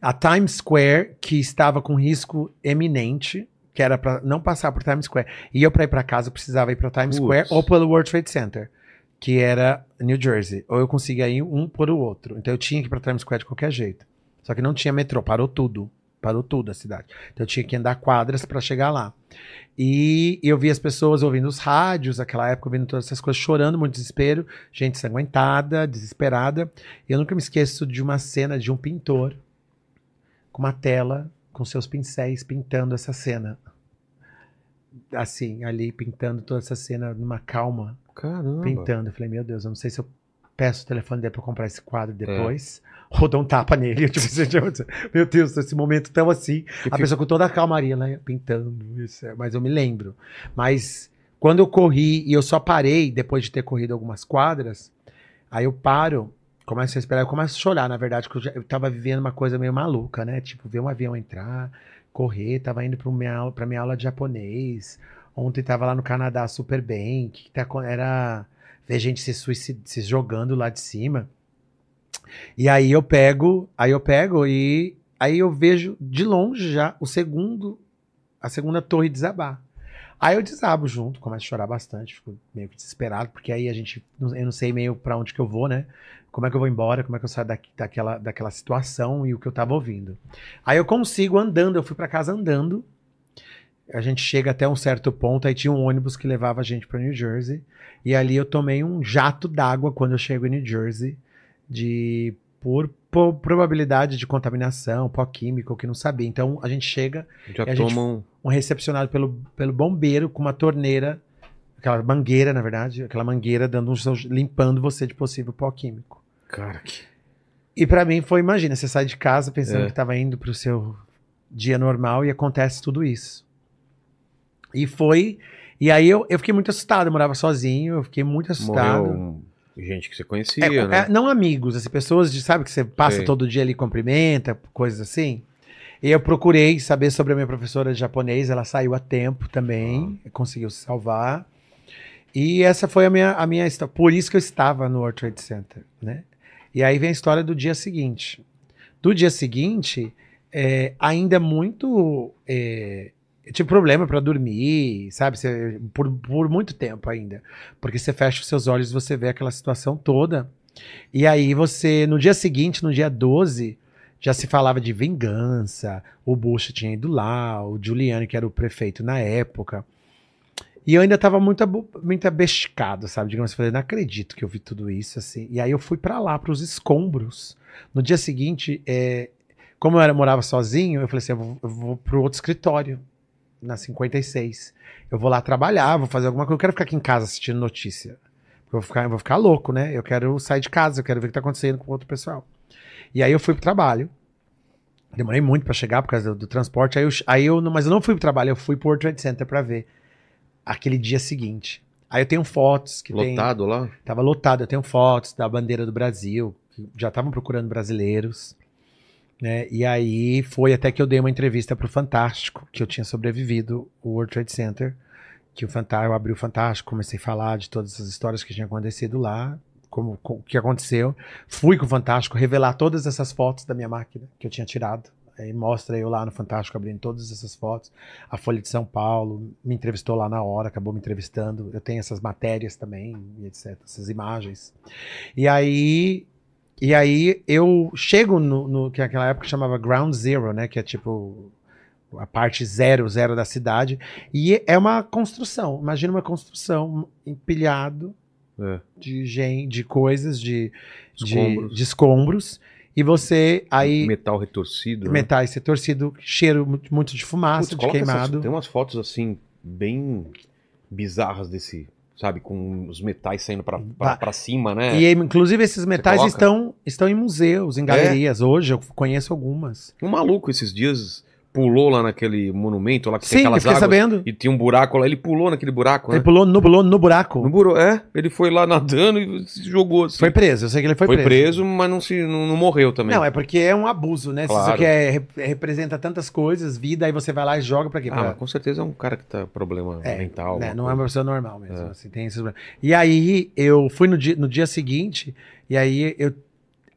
A 0.00 0.12
Times 0.12 0.56
Square, 0.56 1.12
que 1.20 1.40
estava 1.40 1.80
com 1.80 1.94
risco 1.94 2.52
eminente, 2.62 3.48
que 3.72 3.82
era 3.82 3.96
para 3.96 4.20
não 4.20 4.40
passar 4.40 4.70
por 4.70 4.82
Times 4.82 5.06
Square. 5.06 5.26
E 5.52 5.62
eu, 5.62 5.70
para 5.70 5.84
ir 5.84 5.88
para 5.88 6.02
casa, 6.02 6.30
precisava 6.30 6.72
ir 6.72 6.76
para 6.76 6.90
Times. 6.90 7.16
Square 7.16 7.46
ou 7.50 7.62
pelo 7.62 7.88
World 7.88 8.10
Trade 8.10 8.30
Center, 8.30 8.70
que 9.18 9.38
era 9.38 9.84
New 9.98 10.20
Jersey. 10.20 10.64
Ou 10.68 10.78
eu 10.78 10.88
conseguia 10.88 11.28
ir 11.28 11.42
um 11.42 11.66
por 11.66 11.88
o 11.88 11.98
outro. 11.98 12.36
Então 12.38 12.52
eu 12.52 12.58
tinha 12.58 12.82
que 12.82 12.86
ir 12.86 12.90
para 12.90 13.00
Times 13.00 13.22
Square 13.22 13.40
de 13.40 13.46
qualquer 13.46 13.70
jeito. 13.70 14.04
Só 14.42 14.54
que 14.54 14.60
não 14.60 14.74
tinha 14.74 14.92
metrô, 14.92 15.22
parou 15.22 15.48
tudo. 15.48 15.90
Parou 16.22 16.42
tudo 16.42 16.70
a 16.70 16.74
cidade. 16.74 17.06
Então 17.32 17.42
eu 17.42 17.46
tinha 17.46 17.64
que 17.64 17.74
andar 17.74 17.96
quadras 17.96 18.44
para 18.44 18.60
chegar 18.60 18.90
lá. 18.90 19.12
E 19.76 20.38
eu 20.42 20.56
vi 20.56 20.70
as 20.70 20.78
pessoas 20.78 21.22
ouvindo 21.22 21.48
os 21.48 21.58
rádios, 21.58 22.18
naquela 22.18 22.48
época, 22.48 22.68
ouvindo 22.68 22.86
todas 22.86 23.06
essas 23.06 23.20
coisas, 23.20 23.42
chorando, 23.42 23.76
muito 23.76 23.94
desespero, 23.94 24.46
gente 24.72 24.98
sanguentada, 24.98 25.86
desesperada. 25.86 26.70
Eu 27.08 27.18
nunca 27.18 27.34
me 27.34 27.40
esqueço 27.40 27.84
de 27.84 28.00
uma 28.00 28.18
cena 28.18 28.56
de 28.56 28.70
um 28.70 28.76
pintor 28.76 29.36
com 30.52 30.62
uma 30.62 30.72
tela, 30.72 31.28
com 31.52 31.64
seus 31.64 31.86
pincéis, 31.86 32.44
pintando 32.44 32.94
essa 32.94 33.12
cena. 33.12 33.58
Assim, 35.12 35.64
ali, 35.64 35.90
pintando 35.90 36.40
toda 36.42 36.60
essa 36.60 36.76
cena 36.76 37.12
numa 37.14 37.40
calma, 37.40 37.98
Caramba. 38.14 38.62
pintando. 38.62 39.08
Eu 39.08 39.12
falei, 39.12 39.28
meu 39.28 39.42
Deus, 39.42 39.64
eu 39.64 39.70
não 39.70 39.76
sei 39.76 39.90
se 39.90 39.98
eu 39.98 40.08
peço 40.56 40.84
o 40.84 40.86
telefone 40.86 41.20
dele 41.20 41.32
pra 41.32 41.42
comprar 41.42 41.66
esse 41.66 41.80
quadro 41.80 42.14
depois, 42.14 42.82
ou 43.20 43.28
dou 43.28 43.40
um 43.42 43.44
tapa 43.44 43.76
nele. 43.76 44.08
Tipo, 44.10 44.66
meu 45.12 45.26
Deus, 45.26 45.56
esse 45.56 45.74
momento 45.74 46.10
tão 46.12 46.30
assim. 46.30 46.62
Que 46.82 46.88
A 46.90 46.96
pessoa 46.98 47.18
com 47.18 47.26
toda 47.26 47.44
a 47.44 47.48
calmaria 47.50 47.96
lá 47.96 48.06
pintando, 48.24 48.74
isso, 49.02 49.26
é, 49.26 49.34
mas 49.34 49.54
eu 49.54 49.60
me 49.60 49.68
lembro. 49.68 50.14
Mas 50.54 51.10
quando 51.40 51.58
eu 51.58 51.66
corri 51.66 52.22
e 52.26 52.32
eu 52.32 52.42
só 52.42 52.58
parei 52.60 53.10
depois 53.10 53.44
de 53.44 53.50
ter 53.50 53.62
corrido 53.62 53.92
algumas 53.92 54.24
quadras, 54.24 54.90
aí 55.50 55.64
eu 55.64 55.72
paro, 55.72 56.32
começo 56.64 56.96
a 56.96 57.00
esperar, 57.00 57.22
eu 57.22 57.26
começo 57.26 57.56
a 57.56 57.58
chorar, 57.60 57.88
na 57.88 57.96
verdade, 57.96 58.28
porque 58.28 58.38
eu, 58.48 58.52
já, 58.52 58.58
eu 58.58 58.62
tava 58.64 58.88
vivendo 58.88 59.18
uma 59.20 59.32
coisa 59.32 59.58
meio 59.58 59.72
maluca, 59.72 60.24
né? 60.24 60.40
Tipo, 60.40 60.68
ver 60.68 60.80
um 60.80 60.88
avião 60.88 61.16
entrar, 61.16 61.70
correr, 62.12 62.60
tava 62.60 62.84
indo 62.84 62.96
pra 62.96 63.10
minha, 63.10 63.34
aula- 63.34 63.52
pra 63.52 63.66
minha 63.66 63.80
aula 63.80 63.96
de 63.96 64.04
japonês. 64.04 64.98
Ontem 65.34 65.62
tava 65.62 65.86
lá 65.86 65.94
no 65.94 66.02
Canadá 66.02 66.46
super 66.46 66.80
bem, 66.82 67.28
que, 67.30 67.50
tá, 67.50 67.66
era 67.84 68.44
ver 68.86 68.98
gente 68.98 69.20
se, 69.20 69.32
suicid, 69.32 69.78
se 69.84 70.02
jogando 70.02 70.54
lá 70.54 70.68
de 70.68 70.78
cima. 70.80 71.28
E 72.56 72.68
aí 72.68 72.90
eu 72.90 73.02
pego, 73.02 73.68
aí 73.76 73.90
eu 73.90 74.00
pego 74.00 74.46
e 74.46 74.96
aí 75.18 75.38
eu 75.38 75.50
vejo 75.50 75.96
de 76.00 76.24
longe 76.24 76.72
já 76.72 76.96
o 77.00 77.06
segundo, 77.06 77.78
a 78.40 78.48
segunda 78.48 78.82
torre 78.82 79.08
desabar. 79.08 79.62
Aí 80.20 80.36
eu 80.36 80.42
desabo 80.42 80.86
junto, 80.86 81.18
começo 81.18 81.44
a 81.44 81.48
chorar 81.48 81.66
bastante, 81.66 82.14
fico 82.14 82.38
meio 82.54 82.68
que 82.68 82.76
desesperado, 82.76 83.30
porque 83.30 83.50
aí 83.50 83.68
a 83.68 83.72
gente, 83.72 84.04
eu 84.20 84.44
não 84.44 84.52
sei 84.52 84.72
meio 84.72 84.94
pra 84.94 85.16
onde 85.16 85.34
que 85.34 85.40
eu 85.40 85.48
vou, 85.48 85.66
né? 85.66 85.86
Como 86.30 86.46
é 86.46 86.50
que 86.50 86.54
eu 86.54 86.60
vou 86.60 86.68
embora, 86.68 87.02
como 87.02 87.16
é 87.16 87.18
que 87.18 87.24
eu 87.24 87.28
saio 87.28 87.46
daqui, 87.46 87.70
daquela, 87.76 88.18
daquela 88.18 88.50
situação 88.50 89.26
e 89.26 89.34
o 89.34 89.38
que 89.38 89.46
eu 89.46 89.52
tava 89.52 89.74
ouvindo. 89.74 90.16
Aí 90.64 90.78
eu 90.78 90.84
consigo 90.84 91.38
andando, 91.38 91.76
eu 91.76 91.82
fui 91.82 91.96
pra 91.96 92.06
casa 92.06 92.32
andando. 92.32 92.84
A 93.92 94.00
gente 94.00 94.22
chega 94.22 94.52
até 94.52 94.66
um 94.66 94.76
certo 94.76 95.10
ponto, 95.10 95.46
aí 95.46 95.54
tinha 95.54 95.72
um 95.72 95.82
ônibus 95.82 96.16
que 96.16 96.26
levava 96.26 96.60
a 96.60 96.64
gente 96.64 96.86
pra 96.86 97.00
New 97.00 97.12
Jersey. 97.12 97.60
E 98.04 98.14
ali 98.14 98.36
eu 98.36 98.44
tomei 98.44 98.82
um 98.82 99.02
jato 99.02 99.48
d'água 99.48 99.92
quando 99.92 100.12
eu 100.12 100.18
chego 100.18 100.46
em 100.46 100.50
New 100.50 100.64
Jersey, 100.64 101.18
de 101.72 102.34
por, 102.60 102.88
por 103.10 103.34
probabilidade 103.34 104.16
de 104.16 104.26
contaminação, 104.26 105.08
pó 105.08 105.24
químico, 105.26 105.76
que 105.76 105.86
não 105.86 105.94
sabia. 105.94 106.26
Então 106.28 106.60
a 106.62 106.68
gente 106.68 106.86
chega, 106.86 107.26
Já 107.56 107.64
E 107.64 107.74
tomam. 107.74 108.22
um 108.44 108.48
recepcionado 108.48 109.08
pelo, 109.10 109.40
pelo 109.56 109.72
bombeiro 109.72 110.28
com 110.28 110.42
uma 110.42 110.52
torneira, 110.52 111.20
aquela 111.78 112.02
mangueira, 112.02 112.52
na 112.52 112.62
verdade, 112.62 113.02
aquela 113.04 113.24
mangueira 113.24 113.66
dando 113.66 113.90
um, 113.90 113.94
limpando 114.30 114.80
você 114.80 115.06
de 115.06 115.14
possível 115.14 115.52
pó 115.52 115.70
químico. 115.70 116.22
Cara, 116.48 116.78
que. 116.80 117.02
E 117.74 117.86
pra 117.86 118.04
mim 118.04 118.20
foi, 118.20 118.40
imagina, 118.40 118.76
você 118.76 118.86
sai 118.86 119.06
de 119.06 119.16
casa 119.16 119.50
pensando 119.50 119.84
É. 119.84 119.86
que 119.86 119.94
tava 119.94 120.14
indo 120.16 120.36
pro 120.36 120.52
seu 120.54 120.94
dia 121.50 121.78
normal 121.78 122.24
e 122.24 122.30
acontece 122.30 122.82
tudo 122.82 123.02
isso. 123.02 123.44
E 124.74 124.86
foi. 124.86 125.38
E 125.80 125.90
aí 125.90 126.08
eu, 126.08 126.24
eu 126.28 126.38
fiquei 126.38 126.54
muito 126.54 126.70
assustado, 126.70 127.06
eu 127.08 127.12
morava 127.12 127.34
sozinho, 127.34 127.94
eu 127.94 128.04
fiquei 128.04 128.22
muito 128.22 128.52
assustado. 128.52 129.06
Morreu 129.08 129.42
gente 129.76 130.08
que 130.10 130.16
você 130.16 130.24
conhecia, 130.24 130.64
É, 130.64 130.86
né? 130.86 130.98
é, 130.98 131.08
não 131.08 131.26
amigos, 131.28 131.74
assim, 131.76 131.88
pessoas 131.88 132.32
de, 132.32 132.42
sabe, 132.42 132.64
que 132.64 132.70
você 132.70 132.84
passa 132.84 133.16
Sei. 133.18 133.24
todo 133.24 133.48
dia 133.48 133.62
ali 133.62 133.74
cumprimenta, 133.74 134.58
coisas 134.72 135.00
assim. 135.00 135.42
E 136.02 136.10
eu 136.10 136.18
procurei 136.20 136.80
saber 136.80 137.10
sobre 137.10 137.32
a 137.32 137.36
minha 137.36 137.46
professora 137.46 137.92
de 137.92 137.98
japonês, 138.00 138.50
ela 138.50 138.64
saiu 138.64 138.94
a 138.94 138.98
tempo 138.98 139.48
também, 139.48 140.18
Ah. 140.26 140.30
conseguiu 140.32 140.68
se 140.68 140.82
salvar. 140.84 141.46
E 142.34 142.62
essa 142.62 142.88
foi 142.88 143.06
a 143.06 143.10
minha, 143.10 143.32
a 143.32 143.46
minha 143.46 143.66
história. 143.66 143.92
Por 143.94 144.12
isso 144.12 144.30
que 144.30 144.36
eu 144.36 144.40
estava 144.40 144.88
no 144.88 145.00
World 145.00 145.16
Trade 145.20 145.40
Center, 145.40 145.82
né? 146.00 146.24
E 146.74 146.82
aí 146.82 146.98
vem 146.98 147.10
a 147.10 147.12
história 147.12 147.44
do 147.44 147.54
dia 147.54 147.74
seguinte. 147.74 148.44
Do 149.02 149.14
dia 149.14 149.30
seguinte, 149.30 150.12
é, 150.50 150.94
ainda 150.98 151.38
muito. 151.38 152.32
É, 152.48 153.10
eu 153.44 153.52
tive 153.52 153.68
problema 153.68 154.06
para 154.06 154.20
dormir, 154.20 155.10
sabe? 155.12 155.38
Você- 155.38 155.80
por, 155.92 156.10
por 156.10 156.48
muito 156.48 156.74
tempo 156.74 157.10
ainda. 157.10 157.42
Porque 157.80 157.98
você 157.98 158.12
fecha 158.12 158.40
os 158.40 158.46
seus 158.46 158.66
olhos 158.66 158.90
e 158.90 158.94
você 158.94 159.16
vê 159.16 159.28
aquela 159.28 159.50
situação 159.50 159.96
toda. 159.96 160.48
E 161.12 161.26
aí 161.26 161.54
você, 161.54 162.06
no 162.06 162.18
dia 162.18 162.34
seguinte, 162.34 162.82
no 162.82 162.92
dia 162.92 163.10
12, 163.10 163.78
já 164.20 164.32
se 164.32 164.46
falava 164.46 164.80
de 164.80 164.92
vingança. 164.92 166.02
O 166.24 166.36
Bush 166.36 166.72
tinha 166.72 166.92
ido 166.94 167.08
lá, 167.08 167.66
o 167.66 167.78
Giuliani, 167.82 168.26
que 168.26 168.36
era 168.36 168.46
o 168.46 168.50
prefeito 168.50 169.02
na 169.02 169.18
época. 169.18 169.84
E 170.86 170.94
eu 170.94 171.02
ainda 171.02 171.16
tava 171.16 171.38
muito, 171.38 171.64
muito 172.02 172.26
abesticado, 172.26 173.06
sabe? 173.06 173.30
Digamos 173.30 173.50
assim, 173.50 173.56
falei, 173.56 173.70
não 173.70 173.80
acredito 173.80 174.34
que 174.34 174.44
eu 174.44 174.48
vi 174.48 174.58
tudo 174.58 174.90
isso, 174.90 175.18
assim. 175.18 175.46
E 175.50 175.60
aí 175.60 175.70
eu 175.70 175.78
fui 175.78 175.96
pra 175.96 176.18
lá, 176.18 176.38
pros 176.38 176.60
escombros. 176.60 177.56
No 177.94 178.02
dia 178.02 178.18
seguinte, 178.18 178.82
é, 178.86 179.30
como 179.78 179.96
eu 179.96 180.00
era, 180.00 180.12
morava 180.12 180.42
sozinho, 180.42 181.00
eu 181.00 181.08
falei 181.08 181.18
assim, 181.18 181.32
eu 181.32 181.36
vou, 181.38 181.58
eu 181.62 181.68
vou 181.68 181.96
pro 181.96 182.20
outro 182.22 182.36
escritório, 182.36 182.98
na 183.62 183.76
56. 183.76 184.74
Eu 185.10 185.18
vou 185.18 185.30
lá 185.30 185.40
trabalhar, 185.40 185.96
vou 185.96 186.06
fazer 186.06 186.26
alguma 186.26 186.44
coisa. 186.44 186.54
Eu 186.54 186.58
quero 186.58 186.72
ficar 186.72 186.84
aqui 186.84 186.96
em 186.96 187.00
casa 187.00 187.24
assistindo 187.24 187.58
notícia. 187.60 188.10
Eu 188.12 188.72
vou 188.72 188.82
ficar, 188.82 189.04
eu 189.04 189.08
vou 189.10 189.18
ficar 189.18 189.36
louco, 189.36 189.72
né? 189.72 189.96
Eu 189.96 190.02
quero 190.02 190.38
sair 190.38 190.60
de 190.60 190.68
casa, 190.70 191.00
eu 191.00 191.04
quero 191.04 191.20
ver 191.20 191.26
o 191.26 191.30
que 191.30 191.34
tá 191.34 191.40
acontecendo 191.40 191.78
com 191.78 191.88
o 191.90 191.92
outro 191.92 192.06
pessoal. 192.06 192.46
E 193.14 193.22
aí 193.22 193.30
eu 193.30 193.38
fui 193.40 193.54
pro 193.54 193.62
trabalho. 193.62 194.08
Demorei 195.14 195.40
muito 195.42 195.64
pra 195.64 195.74
chegar 195.74 196.00
por 196.02 196.08
causa 196.08 196.30
do, 196.30 196.40
do 196.40 196.46
transporte. 196.46 196.98
Aí 196.98 197.04
eu, 197.04 197.10
aí 197.26 197.44
eu, 197.44 197.60
não- 197.60 197.70
mas 197.70 197.84
eu 197.84 197.90
não 197.90 198.00
fui 198.00 198.14
pro 198.14 198.20
trabalho, 198.20 198.50
eu 198.50 198.56
fui 198.56 198.76
pro 198.76 198.88
World 198.88 199.02
Trade 199.02 199.20
Center 199.20 199.46
pra 199.46 199.60
ver 199.60 199.86
aquele 200.64 200.96
dia 200.96 201.18
seguinte. 201.18 201.82
Aí 202.08 202.22
eu 202.22 202.26
tenho 202.26 202.42
fotos 202.44 203.02
que 203.02 203.12
tem. 203.12 203.30
Lotado 203.36 203.66
lá? 203.66 203.90
Tava 204.04 204.22
lotado, 204.22 204.62
eu 204.62 204.66
tenho 204.66 204.82
fotos 204.82 205.34
da 205.34 205.46
bandeira 205.48 205.84
do 205.84 205.92
Brasil, 205.92 206.54
que 206.74 206.88
já 206.96 207.08
estavam 207.08 207.30
procurando 207.30 207.68
brasileiros. 207.68 208.56
Né? 209.42 209.66
E 209.72 209.84
aí 209.84 210.40
foi 210.44 210.72
até 210.72 210.92
que 210.92 211.02
eu 211.02 211.06
dei 211.06 211.18
uma 211.18 211.28
entrevista 211.28 211.74
pro 211.74 211.88
Fantástico, 211.88 212.68
que 212.72 212.80
eu 212.80 212.86
tinha 212.86 213.02
sobrevivido 213.04 213.90
o 214.00 214.10
World 214.10 214.32
Trade 214.32 214.52
Center. 214.52 214.94
Que 215.52 215.64
o 215.64 215.68
Fantástico, 215.68 216.12
eu 216.12 216.14
abri 216.14 216.32
o 216.32 216.36
Fantástico, 216.36 216.88
comecei 216.90 217.18
a 217.18 217.22
falar 217.22 217.58
de 217.58 217.68
todas 217.68 218.00
as 218.00 218.06
histórias 218.06 218.44
que 218.44 218.54
tinham 218.54 218.66
acontecido 218.66 219.18
lá, 219.18 219.58
como 219.90 220.16
co- 220.22 220.34
o 220.34 220.42
que 220.44 220.56
aconteceu. 220.56 221.14
Fui 221.48 221.76
com 221.76 221.84
o 221.84 221.88
Fantástico 221.88 222.38
revelar 222.38 222.74
todas 222.74 223.04
essas 223.04 223.32
fotos 223.32 223.64
da 223.64 223.74
minha 223.74 223.88
máquina 223.88 224.24
que 224.38 224.46
eu 224.46 224.50
tinha 224.50 224.64
tirado. 224.64 225.10
Aí 225.38 225.52
mostra 225.52 225.98
eu 225.98 226.08
lá 226.08 226.24
no 226.24 226.30
Fantástico 226.30 226.76
abrindo 226.76 227.00
todas 227.00 227.32
essas 227.32 227.54
fotos. 227.56 227.90
A 228.30 228.36
Folha 228.36 228.62
de 228.62 228.68
São 228.68 228.84
Paulo 228.84 229.50
me 229.64 229.74
entrevistou 229.74 230.14
lá 230.14 230.28
na 230.28 230.40
hora, 230.42 230.68
acabou 230.68 230.92
me 230.92 231.00
entrevistando. 231.00 231.68
Eu 231.74 231.80
tenho 231.80 231.98
essas 231.98 232.20
matérias 232.20 232.76
também, 232.76 233.16
etc. 233.44 233.76
Essas 233.84 234.08
imagens. 234.08 234.72
E 235.36 235.48
aí, 235.48 236.26
e 236.84 236.94
aí 236.94 237.42
eu 237.46 237.90
chego 237.94 238.38
no, 238.40 238.66
no 238.66 238.90
que 238.90 239.00
naquela 239.00 239.28
época 239.28 239.46
chamava 239.46 239.78
Ground 239.78 240.12
Zero, 240.14 240.52
né? 240.52 240.66
Que 240.66 240.78
é 240.78 240.82
tipo 240.82 241.50
a 242.18 242.26
parte 242.26 242.64
zero, 242.66 243.08
zero 243.08 243.34
da 243.36 243.44
cidade. 243.44 243.98
E 244.34 244.60
é 244.66 244.76
uma 244.76 245.02
construção. 245.02 245.78
Imagina 245.80 246.12
uma 246.12 246.20
construção 246.22 247.08
empilhado 247.26 248.14
É. 248.60 248.80
de 248.98 249.24
gente, 249.24 249.68
de 249.70 249.84
coisas, 249.84 250.38
de 250.40 250.70
de 251.14 251.24
Escombros. 251.24 251.74
de 251.76 251.82
escombros. 251.82 252.60
E 252.96 253.02
você 253.02 253.64
aí 253.70 254.06
Metal 254.06 254.36
retorcido. 254.36 255.06
né? 255.06 255.10
metais 255.12 255.50
ser 255.50 255.60
torcido, 255.60 256.12
cheiro 256.20 256.66
muito, 256.66 256.92
muito 256.94 257.14
de 257.16 257.24
fumaça, 257.24 257.60
Putz, 257.60 257.70
de 257.70 257.76
coloca 257.76 257.98
essas- 257.98 258.08
queimado. 258.12 258.40
tem 258.40 258.50
umas 258.50 258.66
fotos 258.66 258.98
assim, 258.98 259.38
bem 259.62 260.26
bizarras 260.90 261.48
desse, 261.48 261.88
sabe, 262.16 262.40
com 262.40 262.88
os 262.88 263.00
metais 263.00 263.42
saindo 263.42 263.62
pra 263.62 264.32
cima, 264.32 264.74
né? 264.74 264.98
E 264.98 265.10
inclusive 265.12 265.62
esses 265.62 265.84
metais 265.84 266.22
estão, 266.24 266.74
estão 266.84 267.08
em 267.08 267.14
museus, 267.14 267.78
em 267.78 267.84
galerias. 267.84 268.40
Hoje 268.40 268.74
eu 268.74 268.80
conheço 268.94 269.32
algumas. 269.32 269.94
Um 270.02 270.08
maluco 270.08 270.50
esses 270.50 270.72
dias 270.72 271.24
pulou 271.52 271.90
lá 271.90 272.02
naquele 272.02 272.50
monumento 272.50 273.10
lá 273.10 273.18
que 273.18 273.28
tem 273.28 273.40
Sim, 273.40 273.44
eu 273.44 273.48
aquelas 273.54 273.66
águas 273.66 273.78
sabendo. 273.78 274.22
e 274.24 274.32
tinha 274.32 274.50
um 274.50 274.56
buraco 274.56 274.96
lá, 274.96 275.04
ele 275.04 275.16
pulou 275.16 275.50
naquele 275.50 275.70
buraco, 275.70 276.10
né? 276.10 276.16
Ele 276.16 276.24
pulou 276.24 276.46
no, 276.46 276.62
pulou 276.62 276.82
no 276.82 276.98
buraco. 276.98 277.42
No 277.42 277.50
buraco, 277.50 277.78
é, 277.78 278.02
ele 278.14 278.30
foi 278.30 278.50
lá 278.50 278.66
nadando 278.66 279.18
e 279.20 279.46
se 279.46 279.62
jogou 279.64 280.04
assim. 280.06 280.18
Foi 280.18 280.30
preso, 280.30 280.64
eu 280.64 280.68
sei 280.70 280.80
que 280.80 280.86
ele 280.88 280.94
foi, 280.94 281.06
Foi 281.06 281.16
preso. 281.16 281.28
preso, 281.28 281.64
mas 281.64 281.90
não, 281.90 282.00
se, 282.00 282.22
não, 282.22 282.46
não 282.46 282.56
morreu 282.56 282.90
também. 282.92 283.14
Não, 283.14 283.22
é 283.22 283.30
porque 283.30 283.58
é 283.58 283.74
um 283.74 283.86
abuso, 283.86 284.32
né? 284.32 284.46
Claro. 284.46 284.68
isso 284.70 284.78
quer 284.78 285.10
rep- 285.12 285.36
representa 285.36 285.98
tantas 285.98 286.30
coisas, 286.30 286.78
vida, 286.78 287.04
aí 287.04 287.12
você 287.12 287.32
vai 287.32 287.44
lá 287.44 287.58
e 287.58 287.60
joga 287.60 287.90
pra 287.90 288.00
quê? 288.00 288.08
Ah, 288.10 288.14
Pra- 288.14 288.22
mas 288.28 288.36
com 288.38 288.46
certeza 288.46 288.80
é 288.80 288.84
um 288.84 288.92
cara 288.92 289.16
que 289.18 289.24
tá 289.24 289.46
problema 289.46 290.00
É, 290.04 290.16
mental. 290.18 290.58
né, 290.58 290.68
alguma 290.68 290.74
não 290.74 290.84
é 290.84 290.94
uma 290.94 290.96
coisa. 291.02 291.20
pessoa 291.20 291.24
normal 291.24 291.58
mesmo. 291.58 291.86
É. 291.86 291.90
assim, 291.90 292.08
tem 292.08 292.24
esses... 292.26 292.42
E 292.82 292.94
aí 292.94 293.50
eu 293.56 293.88
fui 293.90 294.08
no 294.08 294.16
dia, 294.16 294.34
no 294.36 294.48
dia 294.48 294.66
seguinte, 294.66 295.34
e 295.68 295.76
aí 295.76 296.14
eu. 296.18 296.32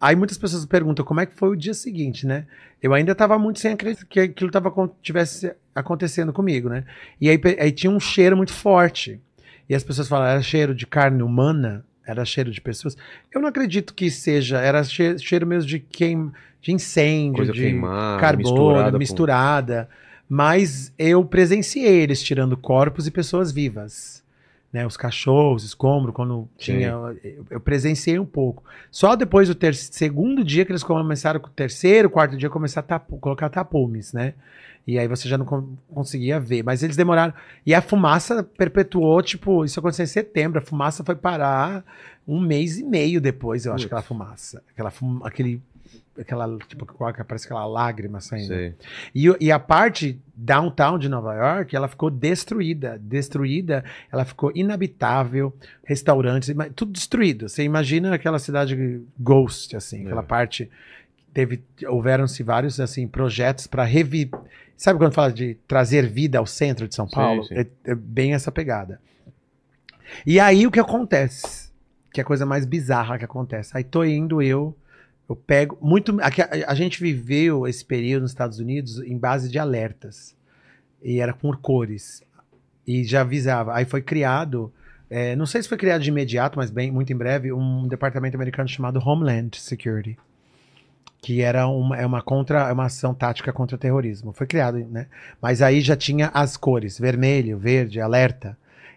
Aí 0.05 0.15
muitas 0.15 0.37
pessoas 0.37 0.65
perguntam 0.65 1.03
como 1.03 1.19
é 1.19 1.25
que 1.25 1.33
foi 1.33 1.49
o 1.49 1.55
dia 1.55 1.73
seguinte, 1.73 2.27
né? 2.27 2.45
Eu 2.81 2.93
ainda 2.93 3.13
estava 3.13 3.39
muito 3.39 3.59
sem 3.59 3.71
acreditar 3.73 4.05
que 4.05 4.19
aquilo 4.19 4.51
tava, 4.51 4.71
tivesse 5.01 5.51
acontecendo 5.73 6.31
comigo, 6.31 6.69
né? 6.69 6.83
E 7.19 7.27
aí, 7.27 7.41
aí 7.59 7.71
tinha 7.71 7.89
um 7.89 7.99
cheiro 7.99 8.37
muito 8.37 8.53
forte. 8.53 9.19
E 9.67 9.73
as 9.73 9.83
pessoas 9.83 10.07
falam, 10.07 10.27
era 10.27 10.41
cheiro 10.43 10.75
de 10.75 10.85
carne 10.85 11.23
humana? 11.23 11.83
Era 12.05 12.23
cheiro 12.23 12.51
de 12.51 12.61
pessoas? 12.61 12.95
Eu 13.33 13.41
não 13.41 13.47
acredito 13.49 13.95
que 13.95 14.11
seja. 14.11 14.59
Era 14.59 14.83
che- 14.83 15.17
cheiro 15.17 15.47
mesmo 15.47 15.67
de, 15.67 15.79
queim, 15.79 16.31
de 16.61 16.71
incêndio, 16.71 17.37
Coisa 17.37 17.51
de 17.51 17.61
queimada, 17.61 18.19
carbono, 18.21 18.47
misturada 18.47 18.97
misturada, 18.99 19.89
com- 19.89 20.05
Mas 20.35 20.93
eu 20.99 21.25
presenciei 21.25 22.01
eles 22.01 22.21
tirando 22.21 22.55
corpos 22.55 23.07
e 23.07 23.11
pessoas 23.11 23.51
vivas. 23.51 24.23
Né, 24.75 24.85
os 24.85 24.97
cachorros, 24.97 25.63
escombro, 25.63 26.11
quando 26.11 26.49
tinha. 26.57 26.89
Eu, 27.23 27.45
eu 27.49 27.59
presenciei 27.61 28.19
um 28.19 28.25
pouco. 28.25 28.61
Só 28.91 29.15
depois 29.15 29.47
do 29.47 29.73
segundo 29.73 30.43
dia 30.43 30.65
que 30.65 30.71
eles 30.73 30.83
começaram 30.83 31.39
com 31.39 31.47
o 31.47 31.49
terceiro, 31.49 32.09
quarto 32.09 32.35
dia, 32.35 32.49
começar 32.49 32.81
a 32.81 32.83
tapu- 32.83 33.17
colocar 33.17 33.47
tapumes, 33.47 34.11
né? 34.11 34.33
E 34.85 34.99
aí 34.99 35.07
você 35.07 35.29
já 35.29 35.37
não 35.37 35.45
con- 35.45 35.77
conseguia 35.93 36.41
ver. 36.41 36.61
Mas 36.61 36.83
eles 36.83 36.97
demoraram. 36.97 37.33
E 37.65 37.73
a 37.73 37.81
fumaça 37.81 38.43
perpetuou, 38.43 39.21
tipo, 39.23 39.63
isso 39.63 39.79
aconteceu 39.79 40.03
em 40.03 40.07
setembro. 40.07 40.59
A 40.59 40.61
fumaça 40.61 41.05
foi 41.05 41.15
parar 41.15 41.85
um 42.27 42.37
mês 42.41 42.77
e 42.77 42.83
meio 42.83 43.21
depois, 43.21 43.65
eu 43.65 43.71
acho, 43.71 43.83
Putz. 43.83 43.93
aquela 43.93 44.01
fumaça. 44.01 44.61
Aquela 44.73 44.91
fum, 44.91 45.21
aquele. 45.23 45.61
Aquela, 46.17 46.57
tipo, 46.67 46.85
que 46.85 47.23
parece 47.25 47.45
aquela 47.45 47.65
lágrima 47.65 48.21
saindo. 48.21 48.53
E, 49.13 49.25
e 49.39 49.51
a 49.51 49.59
parte 49.59 50.17
downtown 50.33 50.97
de 50.97 51.09
Nova 51.09 51.33
York, 51.35 51.75
ela 51.75 51.87
ficou 51.89 52.09
destruída. 52.09 52.97
Destruída, 53.01 53.83
ela 54.11 54.23
ficou 54.23 54.51
inabitável, 54.55 55.53
restaurantes, 55.83 56.53
tudo 56.73 56.93
destruído. 56.93 57.49
Você 57.49 57.63
imagina 57.63 58.13
aquela 58.13 58.39
cidade 58.39 59.01
ghost, 59.19 59.75
assim, 59.75 60.05
aquela 60.05 60.21
É. 60.21 60.25
parte. 60.25 60.69
Teve, 61.33 61.61
houveram-se 61.87 62.41
vários 62.43 62.79
assim 62.79 63.07
projetos 63.07 63.67
para 63.67 63.83
revi... 63.83 64.31
Sabe 64.77 64.97
quando 64.99 65.13
fala 65.13 65.31
de 65.33 65.55
trazer 65.67 66.07
vida 66.07 66.37
ao 66.37 66.45
centro 66.45 66.87
de 66.87 66.95
São 66.95 67.07
Sim, 67.07 67.15
Paulo? 67.15 67.43
sim. 67.43 67.55
É, 67.55 67.67
é 67.85 67.95
bem 67.95 68.33
essa 68.33 68.51
pegada. 68.51 69.01
E 70.25 70.39
aí 70.39 70.65
o 70.65 70.71
que 70.71 70.79
acontece? 70.79 71.69
Que 72.13 72.21
é 72.21 72.23
a 72.23 72.25
coisa 72.25 72.45
mais 72.45 72.65
bizarra 72.65 73.17
que 73.17 73.25
acontece. 73.25 73.75
Aí 73.75 73.83
tô 73.83 74.03
indo 74.05 74.41
eu, 74.41 74.73
eu 75.27 75.35
pego 75.35 75.77
muito. 75.81 76.17
A, 76.21 76.71
a 76.71 76.75
gente 76.75 77.01
viveu 77.01 77.67
esse 77.67 77.83
período 77.83 78.23
nos 78.23 78.31
Estados 78.31 78.59
Unidos 78.59 78.99
em 78.99 79.17
base 79.17 79.49
de 79.49 79.57
alertas. 79.57 80.35
E 81.03 81.19
era 81.19 81.33
por 81.33 81.57
cores. 81.57 82.23
E 82.85 83.03
já 83.03 83.21
avisava. 83.21 83.75
Aí 83.75 83.85
foi 83.85 84.01
criado. 84.01 84.71
é, 85.09 85.35
não 85.35 85.45
sei 85.45 85.61
se 85.61 85.69
foi 85.69 85.77
criado 85.77 86.01
de 86.01 86.09
imediato, 86.09 86.57
mas 86.57 86.69
bem, 86.69 86.91
muito 86.91 87.11
em 87.11 87.15
breve, 87.17 87.51
um 87.51 87.87
departamento 87.87 88.35
americano 88.35 88.69
chamado 88.69 88.99
Homeland 88.99 89.59
Security. 89.59 90.17
Que 91.21 91.41
era 91.41 91.67
uma, 91.67 91.97
é 91.97 92.05
uma, 92.05 92.21
contra, 92.21 92.69
é 92.69 92.71
uma 92.71 92.85
ação 92.85 93.13
tática 93.13 93.51
contra 93.51 93.75
o 93.75 93.79
terrorismo. 93.79 94.31
Foi 94.31 94.45
criado, 94.45 94.77
né? 94.77 95.07
Mas 95.41 95.61
aí 95.61 95.81
já 95.81 95.95
tinha 95.95 96.29
as 96.33 96.55
cores: 96.55 96.99
vermelho, 96.99 97.57
verde, 97.57 97.99
alerta. 97.99 98.55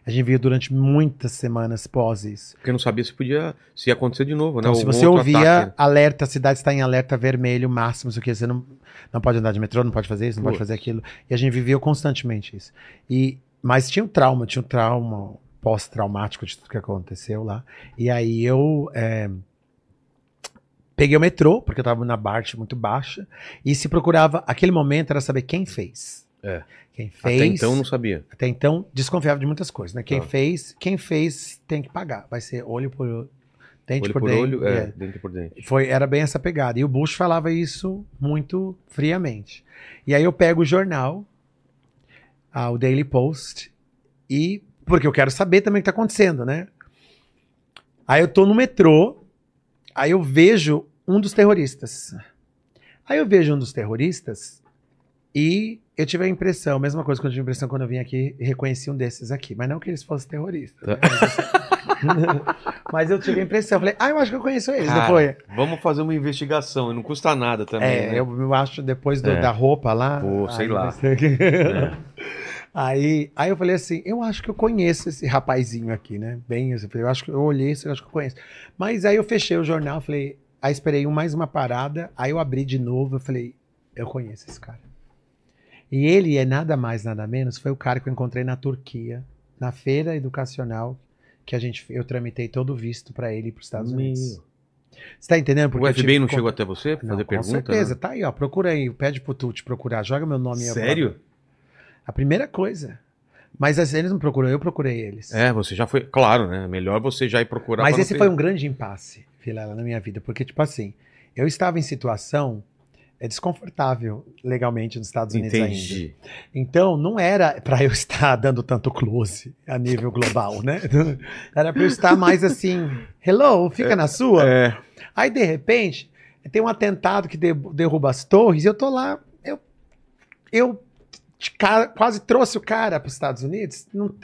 A 0.09 0.11
gente 0.11 0.25
viu 0.25 0.39
durante 0.39 0.73
muitas 0.73 1.33
semanas 1.33 1.87
pós 1.87 2.25
isso. 2.25 2.57
Porque 2.57 2.73
não 2.73 2.79
sabia 2.79 3.05
se 3.05 3.13
podia, 3.13 3.55
se 3.77 3.91
ia 3.91 3.93
acontecer 3.93 4.25
de 4.25 4.35
novo, 4.35 4.59
Então, 4.59 4.71
né? 4.73 4.79
se 4.79 4.81
Algum 4.81 4.93
você 4.95 5.07
ouvia 5.07 5.59
ataque. 5.59 5.75
alerta, 5.77 6.25
a 6.25 6.27
cidade 6.27 6.59
está 6.59 6.73
em 6.73 6.81
alerta 6.81 7.15
vermelho 7.15 7.69
máximo, 7.69 8.09
isso 8.09 8.19
aqui, 8.19 8.35
você 8.35 8.47
não, 8.47 8.65
não 9.13 9.21
pode 9.21 9.37
andar 9.37 9.53
de 9.53 9.61
metrô, 9.61 9.85
não 9.85 9.91
pode 9.91 10.09
fazer 10.09 10.27
isso, 10.27 10.39
não 10.39 10.45
pode 10.45 10.57
fazer 10.57 10.73
aquilo. 10.73 11.03
E 11.29 11.35
a 11.35 11.37
gente 11.37 11.53
viveu 11.53 11.79
constantemente 11.79 12.57
isso. 12.57 12.73
E, 13.11 13.37
mas 13.63 13.91
tinha 13.91 14.03
um 14.03 14.09
trauma, 14.09 14.47
tinha 14.47 14.63
um 14.63 14.67
trauma 14.67 15.35
pós-traumático 15.61 16.47
de 16.47 16.57
tudo 16.57 16.71
que 16.71 16.79
aconteceu 16.79 17.45
lá. 17.45 17.63
E 17.99 18.09
aí 18.09 18.43
eu 18.43 18.91
é, 18.95 19.29
peguei 20.97 21.19
o 21.19 21.21
metrô, 21.21 21.61
porque 21.61 21.81
eu 21.81 21.83
estava 21.83 22.03
na 22.07 22.17
parte 22.17 22.57
muito 22.57 22.75
baixa, 22.75 23.29
e 23.63 23.75
se 23.75 23.91
procurava, 23.91 24.43
aquele 24.47 24.73
momento 24.73 25.11
era 25.11 25.21
saber 25.21 25.43
quem 25.43 25.67
fez. 25.67 26.27
É. 26.43 26.63
Quem 26.99 27.11
fez. 27.11 27.41
Até 27.41 27.47
então 27.47 27.77
não 27.77 27.85
sabia. 27.85 28.25
Até 28.29 28.49
então, 28.49 28.85
desconfiava 28.93 29.39
de 29.39 29.47
muitas 29.47 29.71
coisas, 29.71 29.95
né? 29.95 30.03
Quem 30.03 30.19
Tá. 30.21 30.27
fez, 30.27 30.75
quem 30.81 30.99
fez 30.99 31.63
tem 31.65 31.81
que 31.81 31.89
pagar. 31.89 32.27
Vai 32.29 32.41
ser 32.41 32.65
olho 32.67 32.91
por 32.91 33.07
olho, 33.07 33.31
dente 33.87 34.03
olho 34.03 34.13
por, 34.13 34.21
por 34.23 34.29
dente. 34.29 34.43
olho, 34.43 34.67
é, 34.67 34.79
é. 34.79 34.87
dente 34.89 35.17
por 35.21 35.31
dente. 35.31 35.63
Foi, 35.63 35.87
era 35.87 36.09
bem 36.09 36.23
essa 36.23 36.41
pegada. 36.41 36.81
E 36.81 36.83
o 36.83 36.89
Bush 36.89 37.15
falava 37.15 37.53
isso 37.53 38.05
muito 38.19 38.77
friamente. 38.89 39.65
E 40.05 40.13
aí 40.13 40.25
eu 40.25 40.33
pego 40.33 40.63
o 40.63 40.65
jornal, 40.65 41.25
ah, 42.53 42.69
o 42.69 42.77
Daily 42.77 43.05
Post, 43.05 43.73
e. 44.29 44.61
Porque 44.85 45.07
eu 45.07 45.13
quero 45.13 45.31
saber 45.31 45.61
também 45.61 45.79
o 45.79 45.83
que 45.83 45.85
tá 45.85 45.93
acontecendo, 45.93 46.45
né? 46.45 46.67
Aí 48.09 48.21
eu 48.23 48.27
tô 48.27 48.45
no 48.45 48.57
metrô, 48.57 49.23
aí 49.95 50.11
eu 50.11 50.21
vejo 50.21 50.85
um 51.07 51.21
dos 51.21 51.33
terroristas. 51.33 52.13
Aí 53.09 53.19
eu 53.19 53.27
vejo 53.29 53.55
um 53.55 53.59
dos 53.61 53.73
terroristas 53.73 54.61
e 55.41 55.79
eu 55.97 56.07
tive 56.07 56.25
a 56.25 56.29
impressão, 56.29 56.79
mesma 56.79 57.05
coisa 57.05 57.21
que 57.21 57.27
eu 57.27 57.31
tive 57.31 57.41
a 57.41 57.43
impressão 57.43 57.69
quando 57.69 57.83
eu 57.83 57.89
vim 57.89 57.99
aqui 57.99 58.35
reconheci 58.41 58.91
um 58.91 58.97
desses 58.97 59.31
aqui. 59.31 59.55
Mas 59.55 59.69
não 59.69 59.79
que 59.79 59.91
eles 59.91 60.03
fossem 60.03 60.29
terroristas. 60.29 60.87
né? 60.89 60.97
Mas, 62.93 63.11
eu 63.11 63.19
tive 63.19 63.41
a 63.41 63.45
impressão. 63.45 63.79
Falei, 63.81 63.97
ah, 63.99 64.09
eu 64.11 64.19
acho 64.19 64.31
que 64.31 64.37
eu 64.37 64.41
conheço 64.41 64.71
eles. 64.71 64.87
Cara, 64.87 65.01
não 65.01 65.07
foi? 65.09 65.37
Vamos 65.57 65.81
fazer 65.81 66.01
uma 66.03 66.15
investigação, 66.15 66.93
não 66.95 67.03
custa 67.03 67.35
nada 67.35 67.67
também, 67.67 67.89
É, 67.89 68.11
né? 68.13 68.21
eu, 68.21 68.55
acho 68.55 68.81
depois 68.83 69.21
do- 69.21 69.31
É. 69.31 69.41
da 69.41 69.51
roupa 69.51 69.93
lá. 69.93 70.21
Pô, 70.21 70.49
sei 70.49 70.69
lá. 70.69 70.95
É. 71.03 71.93
Aí, 72.73 73.31
aí 73.35 73.51
eu 73.51 73.57
falei 73.57 73.75
assim, 73.75 74.03
eu 74.05 74.23
acho 74.23 74.43
que 74.43 74.49
eu 74.49 74.55
conheço 74.55 75.09
esse 75.09 75.27
rapazinho 75.27 75.93
aqui, 75.93 76.19
né? 76.19 76.39
Bem, 76.49 76.71
eu 76.73 76.79
falei, 76.79 77.03
eu 77.05 77.09
acho 77.09 77.25
que 77.25 77.31
eu 77.31 77.41
olhei, 77.43 77.73
isso, 77.73 77.89
eu 77.89 77.93
acho 77.93 78.03
que 78.03 78.09
eu 78.09 78.13
conheço. 78.13 78.37
Mas 78.77 79.05
aí 79.05 79.17
eu 79.17 79.25
fechei 79.25 79.57
o 79.57 79.65
jornal, 79.65 80.01
falei, 80.01 80.39
aí 80.63 80.73
esperei 80.73 81.05
mais 81.07 81.35
uma 81.35 81.47
parada, 81.47 82.11
aí 82.17 82.31
eu 82.31 82.39
abri 82.39 82.65
de 82.65 82.79
novo, 82.79 83.17
eu 83.17 83.21
falei, 83.21 83.55
eu 83.97 84.07
conheço 84.07 84.47
esse 84.49 84.61
cara. 84.61 84.79
E 85.91 86.07
ele 86.07 86.37
é 86.37 86.45
nada 86.45 86.77
mais, 86.77 87.05
nada 87.05 87.27
menos, 87.27 87.59
foi 87.59 87.71
o 87.71 87.77
cara 87.77 87.99
que 88.01 88.09
eu 88.09 88.13
encontrei 88.13 88.45
na 88.45 88.57
Turquia, 88.57 89.23
na 89.59 89.73
feira 89.73 90.15
educacional, 90.15 90.99
que 91.47 91.57
a 91.57 91.59
gente, 91.59 91.85
eu 91.89 92.05
tramitei 92.05 92.47
todo 92.49 92.73
o 92.73 92.77
visto 92.77 93.13
pra 93.13 93.33
ele 93.33 93.51
para 93.51 93.61
os 93.61 93.67
Estados 93.67 93.91
Meu. 93.93 94.01
Unidos. 94.01 94.41
Você 95.19 95.29
tá 95.29 95.39
entendendo? 95.39 95.75
O 95.75 95.87
eu 95.87 95.95
tive 95.95 96.09
FBI 96.09 96.19
não 96.19 96.29
chegou 96.29 96.49
até 96.49 96.65
você 96.65 96.97
pra 96.97 97.07
não, 97.07 97.15
fazer 97.15 97.25
com 97.25 97.29
pergunta? 97.31 97.51
certeza, 97.51 97.95
né? 97.95 98.01
tá 98.01 98.11
aí, 98.11 98.25
ó. 98.25 98.33
Procura 98.33 98.71
aí, 98.71 98.91
pede 98.91 99.21
pro 99.21 99.33
Tu 99.33 99.53
te 99.53 99.65
procurar, 99.65 100.03
joga 100.03 100.27
meu 100.27 100.39
nome 100.39 100.63
aí. 100.63 100.71
Sério? 100.71 101.17
A 102.07 102.13
primeira 102.13 102.47
coisa. 102.47 102.99
Mas 103.59 103.79
assim, 103.79 103.99
eles 103.99 104.11
não 104.11 104.19
procuram, 104.19 104.49
eu 104.49 104.59
procurei 104.59 105.01
eles. 105.01 105.33
É, 105.33 105.53
você 105.53 105.75
já 105.75 105.87
foi. 105.87 106.03
Claro, 106.03 106.49
né? 106.49 106.67
Melhor 106.69 107.01
você 107.01 107.29
já 107.29 107.41
ir 107.41 107.47
procurar. 107.47 107.83
Mas 107.83 107.99
esse 107.99 108.13
ter- 108.15 108.19
foi 108.19 108.29
um 108.29 108.37
grande 108.37 108.67
impasse, 108.67 109.25
Vilela, 109.45 109.75
na 109.75 109.83
minha 109.83 109.99
vida. 110.01 110.21
Porque, 110.21 110.45
tipo 110.45 110.61
assim, 110.61 110.93
eu 111.35 111.47
estava 111.47 111.79
em 111.79 111.83
situação 111.83 112.63
é 113.21 113.27
desconfortável 113.27 114.25
legalmente 114.45 114.97
nos 114.99 115.09
Estados 115.09 115.35
Unidos 115.35 115.55
ainda. 115.55 115.67
Entendi. 115.69 116.15
Então, 116.55 116.97
não 116.97 117.19
era 117.19 117.61
pra 117.61 117.83
eu 117.83 117.91
estar 117.93 118.37
dando 118.37 118.63
tanto 118.63 118.91
close 118.91 119.55
a 119.67 119.77
nível 119.79 120.11
global, 120.13 120.63
né? 120.63 120.81
Era 121.55 121.73
pra 121.73 121.83
eu 121.83 121.89
estar 121.89 122.17
mais 122.17 122.45
assim, 122.45 122.89
hello, 123.27 123.69
fica 123.71 123.97
na 123.97 124.07
sua. 124.07 124.49
É. 124.49 124.77
Aí, 125.17 125.31
de 125.31 125.43
repente, 125.45 126.09
tem 126.53 126.63
um 126.63 126.69
atentado 126.69 127.29
que 127.29 127.37
de- 127.37 127.53
derruba 127.53 128.09
as 128.11 128.25
torres 128.25 128.65
e 128.65 128.67
eu 128.69 128.75
tô 128.75 128.89
lá. 128.89 129.19
Eu, 129.45 129.59
eu 130.53 130.83
cara- 131.59 131.89
quase 131.89 132.21
trouxe 132.21 132.57
o 132.57 132.61
cara 132.61 133.01
para 133.01 133.09
os 133.09 133.15
Estados 133.15 133.43
Unidos. 133.43 133.87
Não, 133.93 134.15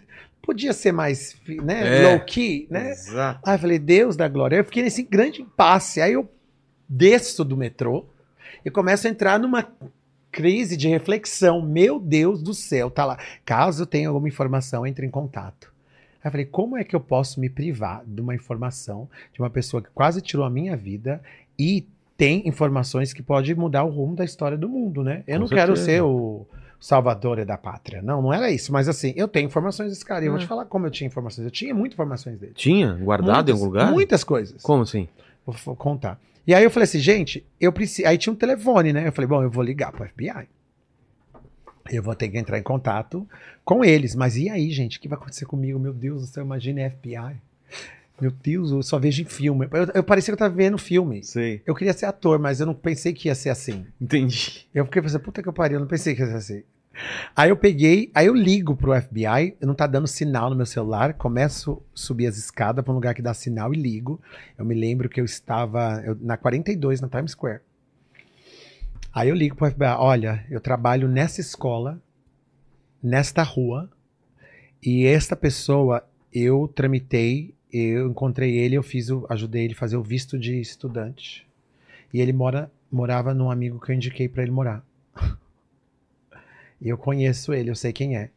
podia 0.40 0.72
ser 0.72 0.92
mais 0.92 1.36
né, 1.64 2.02
É. 2.04 2.08
low 2.10 2.20
key, 2.24 2.68
né? 2.70 2.92
Exato. 2.92 3.40
Aí 3.44 3.54
eu 3.56 3.58
falei, 3.58 3.78
Deus 3.80 4.14
da 4.16 4.28
glória. 4.28 4.56
Eu 4.56 4.64
fiquei 4.64 4.84
nesse 4.84 5.02
grande 5.02 5.42
impasse. 5.42 6.00
Aí 6.00 6.12
eu 6.12 6.30
desço 6.88 7.44
do 7.44 7.56
metrô 7.56 8.06
e 8.64 8.70
começo 8.70 9.06
a 9.06 9.10
entrar 9.10 9.38
numa 9.38 9.66
crise 10.30 10.76
de 10.76 10.88
reflexão. 10.88 11.62
Meu 11.62 11.98
Deus 12.00 12.42
do 12.42 12.52
céu, 12.52 12.90
tá 12.90 13.04
lá. 13.04 13.18
Caso 13.44 13.86
tenha 13.86 14.08
alguma 14.08 14.28
informação, 14.28 14.86
entre 14.86 15.06
em 15.06 15.10
contato. 15.10 15.72
Aí 16.22 16.28
eu 16.28 16.30
falei, 16.30 16.46
como 16.46 16.76
é 16.76 16.82
que 16.84 16.96
eu 16.96 17.00
posso 17.00 17.38
me 17.40 17.48
privar 17.48 18.02
de 18.06 18.20
uma 18.20 18.34
informação 18.34 19.08
de 19.32 19.40
uma 19.40 19.50
pessoa 19.50 19.82
que 19.82 19.90
quase 19.94 20.20
tirou 20.20 20.44
a 20.44 20.50
minha 20.50 20.76
vida 20.76 21.22
e 21.58 21.86
tem 22.16 22.46
informações 22.48 23.12
que 23.12 23.22
pode 23.22 23.54
mudar 23.54 23.84
o 23.84 23.90
rumo 23.90 24.14
da 24.16 24.24
história 24.24 24.56
do 24.56 24.68
mundo, 24.68 25.02
né? 25.04 25.22
Eu 25.26 25.34
Com 25.36 25.40
não 25.42 25.48
quero 25.48 25.76
certeza. 25.76 25.98
ser 25.98 26.02
o 26.02 26.46
salvador 26.80 27.44
da 27.44 27.56
pátria. 27.58 28.00
Não, 28.02 28.22
não 28.22 28.32
era 28.32 28.50
isso. 28.50 28.72
Mas 28.72 28.88
assim, 28.88 29.12
eu 29.16 29.26
tenho 29.28 29.46
informações 29.46 29.90
desse 29.90 30.04
cara. 30.04 30.22
E 30.24 30.26
eu 30.28 30.32
vou 30.32 30.38
Ah. 30.38 30.42
te 30.42 30.46
falar 30.46 30.64
como 30.66 30.86
eu 30.86 30.90
tinha 30.90 31.06
informações. 31.08 31.44
Eu 31.44 31.50
tinha 31.50 31.74
muitas 31.74 31.94
informações 31.94 32.38
dele. 32.38 32.52
Tinha? 32.54 32.94
Guardado 32.94 33.48
em 33.50 33.52
Muitas- 33.52 33.54
algum 33.54 33.64
lugar? 33.64 33.90
Muitas 33.92 34.24
coisas. 34.24 34.62
Como 34.62 34.82
assim? 34.82 35.08
Vou, 35.46 35.76
contar. 35.76 36.20
E 36.46 36.54
aí 36.54 36.64
eu 36.64 36.70
falei 36.70 36.84
assim, 36.84 36.98
gente, 36.98 37.44
eu 37.60 37.72
preciso. 37.72 38.08
Aí 38.08 38.18
tinha 38.18 38.32
um 38.32 38.36
telefone, 38.36 38.92
né? 38.92 39.06
Eu 39.08 39.12
falei, 39.12 39.28
bom, 39.28 39.42
eu 39.42 39.50
vou 39.50 39.62
ligar 39.62 39.92
pro 39.92 40.06
FBI. 40.06 40.48
Eu 41.90 42.02
vou 42.02 42.14
ter 42.14 42.28
que 42.28 42.38
entrar 42.38 42.58
em 42.58 42.62
contato 42.62 43.28
com 43.64 43.84
eles. 43.84 44.14
Mas 44.14 44.36
e 44.36 44.48
aí, 44.48 44.70
gente? 44.70 44.98
O 44.98 45.00
que 45.00 45.08
vai 45.08 45.18
acontecer 45.18 45.44
comigo? 45.44 45.78
Meu 45.78 45.92
Deus 45.92 46.22
do 46.22 46.26
céu, 46.26 46.44
imagine 46.44 46.88
FBI. 46.88 47.36
Meu 48.20 48.30
Deus, 48.30 48.70
eu 48.70 48.82
só 48.82 48.98
vejo 48.98 49.22
em 49.22 49.26
filme. 49.26 49.68
Eu, 49.72 49.86
eu 49.96 50.04
parecia 50.04 50.32
que 50.32 50.34
eu 50.34 50.38
tava 50.46 50.54
vendo 50.54 50.78
filme. 50.78 51.22
Sei. 51.22 51.60
Eu 51.66 51.74
queria 51.74 51.92
ser 51.92 52.06
ator, 52.06 52.38
mas 52.38 52.60
eu 52.60 52.66
não 52.66 52.74
pensei 52.74 53.12
que 53.12 53.28
ia 53.28 53.34
ser 53.34 53.50
assim. 53.50 53.84
Entendi. 54.00 54.66
Eu 54.74 54.84
fiquei 54.84 55.02
pensando, 55.02 55.22
puta 55.22 55.42
que 55.42 55.48
eu 55.48 55.52
pariu, 55.52 55.76
eu 55.76 55.80
não 55.80 55.88
pensei 55.88 56.14
que 56.14 56.22
ia 56.22 56.28
ser 56.28 56.36
assim. 56.36 56.62
Aí 57.34 57.50
eu 57.50 57.56
peguei, 57.56 58.10
aí 58.14 58.26
eu 58.26 58.34
ligo 58.34 58.76
pro 58.76 58.92
FBI, 59.00 59.56
não 59.60 59.74
tá 59.74 59.86
dando 59.86 60.06
sinal 60.06 60.50
no 60.50 60.56
meu 60.56 60.66
celular, 60.66 61.14
começo 61.14 61.72
a 61.72 61.96
subir 61.96 62.26
as 62.26 62.36
escadas 62.36 62.84
pra 62.84 62.92
um 62.92 62.96
lugar 62.96 63.14
que 63.14 63.22
dá 63.22 63.34
sinal 63.34 63.74
e 63.74 63.76
ligo. 63.76 64.20
Eu 64.56 64.64
me 64.64 64.74
lembro 64.74 65.08
que 65.08 65.20
eu 65.20 65.24
estava 65.24 66.02
eu- 66.04 66.16
na 66.20 66.36
42, 66.36 67.00
na 67.00 67.08
Times 67.08 67.32
Square. 67.32 67.60
Aí 69.12 69.28
eu 69.28 69.34
ligo 69.34 69.56
pro 69.56 69.66
FBI, 69.70 69.94
olha, 69.98 70.44
eu 70.50 70.60
trabalho 70.60 71.08
nessa 71.08 71.40
escola, 71.40 72.00
nesta 73.02 73.42
rua, 73.42 73.90
e 74.82 75.06
esta 75.06 75.36
pessoa, 75.36 76.04
eu 76.32 76.68
tramitei, 76.74 77.54
eu 77.72 78.08
encontrei 78.10 78.56
ele, 78.56 78.76
eu 78.76 78.82
fiz 78.82 79.10
o, 79.10 79.26
ajudei 79.28 79.64
ele 79.64 79.74
a 79.74 79.76
fazer 79.76 79.96
o 79.96 80.02
visto 80.02 80.38
de 80.38 80.60
estudante. 80.60 81.46
E 82.12 82.20
ele 82.20 82.32
mora, 82.32 82.70
morava 82.90 83.32
num 83.34 83.50
amigo 83.50 83.80
que 83.80 83.90
eu 83.90 83.96
indiquei 83.96 84.28
pra 84.28 84.42
ele 84.42 84.52
morar. 84.52 84.84
Eu 86.84 86.98
conheço 86.98 87.52
ele, 87.54 87.70
eu 87.70 87.74
sei 87.74 87.92
quem 87.92 88.16
é. 88.16 88.30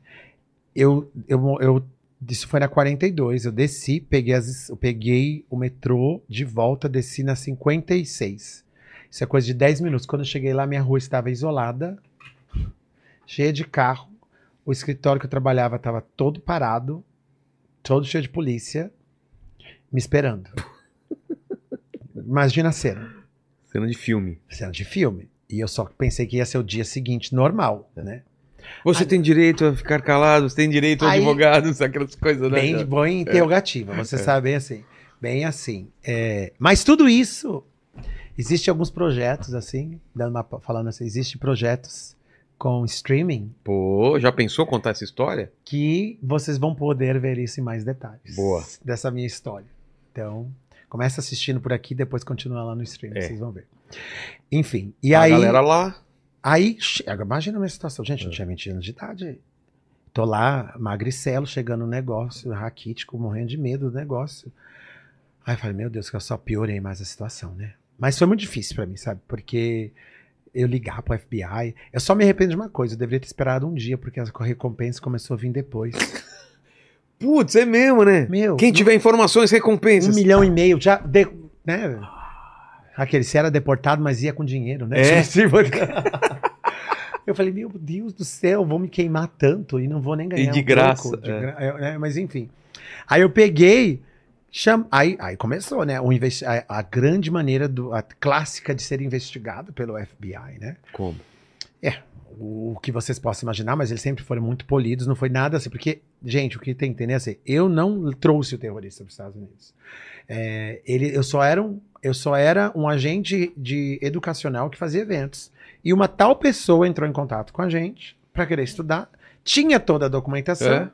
Eu, 0.73 1.11
eu, 1.27 1.57
eu, 1.59 1.85
isso 2.29 2.47
foi 2.47 2.59
na 2.59 2.67
42, 2.67 3.45
eu 3.45 3.51
desci, 3.51 3.99
peguei, 3.99 4.33
as, 4.33 4.69
eu 4.69 4.77
peguei 4.77 5.45
o 5.49 5.57
metrô 5.57 6.21
de 6.29 6.45
volta, 6.45 6.87
desci 6.87 7.23
na 7.23 7.35
56. 7.35 8.65
Isso 9.09 9.23
é 9.23 9.27
coisa 9.27 9.45
de 9.45 9.53
10 9.53 9.81
minutos. 9.81 10.05
Quando 10.05 10.21
eu 10.21 10.25
cheguei 10.25 10.53
lá, 10.53 10.65
minha 10.65 10.81
rua 10.81 10.97
estava 10.97 11.29
isolada, 11.29 11.97
cheia 13.25 13.51
de 13.51 13.65
carro. 13.65 14.09
O 14.65 14.71
escritório 14.71 15.19
que 15.19 15.25
eu 15.25 15.29
trabalhava 15.29 15.77
estava 15.77 16.01
todo 16.01 16.41
parado, 16.41 17.03
todo 17.81 18.05
cheio 18.05 18.21
de 18.21 18.29
polícia, 18.29 18.91
me 19.91 19.99
esperando. 19.99 20.49
Imagina 22.15 22.69
a 22.69 22.73
cena. 22.73 23.15
Cena 23.65 23.87
de 23.87 23.97
filme. 23.97 24.39
Cena 24.49 24.71
de 24.71 24.83
filme. 24.83 25.29
E 25.49 25.59
eu 25.59 25.67
só 25.67 25.85
pensei 25.85 26.25
que 26.25 26.37
ia 26.37 26.45
ser 26.45 26.57
o 26.57 26.63
dia 26.63 26.83
seguinte 26.83 27.33
normal, 27.33 27.89
né? 27.95 28.23
Você 28.83 29.05
tem 29.05 29.21
direito 29.21 29.65
a 29.65 29.75
ficar 29.75 30.01
calado, 30.01 30.49
você 30.49 30.55
tem 30.55 30.69
direito 30.69 31.05
a 31.05 31.11
Aí- 31.11 31.19
advogados, 31.19 31.81
aquelas 31.81 32.15
coisas, 32.15 32.51
né? 32.51 32.61
Bem, 32.61 32.85
bem 32.85 33.21
interrogativa, 33.21 33.93
você 33.93 34.17
sabe, 34.17 34.45
bem 34.45 34.55
assim. 34.55 34.83
Bem 35.19 35.45
assim. 35.45 35.87
É, 36.03 36.53
mas 36.59 36.83
tudo 36.83 37.09
isso, 37.09 37.63
existe 38.37 38.69
alguns 38.69 38.89
projetos, 38.89 39.53
assim, 39.53 39.99
uma- 40.15 40.43
falando 40.61 40.87
assim, 40.89 41.05
existe 41.05 41.37
projetos 41.37 42.15
com 42.57 42.83
streaming 42.85 43.51
Pô, 43.63 44.19
já 44.19 44.31
pensou 44.31 44.65
contar 44.65 44.89
essa 44.91 45.03
história? 45.03 45.51
que 45.63 46.17
vocês 46.23 46.57
vão 46.57 46.73
poder 46.73 47.19
ver 47.19 47.37
isso 47.37 47.59
em 47.59 47.63
mais 47.63 47.83
detalhes. 47.83 48.35
Boa. 48.35 48.63
Dessa 48.83 49.11
minha 49.11 49.27
história. 49.27 49.67
Então, 50.11 50.47
começa 50.89 51.19
assistindo 51.21 51.59
por 51.61 51.71
aqui, 51.73 51.93
depois 51.93 52.23
continua 52.23 52.63
lá 52.63 52.73
no 52.75 52.81
streaming, 52.83 53.17
É. 53.19 53.21
vocês 53.21 53.39
vão 53.39 53.51
ver. 53.51 53.65
Enfim, 54.51 54.93
e 55.03 55.13
a 55.13 55.21
aí... 55.21 55.31
galera 55.31 55.61
lá. 55.61 55.95
Aí, 56.49 56.77
chega, 56.79 57.23
imagina 57.23 57.57
a 57.57 57.59
minha 57.59 57.69
situação. 57.69 58.05
Gente, 58.05 58.21
É. 58.21 58.25
não 58.25 58.31
tinha 58.31 58.47
20 58.47 58.69
anos 58.69 58.85
de 58.85 58.91
idade. 58.91 59.39
Tô 60.13 60.23
lá, 60.23 60.73
magricelo, 60.79 61.45
chegando 61.45 61.81
no 61.81 61.87
negócio, 61.87 62.51
raquítico, 62.51 63.17
morrendo 63.17 63.47
de 63.49 63.57
medo 63.57 63.89
do 63.91 63.95
negócio. 63.97 64.51
Aí 65.45 65.55
eu 65.55 65.59
falei, 65.59 65.75
meu 65.75 65.89
Deus, 65.89 66.09
que 66.09 66.15
eu 66.15 66.19
só 66.21 66.37
piorei 66.37 66.79
mais 66.79 67.01
a 67.01 67.05
situação, 67.05 67.53
né? 67.55 67.73
Mas 67.99 68.17
foi 68.17 68.25
muito 68.27 68.39
difícil 68.39 68.75
pra 68.75 68.85
mim, 68.85 68.95
sabe? 68.95 69.19
Porque 69.27 69.91
eu 70.55 70.67
ligar 70.67 71.01
pro 71.01 71.17
FBI. 71.17 71.75
Eu 71.91 71.99
só 71.99 72.15
me 72.15 72.23
arrependo 72.23 72.51
de 72.51 72.55
uma 72.55 72.69
coisa, 72.69 72.93
eu 72.95 72.97
deveria 72.97 73.19
ter 73.19 73.27
esperado 73.27 73.67
um 73.67 73.73
dia, 73.73 73.97
porque 73.97 74.19
a 74.19 74.23
recompensa 74.43 75.01
começou 75.01 75.35
a 75.35 75.37
vir 75.37 75.51
depois. 75.51 75.95
Putz, 77.19 77.55
é 77.55 77.65
mesmo, 77.65 78.03
né? 78.05 78.27
Meu, 78.29 78.55
Quem 78.55 78.71
tiver 78.71 78.93
informações, 78.93 79.51
um 79.51 79.55
recompensas. 79.55 80.15
milhão 80.15 80.43
e 80.43 80.49
meio, 80.51 80.79
já. 80.79 80.97
de- 80.97 81.27
né? 81.65 81.99
Aquele, 82.97 83.23
se 83.23 83.37
era 83.37 83.51
deportado, 83.51 84.01
mas 84.01 84.23
ia 84.23 84.33
com 84.33 84.43
dinheiro, 84.43 84.87
né? 84.87 84.99
É. 84.99 85.23
Eu 87.25 87.35
falei, 87.35 87.51
meu 87.51 87.69
Deus 87.69 88.13
do 88.13 88.23
céu, 88.23 88.65
vou 88.65 88.79
me 88.79 88.87
queimar 88.87 89.27
tanto 89.27 89.79
e 89.79 89.87
não 89.87 90.01
vou 90.01 90.15
nem 90.15 90.29
ganhar 90.29 90.51
de 90.51 90.61
um 90.61 90.63
graça, 90.63 91.17
de 91.17 91.29
é. 91.29 91.39
gra- 91.39 91.55
é, 91.59 91.73
né? 91.73 91.97
Mas 91.97 92.15
enfim. 92.15 92.49
Aí 93.05 93.21
eu 93.21 93.29
peguei, 93.29 94.01
cham... 94.49 94.87
aí, 94.89 95.17
aí 95.19 95.35
começou, 95.35 95.85
né? 95.85 95.99
O 95.99 96.11
investi... 96.13 96.45
a, 96.45 96.63
a 96.67 96.81
grande 96.81 97.29
maneira, 97.29 97.67
do... 97.67 97.93
a 97.93 98.01
clássica 98.01 98.73
de 98.73 98.81
ser 98.81 99.01
investigado 99.01 99.73
pelo 99.73 99.93
FBI, 99.99 100.57
né? 100.59 100.77
Como? 100.93 101.17
o 102.39 102.73
o 102.77 102.79
que 102.79 102.91
vocês 102.91 103.17
possam 103.17 103.47
imaginar, 103.47 103.75
mas 103.75 103.89
eles 103.89 104.01
sempre 104.01 104.23
foram 104.23 104.41
muito 104.41 104.65
polidos, 104.65 105.07
não 105.07 105.15
foi 105.15 105.29
nada 105.29 105.57
assim, 105.57 105.69
porque, 105.69 106.01
gente, 106.23 106.57
o 106.57 106.59
que 106.59 106.73
tem 106.73 106.89
que 106.89 106.93
entender 106.93 107.13
é 107.13 107.15
assim, 107.15 107.37
eu 107.45 107.67
não 107.67 108.11
trouxe 108.11 108.55
o 108.55 108.57
terrorista 108.57 109.03
para 109.03 109.07
os 109.07 109.13
Estados 109.13 109.35
Unidos. 109.35 109.73
É, 110.29 110.81
ele, 110.85 111.15
eu, 111.15 111.23
só 111.23 111.43
era 111.43 111.61
um, 111.61 111.79
eu 112.07 112.13
só 112.13 112.35
era 112.35 112.71
um 112.75 112.87
agente 112.87 113.53
de 113.55 113.99
educacional 114.01 114.69
que 114.69 114.77
fazia 114.77 115.01
eventos. 115.01 115.51
E 115.83 115.93
uma 115.93 116.07
tal 116.07 116.35
pessoa 116.35 116.87
entrou 116.87 117.07
em 117.07 117.13
contato 117.13 117.53
com 117.53 117.61
a 117.61 117.69
gente 117.69 118.17
para 118.33 118.45
querer 118.45 118.63
estudar, 118.63 119.09
tinha 119.43 119.79
toda 119.79 120.05
a 120.05 120.09
documentação, 120.09 120.73
É. 120.73 120.89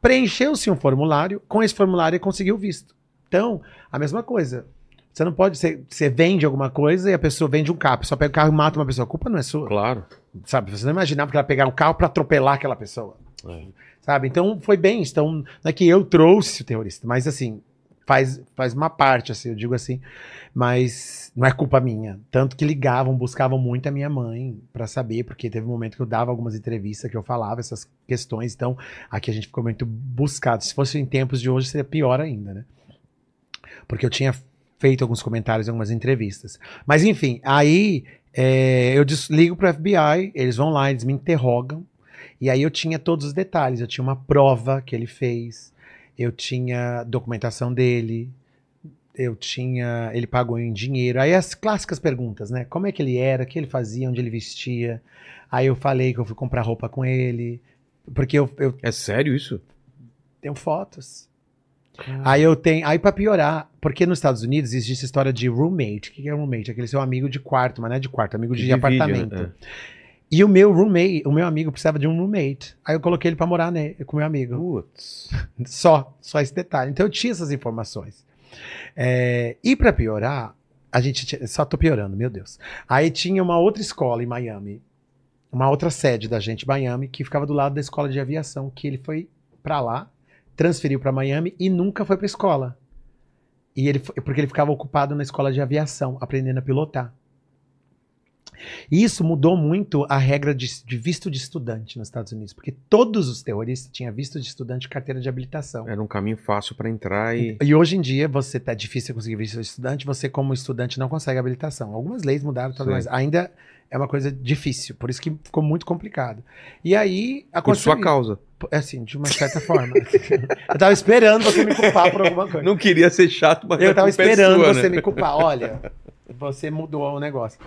preencheu-se 0.00 0.70
um 0.70 0.76
formulário, 0.76 1.42
com 1.48 1.62
esse 1.62 1.74
formulário 1.74 2.16
ele 2.16 2.20
conseguiu 2.22 2.56
visto. 2.56 2.94
Então, 3.26 3.60
a 3.90 3.98
mesma 3.98 4.22
coisa. 4.22 4.66
Você 5.12 5.24
não 5.24 5.32
pode, 5.32 5.58
você, 5.58 5.80
você 5.88 6.08
vende 6.08 6.46
alguma 6.46 6.70
coisa 6.70 7.10
e 7.10 7.14
a 7.14 7.18
pessoa 7.18 7.48
vende 7.50 7.72
um 7.72 7.76
carro, 7.76 7.98
pessoa 7.98 8.16
pega 8.16 8.30
o 8.30 8.34
carro 8.34 8.52
e 8.52 8.54
mata 8.56 8.78
uma 8.78 8.86
pessoa. 8.86 9.04
A 9.04 9.08
culpa 9.08 9.28
não 9.28 9.38
é 9.38 9.42
sua. 9.42 9.66
Claro. 9.66 10.04
Sabe, 10.44 10.70
você 10.70 10.84
não 10.84 10.92
imaginava 10.92 11.30
que 11.30 11.36
ela 11.36 11.42
ia 11.42 11.46
pegar 11.48 11.66
um 11.66 11.72
carro 11.72 11.94
pra 11.94 12.06
atropelar 12.06 12.54
aquela 12.54 12.76
pessoa. 12.76 13.16
É. 13.48 13.64
Sabe? 14.00 14.28
Então 14.28 14.58
foi 14.60 14.76
bem. 14.76 15.02
Então, 15.02 15.32
não 15.32 15.44
é 15.64 15.72
que 15.72 15.86
eu 15.88 16.04
trouxe 16.04 16.62
o 16.62 16.64
terrorista, 16.64 17.06
mas 17.06 17.26
assim, 17.26 17.60
faz, 18.08 18.40
faz 18.56 18.72
uma 18.72 18.88
parte, 18.88 19.30
assim, 19.32 19.50
eu 19.50 19.54
digo 19.54 19.74
assim, 19.74 20.00
mas 20.54 21.30
não 21.36 21.46
é 21.46 21.52
culpa 21.52 21.78
minha. 21.78 22.18
Tanto 22.30 22.56
que 22.56 22.64
ligavam, 22.64 23.14
buscavam 23.14 23.58
muito 23.58 23.86
a 23.86 23.90
minha 23.90 24.08
mãe 24.08 24.58
pra 24.72 24.86
saber, 24.86 25.24
porque 25.24 25.50
teve 25.50 25.66
um 25.66 25.68
momento 25.68 25.94
que 25.94 26.00
eu 26.00 26.06
dava 26.06 26.30
algumas 26.30 26.54
entrevistas 26.54 27.10
que 27.10 27.16
eu 27.18 27.22
falava 27.22 27.60
essas 27.60 27.86
questões, 28.06 28.54
então 28.54 28.78
aqui 29.10 29.30
a 29.30 29.34
gente 29.34 29.48
ficou 29.48 29.62
muito 29.62 29.84
buscado. 29.84 30.64
Se 30.64 30.72
fosse 30.72 30.98
em 30.98 31.04
tempos 31.04 31.38
de 31.38 31.50
hoje, 31.50 31.68
seria 31.68 31.84
pior 31.84 32.18
ainda, 32.18 32.54
né? 32.54 32.64
Porque 33.86 34.06
eu 34.06 34.10
tinha 34.10 34.34
feito 34.78 35.04
alguns 35.04 35.22
comentários 35.22 35.68
em 35.68 35.70
algumas 35.70 35.90
entrevistas. 35.90 36.58
Mas 36.86 37.04
enfim, 37.04 37.42
aí 37.44 38.04
é, 38.32 38.94
eu 38.96 39.04
ligo 39.28 39.54
pro 39.54 39.70
FBI, 39.70 40.32
eles 40.34 40.56
vão 40.56 40.70
lá, 40.70 40.90
eles 40.90 41.04
me 41.04 41.12
interrogam. 41.12 41.84
E 42.40 42.48
aí 42.48 42.62
eu 42.62 42.70
tinha 42.70 42.98
todos 42.98 43.26
os 43.26 43.32
detalhes. 43.34 43.80
Eu 43.80 43.86
tinha 43.86 44.02
uma 44.02 44.16
prova 44.16 44.80
que 44.80 44.96
ele 44.96 45.06
fez, 45.06 45.74
eu 46.18 46.32
tinha 46.32 47.04
documentação 47.04 47.72
dele, 47.72 48.28
eu 49.14 49.34
tinha. 49.36 50.10
Ele 50.12 50.26
pagou 50.26 50.58
em 50.58 50.72
dinheiro. 50.72 51.20
Aí 51.20 51.34
as 51.34 51.54
clássicas 51.54 51.98
perguntas, 51.98 52.50
né? 52.50 52.64
Como 52.64 52.86
é 52.86 52.92
que 52.92 53.02
ele 53.02 53.16
era, 53.16 53.44
o 53.44 53.46
que 53.46 53.58
ele 53.58 53.66
fazia, 53.66 54.08
onde 54.08 54.20
ele 54.20 54.30
vestia. 54.30 55.00
Aí 55.50 55.66
eu 55.66 55.76
falei 55.76 56.12
que 56.12 56.18
eu 56.20 56.24
fui 56.24 56.34
comprar 56.34 56.62
roupa 56.62 56.88
com 56.88 57.04
ele. 57.04 57.60
Porque 58.14 58.38
eu, 58.38 58.50
eu 58.58 58.74
É 58.82 58.90
sério 58.92 59.34
isso? 59.34 59.60
tenho 60.40 60.54
fotos. 60.54 61.28
Aí 62.24 62.42
eu 62.42 62.54
tenho. 62.54 62.86
Aí 62.86 62.96
pra 62.98 63.10
piorar, 63.10 63.68
porque 63.80 64.06
nos 64.06 64.18
Estados 64.18 64.42
Unidos 64.42 64.72
existe 64.72 65.04
a 65.04 65.06
história 65.06 65.32
de 65.32 65.48
roommate. 65.48 66.10
O 66.10 66.12
que 66.12 66.28
é 66.28 66.32
roommate? 66.32 66.70
Aquele 66.70 66.86
seu 66.86 67.00
amigo 67.00 67.28
de 67.28 67.40
quarto, 67.40 67.82
mas 67.82 67.88
não 67.90 67.96
é 67.96 68.00
de 68.00 68.08
quarto, 68.08 68.36
amigo 68.36 68.54
de 68.54 68.60
Divide, 68.62 68.78
apartamento. 68.78 69.34
né? 69.34 69.50
E 70.30 70.44
o 70.44 70.48
meu 70.48 70.72
roommate, 70.72 71.22
o 71.26 71.32
meu 71.32 71.46
amigo 71.46 71.72
precisava 71.72 71.98
de 71.98 72.06
um 72.06 72.16
roommate. 72.16 72.76
Aí 72.84 72.94
eu 72.94 73.00
coloquei 73.00 73.30
ele 73.30 73.36
pra 73.36 73.46
morar 73.46 73.72
né, 73.72 73.94
com 74.06 74.16
o 74.16 74.18
meu 74.18 74.26
amigo. 74.26 74.56
Putz. 74.56 75.30
Só, 75.64 76.14
só 76.20 76.40
esse 76.40 76.54
detalhe. 76.54 76.90
Então 76.90 77.06
eu 77.06 77.10
tinha 77.10 77.30
essas 77.30 77.50
informações. 77.50 78.26
É, 78.94 79.56
e 79.64 79.74
pra 79.74 79.92
piorar, 79.92 80.54
a 80.92 81.00
gente 81.00 81.24
tinha- 81.24 81.46
só 81.46 81.64
tô 81.64 81.78
piorando, 81.78 82.16
meu 82.16 82.28
Deus. 82.28 82.58
Aí 82.88 83.10
tinha 83.10 83.42
uma 83.42 83.58
outra 83.58 83.80
escola 83.80 84.22
em 84.22 84.26
Miami, 84.26 84.82
uma 85.50 85.70
outra 85.70 85.88
sede 85.90 86.28
da 86.28 86.40
gente, 86.40 86.62
em 86.64 86.66
Miami, 86.66 87.08
que 87.08 87.24
ficava 87.24 87.46
do 87.46 87.52
lado 87.54 87.74
da 87.74 87.80
escola 87.80 88.08
de 88.08 88.20
aviação, 88.20 88.70
que 88.74 88.86
ele 88.86 88.98
foi 88.98 89.28
pra 89.62 89.80
lá, 89.80 90.10
transferiu 90.56 90.98
pra 91.00 91.12
Miami 91.12 91.54
e 91.58 91.70
nunca 91.70 92.04
foi 92.04 92.16
pra 92.16 92.26
escola. 92.26 92.76
E 93.76 93.88
ele 93.88 93.98
porque 94.00 94.40
ele 94.40 94.48
ficava 94.48 94.70
ocupado 94.72 95.14
na 95.14 95.22
escola 95.22 95.52
de 95.52 95.60
aviação, 95.60 96.18
aprendendo 96.20 96.58
a 96.58 96.62
pilotar. 96.62 97.14
E 98.90 99.02
isso 99.02 99.24
mudou 99.24 99.56
muito 99.56 100.06
a 100.08 100.18
regra 100.18 100.54
de, 100.54 100.84
de 100.84 100.96
visto 100.96 101.30
de 101.30 101.38
estudante 101.38 101.98
nos 101.98 102.08
Estados 102.08 102.32
Unidos, 102.32 102.52
porque 102.52 102.72
todos 102.88 103.28
os 103.28 103.42
terroristas 103.42 103.90
tinham 103.92 104.12
visto 104.12 104.40
de 104.40 104.46
estudante 104.46 104.86
e 104.86 104.88
carteira 104.88 105.20
de 105.20 105.28
habilitação. 105.28 105.88
Era 105.88 106.02
um 106.02 106.06
caminho 106.06 106.36
fácil 106.36 106.74
pra 106.74 106.88
entrar 106.88 107.36
e. 107.36 107.56
E 107.62 107.74
hoje 107.74 107.96
em 107.96 108.00
dia, 108.00 108.28
você 108.28 108.58
tá 108.58 108.74
difícil 108.74 109.14
conseguir 109.14 109.36
visto 109.36 109.54
de 109.54 109.62
estudante, 109.62 110.06
você, 110.06 110.28
como 110.28 110.52
estudante, 110.52 110.98
não 110.98 111.08
consegue 111.08 111.38
habilitação. 111.38 111.94
Algumas 111.94 112.22
leis 112.22 112.42
mudaram, 112.42 112.72
tudo 112.72 112.92
ainda 113.10 113.50
é 113.90 113.96
uma 113.96 114.08
coisa 114.08 114.30
difícil, 114.30 114.94
por 114.94 115.08
isso 115.08 115.20
que 115.20 115.30
ficou 115.42 115.62
muito 115.62 115.86
complicado. 115.86 116.42
E 116.84 116.94
aí 116.94 117.46
Por 117.50 117.58
aconteceu 117.58 117.92
sua 117.92 118.00
causa. 118.00 118.38
É 118.70 118.78
Assim, 118.78 119.04
de 119.04 119.16
uma 119.16 119.26
certa 119.26 119.60
forma. 119.60 119.94
eu 120.68 120.78
tava 120.78 120.92
esperando 120.92 121.44
você 121.44 121.64
me 121.64 121.74
culpar 121.74 122.10
por 122.10 122.22
alguma 122.22 122.48
coisa. 122.48 122.62
Não 122.62 122.76
queria 122.76 123.08
ser 123.08 123.28
chato, 123.28 123.66
mas 123.68 123.80
Eu 123.80 123.94
tava 123.94 124.08
é 124.08 124.10
esperando 124.10 124.56
sua, 124.56 124.74
você 124.74 124.88
né? 124.88 124.96
me 124.96 125.02
culpar. 125.02 125.36
Olha, 125.36 125.80
você 126.28 126.70
mudou 126.70 127.02
o 127.02 127.20
negócio. 127.20 127.58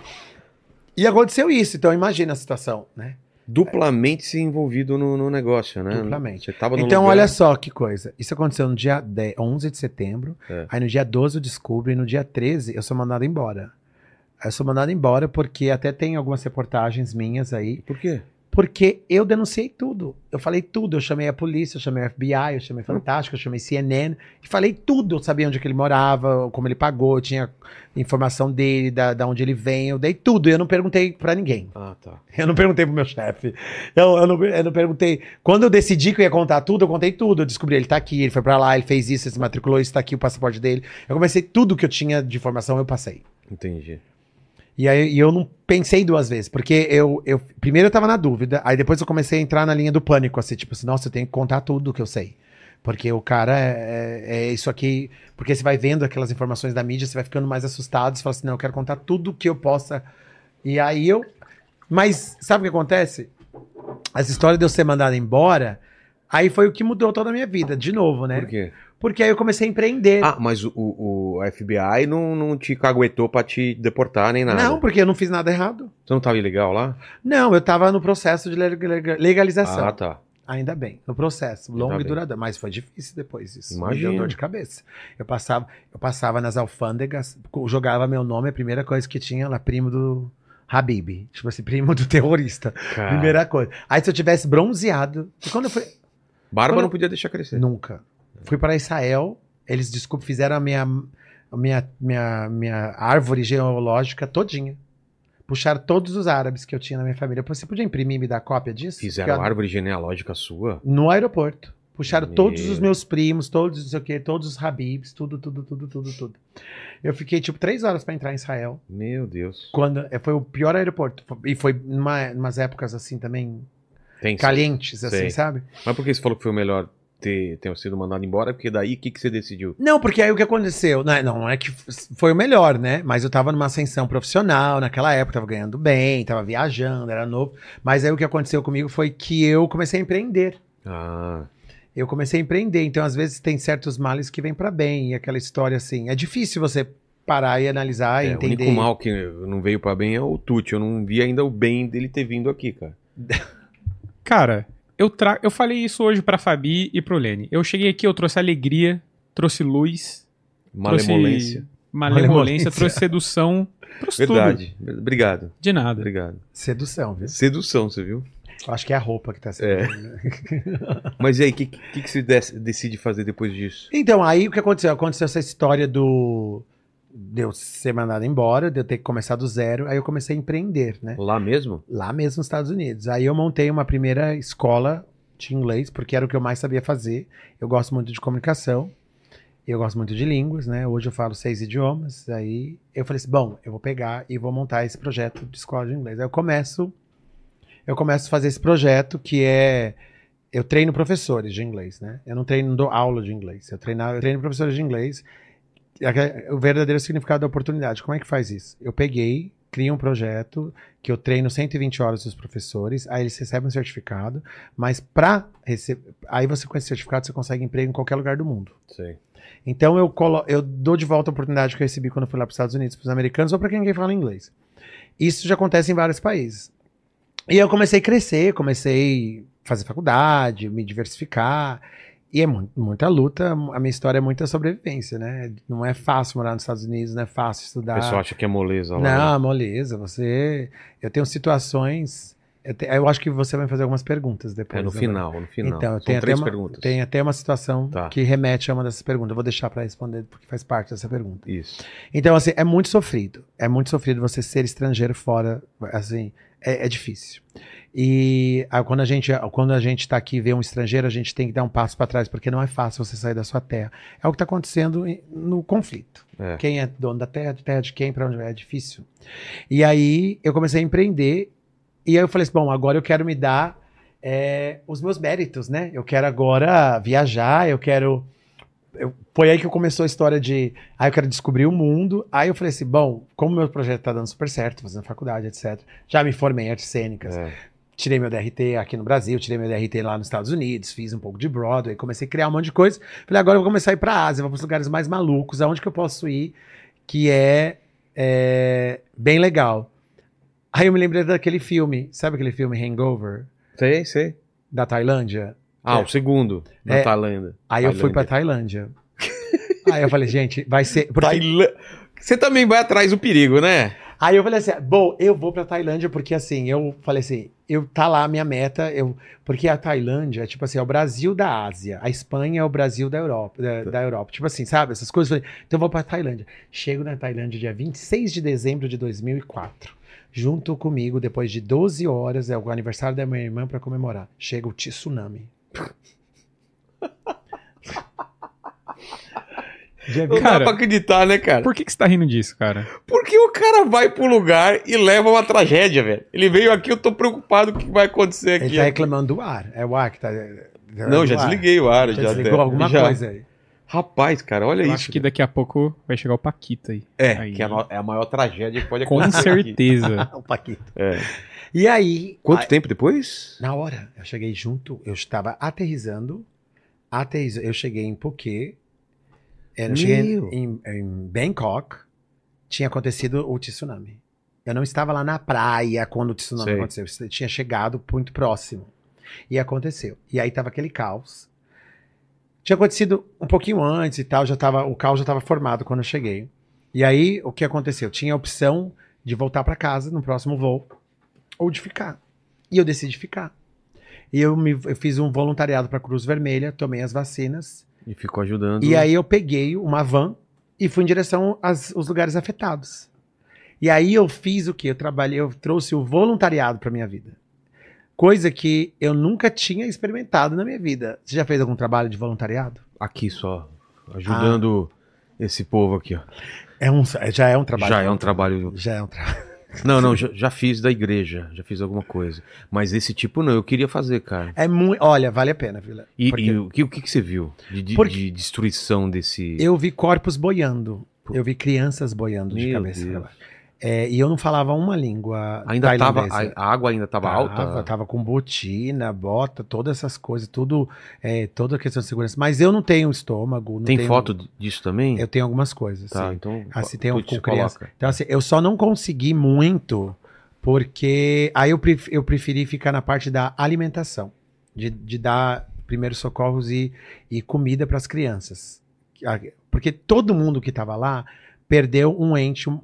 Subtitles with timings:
[0.96, 3.16] E aconteceu isso, então imagina a situação, né?
[3.46, 6.00] Duplamente se envolvido no, no negócio, né?
[6.00, 6.44] Duplamente.
[6.46, 8.14] Você tava no Então, lugar- olha só que coisa.
[8.18, 10.36] Isso aconteceu no dia 10, 11 de setembro.
[10.48, 10.66] É.
[10.68, 13.72] Aí no dia 12 eu descubro e no dia 13 eu sou mandado embora.
[14.44, 17.82] Eu sou mandado embora porque até tem algumas reportagens minhas aí.
[17.82, 18.22] Por quê?
[18.52, 20.14] Porque eu denunciei tudo.
[20.30, 20.98] Eu falei tudo.
[20.98, 24.14] Eu chamei a polícia, eu chamei o FBI, eu chamei Fantástico, eu chamei CNN.
[24.44, 25.16] E falei tudo.
[25.16, 27.48] Eu sabia onde que ele morava, como ele pagou, tinha
[27.96, 29.88] informação dele, da, da onde ele vem.
[29.88, 30.50] Eu dei tudo.
[30.50, 31.70] E eu não perguntei pra ninguém.
[31.74, 32.20] Ah, tá.
[32.36, 33.54] Eu não perguntei pro meu chefe.
[33.96, 35.22] Eu, eu, não, eu não perguntei.
[35.42, 37.40] Quando eu decidi que eu ia contar tudo, eu contei tudo.
[37.40, 39.80] Eu descobri, ele tá aqui, ele foi pra lá, ele fez isso, ele se matriculou,
[39.80, 40.82] isso tá aqui, o passaporte dele.
[41.08, 43.22] Eu comecei tudo que eu tinha de informação, eu passei.
[43.50, 43.98] Entendi.
[44.76, 48.16] E aí e eu não pensei duas vezes, porque eu, eu primeiro eu tava na
[48.16, 51.08] dúvida, aí depois eu comecei a entrar na linha do pânico, assim, tipo assim, nossa,
[51.08, 52.34] eu tenho que contar tudo que eu sei.
[52.82, 55.08] Porque o cara é, é- é isso aqui.
[55.36, 58.32] Porque você vai vendo aquelas informações da mídia, você vai ficando mais assustado, você fala
[58.32, 60.02] assim, não, eu quero contar tudo que eu possa.
[60.64, 61.24] E aí eu.
[61.88, 63.28] Mas sabe o que acontece?
[64.14, 65.78] Essa história de eu ser mandado embora,
[66.28, 68.40] aí foi o que mudou toda a minha vida, de novo, né?
[68.40, 68.72] Por quê?
[69.02, 70.24] Porque aí eu comecei a empreender.
[70.24, 74.62] Ah, mas o, o, FBI não, não te caguetou pra te deportar nem nada.
[74.62, 75.90] não, porque eu não fiz nada errado.
[76.06, 76.96] Você não tava ilegal lá?
[77.22, 79.84] Não, eu tava no processo de leg- leg- legalização.
[79.86, 80.18] Ah, tá.
[80.46, 82.38] Ainda bem, no processo, longo e duradouro.
[82.40, 83.74] Mas foi difícil depois isso.
[83.74, 84.08] Imagino.
[84.10, 84.82] Me deu dor de cabeça.
[85.18, 89.58] Eu passava, eu passava nas alfândegas, jogava meu nome, a primeira coisa que tinha lá,
[89.58, 90.30] primo do
[90.68, 91.28] Habib.
[91.32, 92.72] Tipo assim, primo do terrorista.
[92.94, 93.70] Cara, Primeira coisa.
[93.88, 95.30] Aí se eu tivesse bronzeado.
[95.46, 95.84] E quando eu fui.
[96.50, 97.58] barba quando- não podia deixar crescer.
[97.58, 98.00] Nunca.
[98.44, 100.82] Fui para Israel, eles, desculpa, fizeram a minha,
[101.50, 104.76] a minha, minha, minha árvore geológica todinha.
[105.46, 107.44] Puxaram todos os árabes que eu tinha na minha família.
[107.46, 109.00] Você podia imprimir e me dar cópia disso?
[109.00, 110.80] Fizeram eu- árvore genealógica sua?
[110.84, 111.74] No aeroporto.
[111.94, 112.34] Puxaram Meu.
[112.34, 115.86] todos os meus primos, todos não sei o quê, todos os Habibs, tudo, tudo, tudo,
[115.86, 116.34] tudo, tudo.
[117.04, 118.80] Eu fiquei tipo três horas para entrar em Israel.
[118.88, 119.68] Meu Deus.
[119.72, 121.22] Quando eh, foi o pior aeroporto.
[121.44, 123.60] E foi numa, umas épocas assim também
[124.22, 125.30] Tem calientes, assim, Sei.
[125.30, 125.62] sabe?
[125.84, 126.88] Mas por que você falou que foi o melhor
[127.22, 128.52] ter, ter sido mandado embora?
[128.52, 129.74] Porque daí o que, que você decidiu?
[129.78, 131.02] Não, porque aí o que aconteceu?
[131.04, 131.70] Não, é- não é que
[132.16, 133.00] foi o melhor, né?
[133.04, 137.52] Mas eu tava numa ascensão profissional naquela época, tava ganhando bem, tava viajando, era novo.
[137.82, 140.56] Mas aí o que aconteceu comigo foi que eu comecei a empreender.
[140.84, 141.44] Ah,
[141.94, 145.14] Eu comecei a empreender, então às vezes tem certos males que vêm pra bem, e
[145.14, 146.08] aquela história assim.
[146.08, 146.86] É difícil você
[147.26, 148.64] parar e analisar e é, o entender.
[148.64, 149.12] único mal que
[149.46, 150.72] não veio pra bem é o Tuti.
[150.72, 152.96] Eu não vi ainda o bem dele ter vindo aqui, cara.
[154.24, 154.66] Cara,
[155.02, 155.38] eu, tra...
[155.42, 157.48] eu falei isso hoje pra Fabi e pro Lene.
[157.50, 159.02] Eu cheguei aqui, eu trouxe alegria,
[159.34, 160.26] trouxe luz,
[160.72, 161.06] Malemolência.
[161.06, 162.70] trouxe malemolência, Malemolência.
[162.70, 163.66] trouxe sedução,
[164.00, 164.34] trouxe tudo.
[164.36, 164.76] Verdade.
[164.80, 165.52] Obrigado.
[165.60, 166.00] De nada.
[166.00, 166.36] Obrigado.
[166.52, 167.28] Sedução, viu?
[167.28, 168.22] Sedução, você viu?
[168.68, 169.68] Acho que é a roupa que tá sendo.
[169.68, 169.88] É.
[171.18, 173.88] Mas e aí, o que, que, que você decide fazer depois disso?
[173.92, 174.92] Então, aí o que aconteceu?
[174.92, 176.62] Aconteceu essa história do.
[177.14, 179.86] De eu ser mandado embora, de eu ter que começar do zero.
[179.88, 181.14] Aí eu comecei a empreender, né?
[181.18, 181.82] Lá mesmo?
[181.88, 183.06] Lá mesmo nos Estados Unidos.
[183.08, 185.06] Aí eu montei uma primeira escola
[185.38, 187.26] de inglês, porque era o que eu mais sabia fazer.
[187.60, 188.90] Eu gosto muito de comunicação.
[189.66, 190.86] Eu gosto muito de línguas, né?
[190.86, 192.28] Hoje eu falo seis idiomas.
[192.28, 195.86] Aí eu falei assim: bom, eu vou pegar e vou montar esse projeto de escola
[195.86, 196.18] de inglês.
[196.18, 196.92] Aí eu começo.
[197.86, 199.94] Eu começo a fazer esse projeto que é.
[200.52, 202.20] Eu treino professores de inglês, né?
[202.26, 203.70] Eu não treino, não dou aula de inglês.
[203.70, 205.24] Eu treino, eu treino professores de inglês.
[206.50, 208.02] O verdadeiro significado da oportunidade.
[208.02, 208.76] Como é que faz isso?
[208.80, 210.72] Eu peguei, criei um projeto
[211.02, 214.42] que eu treino 120 horas dos professores, aí eles recebem um certificado,
[214.76, 216.12] mas para receber.
[216.28, 218.72] Aí você, com esse certificado, você consegue emprego em qualquer lugar do mundo.
[218.88, 219.16] Sei.
[219.66, 222.38] Então eu, colo eu dou de volta a oportunidade que eu recebi quando eu fui
[222.38, 224.52] lá para os Estados Unidos, para os americanos ou para quem fala inglês.
[225.18, 226.70] Isso já acontece em vários países.
[227.48, 231.80] E eu comecei a crescer, comecei a fazer faculdade, me diversificar.
[232.32, 235.52] E é mu- muita luta, a minha história é muita sobrevivência, né?
[235.68, 237.94] Não é fácil morar nos Estados Unidos, não é fácil O estudar.
[237.96, 239.32] pessoal acha que é moleza lá.
[239.32, 240.70] Não, moleza, você.
[241.02, 242.34] Eu tenho situações.
[242.64, 244.80] Eu, te- eu acho que você vai fazer algumas perguntas depois.
[244.80, 244.98] É no né?
[245.00, 245.76] final, no final.
[245.78, 246.80] Então, São três uma, perguntas.
[246.80, 248.08] tem até uma situação Tá.
[248.08, 249.30] que remete a uma dessas perguntas.
[249.30, 251.50] Eu vou deixar para responder, porque faz parte dessa pergunta.
[251.50, 251.84] Isso.
[252.14, 253.44] Então, assim, é muito sofrido.
[253.58, 255.60] É muito sofrido você ser estrangeiro fora.
[255.92, 256.30] Assim,
[256.60, 257.42] é, é difícil.
[257.94, 261.10] E ah, quando a gente quando a gente está aqui e vê um estrangeiro, a
[261.10, 263.44] gente tem que dar um passo para trás, porque não é fácil você sair da
[263.44, 263.92] sua terra.
[264.22, 266.24] É o que está acontecendo no conflito.
[266.38, 266.56] É.
[266.56, 269.04] Quem é dono da terra, de terra de quem, para onde vai, é difícil.
[269.70, 271.52] E aí eu comecei a empreender,
[272.06, 273.78] e aí eu falei assim: bom, agora eu quero me dar
[274.22, 275.90] é, os meus méritos, né?
[275.92, 278.24] Eu quero agora viajar, eu quero.
[278.94, 280.72] eu- foi aí que começou a história de.
[280.98, 282.26] Aí eu quero descobrir o mundo.
[282.32, 285.78] Aí eu falei assim: bom, como meu projeto tá dando super certo, fazendo faculdade, etc.
[286.08, 287.36] Já me formei em artes cênicas.
[287.36, 287.52] É.
[287.94, 291.18] Tirei meu DRT aqui no Brasil, tirei meu DRT lá nos Estados Unidos, fiz um
[291.18, 292.98] pouco de Broadway, comecei a criar um monte de coisa.
[293.26, 295.60] Falei, agora eu vou começar a ir pra Ásia, vou para os lugares mais malucos,
[295.60, 296.54] aonde que eu posso ir,
[297.06, 297.78] que é,
[298.16, 299.90] é, bem legal.
[300.72, 303.44] Aí eu me lembrei daquele filme, sabe aquele filme Hangover,
[303.78, 304.34] Sei, sei.
[304.70, 305.54] da Tailândia?
[305.84, 306.02] Ah, É.
[306.02, 307.02] o segundo, na É.
[307.02, 307.54] Tailândia.
[307.68, 308.88] Aí eu fui pra Tailândia.
[309.92, 311.08] Aí eu falei, gente, vai ser.
[311.12, 311.74] porque- Tailândia.
[312.18, 313.96] Você também vai atrás do perigo, né?
[314.22, 317.88] Aí eu falei assim, bom, eu vou pra Tailândia porque assim, eu falei assim, eu
[317.88, 321.66] tá lá a minha meta, eu porque a Tailândia, tipo assim, é o Brasil da
[321.66, 324.30] Ásia, a Espanha é o Brasil da Europa, da, da Europa.
[324.30, 325.28] Tipo assim, sabe, essas coisas.
[325.28, 326.46] Falei, então eu vou pra Tailândia.
[326.70, 329.92] Chego na Tailândia dia 26 de dezembro de 2004.
[330.30, 334.28] Junto comigo, depois de 12 horas, é o aniversário da minha irmã pra comemorar.
[334.38, 335.48] Chega o tsunami.
[340.08, 341.62] Não 20 dá Cara, pra acreditar, né, cara?
[341.62, 342.86] Por que, que você tá rindo disso, cara?
[343.06, 346.24] Porque o cara vai pro lugar e leva uma tragédia, velho.
[346.32, 348.64] Ele veio aqui, eu tô preocupado com o que vai acontecer aqui.
[348.66, 349.70] Ele tá reclamando do ar.
[349.74, 350.30] É o ar que tá.
[350.94, 351.46] Não, já ar.
[351.48, 352.08] desliguei o ar.
[352.08, 352.62] Já Já, desligou até.
[352.62, 353.02] alguma Já.
[353.02, 353.42] coisa aí.
[353.86, 354.94] Rapaz, cara, olha Eu isso.
[354.94, 357.02] acho que daqui a pouco vai chegar o Paquita aí.
[357.18, 357.52] É, Aí.
[357.52, 359.50] que é a, é a maior tragédia que pode Com acontecer.
[359.50, 359.62] aqui.
[359.64, 360.30] certeza.
[360.34, 360.82] O Paquito.
[360.96, 361.20] É.
[361.74, 362.38] E aí.
[362.42, 363.58] Quanto aí- tempo depois?
[363.60, 366.44] Na hora, eu cheguei junto, eu estava aterrizando.
[367.10, 367.56] Aterriz...
[367.58, 368.76] Eu cheguei em Phuket.
[369.76, 370.50] Eu cheguei Meu.
[370.52, 371.96] em, em Bangkok.
[372.68, 374.20] Tinha acontecido o tsunami.
[374.64, 376.78] Eu não estava lá na praia quando o tsunami Sei.
[376.78, 377.04] aconteceu.
[377.20, 378.86] Eu tinha chegado muito próximo.
[379.50, 380.16] E aconteceu.
[380.32, 381.48] E aí tava aquele caos.
[382.62, 386.00] Tinha acontecido um pouquinho antes e tal, já tava, o caos já estava formado quando
[386.00, 386.48] eu cheguei.
[386.94, 388.10] E aí, o que aconteceu?
[388.10, 388.92] Tinha a opção
[389.24, 390.86] de voltar para casa no próximo voo
[391.58, 392.20] ou de ficar.
[392.70, 393.54] E eu decidi ficar.
[394.32, 397.86] E eu, me, eu fiz um voluntariado para Cruz Vermelha, tomei as vacinas.
[398.06, 398.84] E ficou ajudando.
[398.84, 400.34] E aí eu peguei uma van
[400.78, 403.10] e fui em direção aos, lugares afetados.
[403.80, 404.90] E aí eu fiz o quê?
[404.90, 407.36] Eu trabalhei, eu trouxe o voluntariado para minha vida.
[408.16, 411.18] Coisa que eu nunca tinha experimentado na minha vida.
[411.24, 412.80] Você já fez algum trabalho de voluntariado?
[413.00, 413.68] Aqui só,
[414.14, 414.90] ajudando
[415.38, 416.20] esse povo aqui, ó.
[416.78, 417.92] É um, já é um trabalho.
[417.92, 418.72] Já é um trabalho.
[418.74, 419.51] Já é um trabalho.
[419.84, 422.42] Não, não, já, já fiz da igreja, já fiz alguma coisa.
[422.70, 424.52] Mas esse tipo não, eu queria fazer, cara.
[424.56, 425.02] É muito.
[425.02, 426.06] Olha, vale a pena, Vila.
[426.18, 429.56] E, Porque e o, que, o que que você viu de, de- de destruição desse.
[429.60, 431.06] eu vi corpos boiando.
[431.32, 433.22] Eu vi crianças boiando de Meu cabeça pra Deus.
[433.24, 433.38] baixo.
[433.84, 435.64] É, e eu não falava uma língua.
[435.66, 436.28] Ainda tava.
[436.54, 437.82] A, água ainda tava, alta?
[437.82, 440.88] Tava, com botina, bota, todas essas coisas, tudo,
[441.20, 442.36] é, toda a questão de segurança.
[442.38, 443.80] Mas eu não tenho estômago.
[443.80, 445.18] Não Tem tenho- foto disso também?
[445.18, 446.08] Eu tenho algumas coisas.
[446.10, 446.34] Tá, sim.
[446.36, 446.64] então.
[446.72, 447.76] Assim, tem um com criança.
[447.78, 447.92] coloca.
[447.96, 450.14] Então, assim, eu só não consegui muito,
[450.60, 454.30] porque aí eu, pref- eu preferi ficar na parte da alimentação,
[454.76, 456.92] de, de dar primeiros socorros e,
[457.28, 458.80] e comida para as crianças.
[459.70, 461.24] Porque todo mundo que estava lá
[461.72, 462.78] perdeu um ente, um,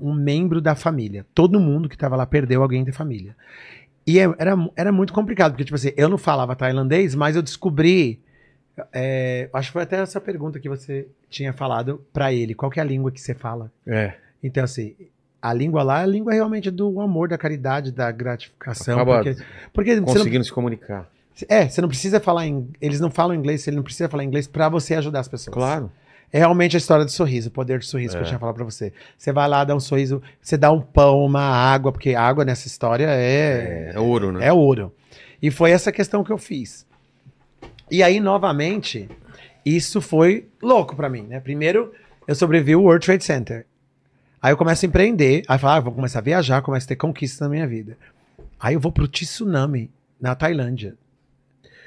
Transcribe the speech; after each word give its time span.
um- 0.00 0.12
membro 0.12 0.60
da 0.60 0.74
família. 0.74 1.24
Todo 1.32 1.60
mundo 1.60 1.88
que 1.88 1.94
estava 1.94 2.16
lá 2.16 2.26
perdeu 2.26 2.60
alguém 2.60 2.82
da 2.82 2.92
família. 2.92 3.36
E 4.04 4.18
é- 4.18 4.34
era, 4.36 4.56
era 4.74 4.90
muito 4.90 5.12
complicado, 5.12 5.52
porque, 5.52 5.62
tipo 5.64 5.76
assim, 5.76 5.92
eu 5.96 6.08
não 6.08 6.18
falava 6.18 6.56
tailandês, 6.56 7.14
mas 7.14 7.36
eu 7.36 7.42
descobri. 7.42 8.18
é, 8.92 9.48
acho 9.52 9.68
que 9.68 9.72
foi 9.74 9.82
até 9.82 9.98
essa 10.00 10.20
pergunta 10.20 10.58
que 10.58 10.68
você 10.68 11.06
tinha 11.30 11.52
falado 11.52 12.04
para 12.12 12.32
ele. 12.32 12.52
Qual 12.52 12.72
é 12.74 12.80
a 12.80 12.84
língua 12.84 13.12
que 13.12 13.20
você 13.20 13.32
fala? 13.32 13.70
É. 13.86 14.14
Então, 14.42 14.64
assim, 14.64 14.96
a 15.40 15.52
língua 15.54 15.84
lá 15.84 16.00
é 16.00 16.02
a 16.02 16.06
língua 16.06 16.32
realmente 16.32 16.68
do 16.68 17.00
amor, 17.00 17.28
da 17.28 17.38
caridade, 17.38 17.92
da 17.92 18.10
gratificação. 18.10 18.94
Acaba 18.96 19.22
Porque, 19.22 19.42
porque 19.72 19.90
você 19.94 20.00
não, 20.00 20.06
Conseguindo 20.06 20.44
se 20.44 20.52
comunicar. 20.52 21.08
é, 21.48 21.68
você 21.68 21.80
não 21.80 21.88
precisa 21.88 22.18
falar 22.18 22.46
em, 22.46 22.66
eles 22.80 22.98
não 22.98 23.10
falam 23.10 23.36
inglês, 23.36 23.68
ele 23.68 23.76
não 23.76 23.84
precisa 23.84 24.08
falar 24.08 24.24
inglês 24.24 24.48
para 24.48 24.68
você 24.68 24.94
ajudar 24.94 25.20
as 25.20 25.28
pessoas. 25.28 25.54
Claro. 25.54 25.92
É 26.32 26.38
realmente 26.38 26.76
a 26.76 26.78
história 26.78 27.04
do 27.04 27.10
sorriso, 27.10 27.48
o 27.48 27.52
poder 27.52 27.78
do 27.78 27.84
sorriso 27.84 28.12
que 28.14 28.18
É. 28.18 28.22
eu 28.22 28.26
tinha 28.26 28.38
falado 28.38 28.54
pra 28.54 28.64
você. 28.64 28.92
Você 29.18 29.32
vai 29.32 29.46
lá, 29.48 29.64
dá 29.64 29.74
um 29.76 29.80
sorriso, 29.80 30.22
você 30.40 30.56
dá 30.56 30.72
um 30.72 30.80
pão, 30.80 31.24
uma 31.24 31.42
água, 31.42 31.92
porque 31.92 32.14
água 32.14 32.44
nessa 32.44 32.66
história 32.66 33.06
é, 33.06 33.90
É, 33.90 33.96
é 33.96 34.00
ouro, 34.00 34.32
né? 34.32 34.46
é 34.46 34.52
ouro. 34.52 34.92
E 35.42 35.50
foi 35.50 35.72
essa 35.72 35.92
questão 35.92 36.24
que 36.24 36.30
eu 36.32 36.38
fiz. 36.38 36.86
E 37.90 38.02
aí, 38.02 38.18
novamente, 38.18 39.08
isso 39.66 40.00
foi 40.00 40.48
louco 40.62 40.96
pra 40.96 41.10
mim, 41.10 41.22
né? 41.22 41.38
Primeiro, 41.38 41.92
eu 42.26 42.34
sobrevivi 42.34 42.74
o 42.74 42.82
World 42.82 43.04
Trade 43.04 43.24
Center. 43.24 43.66
Aí 44.40 44.52
eu 44.52 44.56
começo 44.56 44.86
a 44.86 44.88
empreender, 44.88 45.42
aí 45.46 45.54
eu 45.56 45.58
falo, 45.60 45.74
ah, 45.76 45.80
vou 45.80 45.92
começar 45.92 46.20
a 46.20 46.22
viajar, 46.22 46.62
começo 46.62 46.86
a 46.86 46.88
ter 46.88 46.96
conquistas 46.96 47.40
na 47.40 47.48
minha 47.48 47.66
vida. 47.66 47.96
Aí 48.58 48.74
eu 48.74 48.80
vou 48.80 48.90
pro 48.90 49.06
tsunami, 49.06 49.90
na 50.20 50.34
Tailândia. 50.34 50.94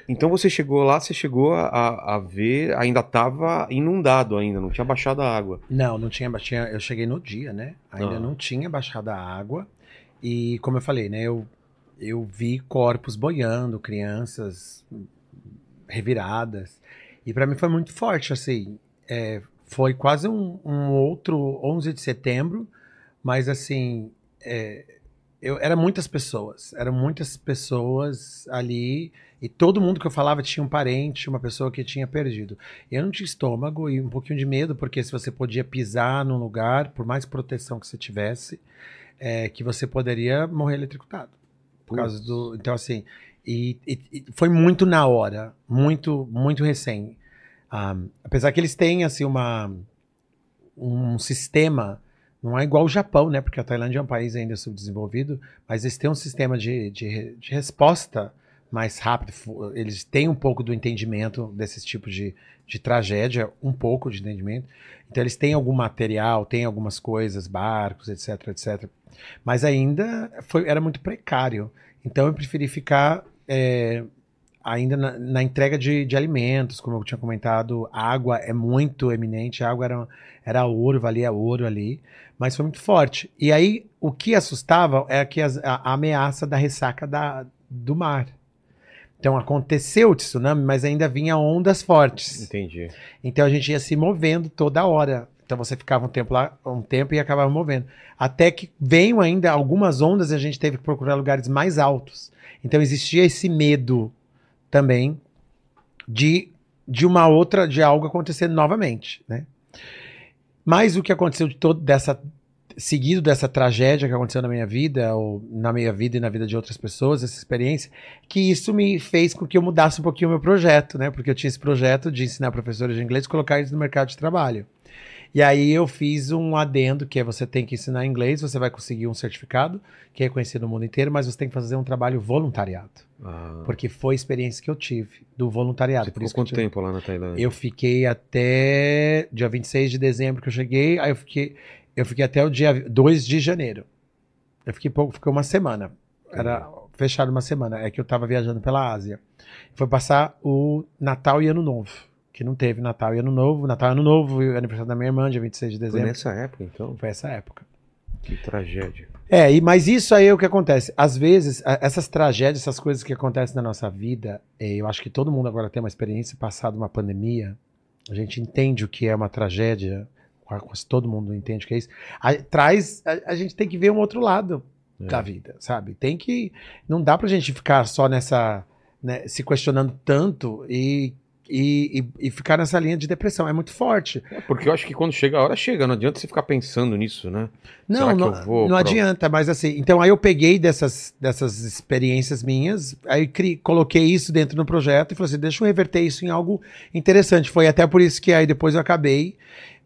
Então 0.08 0.28
você 0.30 0.48
chegou 0.48 0.82
lá, 0.84 1.00
você 1.00 1.12
chegou 1.12 1.52
a, 1.54 2.14
a- 2.16 2.18
ver, 2.18 2.76
ainda 2.76 3.02
tava 3.02 3.66
inundado 3.70 4.36
ainda, 4.36 4.60
não 4.60 4.70
tinha 4.70 4.84
baixado 4.84 5.20
a 5.20 5.36
água. 5.36 5.60
Não, 5.68 5.98
não 5.98 6.08
tinha, 6.08 6.30
tinha 6.38 6.62
eu 6.68 6.78
cheguei 6.78 7.06
no 7.06 7.18
dia, 7.20 7.52
né? 7.52 7.74
Ainda 7.90 8.16
Ah. 8.16 8.20
não 8.20 8.34
tinha 8.34 8.68
baixado 8.70 9.08
a 9.08 9.16
água. 9.16 9.66
E 10.22 10.58
como 10.60 10.76
eu 10.76 10.80
falei, 10.82 11.08
né, 11.08 11.22
eu 11.22 11.46
eu 11.98 12.22
vi 12.24 12.58
corpos 12.60 13.16
boiando, 13.16 13.78
crianças 13.80 14.84
reviradas. 15.88 16.80
E 17.24 17.32
pra 17.32 17.46
mim 17.46 17.56
foi 17.56 17.68
muito 17.68 17.92
forte, 17.92 18.32
assim, 18.32 18.78
é, 19.08 19.40
foi 19.66 19.94
quase 19.94 20.28
um, 20.28 20.58
um 20.64 20.90
outro 20.92 21.58
11 21.64 21.92
de 21.92 22.00
setembro, 22.00 22.68
mas 23.22 23.48
assim, 23.48 24.10
é, 24.44 24.84
eu, 25.46 25.58
era 25.60 25.76
muitas 25.76 26.06
pessoas, 26.06 26.72
eram 26.74 26.92
muitas 26.92 27.36
pessoas 27.36 28.46
ali, 28.48 29.12
e 29.40 29.48
todo 29.48 29.80
mundo 29.80 30.00
que 30.00 30.06
eu 30.06 30.10
falava 30.10 30.42
tinha 30.42 30.64
um 30.64 30.68
parente, 30.68 31.28
uma 31.28 31.40
pessoa 31.40 31.70
que 31.70 31.84
tinha 31.84 32.06
perdido. 32.06 32.56
Eu 32.90 33.02
não 33.04 33.10
tinha 33.10 33.24
estômago 33.26 33.88
e 33.90 34.00
um 34.00 34.08
pouquinho 34.08 34.38
de 34.38 34.46
medo, 34.46 34.74
porque 34.74 35.02
se 35.02 35.12
você 35.12 35.30
podia 35.30 35.64
pisar 35.64 36.24
num 36.24 36.38
lugar, 36.38 36.90
por 36.90 37.04
mais 37.06 37.24
proteção 37.24 37.78
que 37.78 37.86
você 37.86 37.96
tivesse, 37.98 38.58
é, 39.18 39.48
que 39.48 39.62
você 39.64 39.86
poderia 39.86 40.46
morrer 40.46 40.74
eletrocutado. 40.74 41.30
Por 41.86 41.96
causa 41.96 42.20
do. 42.22 42.54
Então, 42.56 42.74
assim. 42.74 43.04
E, 43.46 43.76
e- 43.86 44.00
e 44.12 44.24
foi 44.32 44.48
muito 44.48 44.84
na 44.84 45.06
hora. 45.06 45.54
Muito, 45.68 46.28
muito 46.30 46.64
recém. 46.64 47.16
Ah, 47.70 47.96
apesar 48.24 48.50
que 48.52 48.58
eles 48.60 48.74
têm, 48.74 49.04
assim, 49.04 49.24
uma. 49.24 49.70
Um 50.76 51.18
sistema. 51.18 52.00
Não 52.46 52.56
é 52.56 52.62
igual 52.62 52.84
o 52.84 52.88
Japão, 52.88 53.28
né? 53.28 53.40
Porque 53.40 53.58
a 53.58 53.64
Tailândia 53.64 53.98
é 53.98 54.02
um 54.02 54.06
país 54.06 54.36
ainda 54.36 54.54
subdesenvolvido. 54.54 55.40
Mas 55.68 55.84
eles 55.84 55.98
têm 55.98 56.08
um 56.08 56.14
sistema 56.14 56.56
de, 56.56 56.90
de, 56.90 57.34
de 57.40 57.50
resposta 57.50 58.32
mais 58.70 59.00
rápido. 59.00 59.32
Eles 59.74 60.04
têm 60.04 60.28
um 60.28 60.34
pouco 60.34 60.62
do 60.62 60.72
entendimento 60.72 61.48
desses 61.56 61.84
tipos 61.84 62.14
de, 62.14 62.34
de 62.64 62.78
tragédia, 62.78 63.50
um 63.60 63.72
pouco 63.72 64.10
de 64.10 64.20
entendimento. 64.20 64.68
Então 65.10 65.22
eles 65.22 65.36
têm 65.36 65.54
algum 65.54 65.72
material, 65.72 66.46
têm 66.46 66.64
algumas 66.64 67.00
coisas, 67.00 67.48
barcos, 67.48 68.08
etc, 68.08 68.48
etc. 68.48 68.88
Mas 69.44 69.64
ainda 69.64 70.30
foi, 70.42 70.68
era 70.68 70.80
muito 70.80 71.00
precário. 71.00 71.70
Então 72.04 72.28
eu 72.28 72.32
preferi 72.32 72.68
ficar 72.68 73.24
é, 73.48 74.04
ainda 74.62 74.96
na, 74.96 75.18
na 75.18 75.42
entrega 75.42 75.78
de, 75.78 76.04
de 76.04 76.16
alimentos, 76.16 76.80
como 76.80 76.96
eu 76.96 77.04
tinha 77.04 77.18
comentado. 77.18 77.88
Água 77.92 78.38
é 78.38 78.52
muito 78.52 79.12
eminente, 79.12 79.62
a 79.62 79.70
água 79.70 79.84
era, 79.84 80.08
era 80.46 80.64
ouro, 80.64 81.00
valia 81.00 81.30
ouro 81.32 81.66
ali. 81.66 82.00
Mas 82.38 82.54
foi 82.56 82.62
muito 82.62 82.80
forte. 82.80 83.30
E 83.38 83.50
aí 83.52 83.84
o 84.00 84.12
que 84.12 84.34
assustava 84.34 85.04
é 85.08 85.24
que 85.24 85.42
as- 85.42 85.58
a, 85.58 85.74
a 85.90 85.92
ameaça 85.94 86.46
da 86.46 86.56
ressaca 86.56 87.06
da, 87.06 87.44
do 87.68 87.94
mar. 87.96 88.28
Então 89.18 89.36
aconteceu 89.36 90.10
o 90.10 90.14
tsunami, 90.14 90.62
mas 90.62 90.84
ainda 90.84 91.08
vinha 91.08 91.36
ondas 91.36 91.82
fortes. 91.82 92.42
Entendi. 92.42 92.88
Então 93.24 93.44
a 93.44 93.50
gente 93.50 93.72
ia 93.72 93.80
se 93.80 93.96
movendo 93.96 94.48
toda 94.48 94.86
hora. 94.86 95.28
Então 95.44 95.56
você 95.58 95.74
ficava 95.76 96.04
um 96.06 96.08
tempo 96.08 96.34
lá, 96.34 96.56
um 96.64 96.82
tempo 96.82 97.14
e 97.14 97.18
acabava 97.18 97.50
movendo. 97.50 97.86
Até 98.18 98.50
que 98.50 98.70
veio 98.78 99.20
ainda 99.20 99.50
algumas 99.50 100.00
ondas 100.00 100.30
e 100.30 100.34
a 100.34 100.38
gente 100.38 100.58
teve 100.60 100.76
que 100.76 100.82
procurar 100.84 101.14
lugares 101.14 101.48
mais 101.48 101.78
altos. 101.78 102.30
Então 102.62 102.80
existia 102.80 103.24
esse 103.24 103.48
medo 103.48 104.12
também 104.70 105.18
de, 106.06 106.50
de 106.86 107.06
uma 107.06 107.26
outra, 107.28 107.66
de 107.66 107.82
algo 107.82 108.06
acontecer 108.06 108.48
novamente, 108.48 109.22
né? 109.28 109.46
Mas 110.66 110.96
o 110.96 111.02
que 111.02 111.12
aconteceu 111.12 111.46
de 111.46 111.54
todo 111.54 111.80
dessa 111.80 112.20
seguido 112.76 113.22
dessa 113.22 113.48
tragédia 113.48 114.06
que 114.06 114.12
aconteceu 114.12 114.42
na 114.42 114.48
minha 114.48 114.66
vida 114.66 115.14
ou 115.14 115.42
na 115.50 115.72
minha 115.72 115.92
vida 115.92 116.16
e 116.16 116.20
na 116.20 116.28
vida 116.28 116.46
de 116.46 116.54
outras 116.54 116.76
pessoas, 116.76 117.22
essa 117.22 117.38
experiência, 117.38 117.90
que 118.28 118.50
isso 118.50 118.74
me 118.74 118.98
fez 118.98 119.32
com 119.32 119.46
que 119.46 119.56
eu 119.56 119.62
mudasse 119.62 120.00
um 120.00 120.04
pouquinho 120.04 120.28
o 120.28 120.32
meu 120.32 120.40
projeto, 120.40 120.98
né? 120.98 121.10
Porque 121.10 121.30
eu 121.30 121.34
tinha 121.34 121.48
esse 121.48 121.58
projeto 121.58 122.12
de 122.12 122.24
ensinar 122.24 122.52
professores 122.52 122.96
de 122.96 123.02
inglês 123.02 123.24
e 123.24 123.28
colocar 123.28 123.58
eles 123.58 123.72
no 123.72 123.78
mercado 123.78 124.08
de 124.08 124.16
trabalho. 124.18 124.66
E 125.36 125.42
aí 125.42 125.70
eu 125.70 125.86
fiz 125.86 126.32
um 126.32 126.56
adendo, 126.56 127.04
que 127.06 127.20
é 127.20 127.22
você 127.22 127.46
tem 127.46 127.66
que 127.66 127.74
ensinar 127.74 128.06
inglês, 128.06 128.40
você 128.40 128.58
vai 128.58 128.70
conseguir 128.70 129.06
um 129.06 129.12
certificado, 129.12 129.78
que 130.14 130.22
é 130.22 130.28
reconhecido 130.28 130.62
no 130.62 130.68
mundo 130.68 130.86
inteiro, 130.86 131.12
mas 131.12 131.26
você 131.26 131.36
tem 131.36 131.46
que 131.46 131.52
fazer 131.52 131.76
um 131.76 131.84
trabalho 131.84 132.18
voluntariado. 132.18 132.88
Ah, 133.22 133.60
Porque 133.66 133.86
foi 133.86 134.14
a 134.14 134.16
experiência 134.16 134.64
que 134.64 134.70
eu 134.70 134.74
tive 134.74 135.26
do 135.36 135.50
voluntariado. 135.50 136.06
você 136.06 136.10
Por 136.10 136.20
ficou 136.26 136.36
quanto 136.42 136.54
tempo 136.54 136.80
lá 136.80 136.90
na 136.90 137.02
Tailândia? 137.02 137.42
eu 137.42 137.50
fiquei 137.50 138.06
até 138.06 139.28
dia 139.30 139.46
26 139.46 139.90
de 139.90 139.98
dezembro 139.98 140.40
que 140.40 140.48
eu 140.48 140.52
cheguei, 140.52 140.98
aí 140.98 141.10
eu 141.10 141.16
fiquei, 141.16 141.54
eu 141.94 142.06
fiquei 142.06 142.24
até 142.24 142.42
o 142.42 142.48
dia 142.48 142.72
2 142.88 143.26
de 143.26 143.38
janeiro. 143.38 143.84
Eu 144.64 144.72
fiquei 144.72 144.90
pouco, 144.90 145.12
fiquei 145.12 145.30
uma 145.30 145.42
semana. 145.42 145.92
Era 146.32 146.66
fechado 146.94 147.28
uma 147.28 147.42
semana. 147.42 147.78
É 147.80 147.90
que 147.90 148.00
eu 148.00 148.06
tava 148.06 148.26
viajando 148.26 148.62
pela 148.62 148.90
Ásia. 148.90 149.20
Foi 149.74 149.86
passar 149.86 150.34
o 150.42 150.82
Natal 150.98 151.42
e 151.42 151.46
Ano 151.46 151.60
Novo. 151.60 151.90
Que 152.36 152.44
não 152.44 152.54
teve 152.54 152.82
Natal 152.82 153.14
e 153.14 153.18
Ano 153.18 153.30
Novo. 153.32 153.66
Natal 153.66 153.88
e 153.88 153.92
Ano 153.92 154.02
Novo 154.02 154.42
e 154.42 154.50
o 154.50 154.58
aniversário 154.58 154.86
da 154.86 154.94
minha 154.94 155.08
irmã, 155.08 155.30
dia 155.30 155.40
26 155.40 155.72
de 155.72 155.78
Foi 155.78 155.86
dezembro. 155.86 156.08
nessa 156.08 156.30
época, 156.34 156.64
então? 156.64 156.94
Foi 156.98 157.08
essa 157.08 157.28
época. 157.28 157.64
Que 158.22 158.36
tragédia. 158.36 159.08
É, 159.30 159.50
e, 159.50 159.60
mas 159.62 159.88
isso 159.88 160.14
aí 160.14 160.26
é 160.26 160.34
o 160.34 160.36
que 160.36 160.44
acontece. 160.44 160.92
Às 160.96 161.16
vezes, 161.16 161.62
essas 161.64 162.08
tragédias, 162.08 162.60
essas 162.62 162.78
coisas 162.78 163.02
que 163.02 163.12
acontecem 163.12 163.56
na 163.56 163.62
nossa 163.62 163.88
vida, 163.88 164.40
eh, 164.60 164.74
eu 164.76 164.86
acho 164.86 165.00
que 165.02 165.08
todo 165.08 165.32
mundo 165.32 165.48
agora 165.48 165.70
tem 165.70 165.80
uma 165.82 165.88
experiência 165.88 166.36
passada 166.38 166.76
uma 166.76 166.88
pandemia. 166.90 167.56
A 168.10 168.14
gente 168.14 168.38
entende 168.40 168.84
o 168.84 168.88
que 168.88 169.06
é 169.08 169.14
uma 169.14 169.28
tragédia, 169.30 170.06
qua- 170.44 170.60
quase 170.60 170.84
todo 170.84 171.08
mundo 171.08 171.34
entende 171.34 171.64
o 171.64 171.68
que 171.68 171.74
é 171.74 171.78
isso. 171.78 171.88
A, 172.20 172.34
traz, 172.34 173.02
a, 173.06 173.32
a 173.32 173.34
gente 173.34 173.54
tem 173.56 173.66
que 173.66 173.78
ver 173.78 173.90
um 173.90 173.96
outro 173.98 174.20
lado 174.20 174.62
É. 175.00 175.06
da 175.06 175.22
vida, 175.22 175.56
sabe? 175.58 175.94
Tem 175.94 176.16
que. 176.18 176.52
Não 176.88 177.00
dá 177.02 177.16
pra 177.16 177.28
gente 177.28 177.52
ficar 177.52 177.84
só 177.86 178.08
nessa. 178.08 178.62
né, 179.02 179.26
se 179.28 179.42
questionando 179.42 179.98
tanto 180.04 180.66
e, 180.68 181.12
e, 181.48 182.04
e, 182.20 182.26
e 182.26 182.30
ficar 182.30 182.58
nessa 182.58 182.78
linha 182.78 182.96
de 182.96 183.06
depressão. 183.06 183.48
É 183.48 183.52
muito 183.52 183.72
forte. 183.72 184.22
É, 184.30 184.40
porque 184.40 184.68
eu 184.68 184.72
acho 184.72 184.86
que 184.86 184.94
quando 184.94 185.12
chega 185.12 185.38
a 185.38 185.42
hora, 185.42 185.56
chega. 185.56 185.86
Não 185.86 185.94
adianta 185.94 186.18
você 186.20 186.26
ficar 186.26 186.42
pensando 186.42 186.96
nisso, 186.96 187.30
né? 187.30 187.48
Não, 187.88 188.16
não, 188.16 188.30
não 188.30 188.66
pra- 188.68 188.78
adianta, 188.80 189.28
mas 189.28 189.48
assim, 189.48 189.78
então 189.78 190.00
aí 190.00 190.08
eu 190.08 190.16
peguei 190.16 190.58
dessas, 190.58 191.14
dessas 191.20 191.60
experiências 191.60 192.42
minhas, 192.42 192.96
aí 193.06 193.28
cri, 193.28 193.56
coloquei 193.56 194.02
isso 194.04 194.32
dentro 194.32 194.56
do 194.56 194.64
projeto 194.64 195.12
e 195.12 195.14
falei 195.14 195.30
assim, 195.30 195.40
deixa 195.40 195.62
eu 195.62 195.66
reverter 195.66 196.00
isso 196.00 196.24
em 196.24 196.28
algo 196.28 196.60
interessante. 196.92 197.48
Foi 197.50 197.68
até 197.68 197.86
por 197.86 198.00
isso 198.00 198.20
que 198.20 198.32
aí 198.32 198.46
depois 198.46 198.74
eu 198.74 198.80
acabei 198.80 199.36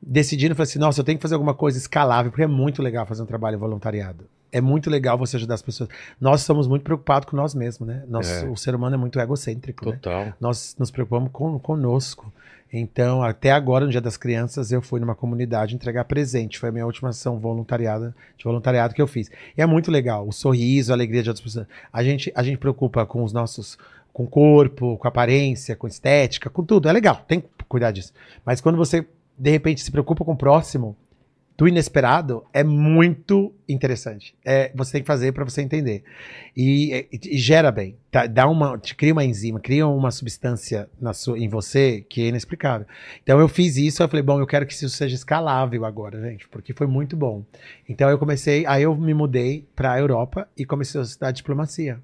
decidindo, 0.03 0.55
falei 0.55 0.69
assim, 0.71 0.79
nossa, 0.79 1.01
eu 1.01 1.05
tenho 1.05 1.19
que 1.19 1.23
fazer 1.23 1.35
alguma 1.35 1.53
coisa 1.55 1.77
escalável, 1.77 2.31
porque 2.31 2.43
é 2.45 2.47
muito 2.47 2.83
legal 2.83 3.05
fazer 3.07 3.23
um 3.23 3.27
trabalho 3.27 3.59
voluntariado. 3.59 4.25
É 4.53 4.61
muito 4.61 4.91
legal 4.91 5.17
você 5.17 5.37
ajudar 5.37 5.55
as 5.55 5.63
pessoas. 5.63 5.89
Nós 6.21 6.43
somos 6.43 6.67
muito 6.67 6.83
preocupados 6.83 7.29
com 7.29 7.37
nós 7.37 7.55
mesmos, 7.55 7.89
né? 7.89 8.03
Nosso, 8.09 8.31
É. 8.31 8.49
O 8.49 8.57
ser 8.57 8.75
humano 8.75 8.95
é 8.95 8.99
muito 8.99 9.19
egocêntrico, 9.21 9.91
né? 9.91 9.97
Total. 9.97 10.33
nós 10.41 10.75
nos 10.79 10.91
preocupamos 10.91 11.31
com, 11.33 11.59
conosco. 11.59 12.33
Então, 12.73 13.21
até 13.23 13.51
agora, 13.51 13.85
no 13.85 13.91
Dia 13.91 14.01
das 14.01 14.17
Crianças, 14.17 14.71
eu 14.71 14.81
fui 14.81 15.01
numa 15.01 15.15
comunidade 15.15 15.75
entregar 15.75 16.05
presente. 16.05 16.59
Foi 16.59 16.69
a 16.69 16.73
minha 16.73 16.87
última 16.87 17.09
ação 17.09 17.39
voluntariada, 17.39 18.15
de 18.37 18.45
voluntariado 18.45 18.95
que 18.95 19.03
eu 19.03 19.09
fiz. 19.09 19.29
E 19.57 19.61
é 19.61 19.67
muito 19.67 19.91
legal. 19.91 20.27
O 20.27 20.33
sorriso, 20.33 20.93
a 20.93 20.95
alegria 20.95 21.23
de 21.23 21.31
outras 21.31 21.45
pessoas. 21.45 21.67
A 21.93 22.03
gente, 22.05 22.33
a 22.35 22.43
gente 22.43 22.59
preocupa 22.59 23.05
com 23.05 23.25
os 23.25 23.33
nossos. 23.33 23.77
com 24.13 24.25
o 24.25 24.29
corpo, 24.29 24.97
com 24.99 25.07
a 25.07 25.11
aparência, 25.11 25.75
com 25.75 25.87
estética, 25.89 26.49
com 26.49 26.63
tudo. 26.65 26.89
É 26.89 26.93
legal, 26.93 27.25
tem 27.27 27.41
que 27.41 27.49
cuidar 27.69 27.91
disso. 27.91 28.13
Mas 28.45 28.61
quando 28.61 28.77
você, 28.77 29.05
de 29.37 29.51
repente, 29.51 29.83
se 29.83 29.91
preocupa 29.91 30.25
com 30.25 30.33
o 30.33 30.37
próximo, 30.37 30.97
do 31.61 31.69
inesperado, 31.69 32.43
é 32.55 32.65
muito 32.65 33.53
interessante. 33.69 34.35
É, 34.43 34.73
você 34.75 34.93
tem 34.93 35.03
que 35.03 35.07
fazer 35.07 35.31
para 35.33 35.45
você 35.45 35.61
entender. 35.61 36.03
E, 36.57 37.07
e- 37.13 37.21
e 37.35 37.39
gera 37.39 37.71
bem. 37.71 37.99
Tá? 38.11 38.27
Dá 38.27 38.49
uma, 38.49 38.79
te 38.79 38.95
cria 38.95 39.13
uma 39.13 39.23
enzima, 39.23 39.61
cria 39.61 39.87
uma 39.87 40.11
substância 40.11 40.89
na 40.99 41.13
sua, 41.13 41.39
em 41.39 41.51
você 41.51 42.01
que 42.09 42.23
é 42.23 42.29
inexplicável. 42.29 42.87
Então 43.23 43.39
eu 43.39 43.47
fiz 43.47 43.77
isso, 43.77 44.03
eu 44.03 44.09
falei, 44.09 44.23
bom, 44.23 44.41
eu 44.41 44.47
quero 44.47 44.65
que 44.65 44.73
isso 44.73 44.89
seja 44.89 45.15
escalável 45.15 45.85
agora, 45.85 46.19
gente, 46.31 46.49
porque 46.49 46.73
foi 46.73 46.87
muito 46.87 47.15
bom. 47.15 47.45
Então 47.87 48.09
eu 48.09 48.19
comecei, 48.19 48.65
aí 48.65 48.85
eu 48.85 48.97
me 48.97 49.13
mudei 49.13 49.69
para 49.77 49.93
a 49.93 49.99
Europa 50.01 50.49
e 50.57 50.65
comecei 50.65 50.99
a 50.99 51.05
estudar 51.05 51.31
diplomacia. 51.31 52.01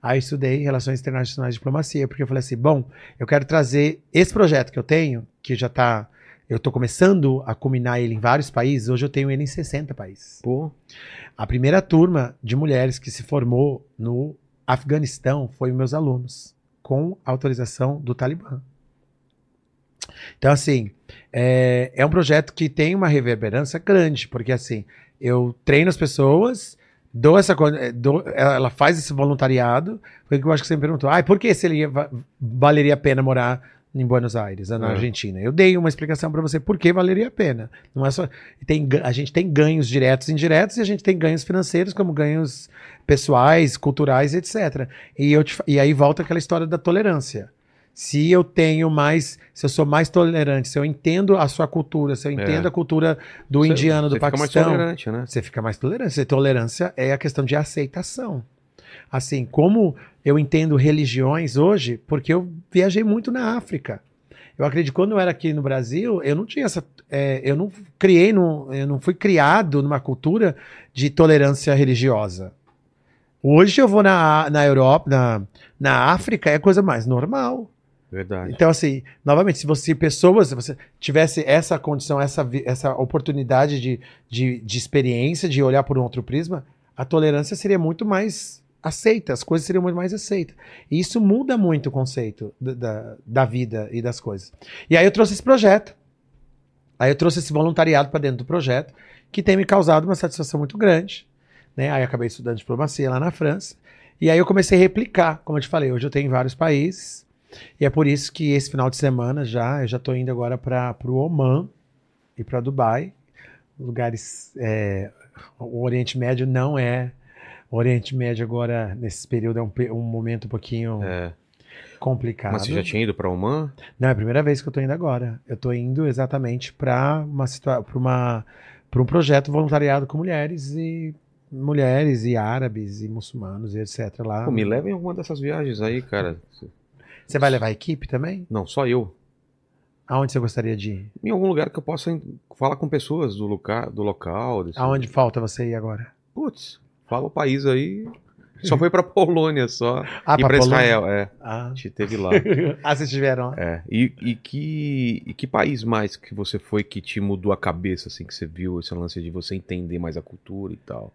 Aí 0.00 0.20
estudei 0.20 0.58
Relações 0.62 1.00
Internacionais 1.00 1.56
e 1.56 1.58
Diplomacia, 1.58 2.06
porque 2.06 2.22
eu 2.22 2.28
falei 2.28 2.38
assim, 2.38 2.56
bom, 2.56 2.88
eu 3.18 3.26
quero 3.26 3.44
trazer 3.44 4.00
esse 4.14 4.32
projeto 4.32 4.70
que 4.70 4.78
eu 4.78 4.84
tenho, 4.84 5.26
que 5.42 5.56
já 5.56 5.66
está 5.66 6.08
eu 6.48 6.56
estou 6.56 6.72
começando 6.72 7.42
a 7.46 7.54
culminar 7.54 8.00
ele 8.00 8.14
em 8.14 8.20
vários 8.20 8.50
países, 8.50 8.88
hoje 8.88 9.04
eu 9.04 9.10
tenho 9.10 9.30
ele 9.30 9.42
em 9.42 9.46
60 9.46 9.92
países. 9.94 10.40
Pô, 10.42 10.70
A 11.36 11.46
primeira 11.46 11.80
turma 11.82 12.34
de 12.42 12.56
mulheres 12.56 12.98
que 12.98 13.10
se 13.10 13.22
formou 13.22 13.86
no 13.98 14.34
Afeganistão 14.66 15.48
foi 15.58 15.70
meus 15.72 15.92
alunos, 15.94 16.54
com 16.82 17.16
autorização 17.24 18.00
do 18.00 18.14
Talibã. 18.14 18.60
Então, 20.38 20.50
assim, 20.52 20.90
é, 21.32 21.92
é 21.94 22.04
um 22.04 22.10
projeto 22.10 22.52
que 22.54 22.68
tem 22.68 22.94
uma 22.94 23.08
reverberância 23.08 23.78
grande, 23.78 24.26
porque, 24.28 24.52
assim, 24.52 24.84
eu 25.20 25.54
treino 25.64 25.88
as 25.90 25.96
pessoas, 25.96 26.76
dou 27.12 27.38
essa. 27.38 27.54
eh, 27.78 27.92
dou- 27.92 28.22
ela 28.28 28.70
faz 28.70 28.98
esse 28.98 29.12
voluntariado. 29.12 30.00
Foi 30.26 30.38
o 30.38 30.40
que 30.40 30.46
eu 30.46 30.52
acho 30.52 30.62
que 30.62 30.66
você 30.66 30.76
me 30.76 30.80
perguntou. 30.80 31.10
Ah, 31.10 31.22
por 31.22 31.38
que 31.38 31.52
se 31.54 31.66
ele 31.66 31.86
va- 31.86 32.10
valeria 32.40 32.94
a 32.94 32.96
pena 32.96 33.22
morar 33.22 33.62
em 33.94 34.06
Buenos 34.06 34.36
Aires, 34.36 34.68
na 34.68 34.88
É. 34.88 34.90
Argentina? 34.92 35.40
Eu 35.40 35.50
dei 35.50 35.76
uma 35.76 35.88
explicação 35.88 36.30
para 36.30 36.40
você 36.42 36.60
por 36.60 36.76
que 36.78 36.92
valeria 36.92 37.28
a 37.28 37.30
pena. 37.30 37.70
Não 37.94 38.04
é 38.04 38.10
só. 38.10 38.28
Tem, 38.66 38.86
a 39.02 39.10
gente 39.12 39.32
tem 39.32 39.50
ganhos 39.50 39.88
diretos 39.88 40.28
e 40.28 40.32
indiretos 40.32 40.76
e 40.76 40.80
a 40.80 40.84
gente 40.84 41.02
tem 41.02 41.16
ganhos 41.18 41.42
financeiros, 41.44 41.92
como 41.92 42.12
ganhos 42.12 42.68
pessoais, 43.06 43.76
culturais, 43.76 44.34
etc. 44.34 44.88
E, 45.18 45.32
eu 45.32 45.42
te 45.42 45.56
e 45.66 45.80
aí 45.80 45.92
volta 45.92 46.22
aquela 46.22 46.38
história 46.38 46.66
da 46.66 46.76
tolerância. 46.78 47.50
Se 47.94 48.30
eu 48.30 48.44
tenho 48.44 48.88
mais, 48.88 49.40
se 49.52 49.66
eu 49.66 49.68
sou 49.70 49.84
mais 49.84 50.08
tolerante, 50.08 50.68
se 50.68 50.78
eu 50.78 50.84
entendo 50.84 51.36
a 51.36 51.48
sua 51.48 51.66
cultura, 51.66 52.14
se 52.14 52.28
eu 52.28 52.30
entendo 52.30 52.68
a 52.68 52.70
cultura 52.70 53.18
do 53.50 53.60
você- 53.60 53.68
indiano, 53.70 54.08
do 54.08 54.12
você 54.12 54.16
fica 54.20 54.30
mais 54.36 54.40
Paquistão, 54.52 54.64
tolerante, 54.72 55.10
né? 55.10 55.24
você 55.26 55.42
fica 55.42 55.62
mais 55.62 55.78
tolerante. 55.78 56.24
Tolerância 56.24 56.94
é 56.96 57.12
a 57.12 57.18
questão 57.18 57.44
de 57.44 57.56
aceitação. 57.56 58.44
Assim, 59.10 59.44
como 59.44 59.96
eu 60.24 60.38
entendo 60.38 60.76
religiões 60.76 61.56
hoje, 61.56 62.00
porque 62.06 62.32
eu 62.32 62.48
viajei 62.70 63.02
muito 63.02 63.30
na 63.30 63.56
África. 63.56 64.02
Eu 64.58 64.64
acredito 64.64 64.92
que 64.92 64.96
quando 64.96 65.12
eu 65.12 65.20
era 65.20 65.30
aqui 65.30 65.52
no 65.52 65.62
Brasil, 65.62 66.22
eu 66.22 66.34
não 66.34 66.44
tinha 66.44 66.66
essa. 66.66 66.84
é, 67.08 67.40
eu 67.44 67.54
não 67.54 67.70
criei, 67.98 68.32
no, 68.32 68.72
eu 68.74 68.86
não 68.86 68.98
fui 68.98 69.14
criado 69.14 69.82
numa 69.82 70.00
cultura 70.00 70.56
de 70.92 71.08
tolerância 71.08 71.72
religiosa. 71.74 72.52
Hoje 73.40 73.80
eu 73.80 73.86
vou 73.86 74.02
na, 74.02 74.50
na 74.50 74.66
Europa, 74.66 75.08
na, 75.08 75.42
na 75.78 76.12
África, 76.12 76.50
é 76.50 76.56
a 76.56 76.60
coisa 76.60 76.82
mais 76.82 77.06
normal. 77.06 77.70
Verdade. 78.10 78.52
Então, 78.52 78.70
assim, 78.70 79.02
novamente, 79.24 79.58
se 79.58 79.66
você, 79.66 79.94
pessoas, 79.94 80.48
se 80.48 80.54
você 80.54 80.76
tivesse 80.98 81.44
essa 81.46 81.78
condição, 81.78 82.20
essa, 82.20 82.48
essa 82.64 82.94
oportunidade 82.94 83.80
de, 83.80 84.00
de, 84.28 84.60
de 84.60 84.78
experiência, 84.78 85.48
de 85.48 85.62
olhar 85.62 85.84
por 85.84 85.98
um 85.98 86.02
outro 86.02 86.22
prisma, 86.22 86.66
a 86.96 87.04
tolerância 87.04 87.54
seria 87.54 87.78
muito 87.78 88.04
mais 88.04 88.62
aceita, 88.82 89.32
as 89.32 89.42
coisas 89.42 89.66
seriam 89.66 89.82
muito 89.82 89.96
mais 89.96 90.12
aceitas. 90.14 90.56
E 90.90 90.98
isso 90.98 91.20
muda 91.20 91.58
muito 91.58 91.88
o 91.88 91.92
conceito 91.92 92.54
da, 92.60 92.74
da, 92.74 93.16
da 93.26 93.44
vida 93.44 93.88
e 93.92 94.00
das 94.00 94.20
coisas. 94.20 94.52
E 94.88 94.96
aí 94.96 95.04
eu 95.04 95.10
trouxe 95.10 95.32
esse 95.32 95.42
projeto. 95.42 95.96
Aí 96.98 97.10
eu 97.10 97.16
trouxe 97.16 97.38
esse 97.38 97.52
voluntariado 97.52 98.08
para 98.08 98.20
dentro 98.20 98.38
do 98.38 98.44
projeto, 98.44 98.92
que 99.30 99.42
tem 99.42 99.56
me 99.56 99.64
causado 99.64 100.04
uma 100.04 100.14
satisfação 100.14 100.58
muito 100.58 100.76
grande. 100.76 101.26
Né? 101.76 101.90
Aí 101.90 102.02
eu 102.02 102.06
acabei 102.06 102.26
estudando 102.26 102.56
diplomacia 102.56 103.08
lá 103.08 103.20
na 103.20 103.30
França. 103.30 103.76
E 104.20 104.30
aí 104.30 104.38
eu 104.38 104.46
comecei 104.46 104.76
a 104.76 104.80
replicar, 104.80 105.40
como 105.44 105.58
eu 105.58 105.62
te 105.62 105.68
falei, 105.68 105.92
hoje 105.92 106.06
eu 106.06 106.10
tenho 106.10 106.26
em 106.26 106.30
vários 106.30 106.54
países. 106.54 107.24
E 107.80 107.84
é 107.84 107.90
por 107.90 108.06
isso 108.06 108.32
que 108.32 108.50
esse 108.52 108.70
final 108.70 108.90
de 108.90 108.96
semana 108.96 109.44
já, 109.44 109.82
eu 109.82 109.88
já 109.88 109.96
estou 109.96 110.14
indo 110.16 110.30
agora 110.30 110.58
para 110.58 110.96
o 111.04 111.14
Oman 111.14 111.68
e 112.36 112.42
para 112.42 112.60
Dubai. 112.60 113.12
Lugares. 113.78 114.52
é, 114.56 115.12
o 115.58 115.84
Oriente 115.84 116.18
Médio 116.18 116.46
não 116.46 116.78
é. 116.78 117.12
O 117.70 117.76
Oriente 117.76 118.16
Médio 118.16 118.44
agora, 118.44 118.94
nesse 118.94 119.26
período, 119.28 119.58
é 119.58 119.62
um, 119.62 119.70
um 119.92 120.02
momento 120.02 120.46
um 120.46 120.48
pouquinho 120.48 121.02
É. 121.02 121.32
complicado. 122.00 122.52
Mas 122.52 122.62
você 122.62 122.72
já 122.72 122.82
tinha 122.82 123.02
ido 123.02 123.12
pra 123.14 123.28
Oman? 123.28 123.72
Não, 123.98 124.08
é 124.08 124.12
a 124.12 124.14
primeira 124.14 124.42
vez 124.42 124.62
que 124.62 124.68
eu 124.68 124.72
tô 124.72 124.80
indo 124.80 124.92
agora. 124.92 125.40
Eu 125.46 125.56
tô 125.56 125.72
indo 125.72 126.06
exatamente 126.06 126.72
para 126.72 127.24
uma 127.26 127.44
para 127.84 127.98
uma 127.98 128.46
para 128.90 129.02
um 129.02 129.04
projeto 129.04 129.52
voluntariado 129.52 130.06
com 130.06 130.16
mulheres 130.16 130.70
e 130.70 131.14
mulheres 131.52 132.24
e 132.24 132.36
árabes 132.36 133.02
e 133.02 133.08
muçulmanos 133.08 133.74
e 133.74 133.80
etc 133.80 134.18
lá. 134.20 134.44
Pô, 134.46 134.50
me 134.50 134.64
leva 134.64 134.88
em 134.88 134.92
alguma 134.92 135.12
dessas 135.14 135.38
viagens 135.40 135.80
aí, 135.82 136.00
cara. 136.00 136.40
Você 137.26 137.38
vai 137.38 137.50
levar 137.50 137.66
a 137.66 137.70
equipe 137.70 138.08
também? 138.08 138.46
Não, 138.50 138.66
só 138.66 138.86
eu. 138.86 139.14
Aonde 140.06 140.32
você 140.32 140.38
gostaria 140.38 140.74
de 140.74 140.92
ir? 140.92 141.10
Em 141.22 141.28
algum 141.28 141.46
lugar 141.46 141.68
que 141.68 141.78
eu 141.78 141.82
possa 141.82 142.18
falar 142.56 142.76
com 142.76 142.88
pessoas 142.88 143.36
do, 143.36 143.46
loca 143.46 143.90
do 143.90 144.02
local. 144.02 144.64
Aonde 144.76 145.06
falta 145.06 145.38
você 145.38 145.68
ir 145.68 145.74
agora? 145.74 146.06
Putz, 146.34 146.80
fala 147.08 147.26
o 147.26 147.30
país 147.30 147.66
aí. 147.66 148.06
Só 148.64 148.76
foi 148.76 148.90
pra 148.90 149.02
Polônia 149.04 149.68
só. 149.68 150.02
Ah, 150.26 150.34
e 150.34 150.38
pra 150.38 150.48
pra? 150.48 150.58
Israel, 150.58 151.06
é. 151.06 151.30
Ah, 151.40 151.66
A 151.66 151.68
gente 151.68 151.90
teve 151.90 152.16
lá. 152.16 152.30
ah 152.82 152.94
vocês 152.94 153.08
tiveram 153.08 153.50
lá? 153.50 153.54
É. 153.56 153.82
E, 153.88 154.12
e 154.20 154.34
que, 154.34 155.22
e 155.26 155.32
que 155.32 155.46
país 155.46 155.84
mais 155.84 156.16
que 156.16 156.34
você 156.34 156.58
foi 156.58 156.82
que 156.82 157.00
te 157.00 157.20
mudou 157.20 157.52
a 157.52 157.56
cabeça, 157.56 158.08
assim, 158.08 158.24
que 158.24 158.34
você 158.34 158.46
viu 158.46 158.80
esse 158.80 158.92
lance 158.94 159.22
de 159.22 159.30
você 159.30 159.54
entender 159.54 159.98
mais 159.98 160.16
a 160.16 160.22
cultura 160.22 160.72
e 160.72 160.76
tal? 160.78 161.12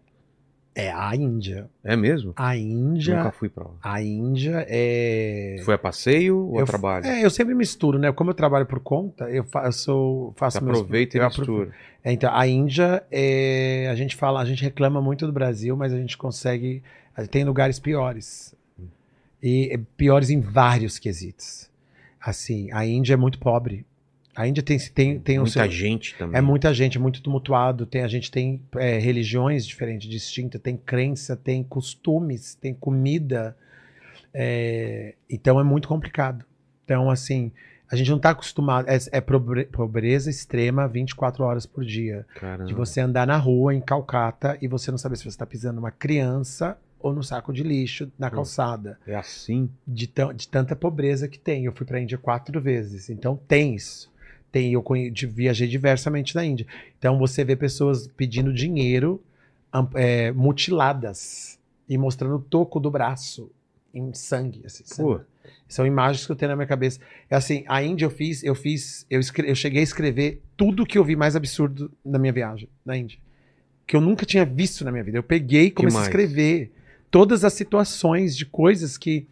É 0.76 0.90
a 0.90 1.14
Índia. 1.14 1.70
É 1.84 1.94
mesmo? 1.94 2.32
A 2.34 2.56
Índia. 2.56 3.16
Nunca 3.18 3.30
fui 3.30 3.48
pra 3.48 3.62
lá. 3.64 3.74
A 3.80 4.02
Índia 4.02 4.66
é. 4.68 5.56
Foi 5.64 5.74
a 5.74 5.78
passeio 5.78 6.36
ou 6.36 6.56
a 6.58 6.62
eu, 6.62 6.66
trabalho? 6.66 7.06
É, 7.06 7.24
eu 7.24 7.30
sempre 7.30 7.54
misturo, 7.54 7.96
né? 7.98 8.10
Como 8.10 8.30
eu 8.30 8.34
trabalho 8.34 8.66
por 8.66 8.80
conta, 8.80 9.30
eu 9.30 9.44
faço, 9.44 10.32
faço 10.36 10.58
Você 10.58 10.64
meus- 10.64 10.78
aproveita 10.78 11.16
e 11.16 11.20
eu 11.20 11.26
apro- 11.26 11.38
mistura. 11.40 11.70
É, 12.02 12.12
Então, 12.12 12.34
a 12.34 12.46
Índia, 12.48 13.04
é, 13.10 13.88
a 13.90 13.94
gente 13.94 14.16
fala, 14.16 14.40
a 14.40 14.44
gente 14.44 14.64
reclama 14.64 15.00
muito 15.00 15.26
do 15.26 15.32
Brasil, 15.32 15.76
mas 15.76 15.92
a 15.92 15.96
gente 15.96 16.18
consegue. 16.18 16.82
Tem 17.30 17.44
lugares 17.44 17.78
piores. 17.78 18.52
E 19.40 19.68
é, 19.72 19.78
piores 19.96 20.28
em 20.30 20.40
vários 20.40 20.98
quesitos. 20.98 21.70
Assim, 22.20 22.72
a 22.72 22.84
Índia 22.84 23.14
é 23.14 23.16
muito 23.16 23.38
pobre. 23.38 23.86
A 24.36 24.48
Índia 24.48 24.62
tem, 24.62 24.78
tem, 24.78 25.18
tem 25.20 25.38
Muita 25.38 25.52
seu- 25.52 25.70
gente 25.70 26.16
também. 26.16 26.38
É 26.38 26.40
muita 26.40 26.74
gente, 26.74 26.96
é 26.98 27.00
muito 27.00 27.22
tumultuado. 27.22 27.86
Tem, 27.86 28.02
a 28.02 28.08
gente 28.08 28.30
tem 28.30 28.60
é, 28.76 28.98
religiões 28.98 29.66
diferentes, 29.66 30.08
distintas, 30.10 30.60
tem 30.60 30.76
crença, 30.76 31.36
tem 31.36 31.62
costumes, 31.62 32.54
tem 32.56 32.74
comida. 32.74 33.56
É, 34.32 35.14
então 35.30 35.60
é 35.60 35.64
muito 35.64 35.86
complicado. 35.88 36.44
Então, 36.84 37.10
assim, 37.10 37.52
a 37.90 37.96
gente 37.96 38.10
não 38.10 38.16
está 38.16 38.30
acostumado. 38.30 38.88
É, 38.88 38.98
é 39.12 39.20
pobre- 39.20 39.66
pobreza 39.66 40.28
extrema 40.30 40.88
24 40.88 41.44
horas 41.44 41.66
por 41.66 41.84
dia. 41.84 42.26
Caramba. 42.34 42.64
De 42.64 42.74
você 42.74 43.00
andar 43.00 43.26
na 43.26 43.36
rua 43.36 43.74
em 43.74 43.80
Calcata 43.80 44.58
e 44.60 44.66
você 44.68 44.90
não 44.90 44.98
saber 44.98 45.16
se 45.16 45.22
você 45.22 45.28
está 45.28 45.46
pisando 45.46 45.76
numa 45.76 45.90
criança 45.90 46.76
ou 46.98 47.12
no 47.12 47.22
saco 47.22 47.52
de 47.52 47.62
lixo 47.62 48.10
na 48.18 48.30
calçada. 48.30 48.98
É 49.06 49.14
assim. 49.14 49.70
De, 49.86 50.10
de 50.34 50.48
tanta 50.48 50.74
pobreza 50.74 51.28
que 51.28 51.38
tem. 51.38 51.66
Eu 51.66 51.72
fui 51.72 51.86
para 51.86 51.98
a 51.98 52.00
Índia 52.00 52.18
quatro 52.18 52.60
vezes. 52.60 53.08
Então 53.10 53.36
tem 53.36 53.74
isso. 53.74 54.10
Tem, 54.54 54.72
eu 54.72 54.84
viajei 55.30 55.66
diversamente 55.66 56.32
na 56.36 56.44
Índia. 56.44 56.64
Então 56.96 57.18
você 57.18 57.44
vê 57.44 57.56
pessoas 57.56 58.06
pedindo 58.06 58.54
dinheiro 58.54 59.20
é, 59.96 60.30
mutiladas 60.30 61.58
e 61.88 61.98
mostrando 61.98 62.36
o 62.36 62.38
toco 62.38 62.78
do 62.78 62.88
braço 62.88 63.50
em 63.92 64.14
sangue. 64.14 64.62
assim? 64.64 64.84
Pô, 65.02 65.20
São 65.68 65.84
imagens 65.84 66.24
que 66.24 66.30
eu 66.30 66.36
tenho 66.36 66.50
na 66.50 66.56
minha 66.56 66.68
cabeça. 66.68 67.00
É 67.28 67.34
assim, 67.34 67.64
a 67.66 67.82
Índia 67.82 68.04
eu 68.06 68.10
fiz, 68.10 68.44
eu 68.44 68.54
fiz, 68.54 69.04
eu, 69.10 69.18
escre- 69.18 69.50
eu 69.50 69.56
cheguei 69.56 69.80
a 69.80 69.82
escrever 69.82 70.40
tudo 70.56 70.86
que 70.86 70.96
eu 70.96 71.04
vi 71.04 71.16
mais 71.16 71.34
absurdo 71.34 71.90
na 72.04 72.16
minha 72.16 72.32
viagem 72.32 72.68
na 72.84 72.96
Índia. 72.96 73.18
Que 73.84 73.96
eu 73.96 74.00
nunca 74.00 74.24
tinha 74.24 74.44
visto 74.44 74.84
na 74.84 74.92
minha 74.92 75.02
vida. 75.02 75.18
Eu 75.18 75.22
peguei 75.24 75.64
e 75.64 75.70
comecei 75.72 75.98
a 75.98 76.02
escrever 76.04 76.72
todas 77.10 77.44
as 77.44 77.54
situações 77.54 78.36
de 78.36 78.46
coisas 78.46 78.96
que. 78.96 79.26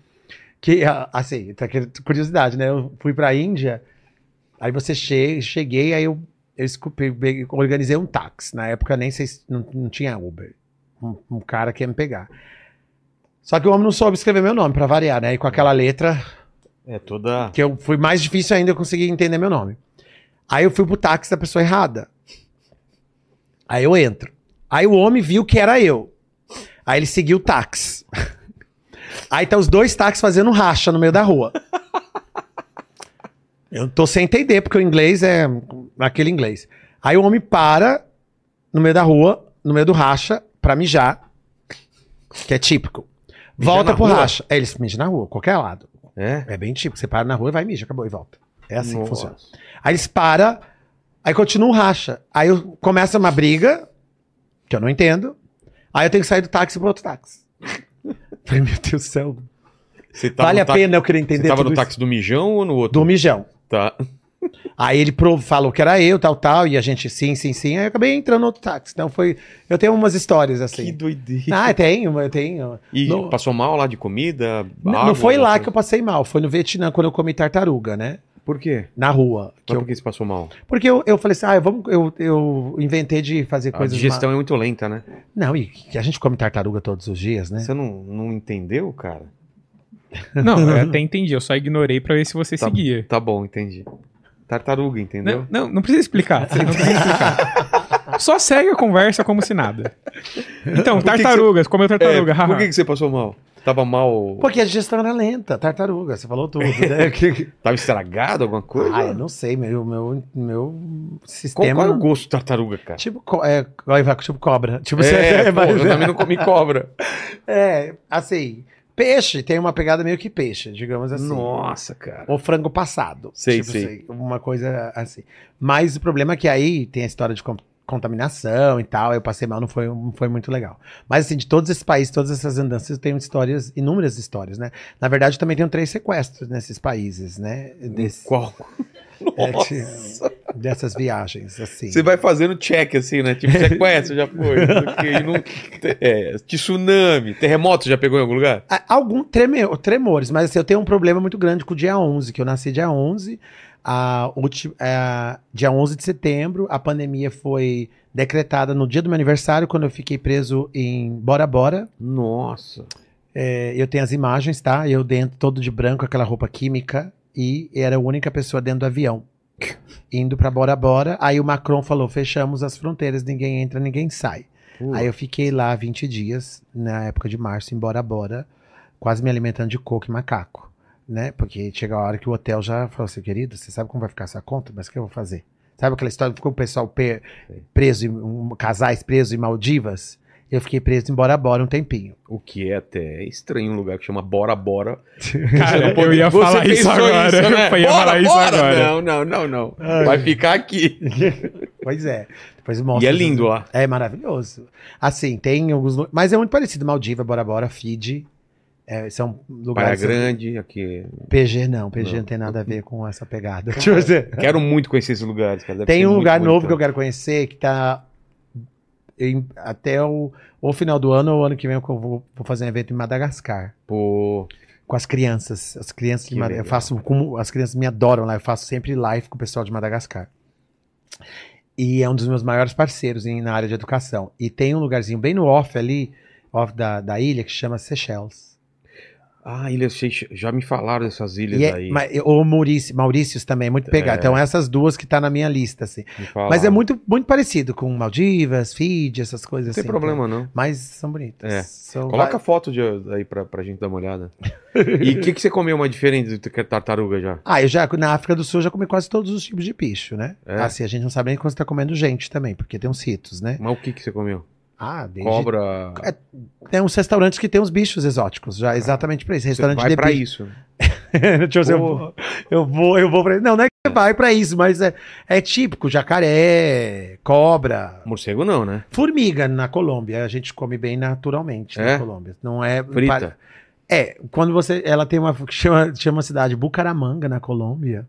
que 0.60 0.82
ah, 0.84 1.08
assim, 1.12 1.54
tá 1.54 1.68
curiosidade, 2.04 2.58
né? 2.58 2.70
Eu 2.70 2.92
fui 2.98 3.14
pra 3.14 3.32
Índia, 3.32 3.80
aí 4.62 4.70
você 4.70 4.94
che 4.94 5.42
cheguei, 5.42 5.92
aí 5.92 6.04
eu, 6.04 6.22
eu 6.56 7.46
organizei 7.50 7.96
um 7.96 8.06
táxi. 8.06 8.54
Na 8.54 8.68
época 8.68 8.96
nem 8.96 9.10
sei 9.10 9.26
se 9.26 9.42
não, 9.48 9.66
não 9.74 9.90
tinha 9.90 10.16
Uber. 10.16 10.54
Um, 11.02 11.16
um 11.28 11.40
cara 11.40 11.72
que 11.72 11.82
ia 11.82 11.88
me 11.88 11.94
pegar. 11.94 12.28
Só 13.42 13.58
que 13.58 13.66
o 13.66 13.72
homem 13.72 13.82
não 13.82 13.90
soube 13.90 14.16
escrever 14.16 14.40
meu 14.40 14.54
nome, 14.54 14.72
pra 14.72 14.86
variar, 14.86 15.20
né? 15.20 15.34
E 15.34 15.38
com 15.38 15.48
aquela 15.48 15.72
letra 15.72 16.24
é 16.86 16.96
toda. 17.00 17.50
que 17.52 17.60
eu 17.60 17.76
fui 17.76 17.96
mais 17.96 18.22
difícil 18.22 18.56
ainda 18.56 18.70
eu 18.70 18.76
conseguir 18.76 19.08
entender 19.08 19.36
meu 19.36 19.50
nome. 19.50 19.76
Aí 20.48 20.62
eu 20.62 20.70
fui 20.70 20.86
pro 20.86 20.96
táxi 20.96 21.32
da 21.32 21.36
pessoa 21.36 21.60
errada. 21.60 22.08
Aí 23.68 23.82
eu 23.82 23.96
entro. 23.96 24.32
Aí 24.70 24.86
o 24.86 24.92
homem 24.92 25.20
viu 25.20 25.44
que 25.44 25.58
era 25.58 25.80
eu. 25.80 26.14
Aí 26.86 27.00
ele 27.00 27.06
seguiu 27.06 27.38
o 27.38 27.40
táxi. 27.40 28.06
Aí 29.28 29.44
tá 29.44 29.58
os 29.58 29.66
dois 29.66 29.92
táxis 29.96 30.20
fazendo 30.20 30.52
racha 30.52 30.92
no 30.92 31.00
meio 31.00 31.10
da 31.10 31.22
rua. 31.22 31.52
Eu 33.72 33.88
tô 33.88 34.06
sem 34.06 34.24
entender, 34.24 34.60
porque 34.60 34.76
o 34.76 34.80
inglês 34.80 35.22
é 35.22 35.48
aquele 35.98 36.28
inglês. 36.30 36.68
Aí 37.02 37.16
o 37.16 37.22
homem 37.22 37.40
para 37.40 38.04
no 38.72 38.80
meio 38.80 38.94
da 38.94 39.02
rua, 39.02 39.50
no 39.64 39.72
meio 39.72 39.86
do 39.86 39.92
racha, 39.92 40.42
pra 40.60 40.76
mijar, 40.76 41.30
que 42.46 42.52
é 42.54 42.58
típico. 42.58 43.08
Mijar 43.58 43.74
Volta 43.74 43.94
pro 43.94 44.04
rua? 44.04 44.14
racha. 44.16 44.44
É, 44.48 44.56
eles 44.56 44.76
mijam 44.76 44.98
na 44.98 45.06
rua, 45.06 45.26
qualquer 45.26 45.56
lado. 45.56 45.88
É? 46.16 46.44
É 46.48 46.56
bem 46.58 46.72
típico. 46.74 46.98
Você 46.98 47.06
para 47.06 47.24
na 47.26 47.34
rua 47.34 47.48
e 47.48 47.52
vai, 47.52 47.64
mija, 47.64 47.84
acabou 47.84 48.04
e 48.04 48.08
volta. 48.10 48.38
É 48.68 48.76
assim 48.76 48.92
que 48.92 48.98
Nossa. 48.98 49.08
funciona. 49.10 49.36
Aí 49.82 49.92
eles 49.92 50.06
param, 50.06 50.58
aí 51.24 51.32
continua 51.34 51.68
um 51.68 51.72
racha. 51.72 52.20
Aí 52.32 52.48
começa 52.80 53.18
uma 53.18 53.30
briga, 53.30 53.88
que 54.68 54.76
eu 54.76 54.80
não 54.80 54.88
entendo. 54.88 55.34
Aí 55.94 56.06
eu 56.06 56.10
tenho 56.10 56.22
que 56.22 56.28
sair 56.28 56.42
do 56.42 56.48
táxi 56.48 56.78
pro 56.78 56.88
outro 56.88 57.02
táxi. 57.02 57.40
Falei, 58.44 58.62
meu 58.62 58.74
Deus 58.74 58.90
do 59.04 59.08
céu. 59.08 59.36
Você 60.12 60.28
tava 60.30 60.48
vale 60.48 60.60
a 60.60 60.64
tá- 60.66 60.74
pena 60.74 60.96
eu 60.96 61.02
querer 61.02 61.18
Você 61.20 61.24
entender 61.24 61.48
tava 61.48 61.58
tudo 61.62 61.68
no 61.68 61.72
isso? 61.72 61.82
táxi 61.82 61.98
do 61.98 62.06
mijão 62.06 62.52
ou 62.52 62.64
no 62.66 62.74
outro? 62.74 63.00
Do 63.00 63.04
mijão. 63.06 63.46
Tá. 63.72 63.94
Aí 64.76 64.98
ele 65.00 65.14
falou 65.40 65.72
que 65.72 65.80
era 65.80 65.98
eu, 65.98 66.18
tal, 66.18 66.36
tal, 66.36 66.66
e 66.66 66.76
a 66.76 66.80
gente, 66.82 67.08
sim, 67.08 67.34
sim, 67.34 67.54
sim. 67.54 67.78
Aí 67.78 67.84
eu 67.84 67.88
acabei 67.88 68.12
entrando 68.14 68.40
no 68.40 68.46
outro 68.48 68.60
táxi. 68.60 68.92
Então 68.92 69.08
foi. 69.08 69.36
Eu 69.70 69.78
tenho 69.78 69.94
umas 69.94 70.14
histórias 70.14 70.60
assim. 70.60 70.92
doideira. 70.92 71.44
Ah, 71.52 71.72
tenho, 71.72 72.20
eu 72.20 72.28
tenho. 72.28 72.78
E 72.92 73.08
No- 73.08 73.30
passou 73.30 73.54
mal 73.54 73.76
lá 73.76 73.86
de 73.86 73.96
comida? 73.96 74.66
N- 74.84 74.94
água, 74.96 75.04
não 75.06 75.14
foi 75.14 75.38
lá 75.38 75.50
alguma 75.50 75.60
que 75.62 75.68
eu 75.68 75.72
passei 75.72 76.02
mal, 76.02 76.22
foi 76.22 76.42
no 76.42 76.50
Vietnã, 76.50 76.90
quando 76.90 77.06
eu 77.06 77.12
comi 77.12 77.32
tartaruga, 77.32 77.96
né? 77.96 78.08
coisa? 78.08 78.32
Por 78.44 78.58
quê? 78.58 78.86
Na 78.96 79.10
rua. 79.10 79.54
Que 79.64 79.72
Mas 79.72 79.74
eu- 79.76 79.80
por 79.82 79.86
que 79.86 79.94
você 79.94 80.02
passou 80.02 80.26
mal? 80.26 80.48
Porque 80.66 80.90
eu, 80.90 81.02
eu 81.06 81.16
falei 81.16 81.32
assim, 81.32 81.46
ah, 81.46 81.60
vamos, 81.60 81.84
eu, 81.86 82.12
eu 82.18 82.76
inventei 82.80 83.22
de 83.22 83.44
fazer 83.44 83.68
A 83.68 83.72
coisas. 83.78 83.96
digestão 83.96 84.30
é 84.32 84.34
muito 84.34 84.54
lenta, 84.56 84.86
né? 84.88 85.02
Não, 85.34 85.56
e 85.56 85.66
que 85.66 85.96
a 85.96 86.02
gente 86.02 86.18
come 86.18 86.36
tartaruga 86.36 86.80
todos 86.80 87.06
os 87.06 87.16
dias, 87.18 87.48
né? 87.50 87.60
Você 87.60 87.72
não, 87.72 88.02
não 88.02 88.32
entendeu, 88.32 88.92
cara? 88.92 89.22
Não, 90.34 90.58
eu 90.60 90.82
até 90.88 90.98
entendi, 90.98 91.32
eu 91.32 91.40
só 91.40 91.54
ignorei 91.56 92.00
pra 92.00 92.14
ver 92.14 92.24
se 92.26 92.34
você 92.34 92.56
Tá- 92.56 92.66
seguia. 92.66 93.04
Tá 93.08 93.18
bom, 93.20 93.44
entendi. 93.44 93.84
Tartaruga, 94.46 95.00
entendeu? 95.00 95.46
Não, 95.50 95.62
não, 95.66 95.74
não 95.74 95.82
precisa 95.82 96.00
explicar. 96.00 96.40
Não 96.54 96.64
precisa 96.66 96.92
explicar. 96.92 98.16
Só 98.20 98.38
segue 98.38 98.68
a 98.70 98.76
conversa 98.76 99.24
como 99.24 99.40
se 99.40 99.54
nada. 99.54 99.92
Então, 100.66 101.00
Por 101.00 101.04
que 101.10 101.16
que 101.16 101.22
tartarugas, 101.22 101.66
comeu 101.66 101.88
tartaruga. 101.88 102.32
É, 102.32 102.46
por 102.46 102.58
que, 102.58 102.66
que 102.66 102.72
você 102.74 102.84
passou 102.84 103.10
mal? 103.10 103.34
Tava 103.64 103.84
mal. 103.84 104.36
Porque 104.40 104.60
a 104.60 104.64
digestão 104.64 104.98
era 104.98 105.12
lenta, 105.12 105.56
tartaruga, 105.56 106.16
você 106.16 106.26
falou 106.28 106.48
tudo, 106.48 106.64
né? 106.86 107.08
Que- 107.10 107.46
Tava 107.62 107.74
estragado 107.74 108.42
alguma 108.44 108.60
coisa? 108.60 108.94
ah, 108.94 109.04
eu 109.06 109.14
não 109.14 109.28
sei, 109.28 109.56
meu, 109.56 109.84
meu, 109.84 110.22
meu 110.34 110.74
qual, 111.20 111.20
sistema... 111.28 111.74
qual 111.74 111.86
é 111.86 111.90
o 111.90 111.96
gosto 111.98 112.22
de 112.24 112.28
tartaruga, 112.28 112.76
cara? 112.76 112.96
Tipo, 112.98 113.22
co- 113.24 113.42
é, 113.44 113.64
tipo 114.20 114.38
cobra. 114.38 114.80
Tipo, 114.84 115.00
É, 115.02 115.44
você- 115.44 115.52
pô, 115.52 115.60
eu 115.62 115.78
também 115.88 116.06
não 116.08 116.14
comi 116.14 116.36
cobra. 116.36 116.90
é, 117.46 117.94
assim, 118.10 118.64
peixe 118.94 119.42
tem 119.42 119.58
uma 119.58 119.72
pegada 119.72 120.02
meio 120.04 120.18
que 120.18 120.28
peixe, 120.30 120.72
digamos 120.72 121.12
assim. 121.12 121.28
Nossa, 121.28 121.94
cara. 121.94 122.24
Ou 122.28 122.38
frango 122.38 122.70
passado. 122.70 123.30
Sei, 123.34 123.60
tipo, 123.60 123.72
sei. 123.72 124.04
Uma 124.08 124.38
coisa 124.38 124.92
assim. 124.94 125.22
Mas 125.58 125.96
o 125.96 126.00
problema 126.00 126.34
é 126.34 126.36
que 126.36 126.48
aí 126.48 126.86
tem 126.86 127.02
a 127.02 127.06
história 127.06 127.34
de 127.34 127.42
con- 127.42 127.56
contaminação 127.86 128.78
e 128.80 128.84
tal. 128.84 129.12
Eu 129.12 129.20
passei 129.20 129.46
mal, 129.46 129.60
não 129.60 129.68
foi, 129.68 129.86
não 129.86 130.12
foi 130.12 130.28
muito 130.28 130.50
legal. 130.50 130.78
Mas 131.08 131.26
assim, 131.26 131.36
de 131.36 131.46
todos 131.46 131.68
esses 131.70 131.82
países, 131.82 132.12
todas 132.12 132.30
essas 132.30 132.58
andanças, 132.58 132.90
eu 132.90 132.98
tenho 132.98 133.16
histórias, 133.16 133.72
inúmeras 133.76 134.18
histórias, 134.18 134.58
né? 134.58 134.70
Na 135.00 135.08
verdade, 135.08 135.36
eu 135.36 135.40
também 135.40 135.56
tenho 135.56 135.68
três 135.68 135.90
sequestros 135.90 136.48
nesses 136.48 136.78
países, 136.78 137.38
né? 137.38 137.72
Desse, 137.80 138.24
Qual? 138.24 138.54
é, 139.36 139.50
Nossa. 139.52 140.32
dessas 140.54 140.94
viagens, 140.94 141.58
assim. 141.60 141.90
Você 141.90 142.02
vai 142.02 142.16
fazendo 142.16 142.56
check 142.56 142.94
assim, 142.96 143.22
né? 143.22 143.34
Tipo, 143.34 143.52
você 143.52 143.74
conhece, 143.78 144.14
já 144.14 144.26
foi. 144.26 144.56
não 145.24 145.34
é, 146.00 146.36
tsunami, 146.46 147.34
terremoto, 147.34 147.88
já 147.88 147.96
pegou 147.98 148.18
em 148.18 148.22
algum 148.22 148.34
lugar? 148.34 148.64
Ah, 148.68 148.82
Algum 148.88 149.24
treme- 149.24 149.66
tremores, 149.78 150.30
mas 150.30 150.44
assim, 150.50 150.58
eu 150.58 150.64
tenho 150.64 150.80
um 150.80 150.84
problema 150.84 151.20
muito 151.20 151.38
grande 151.38 151.64
com 151.64 151.74
o 151.74 151.76
dia 151.76 151.98
11, 151.98 152.32
que 152.32 152.40
eu 152.40 152.44
nasci 152.44 152.70
dia 152.72 152.90
11, 152.90 153.38
a 153.84 154.30
ulti- 154.36 154.72
a- 154.78 155.38
dia 155.52 155.70
11 155.72 155.96
de 155.96 156.04
setembro, 156.04 156.66
a 156.70 156.78
pandemia 156.78 157.30
foi 157.30 157.88
decretada 158.14 158.74
no 158.74 158.86
dia 158.86 159.00
do 159.02 159.08
meu 159.08 159.14
aniversário, 159.14 159.66
quando 159.66 159.84
eu 159.84 159.90
fiquei 159.90 160.18
preso 160.18 160.68
em 160.74 161.10
Bora 161.10 161.46
Bora. 161.46 161.88
Nossa. 161.98 162.84
É, 163.34 163.72
eu 163.74 163.86
tenho 163.86 164.04
as 164.04 164.12
imagens, 164.12 164.60
tá? 164.60 164.86
Eu 164.86 165.02
dentro, 165.02 165.36
todo 165.38 165.60
de 165.60 165.70
branco, 165.70 166.04
aquela 166.04 166.22
roupa 166.22 166.46
química, 166.46 167.10
e 167.34 167.70
era 167.74 167.96
a 167.96 167.98
única 168.00 168.30
pessoa 168.30 168.60
dentro 168.60 168.80
do 168.80 168.86
avião. 168.86 169.24
Indo 170.12 170.36
pra 170.36 170.50
Bora 170.50 170.74
Bora, 170.74 171.16
aí 171.20 171.38
o 171.40 171.44
Macron 171.44 171.82
falou: 171.82 172.08
fechamos 172.08 172.62
as 172.62 172.76
fronteiras, 172.76 173.22
ninguém 173.22 173.62
entra, 173.62 173.78
ninguém 173.80 174.10
sai. 174.10 174.46
Aí 174.94 175.06
eu 175.06 175.12
fiquei 175.12 175.50
lá 175.50 175.74
20 175.76 176.08
dias, 176.08 176.62
na 176.74 177.04
época 177.04 177.28
de 177.28 177.38
março, 177.38 177.74
em 177.74 177.78
Bora 177.78 178.02
Bora, 178.02 178.46
quase 178.98 179.22
me 179.22 179.30
alimentando 179.30 179.68
de 179.70 179.78
coco 179.78 180.06
e 180.08 180.10
macaco. 180.10 180.70
Né? 181.08 181.30
Porque 181.32 181.70
chega 181.74 181.94
a 181.94 181.98
hora 182.00 182.18
que 182.18 182.28
o 182.28 182.32
hotel 182.32 182.60
já 182.62 182.88
falou 182.88 183.04
assim, 183.04 183.20
querido, 183.20 183.56
você 183.56 183.70
sabe 183.70 183.88
como 183.88 184.00
vai 184.00 184.08
ficar 184.08 184.24
essa 184.24 184.40
conta? 184.40 184.72
Mas 184.74 184.86
o 184.88 184.92
que 184.92 184.98
eu 184.98 185.02
vou 185.02 185.10
fazer? 185.10 185.44
Sabe 185.76 185.94
aquela 185.94 186.08
história 186.08 186.32
que 186.32 186.38
ficou 186.38 186.52
o 186.52 186.54
pessoal 186.54 186.86
pe- 186.88 187.20
preso, 187.74 188.06
em, 188.06 188.08
um, 188.08 188.50
casais 188.56 189.02
presos 189.02 189.32
em 189.32 189.36
Maldivas? 189.36 190.18
Eu 190.52 190.60
fiquei 190.60 190.80
preso 190.80 191.10
em 191.10 191.14
Bora 191.14 191.34
Bora 191.36 191.62
um 191.64 191.66
tempinho. 191.66 192.14
O 192.28 192.38
que 192.38 192.70
é 192.70 192.76
até 192.76 193.24
estranho 193.24 193.72
um 193.72 193.74
lugar 193.74 193.98
que 193.98 194.04
chama 194.04 194.20
Bora 194.20 194.54
Bora. 194.54 194.98
Cara, 195.58 195.94
eu 195.98 196.12
ia 196.12 196.28
Você 196.30 196.44
falar 196.44 196.66
isso 196.66 196.90
agora. 196.90 197.28
isso, 197.28 197.36
né? 197.42 197.70
Eu 197.72 197.76
ia 197.78 197.88
Bora, 197.88 198.04
falar 198.04 198.20
isso 198.20 198.28
bora! 198.34 198.56
agora. 198.56 198.86
Não, 198.86 199.00
não, 199.00 199.24
não, 199.24 199.48
não. 199.48 200.04
Vai 200.04 200.18
ficar 200.18 200.52
aqui. 200.52 201.00
Pois 201.82 202.04
é. 202.06 202.28
Depois 202.58 202.78
E 202.78 202.82
mostra 202.84 203.08
é 203.08 203.10
essas- 203.12 203.20
lindo 203.20 203.44
lá. 203.44 203.64
É 203.72 203.86
maravilhoso. 203.88 204.68
Assim, 205.00 205.36
tem 205.36 205.72
alguns. 205.72 205.96
Mas 206.12 206.32
é 206.32 206.36
muito 206.36 206.50
parecido. 206.50 206.84
Maldiva, 206.86 207.24
Bora 207.24 207.42
Bora, 207.42 207.68
Fiji. 207.68 208.24
é, 208.86 209.08
são 209.10 209.32
Praia 209.32 209.64
lugares. 209.64 210.00
Grande, 210.02 210.58
aqui. 210.58 211.04
PG 211.28 211.66
não, 211.66 211.90
PG 211.90 212.10
não. 212.12 212.18
Não. 212.18 212.24
tem 212.24 212.38
nada 212.38 212.60
a 212.60 212.62
ver 212.62 212.82
com 212.84 213.08
essa 213.08 213.26
pegada. 213.26 213.72
Deixa 213.72 213.90
eu 213.90 213.96
dizer. 213.96 214.30
Quero 214.36 214.60
muito 214.60 214.88
conhecer 214.88 215.12
esses 215.12 215.26
lugares, 215.26 215.64
cara. 215.64 215.80
Deve 215.80 215.86
Tem 215.92 216.06
um 216.06 216.14
lugar 216.14 216.38
novo 216.38 216.52
bonito. 216.60 216.66
que 216.68 216.72
eu 216.74 216.78
quero 216.78 216.92
conhecer 216.92 217.46
que 217.48 217.56
tá 217.56 218.04
em- 219.30 219.46
até 219.56 220.02
o, 220.02 220.32
o 220.60 220.72
final 220.72 220.98
do 220.98 221.12
ano 221.12 221.34
ou 221.36 221.44
ano 221.44 221.56
que 221.56 221.66
vem 221.66 221.76
eu 221.76 221.80
vou, 221.80 221.98
vou 222.34 222.44
fazer 222.46 222.64
um 222.64 222.68
evento 222.68 222.92
em 222.92 222.96
Madagascar 222.96 223.74
Pô, 223.86 224.48
com 224.86 224.96
as 224.96 225.06
crianças. 225.06 225.76
As 225.76 225.90
crianças 225.92 226.28
de 226.28 226.34
Que 226.34 226.40
Mada- 226.40 226.52
eu 226.54 226.58
legal. 226.58 226.70
faço 226.70 226.96
como 227.00 227.36
as 227.36 227.50
crianças 227.50 227.74
me 227.74 227.86
adoram 227.86 228.24
lá, 228.24 228.34
eu 228.34 228.40
faço 228.40 228.64
sempre 228.66 228.94
live 228.94 229.28
com 229.28 229.36
o 229.36 229.38
pessoal 229.38 229.64
de 229.64 229.72
Madagascar. 229.72 230.28
E 231.76 232.02
é 232.02 232.08
um 232.10 232.14
dos 232.14 232.28
meus 232.28 232.42
maiores 232.42 232.74
parceiros 232.74 233.24
em- 233.26 233.40
na 233.40 233.54
área 233.54 233.68
de 233.68 233.74
educação. 233.74 234.30
E 234.38 234.50
tem 234.50 234.74
um 234.74 234.78
lugarzinho 234.78 235.18
bem 235.18 235.32
no 235.34 235.44
off 235.46 235.76
ali, 235.78 236.12
off 236.52 236.72
da, 236.74 237.00
da 237.00 237.18
ilha, 237.18 237.42
que 237.44 237.50
chama 237.50 237.78
Seychelles. 237.78 238.51
Ah, 239.44 239.70
ilhas. 239.70 239.98
Já 240.30 240.52
me 240.52 240.62
falaram 240.62 241.04
dessas 241.04 241.36
ilhas 241.36 241.60
E 241.60 241.64
é, 241.64 241.74
aí. 241.74 241.90
mas, 241.90 242.10
ou 242.24 242.44
Maurício, 242.44 242.94
Maurícios 242.94 243.44
também, 243.44 243.66
é 243.68 243.70
muito 243.70 243.90
pegado. 243.90 244.18
É. 244.18 244.20
Então 244.20 244.36
essas 244.38 244.68
duas 244.68 244.96
que 244.96 245.06
tá 245.06 245.20
na 245.20 245.28
minha 245.28 245.48
lista, 245.48 245.84
assim. 245.84 246.04
Mas 246.48 246.64
é 246.64 246.70
muito, 246.70 247.00
muito 247.06 247.26
parecido 247.26 247.74
com 247.74 247.92
Maldivas, 247.92 248.72
Fiji, 248.72 249.20
essas 249.20 249.44
coisas 249.44 249.68
Não 249.68 249.74
tem 249.74 249.80
assim. 249.82 249.88
problema, 249.88 250.28
não. 250.28 250.48
Mas 250.54 250.78
são 250.78 251.10
bonitas. 251.10 251.52
É. 251.52 251.62
São 251.62 252.08
Coloca 252.08 252.32
va- 252.32 252.38
foto 252.38 252.70
de, 252.70 252.80
aí 253.12 253.24
pra, 253.24 253.44
pra 253.44 253.62
gente 253.62 253.80
dar 253.80 253.88
uma 253.88 253.96
olhada. 253.96 254.32
e 255.02 255.10
o 255.10 255.20
que, 255.20 255.32
que 255.32 255.40
você 255.40 255.50
comeu 255.50 255.76
mais 255.76 255.90
diferente 255.90 256.38
do 256.38 256.50
que 256.50 256.62
tartaruga 256.64 257.20
já? 257.20 257.38
Ah, 257.44 257.60
eu 257.60 257.68
já, 257.68 257.88
na 257.98 258.12
África 258.14 258.36
do 258.36 258.44
Sul, 258.44 258.58
eu 258.60 258.64
já 258.64 258.70
comi 258.70 258.86
quase 258.86 259.08
todos 259.10 259.30
os 259.32 259.42
tipos 259.42 259.64
de 259.64 259.72
bicho, 259.72 260.16
né? 260.16 260.36
É? 260.46 260.54
Assim, 260.56 260.84
a 260.84 260.86
gente 260.86 261.02
não 261.02 261.10
sabe 261.10 261.30
nem 261.30 261.36
quando 261.38 261.50
você 261.50 261.56
tá 261.56 261.64
comendo 261.64 261.94
gente 261.94 262.30
também, 262.30 262.54
porque 262.54 262.78
tem 262.78 262.88
uns 262.88 263.02
ritos, 263.02 263.40
né? 263.40 263.56
Mas 263.60 263.72
o 263.72 263.76
que, 263.76 263.92
que 263.92 264.02
você 264.02 264.12
comeu? 264.12 264.44
Ah, 264.84 265.06
desde... 265.06 265.30
Cobra. 265.30 265.94
É, 266.02 266.12
Tem 266.68 266.80
uns 266.80 266.92
restaurantes 266.94 267.38
que 267.38 267.48
tem 267.48 267.60
uns 267.60 267.70
bichos 267.70 268.04
exóticos, 268.04 268.56
já 268.56 268.76
exatamente 268.76 269.24
pra 269.24 269.36
isso. 269.36 269.44
Você 269.44 269.48
Restaurante 269.50 269.78
vai 269.78 269.90
de 269.90 269.96
pra 269.96 270.10
isso. 270.10 270.48
Deixa 271.12 271.42
eu, 271.42 271.46
dizer, 271.62 271.74
eu, 271.74 271.78
vou, 271.78 272.14
eu 272.50 272.66
vou, 272.66 272.98
eu 272.98 273.08
vou 273.10 273.22
pra 273.22 273.38
Não, 273.40 273.56
não 273.56 273.64
é 273.64 273.68
que 273.68 273.74
você 273.86 273.94
vai 273.94 274.12
pra 274.12 274.32
isso, 274.32 274.56
mas 274.56 274.80
é, 274.80 274.92
é 275.28 275.40
típico, 275.40 275.88
jacaré, 275.88 277.18
cobra, 277.22 278.00
Morcego 278.04 278.44
não, 278.44 278.64
né? 278.64 278.84
formiga 278.90 279.46
na 279.46 279.68
Colômbia. 279.68 280.24
A 280.24 280.28
gente 280.28 280.52
come 280.52 280.76
bem 280.76 280.96
naturalmente 280.96 281.80
É? 281.80 281.92
na 281.92 281.98
Colômbia. 282.00 282.36
Não 282.42 282.64
é... 282.64 282.82
Frita. 282.82 283.36
É, 283.88 284.16
quando 284.30 284.52
você. 284.54 284.82
Ela 284.86 285.04
tem 285.04 285.18
uma. 285.18 285.36
Chama, 285.50 285.94
chama 285.94 286.20
a 286.20 286.22
cidade 286.22 286.56
Bucaramanga, 286.56 287.28
na 287.28 287.38
Colômbia. 287.38 288.06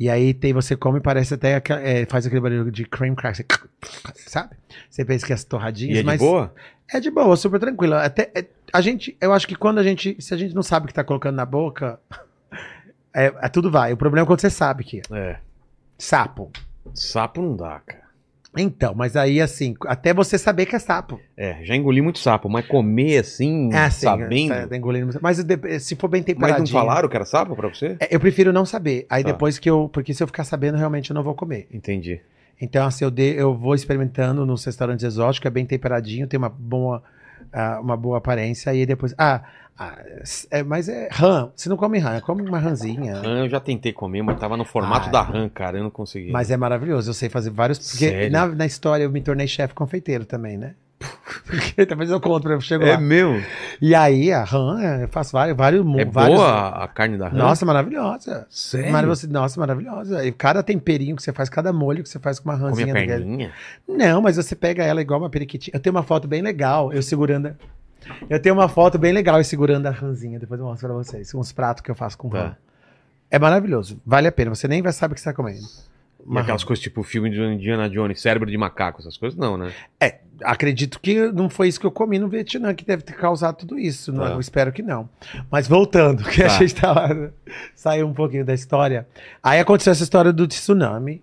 E 0.00 0.08
aí 0.08 0.32
tem, 0.32 0.54
você 0.54 0.74
come 0.74 0.98
e 0.98 1.02
parece 1.02 1.34
até. 1.34 1.62
é, 1.82 2.06
faz 2.06 2.24
aquele 2.26 2.40
barulho 2.40 2.72
de 2.72 2.86
cream 2.86 3.14
cracker. 3.14 3.44
Sabe? 4.16 4.56
Você 4.88 5.04
pensa 5.04 5.26
que 5.26 5.32
é 5.32 5.34
as 5.34 5.44
torradinhas, 5.44 5.96
E 5.96 5.98
é 5.98 6.02
de 6.02 6.06
mas. 6.06 6.18
boa? 6.18 6.54
É 6.90 6.98
de 6.98 7.10
boa, 7.10 7.36
super 7.36 7.60
tranquilo. 7.60 7.94
Até, 7.96 8.30
é- 8.34 8.46
a 8.72 8.80
gente. 8.80 9.14
Eu 9.20 9.30
acho 9.34 9.46
que 9.46 9.54
quando 9.54 9.78
a 9.78 9.82
gente. 9.82 10.16
Se 10.18 10.32
a 10.32 10.38
gente 10.38 10.54
não 10.54 10.62
sabe 10.62 10.86
o 10.86 10.88
que 10.88 10.94
tá 10.94 11.04
colocando 11.04 11.36
na 11.36 11.44
boca. 11.44 12.00
É, 13.12 13.26
é 13.42 13.48
tudo 13.48 13.72
vai. 13.72 13.92
O 13.92 13.96
problema 13.96 14.24
é 14.24 14.26
quando 14.28 14.40
você 14.40 14.48
sabe 14.48 14.84
que 14.84 15.02
é. 15.12 15.18
É. 15.18 15.40
Sapo. 15.98 16.48
Sapo 16.94 17.42
não 17.42 17.56
dá, 17.56 17.80
cara. 17.84 18.04
Então, 18.56 18.94
mas 18.96 19.14
aí 19.16 19.40
assim, 19.40 19.74
até 19.86 20.12
você 20.12 20.36
saber 20.36 20.66
que 20.66 20.74
é 20.74 20.78
sapo. 20.78 21.20
É, 21.36 21.58
já 21.62 21.76
engoli 21.76 22.02
muito 22.02 22.18
sapo, 22.18 22.48
mas 22.48 22.66
comer 22.66 23.18
assim, 23.18 23.72
É 23.72 23.84
assim, 23.84 24.06
sabendo. 24.06 24.48
tá- 24.48 24.66
tá 24.66 24.76
engolindo. 24.76 25.16
Mas 25.22 25.38
se 25.80 25.94
for 25.94 26.08
bem 26.08 26.20
mas 26.20 26.26
temperadinho. 26.26 26.58
não 26.60 26.66
falaram 26.66 27.08
que 27.08 27.14
era 27.16 27.24
sapo 27.24 27.54
pra 27.54 27.68
você? 27.68 27.96
É, 28.00 28.14
Eu 28.14 28.18
prefiro 28.18 28.52
não 28.52 28.66
saber. 28.66 29.06
Aí 29.08 29.22
Tá. 29.22 29.30
depois 29.30 29.58
que 29.58 29.70
eu. 29.70 29.88
Porque 29.92 30.12
se 30.12 30.22
eu 30.22 30.26
ficar 30.26 30.42
sabendo, 30.44 30.76
realmente 30.76 31.10
eu 31.10 31.14
não 31.14 31.22
vou 31.22 31.34
comer. 31.34 31.68
Entendi. 31.72 32.20
Então, 32.60 32.84
assim, 32.86 33.04
eu, 33.04 33.10
de- 33.10 33.36
eu 33.36 33.54
vou 33.54 33.74
experimentando 33.74 34.44
nos 34.44 34.64
restaurantes 34.64 35.04
exóticos, 35.04 35.46
é 35.46 35.50
bem 35.50 35.64
temperadinho, 35.64 36.26
tem 36.26 36.36
uma 36.36 36.48
boa, 36.50 37.02
ah, 37.52 37.80
uma 37.80 37.96
boa 37.96 38.18
aparência. 38.18 38.74
E 38.74 38.84
depois. 38.86 39.14
Ah, 39.18 39.42
ah, 39.78 39.96
é, 40.50 40.62
mas 40.62 40.88
é 40.88 41.08
rã. 41.10 41.50
Você 41.56 41.68
não 41.68 41.76
come 41.76 41.98
rã, 41.98 42.20
come 42.20 42.42
uma 42.42 42.58
rãzinha. 42.58 43.16
Rã 43.16 43.44
eu 43.44 43.48
já 43.48 43.58
tentei 43.58 43.92
comer, 43.92 44.22
mas 44.22 44.38
tava 44.38 44.56
no 44.56 44.64
formato 44.64 45.08
Ah, 45.08 45.12
da 45.12 45.22
rã, 45.22 45.48
cara. 45.48 45.78
Eu 45.78 45.84
não 45.84 45.90
consegui. 45.90 46.30
Mas 46.30 46.50
é 46.50 46.56
maravilhoso. 46.56 47.10
Eu 47.10 47.14
sei 47.14 47.28
fazer 47.28 47.50
vários. 47.50 47.78
Porque 47.90 48.28
na, 48.28 48.46
na 48.46 48.66
história 48.66 49.04
eu 49.04 49.10
me 49.10 49.22
tornei 49.22 49.46
chefe 49.46 49.72
confeiteiro 49.72 50.24
também, 50.26 50.58
né? 50.58 50.74
Porque 51.46 51.84
talvez 51.86 52.10
eu 52.10 52.20
conto, 52.20 52.48
eu 52.50 52.60
chego 52.60 52.84
É 52.84 52.92
lá. 52.94 53.00
meu? 53.00 53.42
E 53.80 53.94
aí, 53.94 54.32
a 54.32 54.44
rã, 54.44 54.80
é, 54.80 55.04
eu 55.04 55.08
faço 55.08 55.32
vários. 55.32 55.56
vários, 55.56 55.84
É 55.98 56.04
vários 56.04 56.36
boa 56.38 56.68
a 56.84 56.88
carne 56.88 57.16
da 57.18 57.28
rã? 57.28 57.36
Nossa, 57.36 57.64
maravilhosa. 57.66 58.46
sério? 58.50 58.92
Maravilhosa. 58.92 59.26
Nossa, 59.28 59.58
maravilhosa. 59.60 60.24
E 60.24 60.32
cada 60.32 60.62
temperinho 60.62 61.16
que 61.16 61.22
você 61.22 61.32
faz, 61.32 61.48
cada 61.48 61.72
molho 61.72 62.02
que 62.02 62.08
você 62.08 62.18
faz 62.18 62.38
com 62.38 62.48
uma 62.48 62.54
Come 62.56 62.66
a 62.66 62.70
rãzinha. 62.70 62.94
daquele- 62.94 63.12
perninha? 63.24 63.52
Não, 63.88 64.20
mas 64.22 64.36
você 64.36 64.54
pega 64.54 64.82
ela 64.84 65.00
igual 65.00 65.20
uma 65.20 65.30
periquitinha. 65.30 65.72
Eu 65.74 65.80
tenho 65.80 65.94
uma 65.94 66.02
foto 66.02 66.28
bem 66.28 66.42
legal, 66.42 66.92
eu 66.92 67.02
segurando. 67.02 67.46
a- 67.48 67.54
Eu 68.28 68.40
tenho 68.40 68.54
uma 68.54 68.68
foto 68.68 68.98
bem 68.98 69.12
legal 69.12 69.36
eu 69.38 69.44
segurando 69.44 69.86
a 69.86 69.90
rãzinha. 69.90 70.38
Depois 70.38 70.58
eu 70.58 70.66
mostro 70.66 70.88
pra 70.88 70.96
vocês. 70.96 71.34
Uns 71.34 71.52
pratos 71.52 71.82
que 71.82 71.90
eu 71.90 71.94
faço 71.94 72.16
com 72.16 72.28
Tá. 72.30 72.38
rã. 72.42 72.56
É 73.30 73.38
maravilhoso. 73.38 74.00
Vale 74.04 74.26
a 74.26 74.32
pena. 74.32 74.54
Você 74.54 74.66
nem 74.66 74.82
vai 74.82 74.92
saber 74.92 75.12
o 75.12 75.14
que 75.14 75.20
você 75.20 75.28
tá 75.30 75.34
comendo. 75.34 75.60
Uma 76.24 76.40
aquelas 76.42 76.62
coisas 76.64 76.82
tipo 76.82 77.02
filme 77.02 77.30
de 77.30 77.40
Indiana 77.40 77.88
Jones, 77.88 78.20
cérebro 78.20 78.50
de 78.50 78.56
macaco, 78.56 79.00
essas 79.00 79.16
coisas 79.16 79.38
não, 79.38 79.56
né? 79.56 79.72
Acredito 80.42 80.98
que 81.00 81.30
não 81.32 81.50
foi 81.50 81.68
isso 81.68 81.78
que 81.78 81.84
eu 81.86 81.90
comi 81.90 82.18
no 82.18 82.26
Vietnã 82.28 82.72
que 82.74 82.84
deve 82.84 83.02
ter 83.02 83.12
causado 83.14 83.56
tudo 83.56 83.78
isso. 83.78 84.10
Não, 84.12 84.24
Tá. 84.24 84.30
eu 84.30 84.40
espero 84.40 84.72
que 84.72 84.82
não. 84.82 85.08
Mas 85.50 85.68
voltando, 85.68 86.24
que 86.30 86.42
a 86.42 86.48
Tá. 86.48 86.58
gente 86.58 86.74
tava. 86.74 87.34
Saiu 87.74 88.06
um 88.06 88.14
pouquinho 88.14 88.44
da 88.44 88.54
história. 88.54 89.06
Aí 89.42 89.60
aconteceu 89.60 89.90
essa 89.92 90.02
história 90.02 90.32
do 90.32 90.46
tsunami. 90.46 91.22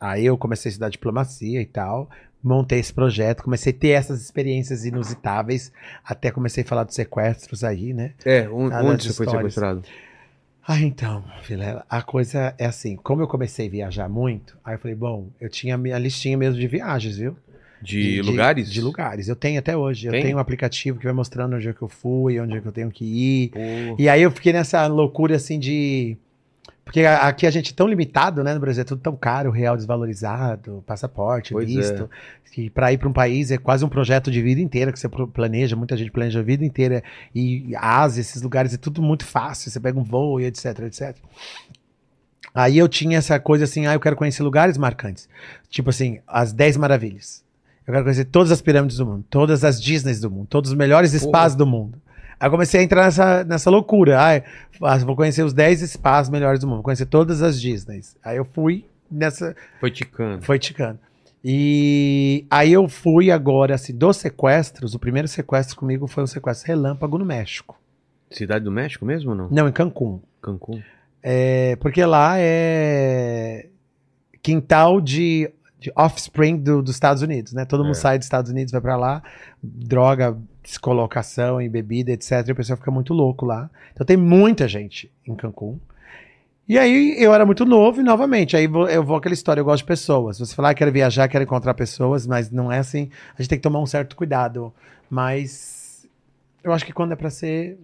Aí 0.00 0.26
eu 0.26 0.36
comecei 0.36 0.68
a 0.68 0.70
estudar 0.70 0.88
diplomacia 0.88 1.60
e 1.60 1.66
tal. 1.66 2.08
Montei 2.42 2.78
esse 2.78 2.92
projeto, 2.92 3.42
comecei 3.42 3.72
a 3.72 3.76
ter 3.76 3.88
essas 3.90 4.20
experiências 4.22 4.84
inusitáveis. 4.84 5.72
Até 6.04 6.30
comecei 6.30 6.62
a 6.62 6.66
falar 6.66 6.84
dos 6.84 6.94
sequestros 6.94 7.62
aí, 7.64 7.92
né? 7.92 8.12
É, 8.24 8.44
Ah, 8.44 8.82
onde 8.82 9.04
você 9.04 9.12
foi 9.12 9.28
sequestrado? 9.28 9.82
Ah, 10.70 10.78
então, 10.78 11.24
Vilela, 11.48 11.82
a 11.88 12.02
coisa 12.02 12.54
é 12.58 12.66
assim, 12.66 12.94
como 12.94 13.22
eu 13.22 13.26
comecei 13.26 13.68
a 13.68 13.70
viajar 13.70 14.06
muito, 14.06 14.58
aí 14.62 14.74
eu 14.74 14.78
falei, 14.78 14.94
bom, 14.94 15.30
eu 15.40 15.48
tinha 15.48 15.76
a 15.76 15.78
minha 15.78 15.96
listinha 15.96 16.36
mesmo 16.36 16.60
de 16.60 16.66
viagens, 16.66 17.16
viu? 17.16 17.34
De, 17.80 18.20
lugares? 18.20 18.70
De 18.70 18.80
lugares. 18.82 19.28
Eu 19.28 19.36
tenho 19.36 19.58
até 19.58 19.74
hoje. 19.74 20.10
Tem? 20.10 20.18
Eu 20.18 20.22
tenho 20.24 20.36
um 20.36 20.40
aplicativo 20.40 20.98
que 20.98 21.04
vai 21.04 21.14
mostrando 21.14 21.56
onde 21.56 21.68
é 21.68 21.72
que 21.72 21.80
eu 21.80 21.88
fui, 21.88 22.38
onde 22.38 22.58
é 22.58 22.60
que 22.60 22.68
eu 22.68 22.72
tenho 22.72 22.90
que 22.90 23.02
ir. 23.02 23.48
Pô, 23.48 23.96
E 23.98 24.10
aí 24.10 24.20
eu 24.20 24.30
fiquei 24.30 24.52
nessa 24.52 24.86
loucura 24.86 25.36
assim 25.36 25.58
de. 25.58 26.18
Porque 26.88 27.04
aqui 27.04 27.46
a 27.46 27.50
gente 27.50 27.74
é 27.74 27.76
tão 27.76 27.86
limitado, 27.86 28.42
né? 28.42 28.54
No 28.54 28.60
Brasil 28.60 28.80
é 28.80 28.84
tudo 28.84 29.02
tão 29.02 29.14
caro, 29.14 29.50
real 29.50 29.76
desvalorizado, 29.76 30.82
passaporte, 30.86 31.52
Pois 31.52 31.68
visto. 31.68 32.08
Que 32.50 32.70
para 32.70 32.90
ir 32.90 32.96
para 32.96 33.06
um 33.06 33.12
país 33.12 33.50
é 33.50 33.58
quase 33.58 33.84
um 33.84 33.90
projeto 33.90 34.30
de 34.30 34.40
vida 34.40 34.58
inteira 34.58 34.90
que 34.90 34.98
você 34.98 35.06
planeja, 35.06 35.76
muita 35.76 35.98
gente 35.98 36.10
planeja 36.10 36.40
a 36.40 36.42
vida 36.42 36.64
inteira. 36.64 37.04
E 37.34 37.76
a 37.76 38.00
Ásia, 38.00 38.22
esses 38.22 38.40
lugares, 38.40 38.72
é 38.72 38.78
tudo 38.78 39.02
muito 39.02 39.26
fácil. 39.26 39.70
Você 39.70 39.78
pega 39.78 40.00
um 40.00 40.02
voo 40.02 40.40
e 40.40 40.46
etc, 40.46 40.80
etc. 40.86 41.14
Aí 42.54 42.78
eu 42.78 42.88
tinha 42.88 43.18
essa 43.18 43.38
coisa 43.38 43.64
assim, 43.64 43.86
ah, 43.86 43.92
eu 43.92 44.00
quero 44.00 44.16
conhecer 44.16 44.42
lugares 44.42 44.78
marcantes. 44.78 45.28
Tipo 45.68 45.90
assim, 45.90 46.20
as 46.26 46.54
10 46.54 46.78
maravilhas. 46.78 47.44
Eu 47.86 47.92
quero 47.92 48.02
conhecer 48.02 48.24
todas 48.24 48.50
as 48.50 48.62
pirâmides 48.62 48.96
do 48.96 49.04
mundo, 49.04 49.26
todas 49.28 49.62
as 49.62 49.78
Disneys 49.78 50.20
do 50.20 50.30
mundo, 50.30 50.46
todos 50.48 50.70
os 50.70 50.76
melhores 50.76 51.12
spas 51.12 51.54
do 51.54 51.66
mundo. 51.66 52.00
Aí 52.40 52.48
comecei 52.50 52.80
a 52.80 52.82
entrar 52.84 53.04
nessa, 53.04 53.44
nessa 53.44 53.70
loucura. 53.70 54.20
Ai, 54.20 54.44
vou 55.04 55.16
conhecer 55.16 55.42
os 55.42 55.52
10 55.52 55.80
spas 55.90 56.28
melhores 56.30 56.60
do 56.60 56.66
mundo, 56.66 56.76
vou 56.76 56.84
conhecer 56.84 57.06
todas 57.06 57.42
as 57.42 57.60
Disneys. 57.60 58.16
Aí 58.24 58.36
eu 58.36 58.44
fui 58.44 58.84
nessa. 59.10 59.56
Foi 59.80 59.90
ticando. 59.90 60.42
Foi 60.44 60.58
ticando. 60.58 60.98
E 61.44 62.44
aí 62.50 62.72
eu 62.72 62.88
fui 62.88 63.30
agora, 63.30 63.74
assim, 63.74 63.96
dos 63.96 64.16
sequestros, 64.18 64.94
o 64.94 64.98
primeiro 64.98 65.26
sequestro 65.28 65.76
comigo 65.76 66.06
foi 66.06 66.22
um 66.24 66.26
sequestro 66.26 66.66
relâmpago 66.68 67.16
no 67.18 67.24
México. 67.24 67.78
Cidade 68.30 68.64
do 68.64 68.70
México 68.70 69.04
mesmo 69.06 69.30
ou 69.30 69.36
não? 69.36 69.48
Não, 69.50 69.68
em 69.68 69.72
Cancún. 69.72 70.20
Cancún. 70.42 70.82
É, 71.22 71.76
porque 71.76 72.04
lá 72.04 72.34
é 72.38 73.66
quintal 74.42 75.00
de, 75.00 75.50
de 75.78 75.90
offspring 75.96 76.56
do- 76.58 76.82
dos 76.82 76.94
Estados 76.94 77.22
Unidos, 77.22 77.52
né? 77.52 77.64
Todo 77.64 77.80
mundo 77.82 77.92
É. 77.92 78.00
sai 78.00 78.18
dos 78.18 78.26
Estados 78.26 78.50
Unidos, 78.50 78.70
vai 78.72 78.80
pra 78.80 78.96
lá, 78.96 79.22
droga, 79.62 80.36
descolocação 80.68 81.62
e 81.62 81.68
bebida, 81.68 82.12
etc. 82.12 82.46
E 82.46 82.52
o 82.52 82.54
pessoal 82.54 82.76
fica 82.76 82.90
muito 82.90 83.14
louco 83.14 83.46
lá. 83.46 83.70
Então 83.92 84.06
tem 84.06 84.18
muita 84.18 84.68
gente 84.68 85.10
em 85.26 85.34
Cancún. 85.34 85.78
E 86.68 86.78
aí 86.78 87.16
eu 87.18 87.32
era 87.32 87.46
muito 87.46 87.64
novo 87.64 88.02
e 88.02 88.04
novamente, 88.04 88.54
aí 88.54 88.68
eu 88.90 89.02
vou 89.02 89.16
aquela 89.16 89.32
história, 89.32 89.58
eu 89.58 89.64
gosto 89.64 89.78
de 89.84 89.86
pessoas. 89.86 90.38
Você 90.38 90.54
falar, 90.54 90.70
ah, 90.70 90.74
quero 90.74 90.92
viajar, 90.92 91.26
quero 91.26 91.42
encontrar 91.42 91.72
pessoas, 91.72 92.26
mas 92.26 92.50
não 92.50 92.70
é 92.70 92.78
assim. 92.78 93.08
A 93.34 93.40
gente 93.40 93.48
tem 93.48 93.58
que 93.58 93.62
tomar 93.62 93.80
um 93.80 93.86
certo 93.86 94.14
cuidado. 94.14 94.70
Mas 95.08 96.06
eu 96.62 96.70
acho 96.70 96.84
que 96.84 96.92
quando 96.92 97.12
é 97.12 97.16
pra 97.16 97.30
ser, 97.30 97.78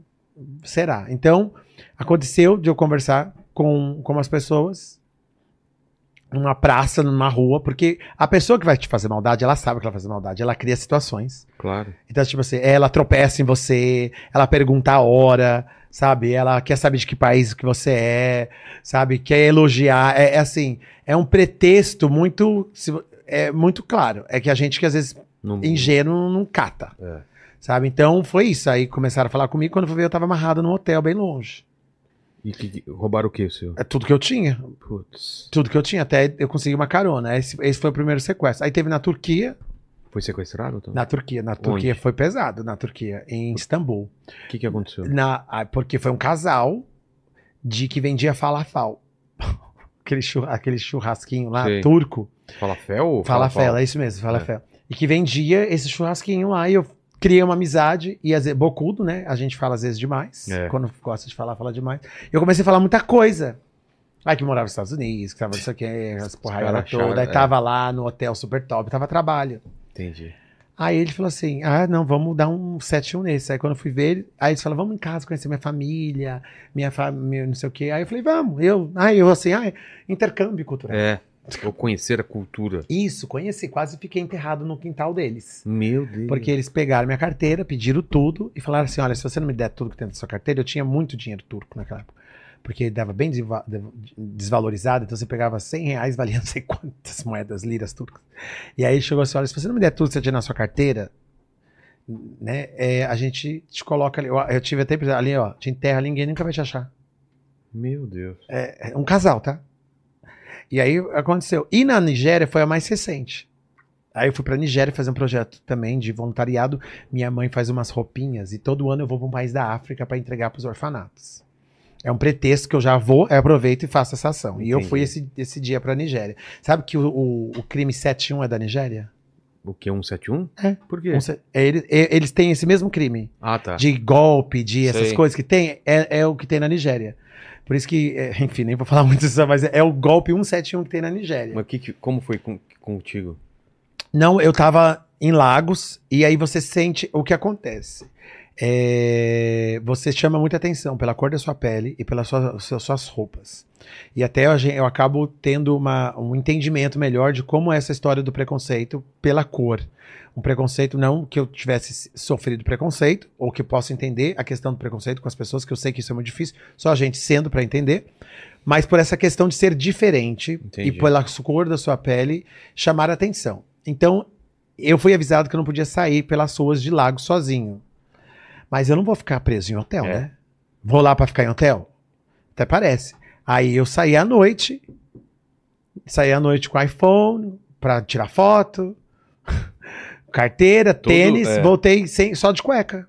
será. 0.63 1.07
Então, 1.09 1.55
aconteceu 1.97 2.59
de 2.59 2.69
eu 2.69 2.75
conversar 2.75 3.35
com, 3.55 4.03
com 4.03 4.19
as 4.19 4.29
pessoas 4.29 5.01
numa 6.35 6.55
praça, 6.55 7.03
numa 7.03 7.29
rua, 7.29 7.61
porque 7.61 7.99
a 8.19 8.27
pessoa 8.27 8.59
que 8.59 8.67
vai 8.67 8.77
te 8.77 8.89
fazer 8.89 9.09
maldade, 9.09 9.45
ela 9.45 9.57
sabe 9.57 9.81
que 9.81 9.87
ela 9.87 9.93
vai 9.93 10.01
fazer 10.01 10.09
maldade, 10.09 10.43
ela 10.43 10.55
cria 10.55 10.77
situações. 10.77 11.47
Claro. 11.57 11.95
Então, 12.11 12.25
tipo 12.25 12.41
assim, 12.41 12.59
ela 12.61 12.89
tropeça 12.89 13.41
em 13.41 13.45
você, 13.45 14.13
ela 14.33 14.47
pergunta 14.47 14.93
a 14.93 15.01
hora, 15.01 15.67
sabe? 15.91 16.33
Ela 16.33 16.61
quer 16.61 16.77
saber 16.77 16.99
de 16.99 17.07
que 17.07 17.17
país 17.17 17.55
que 17.55 17.65
você 17.65 17.91
é, 17.91 18.49
sabe? 18.83 19.19
Quer 19.19 19.47
elogiar. 19.47 20.19
É, 20.21 20.35
é 20.35 20.39
assim, 20.39 20.79
é 21.07 21.17
um 21.17 21.25
pretexto 21.25 22.11
muito, 22.11 22.69
é 23.27 23.53
muito 23.53 23.83
claro. 23.83 24.25
É 24.29 24.41
que 24.41 24.51
a 24.51 24.55
gente 24.55 24.81
que 24.81 24.87
às 24.87 24.95
vezes 24.95 25.17
Não, 25.43 25.63
ingênuo 25.63 26.31
não 26.31 26.45
cata. 26.45 26.93
É. 27.01 27.19
Sabe? 27.61 27.89
Então 27.89 28.23
foi 28.23 28.49
isso. 28.49 28.69
Aí 28.69 28.87
começaram 28.87 29.29
a 29.29 29.31
falar 29.31 29.49
comigo. 29.49 29.73
Quando 29.73 29.85
eu 29.85 29.89
fui 29.89 29.97
ver, 29.97 30.05
eu 30.05 30.11
tava 30.11 30.27
amarrado 30.27 30.63
num 30.63 30.73
hotel 30.73 31.01
bem 31.01 31.15
longe. 31.15 31.65
E 32.45 32.53
que, 32.53 32.85
roubaram 32.91 33.29
o 33.29 33.33
que, 33.33 33.49
seu? 33.49 33.73
É 33.79 33.83
tudo 33.85 34.05
que 34.05 34.13
eu 34.13 34.19
tinha. 34.19 34.63
Putz. 34.87 35.49
Tudo 35.51 35.71
que 35.71 35.77
eu 35.79 35.83
tinha. 35.83 36.03
Até 36.03 36.35
eu 36.39 36.47
consegui 36.47 36.75
uma 36.75 36.87
carona. 36.87 37.37
Esse, 37.39 37.57
esse 37.63 37.81
foi 37.81 37.89
o 37.91 37.93
primeiro 37.93 38.21
sequestro. 38.21 38.65
Aí 38.65 38.71
teve 38.71 38.89
na 38.89 38.99
Turquia. 38.99 39.57
Foi 40.11 40.21
sequestrado? 40.21 40.77
Então? 40.77 40.93
Na 40.93 41.07
Turquia. 41.07 41.43
Na 41.43 41.57
Turquia 41.57 41.95
foi 41.95 42.13
pesado. 42.13 42.63
Na 42.63 42.77
Turquia. 42.77 43.25
Em 43.27 43.55
Istambul. 43.55 44.11
O 44.45 44.49
que, 44.49 44.59
que 44.59 44.67
aconteceu? 44.67 45.05
Na, 45.09 45.39
porque 45.73 45.99
foi 45.99 46.11
um 46.13 46.17
casal 46.17 46.85
de 47.65 47.89
que 47.89 48.01
vendia 48.01 48.35
falafel. 48.35 49.01
aquele, 50.05 50.21
churra- 50.23 50.53
aquele 50.53 50.79
churrasquinho 50.79 51.49
lá, 51.49 51.65
Sei. 51.65 51.81
turco. 51.81 52.31
Falafel 52.61 53.07
ou 53.09 53.25
Falafel, 53.25 53.75
é 53.75 53.83
isso 53.83 53.99
mesmo, 53.99 54.21
falafel. 54.21 54.61
E 54.89 54.95
que 54.95 55.07
vendia 55.07 55.65
esse 55.73 55.89
churrasquinho 55.89 56.51
lá 56.51 56.69
e 56.69 56.75
eu 56.75 56.87
criei 57.25 57.43
uma 57.43 57.55
amizade 57.55 58.19
e 58.23 58.35
às 58.35 58.45
vezes, 58.45 58.59
bocudo, 58.59 59.03
né? 59.03 59.25
A 59.27 59.35
gente 59.35 59.57
fala 59.57 59.75
às 59.77 59.81
vezes 59.81 59.99
demais. 59.99 60.47
É. 60.47 60.69
Quando 60.69 60.91
gosta 61.03 61.27
de 61.27 61.35
falar, 61.35 61.57
fala 61.57 61.73
demais. 61.73 61.99
Eu 62.31 62.39
comecei 62.39 62.61
a 62.61 62.65
falar 62.67 62.79
muita 62.79 63.01
coisa. 63.01 63.59
Aí 64.23 64.37
que 64.37 64.45
morava 64.45 64.65
nos 64.65 64.73
Estados 64.73 64.93
Unidos, 64.93 65.33
que 65.33 65.39
tava 65.39 65.57
não 65.57 65.63
sei 65.63 65.73
o 65.73 65.77
que, 65.77 65.87
as 66.21 66.35
porraiadas 66.35 66.91
todas. 66.91 67.19
Aí 67.19 67.27
é. 67.27 67.31
tava 67.31 67.59
lá 67.59 67.91
no 67.95 68.07
hotel 68.07 68.35
super 68.35 68.67
top, 68.67 68.91
tava 68.91 69.07
trabalho. 69.07 69.63
Entendi. 69.91 70.35
Aí 70.77 70.99
ele 70.99 71.13
falou 71.13 71.29
assim: 71.29 71.63
ah, 71.63 71.87
não, 71.87 72.05
vamos 72.05 72.37
dar 72.37 72.49
um 72.49 72.77
7-1 72.77 73.23
nesse. 73.23 73.53
Aí 73.53 73.59
quando 73.59 73.73
eu 73.73 73.79
fui 73.79 73.91
ver, 73.91 74.11
ele- 74.11 74.29
aí 74.39 74.53
eles 74.53 74.63
falaram: 74.63 74.83
vamos 74.83 74.97
em 74.97 74.99
casa 74.99 75.27
conhecer 75.27 75.49
minha 75.49 75.61
família, 75.61 76.43
minha 76.75 76.91
família, 76.91 77.47
não 77.47 77.55
sei 77.55 77.69
o 77.71 77.73
quê. 77.73 77.91
Aí 77.91 78.03
eu 78.03 78.07
falei: 78.07 78.23
vamos. 78.23 78.63
Eu, 78.63 78.91
aí 78.95 79.19
eu 79.19 79.31
assim, 79.31 79.55
ah, 79.55 79.73
intercâmbio 80.07 80.63
cultural. 80.65 80.95
É. 80.95 81.21
Ou 81.63 81.73
conhecer 81.73 82.21
a 82.21 82.25
cultura. 82.25 82.81
Isso, 82.89 83.29
conheci, 83.29 83.69
quase 83.69 83.99
fiquei 83.99 84.23
enterrado 84.23 84.65
no 84.65 84.79
quintal 84.79 85.13
deles. 85.13 85.63
Meu 85.67 86.07
Deus. 86.07 86.27
Porque 86.27 86.51
eles 86.51 86.69
pegaram 86.69 87.07
minha 87.07 87.19
carteira, 87.19 87.65
pediram 87.65 88.01
tudo 88.03 88.51
e 88.57 88.61
falaram 88.61 88.87
assim: 88.87 89.01
olha, 89.01 89.15
se 89.15 89.23
você 89.23 89.39
não 89.41 89.47
me 89.47 89.53
der 89.53 89.69
tudo 89.69 89.91
que 89.91 89.97
tem 89.97 90.07
na 90.09 90.15
sua 90.15 90.27
carteira, 90.29 90.61
eu 90.61 90.65
tinha 90.65 90.85
muito 90.85 91.17
dinheiro 91.17 91.43
turco 91.47 91.77
naquela 91.79 92.01
época. 92.01 92.23
Porque 92.63 92.89
dava 92.89 93.13
bem 93.13 93.31
desva- 93.31 93.63
de- 93.69 93.83
desvalorizado, 94.17 95.05
então 95.05 95.15
você 95.19 95.27
pegava 95.27 95.61
100 95.61 95.85
reais, 95.89 96.17
valia 96.17 96.37
não 96.39 96.47
sei 96.47 96.63
quantas 96.63 97.23
moedas, 97.25 97.63
liras 97.63 97.93
turcas. 97.93 98.23
E 98.79 98.85
aí 98.85 99.03
chegou 99.03 99.21
assim: 99.23 99.37
olha, 99.37 99.47
se 99.47 99.55
você 99.55 99.69
não 99.69 99.75
me 99.75 99.81
der 99.81 99.91
tudo 99.91 100.07
que 100.09 100.15
você 100.15 100.23
tinha 100.23 100.33
na 100.33 100.41
sua 100.41 100.55
carteira, 100.55 101.13
né, 102.41 102.69
é, 102.77 103.05
a 103.05 103.15
gente 103.17 103.63
te 103.71 103.85
coloca 103.85 104.21
ali. 104.21 104.29
Eu, 104.29 104.37
eu 104.39 104.61
tive 104.61 104.83
até 104.83 104.95
ali, 105.15 105.37
ó, 105.37 105.53
te 105.53 105.69
enterra, 105.71 106.01
ninguém 106.01 106.27
nunca 106.27 106.43
vai 106.43 106.53
te 106.53 106.61
achar. 106.61 106.91
Meu 107.73 108.07
Deus. 108.07 108.39
É 108.49 108.97
um 108.97 109.05
casal, 109.05 109.41
tá? 109.41 109.61
E 110.75 110.81
aí 110.81 110.99
aconteceu. 111.13 111.69
E 111.71 111.85
na 111.85 112.01
Nigéria 112.01 112.49
foi 112.49 112.61
a 112.61 112.67
mais 112.67 112.89
recente. 112.89 113.49
Aí 114.13 114.29
eu 114.29 114.33
fui 114.33 114.45
pra 114.45 114.57
Nigéria 114.57 114.93
fazer 114.93 115.09
um 115.09 115.15
projeto 115.15 115.63
também 115.65 116.01
de 116.01 116.11
voluntariado. 116.11 116.81
Minha 117.13 117.31
mãe 117.31 117.49
faz 117.49 117.69
umas 117.69 117.91
roupinhas 117.91 118.53
e 118.53 118.59
todo 118.59 118.91
ano 118.91 119.03
eu 119.05 119.07
vou 119.07 119.17
pra 119.17 119.29
um 119.29 119.31
país 119.31 119.53
da 119.53 119.67
África 119.67 120.05
pra 120.05 120.19
entregar 120.19 120.51
pros 120.51 120.65
orfanatos. 120.65 121.45
É 122.03 122.11
um 122.11 122.19
pretexto 122.19 122.69
que 122.69 122.75
eu 122.75 122.81
já 122.81 122.99
vou, 122.99 123.29
eu 123.31 123.39
aproveito 123.39 123.85
e 123.85 123.87
faço 123.87 124.17
essa 124.17 124.31
ação. 124.31 124.61
E 124.61 124.69
eu 124.69 124.79
Entendi. 124.79 124.91
fui 124.91 125.01
esse, 125.03 125.31
esse 125.37 125.61
dia 125.61 125.81
pra 125.81 125.95
Nigéria. 125.95 126.35
Sabe 126.61 126.83
que 126.83 126.99
o, 126.99 127.07
o, 127.09 127.53
o 127.57 127.63
crime 127.63 127.93
71 127.93 128.43
é 128.43 128.49
da 128.49 128.59
Nigéria? 128.59 129.09
O 129.65 129.73
que? 129.73 129.89
171? 129.89 130.49
É. 130.61 130.77
Por 130.89 131.01
quê? 131.01 131.13
Um 131.13 131.19
é, 131.55 131.65
ele- 131.67 131.87
é- 131.89 132.15
eles 132.17 132.33
têm 132.33 132.51
esse 132.51 132.67
mesmo 132.67 132.91
crime. 132.91 133.31
Ah, 133.41 133.61
tá. 133.61 133.77
De 133.77 133.93
golpe, 133.93 134.65
de 134.65 134.89
essas 134.89 135.07
Sei. 135.07 135.17
coisas 135.17 135.37
que 135.37 135.45
tem, 135.45 135.81
é, 135.87 136.19
é 136.19 136.27
o 136.27 136.35
que 136.35 136.49
tem 136.49 136.59
na 136.59 136.69
Nigéria. 136.69 137.17
Por 137.65 137.75
isso 137.77 137.89
que, 137.89 138.15
é, 138.17 138.31
enfim, 138.43 138.65
nem 138.65 138.77
vou 138.77 138.85
falar 138.87 139.05
muito 139.05 139.21
disso, 139.21 139.47
mas 139.47 139.65
é 139.65 139.83
o 139.83 139.93
golpe 139.93 140.33
171 140.33 140.85
que 140.85 140.91
tem 140.91 141.01
na 141.01 141.11
Nigéria. 141.11 141.55
Mas 141.55 141.67
que, 141.67 141.79
que- 141.79 141.93
como 141.95 142.21
foi 142.21 142.39
com, 142.39 142.59
contigo? 142.81 143.37
Não, 144.13 144.41
eu 144.41 144.53
tava 144.53 145.05
em 145.21 145.33
Lagos 145.33 146.01
e 146.11 146.25
aí 146.25 146.37
você 146.37 146.61
sente 146.61 147.09
o 147.13 147.23
que 147.25 147.33
acontece. 147.35 148.07
É, 148.61 149.81
você 149.85 150.13
chama 150.13 150.39
muita 150.39 150.57
atenção 150.57 150.97
pela 150.97 151.15
cor 151.15 151.31
da 151.31 151.39
sua 151.39 151.55
pele 151.55 151.95
e 151.99 152.05
pelas 152.05 152.29
suas, 152.29 152.65
suas- 152.83 153.09
roupas. 153.09 153.67
E 154.15 154.23
até 154.23 154.57
gen- 154.59 154.75
eu 154.75 154.87
acabo 154.87 155.27
tendo 155.27 155.77
uma- 155.77 156.17
um 156.19 156.35
entendimento 156.37 156.99
melhor 156.99 157.33
de 157.33 157.43
como 157.43 157.73
é 157.73 157.77
essa 157.77 157.93
história 157.93 158.23
do 158.23 158.31
preconceito 158.33 159.03
pela 159.21 159.43
cor. 159.45 159.81
Um 160.37 160.41
preconceito, 160.43 160.99
não 160.99 161.25
que 161.25 161.39
eu 161.39 161.47
tivesse 161.47 162.11
sofrido 162.15 162.65
preconceito, 162.65 163.29
ou 163.39 163.53
que 163.53 163.61
eu 163.63 163.65
possa 163.65 163.93
entender 163.93 164.35
a 164.37 164.43
questão 164.43 164.73
do 164.73 164.79
preconceito 164.79 165.23
com 165.23 165.29
as 165.29 165.35
pessoas, 165.35 165.65
que 165.65 165.73
eu 165.73 165.77
sei 165.77 165.93
que 165.93 166.01
isso 166.01 166.13
é 166.13 166.15
muito 166.15 166.27
difícil, 166.27 166.57
só 166.77 166.91
a 166.91 166.95
gente 166.97 167.17
sendo 167.17 167.49
para 167.49 167.63
entender, 167.63 168.07
mas 168.65 168.85
por 168.85 168.99
essa 168.99 169.17
questão 169.17 169.49
de 169.49 169.55
ser 169.55 169.75
diferente 169.75 170.53
Entendi. 170.65 170.89
e 170.89 170.93
pela 170.93 171.25
cor 171.43 171.69
da 171.69 171.79
sua 171.79 171.97
pele 171.97 172.45
chamar 172.75 173.11
a 173.11 173.13
atenção. 173.13 173.63
Então, 173.87 174.27
eu 174.77 174.99
fui 174.99 175.15
avisado 175.15 175.49
que 175.49 175.55
eu 175.55 175.59
não 175.59 175.65
podia 175.65 175.85
sair 175.85 176.25
pelas 176.25 176.57
ruas 176.57 176.83
de 176.83 176.91
Lago 176.91 177.21
sozinho. 177.21 177.81
Mas 178.69 178.91
eu 178.91 178.97
não 178.97 179.05
vou 179.05 179.15
ficar 179.15 179.39
preso 179.41 179.73
em 179.73 179.77
hotel, 179.77 180.05
É. 180.05 180.09
né? 180.15 180.31
Vou 180.83 181.01
lá 181.01 181.15
pra 181.15 181.27
ficar 181.29 181.45
em 181.45 181.49
hotel? 181.49 181.89
Até 182.55 182.65
parece. 182.67 183.15
Aí 183.47 183.77
eu 183.77 183.87
saí 183.87 184.17
à 184.17 184.25
noite, 184.25 184.83
saí 186.07 186.33
à 186.33 186.41
noite 186.41 186.69
com 186.69 186.81
iPhone 186.81 187.59
pra 187.81 188.03
tirar 188.03 188.29
foto, 188.29 188.97
carteira, 190.35 190.93
Tudo, 190.93 191.13
tênis, 191.13 191.49
é. 191.49 191.63
voltei 191.63 192.07
sem, 192.07 192.35
só 192.35 192.51
de 192.53 192.63
cueca. 192.63 193.07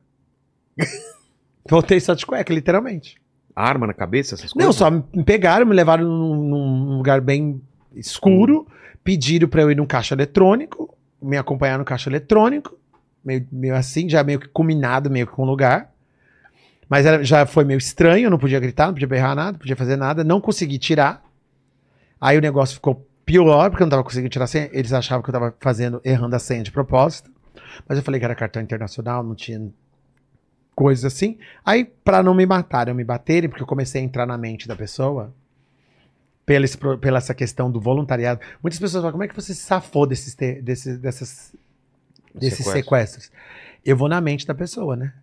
voltei 1.70 2.00
só 2.00 2.14
de 2.14 2.26
cueca, 2.26 2.54
literalmente. 2.54 3.18
Arma 3.56 3.88
na 3.88 3.94
cabeça, 3.94 4.36
essas 4.36 4.54
coisas? 4.54 4.66
Não, 4.68 4.72
só 4.74 4.92
me 4.92 5.24
pegaram, 5.24 5.66
me 5.66 5.74
levaram 5.74 6.04
num, 6.06 6.36
num 6.50 6.98
lugar 6.98 7.22
bem 7.22 7.62
escuro, 7.96 8.68
pediram 9.04 9.48
pra 9.48 9.62
eu 9.62 9.72
ir 9.72 9.76
num 9.76 9.86
caixa 9.86 10.14
eletrônico, 10.14 10.96
me 11.22 11.38
acompanhar 11.38 11.80
no 11.80 11.86
caixa 11.86 12.10
eletrônico, 12.10 12.78
meio, 13.24 13.48
meio 13.52 13.76
assim, 13.76 14.08
já 14.10 14.24
meio 14.24 14.40
que 14.40 14.48
combinado, 14.50 15.10
meio 15.10 15.26
que 15.26 15.34
com 15.34 15.44
o 15.44 15.46
lugar. 15.46 15.92
Mas 16.88 17.06
era- 17.06 17.24
já 17.24 17.46
foi 17.46 17.64
meio 17.64 17.78
estranho, 17.80 18.26
eu 18.28 18.30
não 18.30 18.38
podia 18.38 18.60
gritar, 18.60 18.88
não 18.88 18.94
podia 18.94 19.08
berrar 19.08 19.36
nada, 19.36 19.54
não 19.54 19.60
podia 19.60 19.76
fazer 19.76 19.96
nada, 19.96 20.24
não 20.24 20.40
consegui 20.42 20.78
tirar. 20.78 21.24
Aí 22.22 22.38
o 22.38 22.42
negócio 22.42 22.76
ficou 22.76 23.08
pior, 23.26 23.70
porque 23.70 23.84
eu 23.84 23.86
não 23.86 23.92
tava 23.92 24.04
conseguindo 24.04 24.30
tirar 24.30 24.46
a 24.46 24.48
senha. 24.48 24.70
Eles 24.72 24.94
achavam 24.94 25.24
que 25.24 25.30
eu 25.30 25.34
tava 25.34 25.56
fazendo, 25.60 26.00
errando 26.04 26.36
a 26.36 26.40
senha 26.40 26.64
de 26.64 26.72
propósito. 26.72 27.32
Mas 27.88 27.98
eu 27.98 28.04
falei 28.04 28.20
que 28.20 28.26
era 28.26 28.36
cartão 28.36 28.62
internacional, 28.62 29.24
não 29.24 29.36
tinha 29.36 29.72
coisas 30.76 31.06
assim. 31.06 31.38
Aí, 31.66 31.86
pra 31.86 32.22
não 32.22 32.34
me 32.34 32.46
matarem, 32.46 32.94
me 32.94 33.04
baterem, 33.04 33.50
porque 33.50 33.64
eu 33.64 33.68
comecei 33.68 34.02
a 34.02 34.04
entrar 34.04 34.26
na 34.26 34.38
mente 34.38 34.68
da 34.68 34.76
pessoa, 34.76 35.34
pela, 36.46 36.66
esse 36.66 36.78
pela 36.78 37.18
essa 37.18 37.34
questão 37.34 37.72
do 37.72 37.80
voluntariado. 37.80 38.40
Muitas 38.62 38.80
pessoas 38.80 39.02
falam, 39.02 39.14
como 39.14 39.24
é 39.24 39.28
que 39.28 39.36
você 39.36 39.54
se 39.54 39.62
safou 39.62 40.06
desses, 40.06 40.36
desses, 40.36 41.00
dessas, 41.00 41.56
desses 42.34 42.60
Sequestro. 42.60 42.74
sequestros? 42.74 43.32
Eu 43.84 43.98
vou 43.98 44.08
na 44.08 44.22
mente 44.22 44.46
da 44.46 44.54
pessoa, 44.54 44.96
né? 44.96 45.14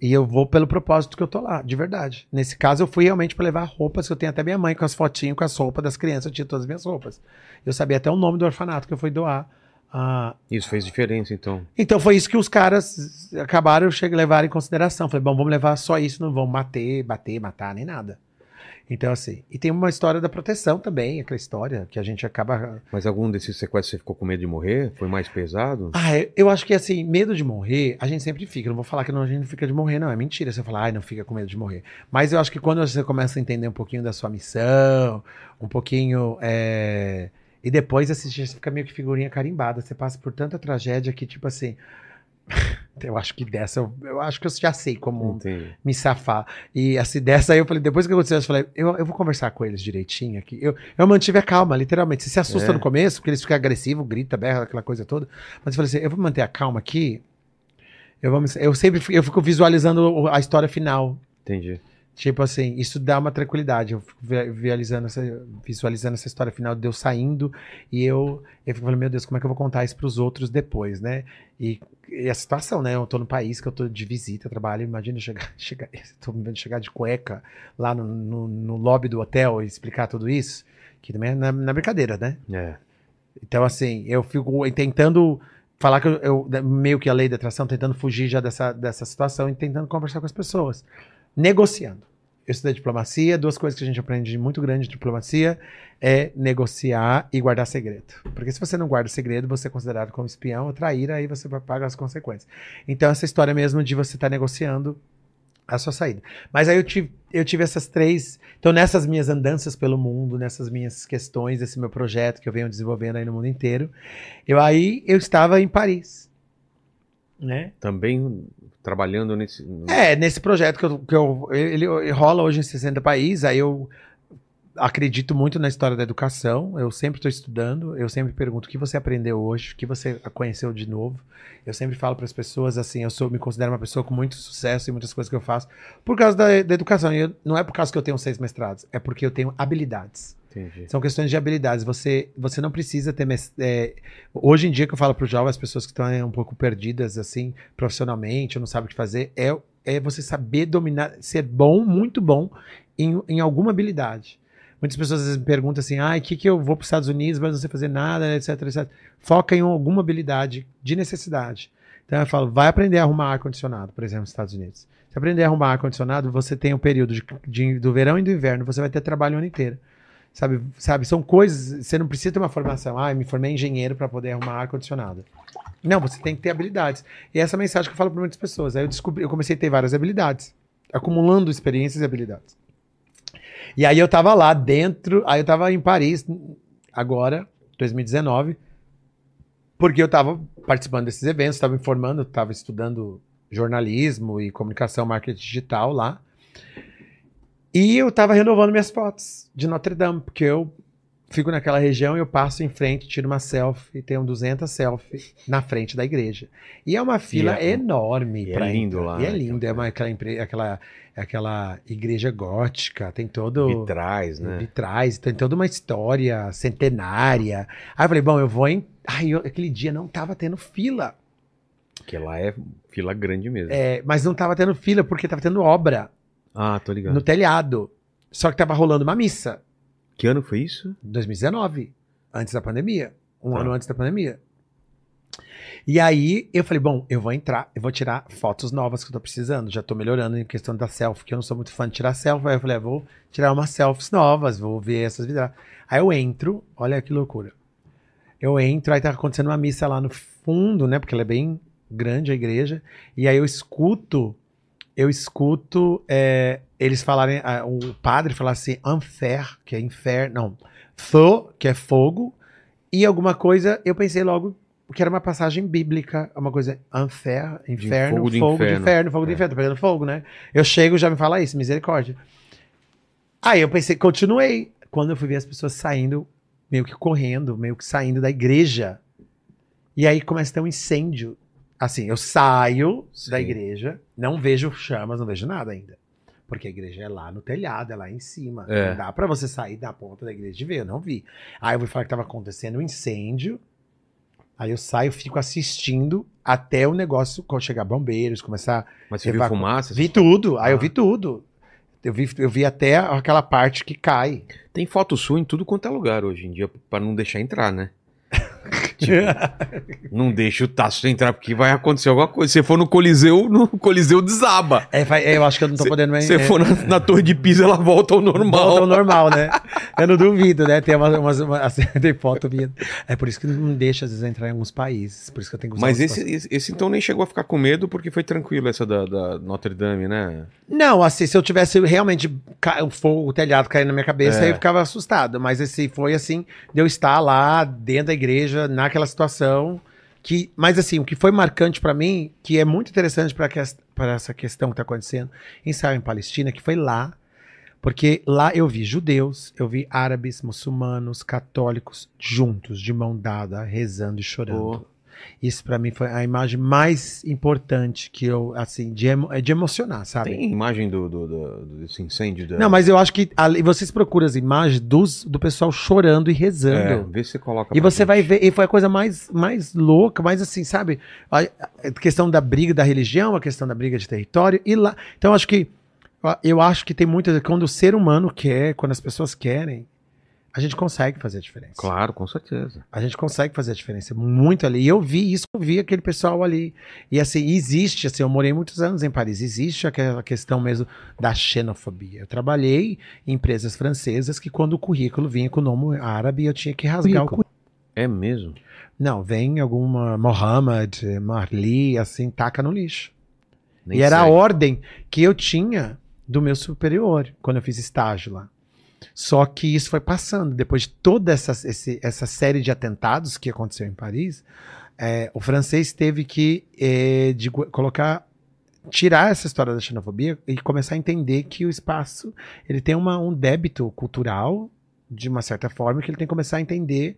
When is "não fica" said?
29.40-29.66, 30.92-31.22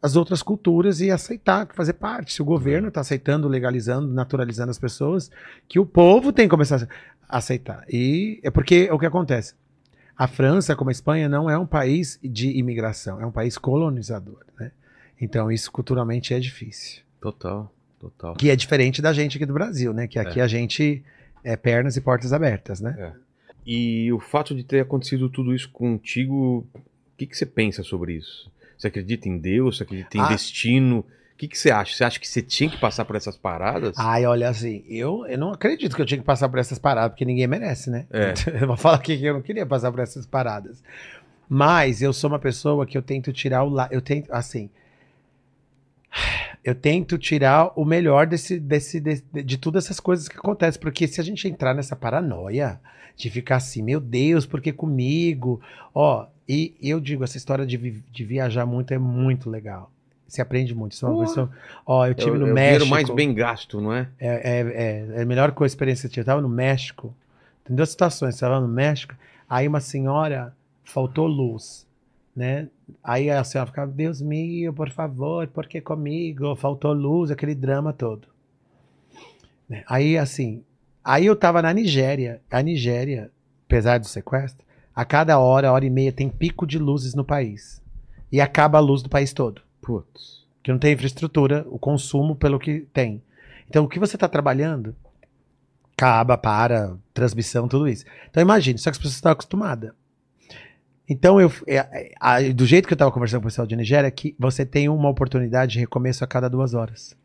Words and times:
as 0.00 0.14
outras 0.14 0.42
culturas 0.42 1.00
e 1.00 1.10
aceitar, 1.10 1.66
fazer 1.74 1.94
parte. 1.94 2.32
Se 2.32 2.40
o 2.42 2.44
governo 2.44 2.88
está 2.88 3.00
aceitando, 3.00 3.48
legalizando, 3.48 4.06
naturalizando 4.12 4.70
as 4.70 4.78
pessoas, 4.78 5.30
que 5.66 5.78
o 5.80 5.86
povo 5.86 6.32
tem 6.32 6.46
que 6.46 6.50
começar 6.50 6.86
a 7.28 7.38
aceitar. 7.38 7.84
E 7.88 8.38
é 8.44 8.50
porque 8.50 8.88
o 8.92 8.98
que 8.98 9.06
acontece? 9.06 9.54
A 10.18 10.26
França, 10.26 10.74
como 10.74 10.90
a 10.90 10.92
Espanha, 10.92 11.28
não 11.28 11.48
é 11.48 11.56
um 11.56 11.64
país 11.66 12.18
de 12.22 12.50
imigração, 12.58 13.20
é 13.20 13.24
um 13.26 13.30
país 13.30 13.56
colonizador, 13.56 14.44
né? 14.58 14.72
Então 15.20 15.50
isso 15.50 15.70
culturalmente 15.70 16.34
é 16.34 16.40
difícil. 16.40 17.02
Total, 17.20 17.72
total. 18.00 18.34
Que 18.34 18.50
é 18.50 18.56
diferente 18.56 19.00
da 19.00 19.12
gente 19.12 19.36
aqui 19.36 19.46
do 19.46 19.52
Brasil, 19.54 19.92
né? 19.92 20.08
Que 20.08 20.18
aqui 20.18 20.40
a 20.40 20.48
gente 20.48 21.04
é 21.44 21.56
pernas 21.56 21.96
e 21.96 22.00
portas 22.00 22.32
abertas, 22.32 22.80
né? 22.80 23.14
E 23.64 24.12
o 24.12 24.18
fato 24.18 24.54
de 24.54 24.64
ter 24.64 24.80
acontecido 24.80 25.28
tudo 25.28 25.54
isso 25.54 25.70
contigo, 25.70 26.66
o 26.74 26.80
que, 27.16 27.26
que 27.26 27.36
você 27.36 27.46
pensa 27.46 27.82
sobre 27.84 28.14
isso? 28.14 28.50
Você 28.76 28.88
acredita 28.88 29.28
em 29.28 29.38
Deus? 29.38 29.76
Você 29.76 29.82
acredita 29.84 30.16
em 30.16 30.20
Ah. 30.20 30.28
destino? 30.28 31.04
O 31.38 31.40
que, 31.40 31.46
que 31.46 31.56
você 31.56 31.70
acha? 31.70 31.94
Você 31.96 32.02
acha 32.02 32.18
que 32.18 32.26
você 32.26 32.42
tinha 32.42 32.68
que 32.68 32.76
passar 32.80 33.04
por 33.04 33.14
essas 33.14 33.36
paradas? 33.36 33.94
Ai, 33.96 34.26
olha 34.26 34.48
assim, 34.48 34.82
eu, 34.88 35.24
eu 35.28 35.38
não 35.38 35.52
acredito 35.52 35.94
que 35.94 36.02
eu 36.02 36.04
tinha 36.04 36.18
que 36.18 36.24
passar 36.24 36.48
por 36.48 36.58
essas 36.58 36.80
paradas, 36.80 37.10
porque 37.12 37.24
ninguém 37.24 37.46
merece, 37.46 37.88
né? 37.90 38.06
É. 38.10 38.34
Eu 38.60 38.66
vou 38.66 38.76
falar 38.76 38.96
aqui 38.96 39.16
que 39.16 39.24
eu 39.24 39.34
não 39.34 39.40
queria 39.40 39.64
passar 39.64 39.92
por 39.92 40.00
essas 40.00 40.26
paradas. 40.26 40.82
Mas 41.48 42.02
eu 42.02 42.12
sou 42.12 42.28
uma 42.28 42.40
pessoa 42.40 42.84
que 42.84 42.98
eu 42.98 43.02
tento 43.02 43.32
tirar 43.32 43.62
o 43.62 43.68
lado. 43.68 43.92
Eu 43.92 44.00
tento, 44.02 44.28
assim. 44.32 44.68
Eu 46.64 46.74
tento 46.74 47.16
tirar 47.16 47.70
o 47.76 47.84
melhor 47.84 48.26
desse, 48.26 48.58
desse, 48.58 48.98
de, 48.98 49.22
de 49.44 49.58
todas 49.58 49.84
essas 49.84 50.00
coisas 50.00 50.28
que 50.28 50.36
acontecem. 50.36 50.80
Porque 50.80 51.06
se 51.06 51.20
a 51.20 51.24
gente 51.24 51.46
entrar 51.46 51.72
nessa 51.72 51.94
paranoia 51.94 52.80
de 53.16 53.30
ficar 53.30 53.56
assim, 53.56 53.80
meu 53.80 54.00
Deus, 54.00 54.44
porque 54.44 54.72
comigo? 54.72 55.60
Ó, 55.94 56.26
e 56.48 56.74
eu 56.82 56.98
digo, 56.98 57.22
essa 57.22 57.36
história 57.36 57.64
de, 57.64 57.76
vi- 57.76 58.02
de 58.10 58.24
viajar 58.24 58.66
muito 58.66 58.92
é 58.92 58.98
muito 58.98 59.48
legal. 59.48 59.90
Você 60.28 60.42
aprende 60.42 60.74
muito. 60.74 60.94
Sou 60.94 61.08
uma 61.08 61.16
Porra. 61.16 61.26
pessoa, 61.28 61.50
ó, 61.86 62.06
eu 62.06 62.10
É 62.12 62.14
tive 62.14 62.36
o- 62.36 62.40
no 62.40 62.46
é 62.48 62.50
o 62.50 62.54
México. 62.54 62.64
dinheiro 62.84 62.86
mais 62.86 63.08
bem 63.10 63.32
gasto, 63.34 63.80
não 63.80 63.92
é? 63.94 64.08
É, 64.18 64.28
é, 64.28 64.60
é, 64.60 65.20
é 65.20 65.22
a 65.22 65.26
melhor 65.26 65.52
coisa, 65.52 65.72
experiência 65.72 66.02
que 66.02 66.06
eu 66.08 66.10
tive. 66.12 66.20
Eu 66.22 66.26
tava 66.26 66.42
no 66.42 66.48
México. 66.50 67.14
Tem 67.64 67.74
duas 67.74 67.88
situações. 67.88 68.34
Você 68.34 68.40
tava 68.40 68.60
no 68.60 68.68
México, 68.68 69.14
aí 69.48 69.66
uma 69.66 69.80
senhora 69.80 70.54
faltou 70.84 71.26
luz, 71.26 71.86
né? 72.36 72.68
Aí 73.02 73.30
a 73.30 73.42
senhora 73.42 73.68
ficava, 73.70 73.90
Deus 73.90 74.20
meu, 74.20 74.72
por 74.72 74.90
favor, 74.90 75.46
por 75.48 75.66
que 75.66 75.80
comigo? 75.80 76.54
Faltou 76.56 76.92
luz, 76.92 77.30
aquele 77.30 77.54
drama 77.54 77.92
todo. 77.92 78.28
Né? 79.68 79.82
Aí, 79.86 80.16
assim, 80.18 80.62
aí 81.04 81.24
eu 81.26 81.36
tava 81.36 81.62
na 81.62 81.72
Nigéria. 81.72 82.40
A 82.50 82.62
Nigéria, 82.62 83.30
apesar 83.66 83.98
do 83.98 84.06
sequestro, 84.06 84.64
a 84.94 85.04
cada 85.04 85.38
hora, 85.38 85.72
hora 85.72 85.84
e 85.86 85.90
meia, 85.90 86.12
tem 86.12 86.28
pico 86.28 86.66
de 86.66 86.78
luzes 86.78 87.14
no 87.14 87.24
país. 87.24 87.82
E 88.30 88.40
acaba 88.42 88.76
a 88.78 88.80
luz 88.80 89.02
do 89.02 89.08
país 89.08 89.32
todo 89.32 89.62
Putz. 89.88 90.46
que 90.62 90.70
não 90.70 90.78
tem 90.78 90.92
infraestrutura, 90.92 91.66
o 91.70 91.78
consumo 91.78 92.36
pelo 92.36 92.58
que 92.58 92.80
tem. 92.92 93.22
Então, 93.66 93.84
o 93.84 93.88
que 93.88 93.98
você 93.98 94.16
está 94.16 94.28
trabalhando, 94.28 94.94
acaba, 95.96 96.36
para, 96.36 96.94
transmissão, 97.14 97.66
tudo 97.66 97.88
isso. 97.88 98.04
Então, 98.28 98.42
imagine, 98.42 98.78
só 98.78 98.90
que 98.90 98.96
as 98.96 98.98
pessoas 98.98 99.14
estão 99.14 99.32
acostumadas. 99.32 99.92
Então, 101.08 101.40
eu, 101.40 101.50
é, 101.66 102.12
é, 102.22 102.52
do 102.52 102.66
jeito 102.66 102.86
que 102.86 102.92
eu 102.92 102.96
estava 102.96 103.10
conversando 103.10 103.40
com 103.40 103.46
o 103.46 103.50
pessoal 103.50 103.66
de 103.66 103.74
Nigéria, 103.74 104.08
é 104.08 104.10
que 104.10 104.36
você 104.38 104.66
tem 104.66 104.90
uma 104.90 105.08
oportunidade 105.08 105.72
de 105.72 105.78
recomeço 105.78 106.22
a 106.22 106.26
cada 106.26 106.50
duas 106.50 106.74
horas. 106.74 107.16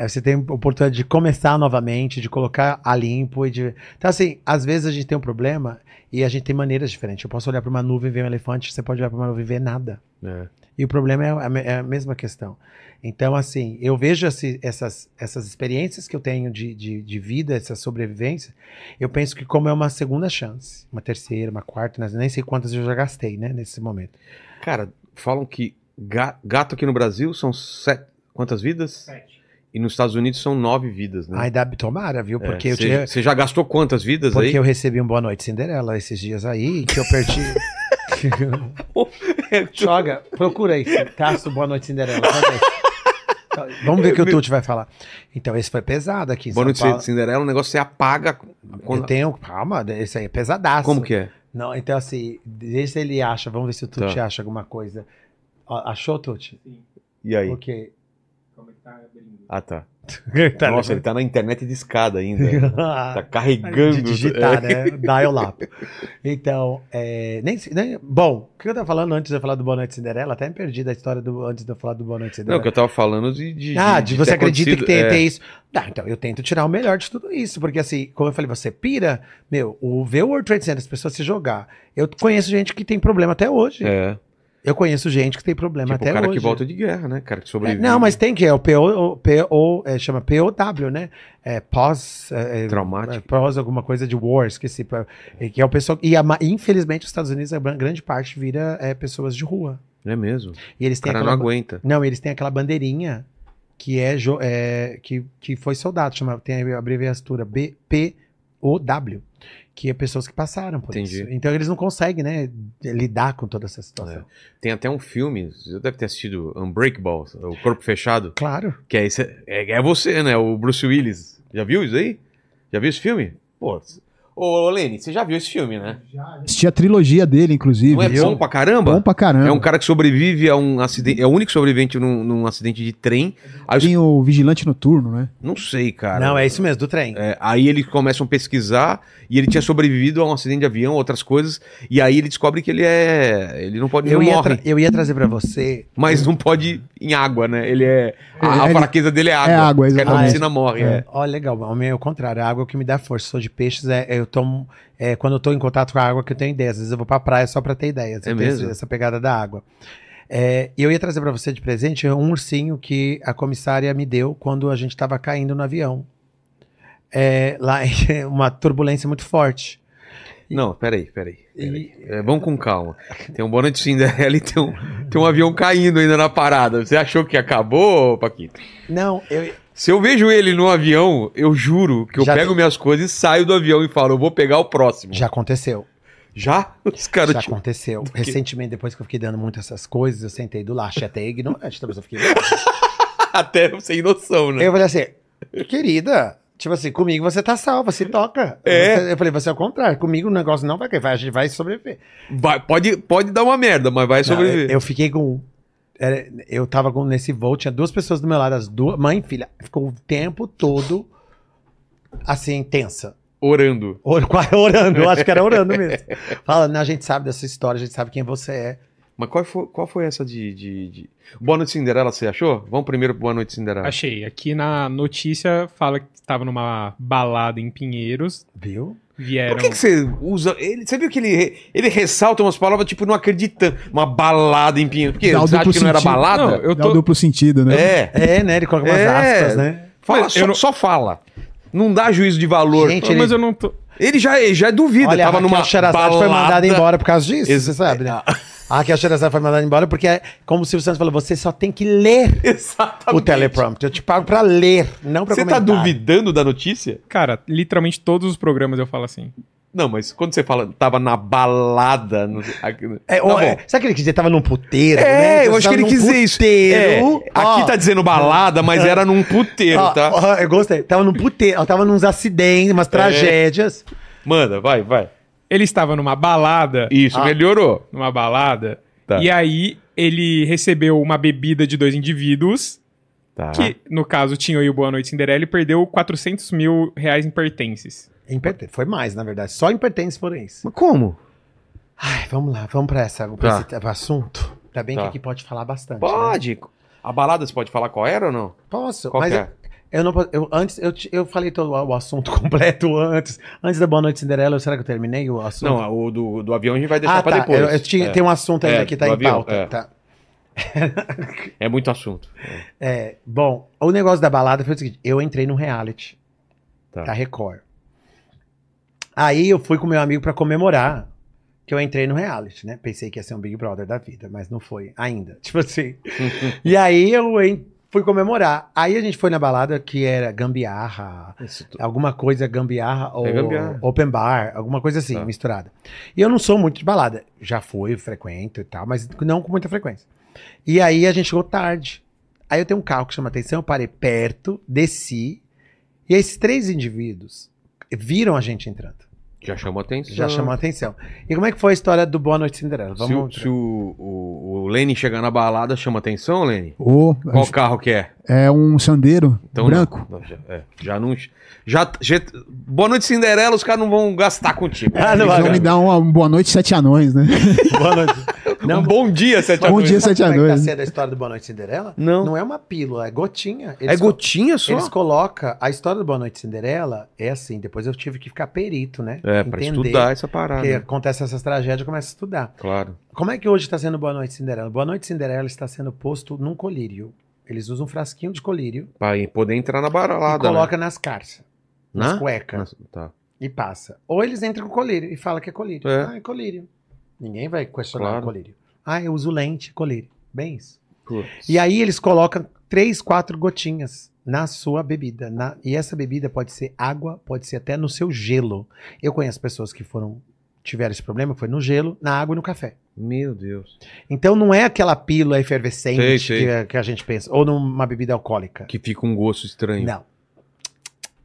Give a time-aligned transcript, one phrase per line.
[0.00, 3.44] É, você tem a oportunidade de começar novamente, de colocar a limpo.
[3.46, 3.74] E de...
[3.98, 5.78] Então, assim, às vezes a gente tem um problema
[6.10, 7.22] e a gente tem maneiras diferentes.
[7.22, 9.26] Eu posso olhar para uma nuvem e ver um elefante, você pode olhar para uma
[9.26, 10.00] nuvem e ver nada.
[10.24, 10.46] É.
[10.78, 12.56] E o problema é a, me- é a mesma questão.
[13.04, 17.54] Então, assim, eu vejo esse- essas, essas experiências que eu tenho de, de, de vida,
[17.54, 18.54] essa sobrevivência,
[18.98, 22.10] eu penso que como é uma segunda chance, uma terceira, uma quarta, né?
[22.16, 24.18] nem sei quantas eu já gastei, né, nesse momento.
[24.62, 28.04] Cara, falam que ga- gato aqui no Brasil são sete.
[28.32, 29.06] Quantas vidas?
[29.72, 31.36] E nos Estados Unidos são nove vidas, né?
[31.38, 32.40] Ai, dá tomara, viu?
[32.40, 34.54] Porque, É, eu, você, tinha, você já gastou quantas vidas porque aí?
[34.56, 37.40] eu recebi um Boa Noite Cinderela esses dias aí, que eu perdi...
[39.72, 40.84] Joga, procura aí,
[41.16, 42.20] Taço Boa Noite Cinderela.
[43.84, 44.88] Vamos ver o que o Tuti vai falar.
[45.34, 47.00] Então, esse foi pesado aqui Boa noite, Paulo.
[47.00, 48.38] Cinderela, o negócio você apaga.
[48.84, 49.32] quando- Eu tenho.
[49.34, 50.84] Calma, esse aí é pesadaço.
[50.84, 51.30] Como que é?
[51.52, 53.50] Não, então assim, deixa ele acha.
[53.50, 54.24] Vamos ver se o Tuti Tá.
[54.26, 55.04] acha alguma coisa.
[55.68, 56.60] Achou, Tuti?
[57.24, 57.48] E aí?
[58.60, 58.74] Ok.
[59.48, 59.84] Ah, tá.
[60.58, 60.94] Tá, Nossa, né?
[60.94, 62.70] ele tá na internet de escada ainda.
[63.14, 63.96] tá carregando.
[63.96, 64.84] de digitar, É.
[64.86, 64.90] né?
[64.98, 65.68] Dial up.
[66.24, 69.62] Então, é, nem, nem- bom, o que eu tava falando antes de eu falar do
[69.62, 70.32] Boa Noite Cinderela?
[70.32, 72.62] Até me perdi da história do, antes de eu falar do Boa Noite Não, Cinderela.
[72.62, 73.52] que eu tava falando de.
[73.52, 75.08] de ah, de, você ter acredita que tem, é.
[75.08, 75.40] tem isso.
[75.72, 78.48] Tá, então eu tento tirar o melhor de tudo isso, porque assim, como eu falei,
[78.48, 79.20] você pira,
[79.50, 81.68] meu, o ver o World Trade Center, as pessoas se jogar.
[81.96, 83.84] Eu conheço gente que tem problema até hoje.
[83.86, 84.18] É.
[84.62, 86.38] Eu conheço gente que tem problema Tipo, até o cara hoje.
[86.38, 87.20] que volta de guerra, né?
[87.22, 87.80] Cara que É, sobrevive.
[87.82, 88.72] não, mas tem que, é o PO,
[89.12, 91.08] o PO é, chama POW, né?
[91.42, 92.30] É pós...
[92.30, 93.16] É, é, Traumático.
[93.16, 94.86] é, pós alguma coisa de war, esqueci.
[95.40, 95.98] é, Que é o pessoal...
[96.02, 99.80] E a infelizmente os Estados Unidos, a gran- grande parte vira é, pessoas de rua.
[100.04, 100.52] É mesmo.
[100.78, 101.42] E eles O têm cara não aquela...
[101.50, 101.80] aguenta.
[101.82, 103.24] Não, eles têm aquela bandeirinha
[103.78, 107.46] que é, é, que, que foi soldado, chama, tem a abreviatura
[108.60, 108.78] BPOW,
[109.80, 111.22] que é pessoas que passaram por Entendi.
[111.22, 111.30] isso.
[111.32, 112.50] Então eles não conseguem, né,
[112.84, 114.22] lidar com toda essa situação.
[114.60, 118.74] Tem até um filme, você deve ter assistido Unbreakable, O Corpo Fechado, Claro.
[118.86, 120.36] que é, esse, é, é você, né?
[120.36, 121.42] O Bruce Willis.
[121.54, 122.20] Já viu isso aí?
[122.70, 123.32] Já viu esse filme?
[123.58, 123.80] Pô,
[124.36, 125.98] ô Lene, você já viu esse filme, né?
[126.44, 127.94] Assisti a trilogia dele, inclusive.
[127.96, 128.94] Não é bom pra caramba?
[128.94, 129.48] Bom pra caramba.
[129.48, 132.82] É um cara que sobrevive a um acidente, é o único sobrevivente num, num acidente
[132.84, 133.34] de trem.
[133.68, 135.28] Aí, os- Tem o Vigilante Noturno, né?
[135.42, 136.24] não sei, cara.
[136.24, 137.14] Não, é isso mesmo, do trem.
[137.16, 140.94] É, aí eles começam a pesquisar e ele tinha sobrevivido a um acidente de avião,
[140.94, 143.58] outras coisas, e aí ele descobre que ele é.
[143.62, 144.10] Ele não pode.
[144.10, 147.14] Eu não ia, morre, tra- eu ia trazer pra você mas não pode ir em
[147.14, 147.68] água, né?
[147.68, 148.14] Ele é.
[148.40, 149.52] A, a ele- fraqueza dele é água.
[149.52, 150.18] é água, Porque exatamente.
[150.20, 150.82] na piscina morre.
[150.82, 151.04] É.
[151.08, 151.56] Ó, legal.
[151.60, 152.42] O meu é o contrário.
[152.42, 153.28] A água que me dá força.
[153.28, 154.68] Sou de peixes, é, eu tomo.
[154.98, 156.70] É, quando eu tô em contato com a água que eu tenho ideia.
[156.70, 158.20] Às vezes eu vou pra praia só pra ter ideia.
[158.24, 158.70] É mesmo?
[158.70, 159.62] Essa pegada da água.
[160.28, 164.34] É, eu ia trazer pra você de presente um ursinho que a comissária me deu
[164.34, 166.06] quando a gente tava caindo no avião.
[167.12, 167.80] É, lá,
[168.30, 169.80] uma turbulência muito forte.
[170.48, 171.38] Não, peraí, peraí.
[171.56, 171.92] peraí.
[172.06, 172.96] É, vamos com calma.
[173.32, 174.72] Tem um Noite Cinderela e tem um,
[175.08, 176.84] tem um avião caindo ainda na parada.
[176.84, 178.60] Você achou que acabou, Paquito?
[178.88, 179.52] Não, eu.
[179.80, 183.10] Se eu vejo ele no avião, eu juro que eu Já pego te- minhas coisas
[183.10, 185.14] e saio do avião e falo, eu vou pegar o próximo.
[185.14, 185.86] Já aconteceu.
[186.34, 186.74] Já?
[186.84, 188.04] Os caras Já tipo, aconteceu.
[188.12, 190.88] Recentemente, depois que eu fiquei dando muito essas coisas, eu sentei do lado.
[190.88, 192.18] Achei até ignorante, talvez eu fiquei.
[193.32, 194.66] até sem noção, né?
[194.66, 195.06] Eu falei assim,
[195.66, 198.58] querida, tipo assim, comigo você tá salva, se toca.
[198.66, 199.10] É.
[199.12, 201.32] Eu falei, você é o contrário, comigo o negócio não vai cair, vai- a gente
[201.32, 201.96] vai sobreviver.
[202.30, 204.66] Vai- pode, pode dar uma merda, mas vai Não, sobreviver.
[204.68, 205.40] eu, eu fiquei com.
[206.00, 209.18] Era- Eu tava com, nesse voo, tinha duas pessoas do meu lado, as duas, mãe
[209.18, 209.48] e filha.
[209.62, 211.06] Ficou o tempo todo
[212.24, 213.16] assim, tensa.
[213.40, 213.98] Orando.
[214.02, 216.06] Or- quase orando, eu acho que era orando mesmo.
[216.44, 218.78] Fala, não, a gente sabe dessa história, a gente sabe quem você é.
[219.16, 221.10] Mas qual foi, qual foi essa de, de, de-
[221.40, 222.64] Boa Noite Cinderela, você achou?
[222.70, 223.86] Vamos primeiro pro Boa Noite Cinderela.
[223.86, 224.24] Achei.
[224.24, 228.46] Aqui na notícia fala que estava numa balada em Pinheiros.
[228.54, 228.96] Viu?
[229.22, 229.54] Vieram.
[229.54, 230.56] Por que, que você usa.
[230.58, 233.76] Ele, você viu que ele, ele ressalta umas palavras, tipo, não acreditando.
[233.92, 235.12] Uma balada em Pinheiro.
[235.12, 236.12] Porque Dá o você acha que não era sentido.
[236.14, 236.46] balada?
[236.46, 236.94] Não, eu Dá o tô.
[236.94, 237.74] duplo sentido, né?
[237.74, 238.10] É.
[238.14, 238.56] É, né?
[238.56, 239.06] Ele coloca umas É.
[239.42, 239.80] aspas, né?
[240.02, 241.20] Fala, só, não- só fala.
[241.72, 242.88] Não dá juízo de valor.
[242.90, 243.72] Gente, Mas eu não tô.
[243.98, 245.10] Ele já, ele já duvida.
[245.10, 248.20] Olha, tava numa Sherazade foi mandada embora por causa disso, Ex- você sabe, né?
[248.70, 251.50] A Raquel Sherazade foi mandada embora porque, é, como o Silvio Santos falou, você só
[251.50, 253.16] tem que ler Exatamente.
[253.16, 253.88] o teleprompter.
[253.88, 255.76] Eu te pago pra ler, não pra Você tá comentar.
[255.76, 257.00] duvidando da notícia?
[257.08, 259.32] Cara, literalmente todos os programas eu falo assim.
[259.72, 262.26] Não, mas quando você fala, tava na balada.
[262.26, 262.40] No...
[263.06, 264.12] É, Tá é, sabe que ele quis dizer?
[264.14, 265.46] Tava num puteiro, É, né?
[265.46, 266.36] eu Você acho que ele quis dizer isso.
[266.38, 267.22] puteiro.
[267.26, 270.10] É, aqui tá dizendo balada, mas era num puteiro, tá?
[270.12, 270.82] ó, eu gostei.
[270.82, 272.72] Tava num puteiro, tava nos acidentes, É.
[272.72, 273.84] umas tragédias.
[274.24, 275.08] Manda, vai, vai.
[275.50, 276.88] Ele estava numa balada.
[276.92, 277.24] Isso, Ah.
[277.24, 277.86] melhorou.
[277.92, 278.80] Numa balada.
[279.06, 279.18] Tá.
[279.20, 282.80] E aí ele recebeu uma bebida de dois indivíduos.
[283.34, 283.50] Tá.
[283.50, 287.30] Que, no caso, tinha aí o Boa Noite Cinderela e perdeu 400 mil reais em
[287.30, 288.10] pertences.
[288.28, 289.52] Imperten- Foi mais, na verdade.
[289.52, 290.60] Só impertence foram isso.
[290.64, 291.18] Mas como?
[291.98, 293.76] Ai, vamos lá, vamos pra, essa, pra Tá.
[293.76, 294.56] esse assunto.
[294.72, 295.02] Tá bem Tá.
[295.02, 296.00] que aqui pode falar bastante.
[296.00, 296.08] né?
[296.08, 296.58] Pode.
[297.02, 298.52] A balada você pode falar qual era ou não?
[298.68, 299.50] Posso, Qual mas que eu, é?
[299.92, 300.12] Eu não.
[300.32, 303.38] Eu, antes, eu, eu falei todo o, assunto completo antes.
[303.62, 305.68] Antes da Boa Noite Cinderela, será que eu terminei o assunto?
[305.70, 307.38] Não, o do, do avião a gente vai deixar ah, pra tá.
[307.40, 307.60] depois.
[307.60, 308.10] Eu, eu tinha, é.
[308.10, 309.52] Tem um assunto ainda É, que tá em avião, pauta.
[309.54, 309.66] é.
[309.66, 309.88] Tá.
[311.58, 312.28] É muito assunto.
[312.82, 316.18] É, bom, o negócio da balada foi o seguinte: eu entrei no reality
[316.92, 317.04] Tá.
[317.04, 317.60] da Record.
[319.14, 321.08] Aí eu fui com meu amigo pra comemorar
[321.66, 322.78] que eu entrei no reality, né?
[322.82, 325.38] Pensei que ia ser um Big Brother da vida, mas não foi ainda.
[325.42, 325.94] Tipo assim.
[326.64, 328.70] e aí eu en- fui comemorar.
[328.74, 331.34] Aí a gente foi na balada que era gambiarra,
[331.78, 333.78] alguma coisa gambiarra ou É gambiarra.
[333.82, 335.24] open bar, alguma coisa assim, Tá.
[335.24, 335.72] misturada.
[336.16, 337.24] E eu não sou muito de balada.
[337.40, 340.06] Já fui, frequento e tal, mas não com muita frequência.
[340.66, 342.02] E aí a gente chegou tarde.
[342.48, 345.40] Aí eu tenho um carro que chama atenção, eu parei perto, desci,
[346.08, 347.50] e esses três indivíduos
[347.92, 349.09] viram a gente entrando.
[349.42, 350.14] Já chamou atenção.
[350.14, 350.94] Já chamou a atenção.
[351.28, 352.94] E como é que foi a história do Boa Noite Cinderela?
[352.94, 353.34] Se, o- Vamos.
[353.36, 356.74] se o, o, o Lenny chegar na balada, chama atenção, Lenny?
[356.78, 358.10] Qual carro que é?
[358.28, 360.06] é um sandeiro Então, branco.
[360.10, 360.18] não.
[360.20, 361.16] Não, já, é, já não.
[361.66, 364.92] Já, já- boa noite, Cinderela, os caras não vão gastar contigo.
[364.98, 367.26] Ah, não Eles vai, vão me dar uma boa noite, sete anões, né?
[367.78, 368.14] Boa noite.
[368.66, 369.88] Não, bom dia, Sete Bom Anões.
[369.88, 370.60] dia, Sabe sete como é que tá anões.
[370.64, 371.94] sendo a história do Boa Noite Cinderela?
[371.96, 372.24] Não.
[372.24, 373.76] Não é uma pílula, é gotinha.
[373.80, 374.72] É Eles co- gotinha só?
[374.72, 375.56] Eles colocam.
[375.60, 377.58] A história do Boa Noite Cinderela é assim.
[377.58, 379.20] Depois eu tive que ficar perito, né?
[379.24, 380.60] É, pra estudar essa parada.
[380.62, 382.54] Porque acontece essas tragédias, eu começo a estudar.
[382.56, 382.96] Claro.
[383.14, 384.68] Como é que hoje está sendo Boa Noite Cinderela?
[384.70, 387.12] Boa Noite Cinderela está sendo posto num colírio.
[387.46, 390.44] Eles usam um frasquinho de colírio Pra poder entrar na baralada.
[390.44, 391.38] e coloca nas carças,
[391.92, 392.04] né?
[392.04, 392.18] nas Na?
[392.20, 393.10] cuecas, Tá.
[393.40, 393.96] e passa.
[394.06, 395.88] Ou eles entram com colírio e falam que é colírio.
[395.90, 396.04] É.
[396.10, 396.68] Ah, é colírio.
[397.20, 398.22] Ninguém vai questionar Claro.
[398.22, 398.54] o colírio.
[398.84, 400.08] Ah, eu uso lente, colírio.
[400.32, 400.80] Bem isso.
[401.48, 405.28] E aí eles colocam três, quatro gotinhas na sua bebida.
[405.28, 408.66] na- e essa bebida pode ser água, pode ser até no seu gelo.
[409.02, 410.22] Eu conheço pessoas que foram
[410.62, 412.76] tiveram esse problema, foi no gelo, na água e no café.
[412.96, 413.78] Meu Deus.
[414.08, 416.46] Então não é aquela pílula efervescente Sei, sei.
[416.46, 418.64] Que, que a gente pensa, ou numa bebida alcoólica.
[418.66, 419.84] Que fica um gosto estranho.
[419.86, 420.04] Não.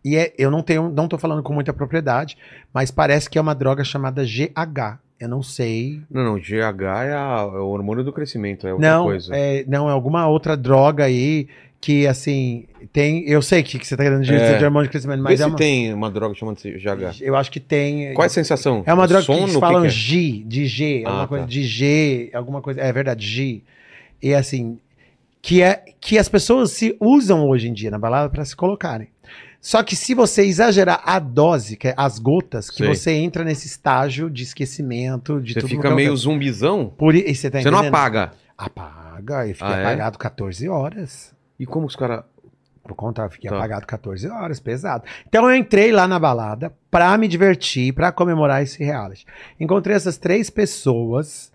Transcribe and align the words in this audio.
E 0.03 0.15
é, 0.15 0.33
eu 0.37 0.49
não 0.49 0.63
tenho, 0.63 0.89
não 0.89 1.07
tô 1.07 1.17
falando 1.17 1.43
com 1.43 1.53
muita 1.53 1.73
propriedade, 1.73 2.37
mas 2.73 2.91
parece 2.91 3.29
que 3.29 3.37
é 3.37 3.41
uma 3.41 3.53
droga 3.53 3.83
chamada 3.83 4.23
GH. 4.23 4.99
Eu 5.19 5.29
não 5.29 5.41
sei. 5.41 6.01
Não, 6.11 6.23
não, 6.23 6.37
GH 6.39 6.81
é, 7.05 7.13
a- 7.13 7.49
é 7.53 7.57
o 7.59 7.67
hormônio 7.67 8.03
do 8.03 8.11
crescimento, 8.11 8.67
é 8.67 8.73
outra 8.73 8.89
Não, 8.89 9.05
coisa. 9.05 9.33
é, 9.35 9.63
não, 9.67 9.87
é 9.89 9.91
alguma 9.93 10.27
outra 10.27 10.57
droga 10.57 11.05
aí 11.05 11.47
que, 11.79 12.05
assim, 12.07 12.65
tem. 12.91 13.23
Eu 13.29 13.41
sei 13.41 13.63
que, 13.63 13.79
que 13.79 13.87
você 13.87 13.95
tá 13.95 14.03
querendo 14.03 14.21
dizer 14.23 14.41
É. 14.41 14.57
de 14.57 14.65
hormônio 14.65 14.87
de 14.87 14.91
crescimento, 14.91 15.19
Vê 15.19 15.23
mas 15.23 15.39
se 15.39 15.43
é 15.43 15.47
uma, 15.47 15.55
tem 15.55 15.93
uma 15.93 16.11
droga 16.11 16.35
chamada 16.35 16.59
GH. 16.59 17.21
eu 17.21 17.35
acho 17.35 17.49
que 17.51 17.59
tem. 17.59 18.13
Qual 18.13 18.23
é 18.23 18.27
a 18.27 18.29
sensação? 18.29 18.83
É 18.85 18.93
uma 18.93 19.07
droga 19.07 19.23
Sono, 19.23 19.37
que 19.39 19.43
eles 19.45 19.59
falam 19.59 19.81
que 19.81 19.87
é? 19.87 19.89
G, 19.91 20.43
de 20.45 20.65
G, 20.65 21.03
Ah, 21.05 21.09
alguma 21.11 21.27
coisa 21.27 21.43
tá. 21.45 21.49
de 21.49 21.63
G, 21.63 22.29
alguma 22.33 22.61
coisa. 22.61 22.81
É 22.81 22.91
verdade, 22.91 23.25
G. 23.25 23.61
E 24.21 24.33
assim, 24.33 24.79
que 25.41 25.61
é 25.61 25.83
que 26.01 26.17
as 26.17 26.27
pessoas 26.27 26.71
se 26.71 26.97
usam 26.99 27.47
hoje 27.47 27.67
em 27.69 27.73
dia 27.73 27.89
na 27.91 27.99
balada 27.99 28.29
para 28.29 28.43
se 28.43 28.55
colocarem. 28.55 29.07
Só 29.65 29.81
que 29.81 29.95
se 29.95 30.13
você 30.13 30.43
exagerar 30.43 31.01
a 31.03 31.17
dose, 31.17 31.75
que 31.75 31.87
é 31.87 31.95
as 31.97 32.19
gotas, 32.19 32.69
que 32.69 32.77
Sei. 32.85 32.87
você 32.87 33.11
entra 33.13 33.43
nesse 33.43 33.65
estágio 33.65 34.29
de 34.29 34.43
esquecimento, 34.43 35.41
de 35.41 35.53
Você 35.53 35.61
tudo 35.61 35.69
fica 35.71 35.89
que 35.89 35.95
meio 35.95 36.15
zumbizão, 36.15 36.93
Por, 36.95 37.15
e 37.15 37.33
você 37.33 37.49
tá 37.49 37.59
você 37.59 37.71
não 37.71 37.79
apaga. 37.79 38.31
Apaga, 38.55 39.47
e 39.47 39.55
fica 39.55 39.65
Ah, 39.67 39.77
é? 39.79 39.81
apagado 39.81 40.19
14 40.19 40.69
horas. 40.69 41.33
E 41.59 41.65
como 41.65 41.87
os 41.87 41.95
caras... 41.95 42.23
Por 42.83 42.93
conta, 42.93 43.23
eu 43.23 43.29
fiquei 43.31 43.49
Tá. 43.49 43.55
apagado 43.57 43.87
14 43.87 44.27
horas, 44.27 44.59
pesado. 44.59 45.03
Então 45.27 45.49
eu 45.49 45.55
entrei 45.55 45.91
lá 45.91 46.07
na 46.07 46.19
balada 46.19 46.71
pra 46.91 47.17
me 47.17 47.27
divertir, 47.27 47.91
pra 47.91 48.11
comemorar 48.11 48.61
esse 48.61 48.83
reality. 48.83 49.25
Encontrei 49.59 49.95
essas 49.95 50.15
três 50.19 50.47
pessoas 50.51 51.51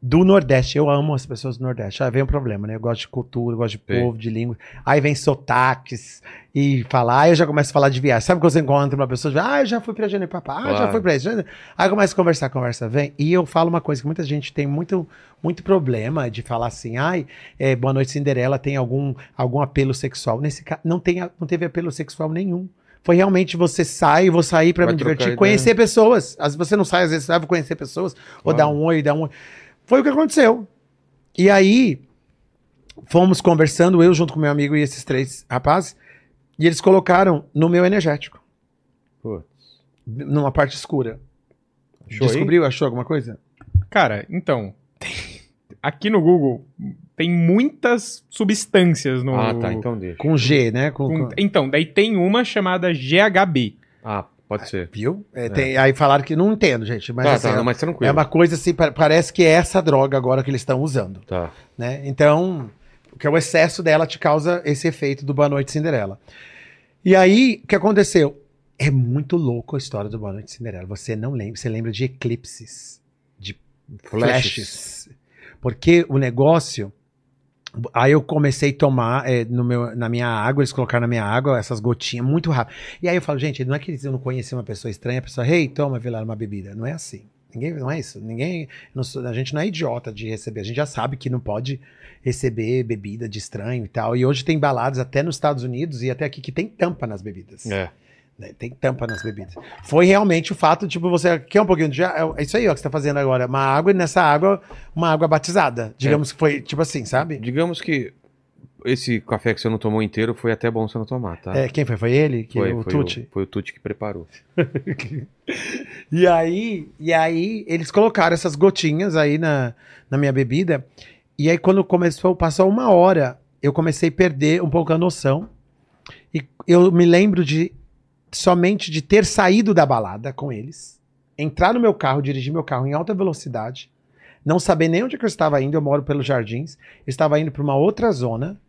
do 0.00 0.24
Nordeste. 0.24 0.78
Eu 0.78 0.88
amo 0.88 1.14
as 1.14 1.26
pessoas 1.26 1.56
do 1.56 1.64
Nordeste. 1.64 2.02
Aí 2.02 2.10
vem 2.12 2.22
o 2.22 2.26
problema, 2.26 2.66
né? 2.66 2.76
Eu 2.76 2.80
gosto 2.80 3.00
de 3.00 3.08
cultura, 3.08 3.54
eu 3.54 3.58
gosto 3.58 3.78
de 3.78 3.84
Sim. 3.92 4.00
povo, 4.00 4.16
de 4.18 4.30
língua. 4.30 4.56
Aí 4.86 5.00
vem 5.00 5.14
sotaques 5.16 6.22
e 6.54 6.84
falar. 6.88 7.20
Aí 7.22 7.30
eu 7.30 7.34
já 7.34 7.46
começo 7.46 7.70
a 7.70 7.72
falar 7.72 7.88
de 7.90 8.00
viagem. 8.00 8.26
Sabe 8.26 8.40
quando 8.40 8.50
você 8.52 8.60
encontra 8.60 8.96
uma 8.96 9.06
pessoa? 9.06 9.32
Ah, 9.40 9.60
eu 9.60 9.66
já 9.66 9.80
fui 9.80 9.94
pra 9.94 10.08
Janepapá. 10.08 10.56
Ah, 10.58 10.62
já 10.70 10.76
Claro. 10.76 10.92
fui 10.92 11.00
pra 11.00 11.14
isso. 11.14 11.24
já- 11.30 11.44
Aí 11.78 11.88
começa 11.88 12.12
a 12.12 12.16
conversar, 12.16 12.46
a 12.46 12.50
conversa 12.50 12.88
vem. 12.88 13.12
E 13.18 13.32
eu 13.32 13.46
falo 13.46 13.68
uma 13.68 13.80
coisa 13.80 14.00
que 14.02 14.06
muita 14.06 14.22
gente 14.24 14.52
tem 14.52 14.66
muito, 14.66 15.06
muito 15.42 15.62
problema 15.62 16.30
de 16.30 16.42
falar 16.42 16.66
assim. 16.66 16.96
Ai, 16.96 17.26
é, 17.58 17.76
Boa 17.76 17.92
Noite 17.92 18.10
Cinderela 18.10 18.58
tem 18.58 18.76
algum, 18.76 19.14
algum 19.36 19.60
apelo 19.60 19.94
sexual. 19.94 20.40
Nesse 20.40 20.64
caso, 20.64 20.80
não, 20.84 20.98
tem, 20.98 21.20
não 21.38 21.46
teve 21.46 21.64
apelo 21.66 21.90
sexual 21.92 22.28
nenhum. 22.30 22.68
Foi 23.02 23.16
realmente 23.16 23.56
você 23.56 23.82
sai, 23.84 24.28
vou 24.28 24.42
sair 24.42 24.72
pra 24.74 24.84
Vai 24.84 24.92
me 24.94 24.98
divertir, 24.98 25.22
ideia. 25.28 25.36
conhecer 25.36 25.74
pessoas. 25.74 26.36
Às 26.38 26.54
vezes 26.54 26.68
você 26.68 26.76
não 26.76 26.84
sai, 26.84 27.04
às 27.04 27.10
vezes 27.10 27.24
você 27.26 27.38
vai 27.38 27.46
conhecer 27.46 27.74
pessoas, 27.76 28.12
ou 28.38 28.52
Claro. 28.52 28.58
dar 28.58 28.68
um 28.68 28.82
oi, 28.84 29.00
dar 29.02 29.14
um 29.14 29.22
oi. 29.22 29.30
Foi 29.86 30.00
o 30.00 30.02
que 30.02 30.08
aconteceu. 30.10 30.68
E 31.38 31.48
aí, 31.48 32.00
fomos 33.06 33.40
conversando, 33.40 34.02
eu 34.02 34.12
junto 34.12 34.32
com 34.34 34.40
meu 34.40 34.50
amigo 34.50 34.76
e 34.76 34.82
esses 34.82 35.02
três 35.04 35.46
rapazes, 35.50 35.96
e 36.60 36.66
eles 36.66 36.80
colocaram 36.80 37.44
no 37.54 37.68
meu 37.68 37.84
energético, 37.84 38.40
Putz. 39.22 39.44
numa 40.06 40.52
parte 40.52 40.76
escura. 40.76 41.18
Achou 42.08 42.26
aí? 42.26 42.32
Descobriu, 42.32 42.64
achou 42.64 42.84
alguma 42.86 43.04
coisa? 43.04 43.38
Cara, 43.88 44.24
então. 44.30 44.74
tem- 44.98 45.40
Aqui 45.82 46.10
no 46.10 46.20
Google 46.20 46.66
tem 47.16 47.30
muitas 47.30 48.22
substâncias 48.28 49.22
no. 49.24 49.34
Ah, 49.34 49.54
tá, 49.54 49.72
então 49.72 49.96
deixa. 49.96 50.16
Com 50.18 50.36
G, 50.36 50.70
né? 50.70 50.90
Com, 50.90 51.08
com- 51.08 51.28
Então, 51.38 51.70
daí 51.70 51.86
tem 51.86 52.16
uma 52.16 52.44
chamada 52.44 52.92
GHB. 52.92 53.76
Ah, 54.04 54.24
pode 54.46 54.68
ser. 54.68 54.90
Viu? 54.92 55.24
É, 55.32 55.48
tem- 55.48 55.76
aí 55.78 55.94
falaram 55.94 56.22
que 56.22 56.36
não 56.36 56.52
entendo, 56.52 56.84
gente, 56.84 57.10
mas 57.14 57.24
tá, 57.24 57.32
assim, 57.34 57.48
tá, 57.48 57.54
é- 57.54 57.56
não, 57.56 57.64
mas 57.64 57.78
tranquilo. 57.78 58.06
é 58.08 58.12
uma 58.12 58.24
coisa 58.26 58.56
assim, 58.56 58.74
pa- 58.74 58.92
parece 58.92 59.32
que 59.32 59.42
é 59.42 59.48
essa 59.50 59.80
droga 59.80 60.18
agora 60.18 60.42
que 60.42 60.50
eles 60.50 60.60
estão 60.60 60.80
usando. 60.82 61.20
Tá. 61.20 61.50
né? 61.78 62.02
Então, 62.04 62.68
que 63.18 63.26
é 63.26 63.30
o 63.30 63.38
excesso 63.38 63.82
dela 63.82 64.06
te 64.06 64.18
causa 64.18 64.60
esse 64.66 64.86
efeito 64.86 65.24
do 65.24 65.32
Boa 65.32 65.48
Noite 65.48 65.70
Cinderela. 65.72 66.20
E 67.02 67.16
aí, 67.16 67.62
o 67.64 67.66
que 67.66 67.74
aconteceu? 67.74 68.42
É 68.78 68.90
muito 68.90 69.36
louco 69.36 69.74
a 69.74 69.78
história 69.78 70.10
do 70.10 70.18
Boa 70.18 70.34
Noite 70.34 70.52
Cinderela. 70.52 70.86
Você 70.86 71.16
não 71.16 71.32
lembra, 71.32 71.56
você 71.56 71.68
lembra 71.68 71.90
de 71.90 72.04
eclipses, 72.04 73.00
de 73.38 73.58
flashes. 74.04 75.08
Porque 75.60 76.04
o 76.08 76.18
negócio. 76.18 76.92
Aí 77.94 78.12
eu 78.12 78.22
comecei 78.22 78.70
a 78.70 78.76
tomar 78.76 79.30
é, 79.30 79.44
no 79.44 79.64
meu, 79.64 79.94
na 79.96 80.08
minha 80.08 80.26
água, 80.26 80.60
eles 80.62 80.72
colocaram 80.72 81.02
na 81.02 81.06
minha 81.06 81.24
água 81.24 81.58
essas 81.58 81.78
gotinhas 81.80 82.26
muito 82.26 82.50
rápido. 82.50 82.76
E 83.00 83.08
aí 83.08 83.16
eu 83.16 83.22
falo, 83.22 83.38
gente, 83.38 83.64
não 83.64 83.74
é 83.74 83.78
que 83.78 83.96
eu 84.02 84.12
não 84.12 84.18
conheci 84.18 84.54
uma 84.54 84.64
pessoa 84.64 84.90
estranha, 84.90 85.20
a 85.20 85.22
pessoa, 85.22 85.46
hey, 85.46 85.68
toma, 85.68 85.98
Vilar, 85.98 86.24
uma 86.24 86.34
bebida. 86.34 86.74
Não 86.74 86.84
é 86.84 86.92
assim. 86.92 87.22
Ninguém, 87.54 87.74
não 87.74 87.90
é 87.90 87.98
isso. 87.98 88.20
Ninguém, 88.20 88.68
não 88.94 89.02
a 89.26 89.32
gente 89.32 89.54
não 89.54 89.60
é 89.60 89.66
idiota 89.66 90.12
de 90.12 90.28
receber. 90.28 90.60
A 90.60 90.64
gente 90.64 90.76
já 90.76 90.86
sabe 90.86 91.16
que 91.16 91.30
não 91.30 91.40
pode 91.40 91.80
receber 92.22 92.82
bebida 92.82 93.28
de 93.28 93.38
estranho 93.38 93.84
e 93.84 93.88
tal. 93.88 94.16
E 94.16 94.24
hoje 94.24 94.44
tem 94.44 94.58
baladas 94.58 94.98
até 94.98 95.22
nos 95.22 95.36
Estados 95.36 95.64
Unidos 95.64 96.02
e 96.02 96.10
até 96.10 96.24
aqui 96.24 96.40
que 96.40 96.52
tem 96.52 96.68
tampa 96.68 97.06
nas 97.06 97.22
bebidas. 97.22 97.66
É. 97.66 97.90
né? 98.38 98.52
Tem 98.58 98.70
tampa 98.70 99.06
nas 99.06 99.22
bebidas. 99.22 99.54
Foi 99.84 100.04
realmente 100.06 100.52
o 100.52 100.54
fato, 100.54 100.86
tipo, 100.86 101.08
você 101.08 101.38
quer 101.38 101.62
um 101.62 101.66
pouquinho 101.66 101.88
de 101.88 101.98
já 101.98 102.34
é 102.36 102.42
isso 102.42 102.56
aí 102.56 102.68
ó, 102.68 102.74
que 102.74 102.80
você 102.80 102.84
tá 102.84 102.90
fazendo 102.90 103.18
agora, 103.18 103.46
uma 103.46 103.60
água 103.60 103.90
e 103.90 103.94
nessa 103.94 104.22
água 104.22 104.60
uma 104.94 105.10
água 105.10 105.26
batizada. 105.26 105.94
Digamos 105.96 106.32
que 106.32 106.38
foi 106.38 106.60
tipo 106.60 106.82
assim, 106.82 107.04
sabe? 107.04 107.38
Digamos 107.38 107.80
que 107.80 108.12
esse 108.84 109.20
café 109.20 109.54
que 109.54 109.60
você 109.60 109.68
não 109.68 109.78
tomou 109.78 110.02
inteiro 110.02 110.34
foi 110.34 110.52
até 110.52 110.70
bom 110.70 110.86
você 110.88 110.98
não 110.98 111.04
tomar, 111.04 111.40
tá? 111.40 111.56
É, 111.56 111.68
quem 111.68 111.84
foi? 111.84 111.96
Foi 111.96 112.12
ele? 112.12 112.44
Que 112.44 112.58
foi, 112.58 112.72
o 112.72 112.82
foi 112.82 112.92
Tucci? 112.92 113.20
O, 113.20 113.26
foi 113.32 113.42
o 113.42 113.46
Tucci 113.46 113.72
que 113.72 113.80
preparou. 113.80 114.26
E 116.12 116.28
aí, 116.28 116.88
e 116.98 117.12
aí 117.12 117.64
eles 117.66 117.90
colocaram 117.90 118.34
essas 118.34 118.54
gotinhas 118.54 119.16
aí 119.16 119.36
na, 119.36 119.74
na 120.08 120.16
minha 120.16 120.32
bebida. 120.32 120.86
E 121.36 121.50
aí 121.50 121.58
quando 121.58 121.82
começou, 121.82 122.36
passou 122.36 122.68
uma 122.68 122.90
hora, 122.90 123.40
eu 123.60 123.72
comecei 123.72 124.10
a 124.10 124.12
perder 124.12 124.62
um 124.62 124.70
pouco 124.70 124.92
a 124.92 124.98
noção. 124.98 125.48
E 126.32 126.44
eu 126.68 126.92
me 126.92 127.04
lembro 127.04 127.44
de 127.44 127.72
somente 128.30 128.90
de 128.90 129.02
ter 129.02 129.24
saído 129.24 129.74
da 129.74 129.84
balada 129.84 130.32
com 130.32 130.52
eles, 130.52 131.00
entrar 131.36 131.74
no 131.74 131.80
meu 131.80 131.92
carro, 131.92 132.22
dirigir 132.22 132.52
meu 132.52 132.62
carro 132.62 132.86
em 132.86 132.92
alta 132.92 133.12
velocidade, 133.12 133.90
não 134.44 134.58
saber 134.58 134.88
nem 134.88 135.04
onde 135.04 135.18
que 135.18 135.24
eu 135.24 135.28
estava 135.28 135.60
indo, 135.60 135.76
eu 135.76 135.82
moro 135.82 136.02
pelos 136.02 136.26
jardins, 136.26 136.76
eu 137.06 137.10
estava 137.10 137.38
indo 137.38 137.50
para 137.50 137.62
uma 137.62 137.76
outra 137.76 138.10
zona. 138.12 138.60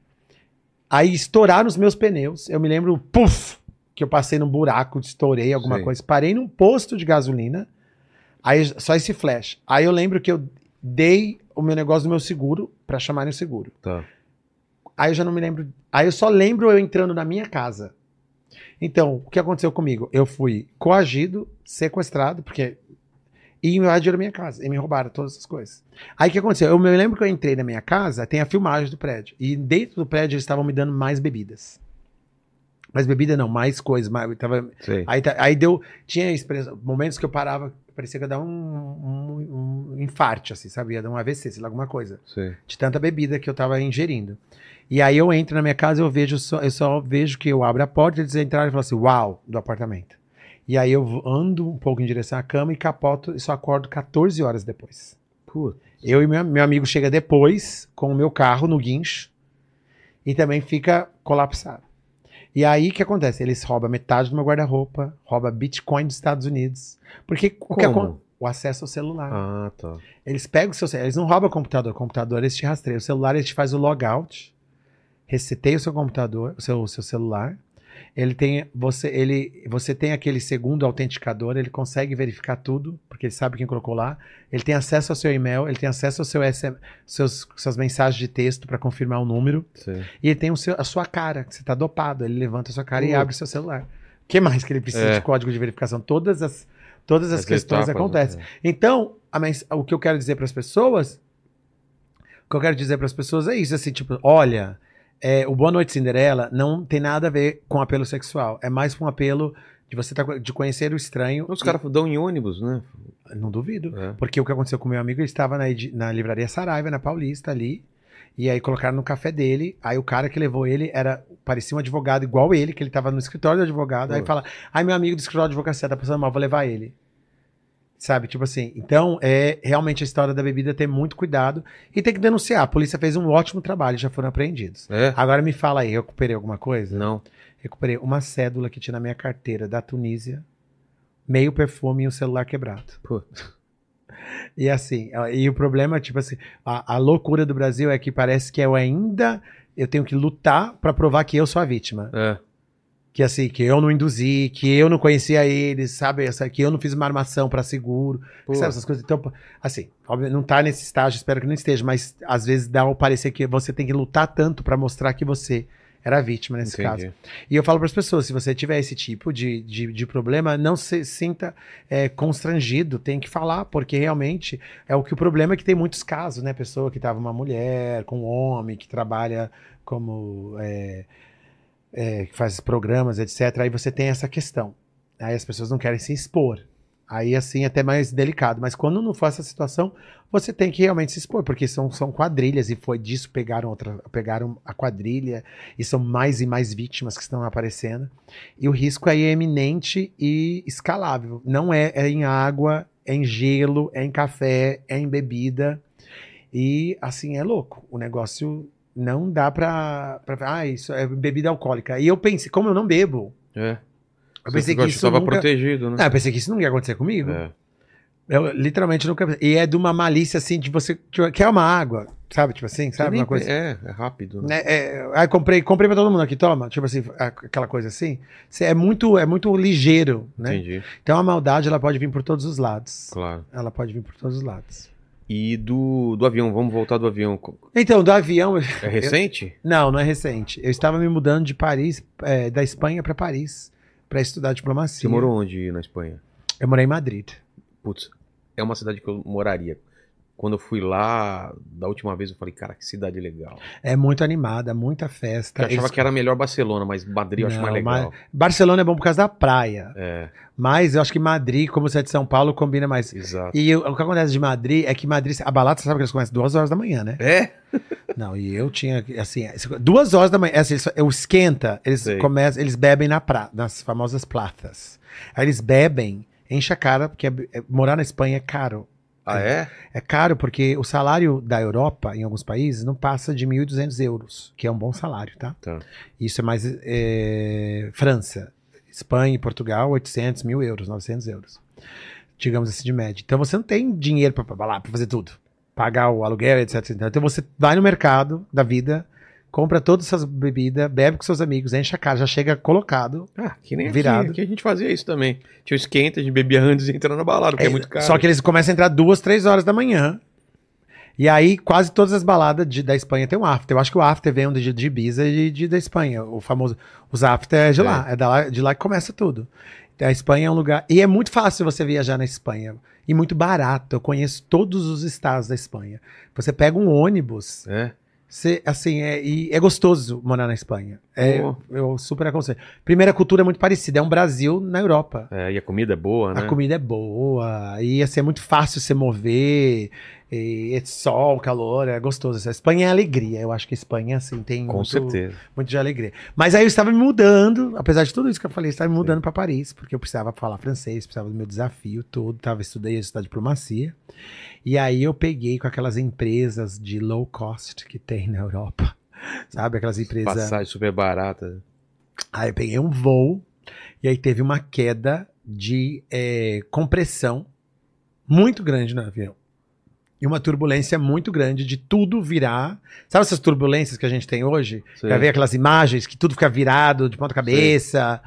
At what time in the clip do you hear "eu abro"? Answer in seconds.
47.48-47.82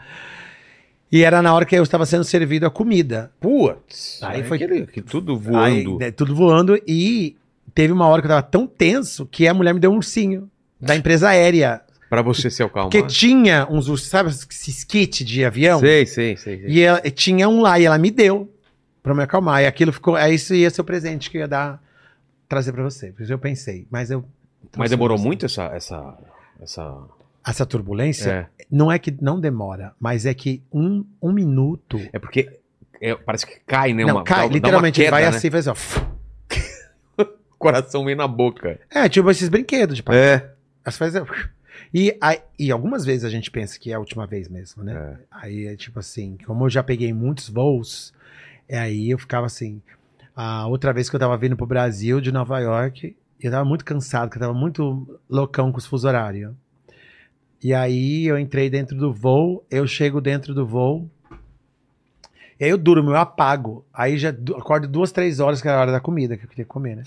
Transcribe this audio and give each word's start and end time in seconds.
E 1.12 1.22
era 1.22 1.40
na 1.40 1.54
hora 1.54 1.64
que 1.64 1.76
eu 1.76 1.82
estava 1.84 2.04
sendo 2.04 2.24
servido 2.24 2.66
a 2.66 2.70
comida. 2.70 3.30
Putz! 3.40 4.18
Aí 4.22 4.38
Aí 4.40 4.42
foi- 4.48 4.56
aquele, 4.56 4.86
que 4.86 5.00
tudo 5.00 5.34
Aí, 5.56 5.84
voando. 5.84 5.98
né, 6.00 6.10
tudo 6.10 6.34
voando. 6.34 6.76
E 6.88 7.36
teve 7.72 7.92
uma 7.92 8.08
hora 8.08 8.20
que 8.20 8.26
eu 8.26 8.30
tava 8.30 8.42
tão 8.42 8.66
tenso 8.66 9.24
que 9.26 9.46
a 9.46 9.54
mulher 9.54 9.72
me 9.72 9.78
deu 9.78 9.92
um 9.92 9.96
ursinho 9.96 10.50
da 10.80 10.96
empresa 10.96 11.28
aérea. 11.28 11.80
Pra 12.10 12.22
você 12.22 12.50
se 12.50 12.62
acalmar. 12.62 12.90
Porque 12.90 13.06
tinha 13.06 13.66
uns 13.70 13.88
ursos, 13.88 14.08
sabe 14.08 14.30
esses 14.30 14.82
kits 14.82 15.24
de 15.24 15.44
avião? 15.44 15.78
Sei, 15.78 16.04
sei, 16.06 16.36
sei. 16.36 16.58
sei. 16.60 16.68
E 16.68 16.80
ela, 16.80 17.00
tinha 17.10 17.48
um 17.48 17.60
lá 17.60 17.78
e 17.78 17.84
ela 17.84 17.98
me 17.98 18.10
deu 18.10 18.52
pra 19.02 19.14
me 19.14 19.22
acalmar. 19.22 19.62
E 19.62 19.66
aquilo 19.66 19.92
ficou. 19.92 20.16
Aí 20.16 20.34
isso 20.34 20.52
ia 20.54 20.70
ser 20.70 20.80
o 20.80 20.84
presente 20.84 21.30
que 21.30 21.36
eu 21.36 21.42
ia 21.42 21.48
dar, 21.48 21.82
trazer 22.54 22.72
pra 22.72 22.82
você. 22.82 23.12
Por 23.12 23.22
isso 23.22 23.32
eu 23.32 23.38
pensei. 23.38 23.86
Mas 23.90 24.10
eu. 24.10 24.24
Mas 24.76 24.90
demorou 24.90 25.18
muito 25.18 25.46
essa. 25.46 25.64
essa, 25.66 26.18
essa... 26.60 27.02
Essa 27.46 27.66
turbulência 27.66 28.30
É. 28.58 28.64
não 28.70 28.90
é 28.90 28.98
que 28.98 29.14
não 29.20 29.38
demora, 29.38 29.94
mas 30.00 30.24
é 30.24 30.32
que 30.32 30.62
um, 30.72 31.04
um 31.20 31.30
minuto. 31.30 32.00
é 32.10 32.18
porque 32.18 32.58
é, 33.00 33.14
parece 33.14 33.46
que 33.46 33.60
cai, 33.66 33.92
né? 33.92 34.02
não, 34.04 34.14
uma- 34.16 34.24
cai, 34.24 34.44
dá- 34.44 34.48
dá 34.48 34.54
literalmente, 34.54 35.00
ele 35.00 35.06
queda, 35.08 35.16
vai 35.16 35.22
né? 35.30 35.36
assim, 35.36 35.50
faz 35.50 35.68
assim, 35.68 36.00
ó. 36.00 37.24
Coração 37.58 38.02
meio 38.02 38.16
na 38.16 38.26
boca. 38.26 38.80
É, 38.90 39.08
tipo 39.10 39.30
esses 39.30 39.48
brinquedos 39.50 39.96
de 39.96 40.02
pai. 40.02 40.16
É. 40.16 40.50
As 40.84 40.96
faz, 40.96 41.12
e, 41.92 42.16
aí- 42.20 42.40
e 42.58 42.70
algumas 42.72 43.04
vezes 43.04 43.24
a 43.24 43.30
gente 43.30 43.50
pensa 43.50 43.78
que 43.78 43.90
é 43.90 43.94
a 43.94 43.98
última 43.98 44.26
vez 44.26 44.48
mesmo, 44.48 44.82
né? 44.82 44.94
É. 44.94 45.24
Aí 45.30 45.66
é 45.66 45.76
tipo 45.76 45.98
assim, 45.98 46.38
como 46.46 46.64
eu 46.64 46.70
já 46.70 46.82
peguei 46.82 47.12
muitos 47.12 47.48
voos, 47.50 48.12
é 48.66 48.78
aí 48.78 49.10
eu 49.10 49.18
ficava 49.18 49.44
assim. 49.46 49.82
A 50.34 50.66
outra 50.66 50.92
vez 50.92 51.08
que 51.08 51.16
eu 51.16 51.20
tava 51.20 51.36
vindo 51.36 51.56
pro 51.56 51.66
Brasil, 51.66 52.20
de 52.20 52.32
Nova 52.32 52.58
York, 52.58 53.16
eu 53.40 53.50
tava 53.50 53.64
muito 53.64 53.84
cansado, 53.84 54.28
porque 54.28 54.38
eu 54.38 54.48
tava 54.48 54.58
muito 54.58 55.20
loucão 55.28 55.70
com 55.70 55.78
os 55.78 55.86
fuso 55.86 56.08
horário. 56.08 56.56
E 57.62 57.72
aí 57.72 58.26
eu 58.26 58.38
entrei 58.38 58.68
dentro 58.68 58.96
do 58.96 59.12
voo, 59.12 59.64
eu 59.70 59.86
chego 59.86 60.20
dentro 60.20 60.52
do 60.52 60.66
voo, 60.66 61.08
e 62.58 62.64
aí 62.64 62.70
eu 62.70 62.78
durmo, 62.78 63.10
eu 63.10 63.16
apago. 63.16 63.84
Aí 63.92 64.16
já 64.18 64.30
acordo 64.30 64.88
duas, 64.88 65.12
três 65.12 65.40
horas, 65.40 65.60
que 65.60 65.68
é 65.68 65.72
a 65.72 65.80
hora 65.80 65.92
da 65.92 66.00
comida, 66.00 66.36
que 66.36 66.44
eu 66.44 66.48
queria 66.48 66.64
comer, 66.64 66.96
né? 66.96 67.02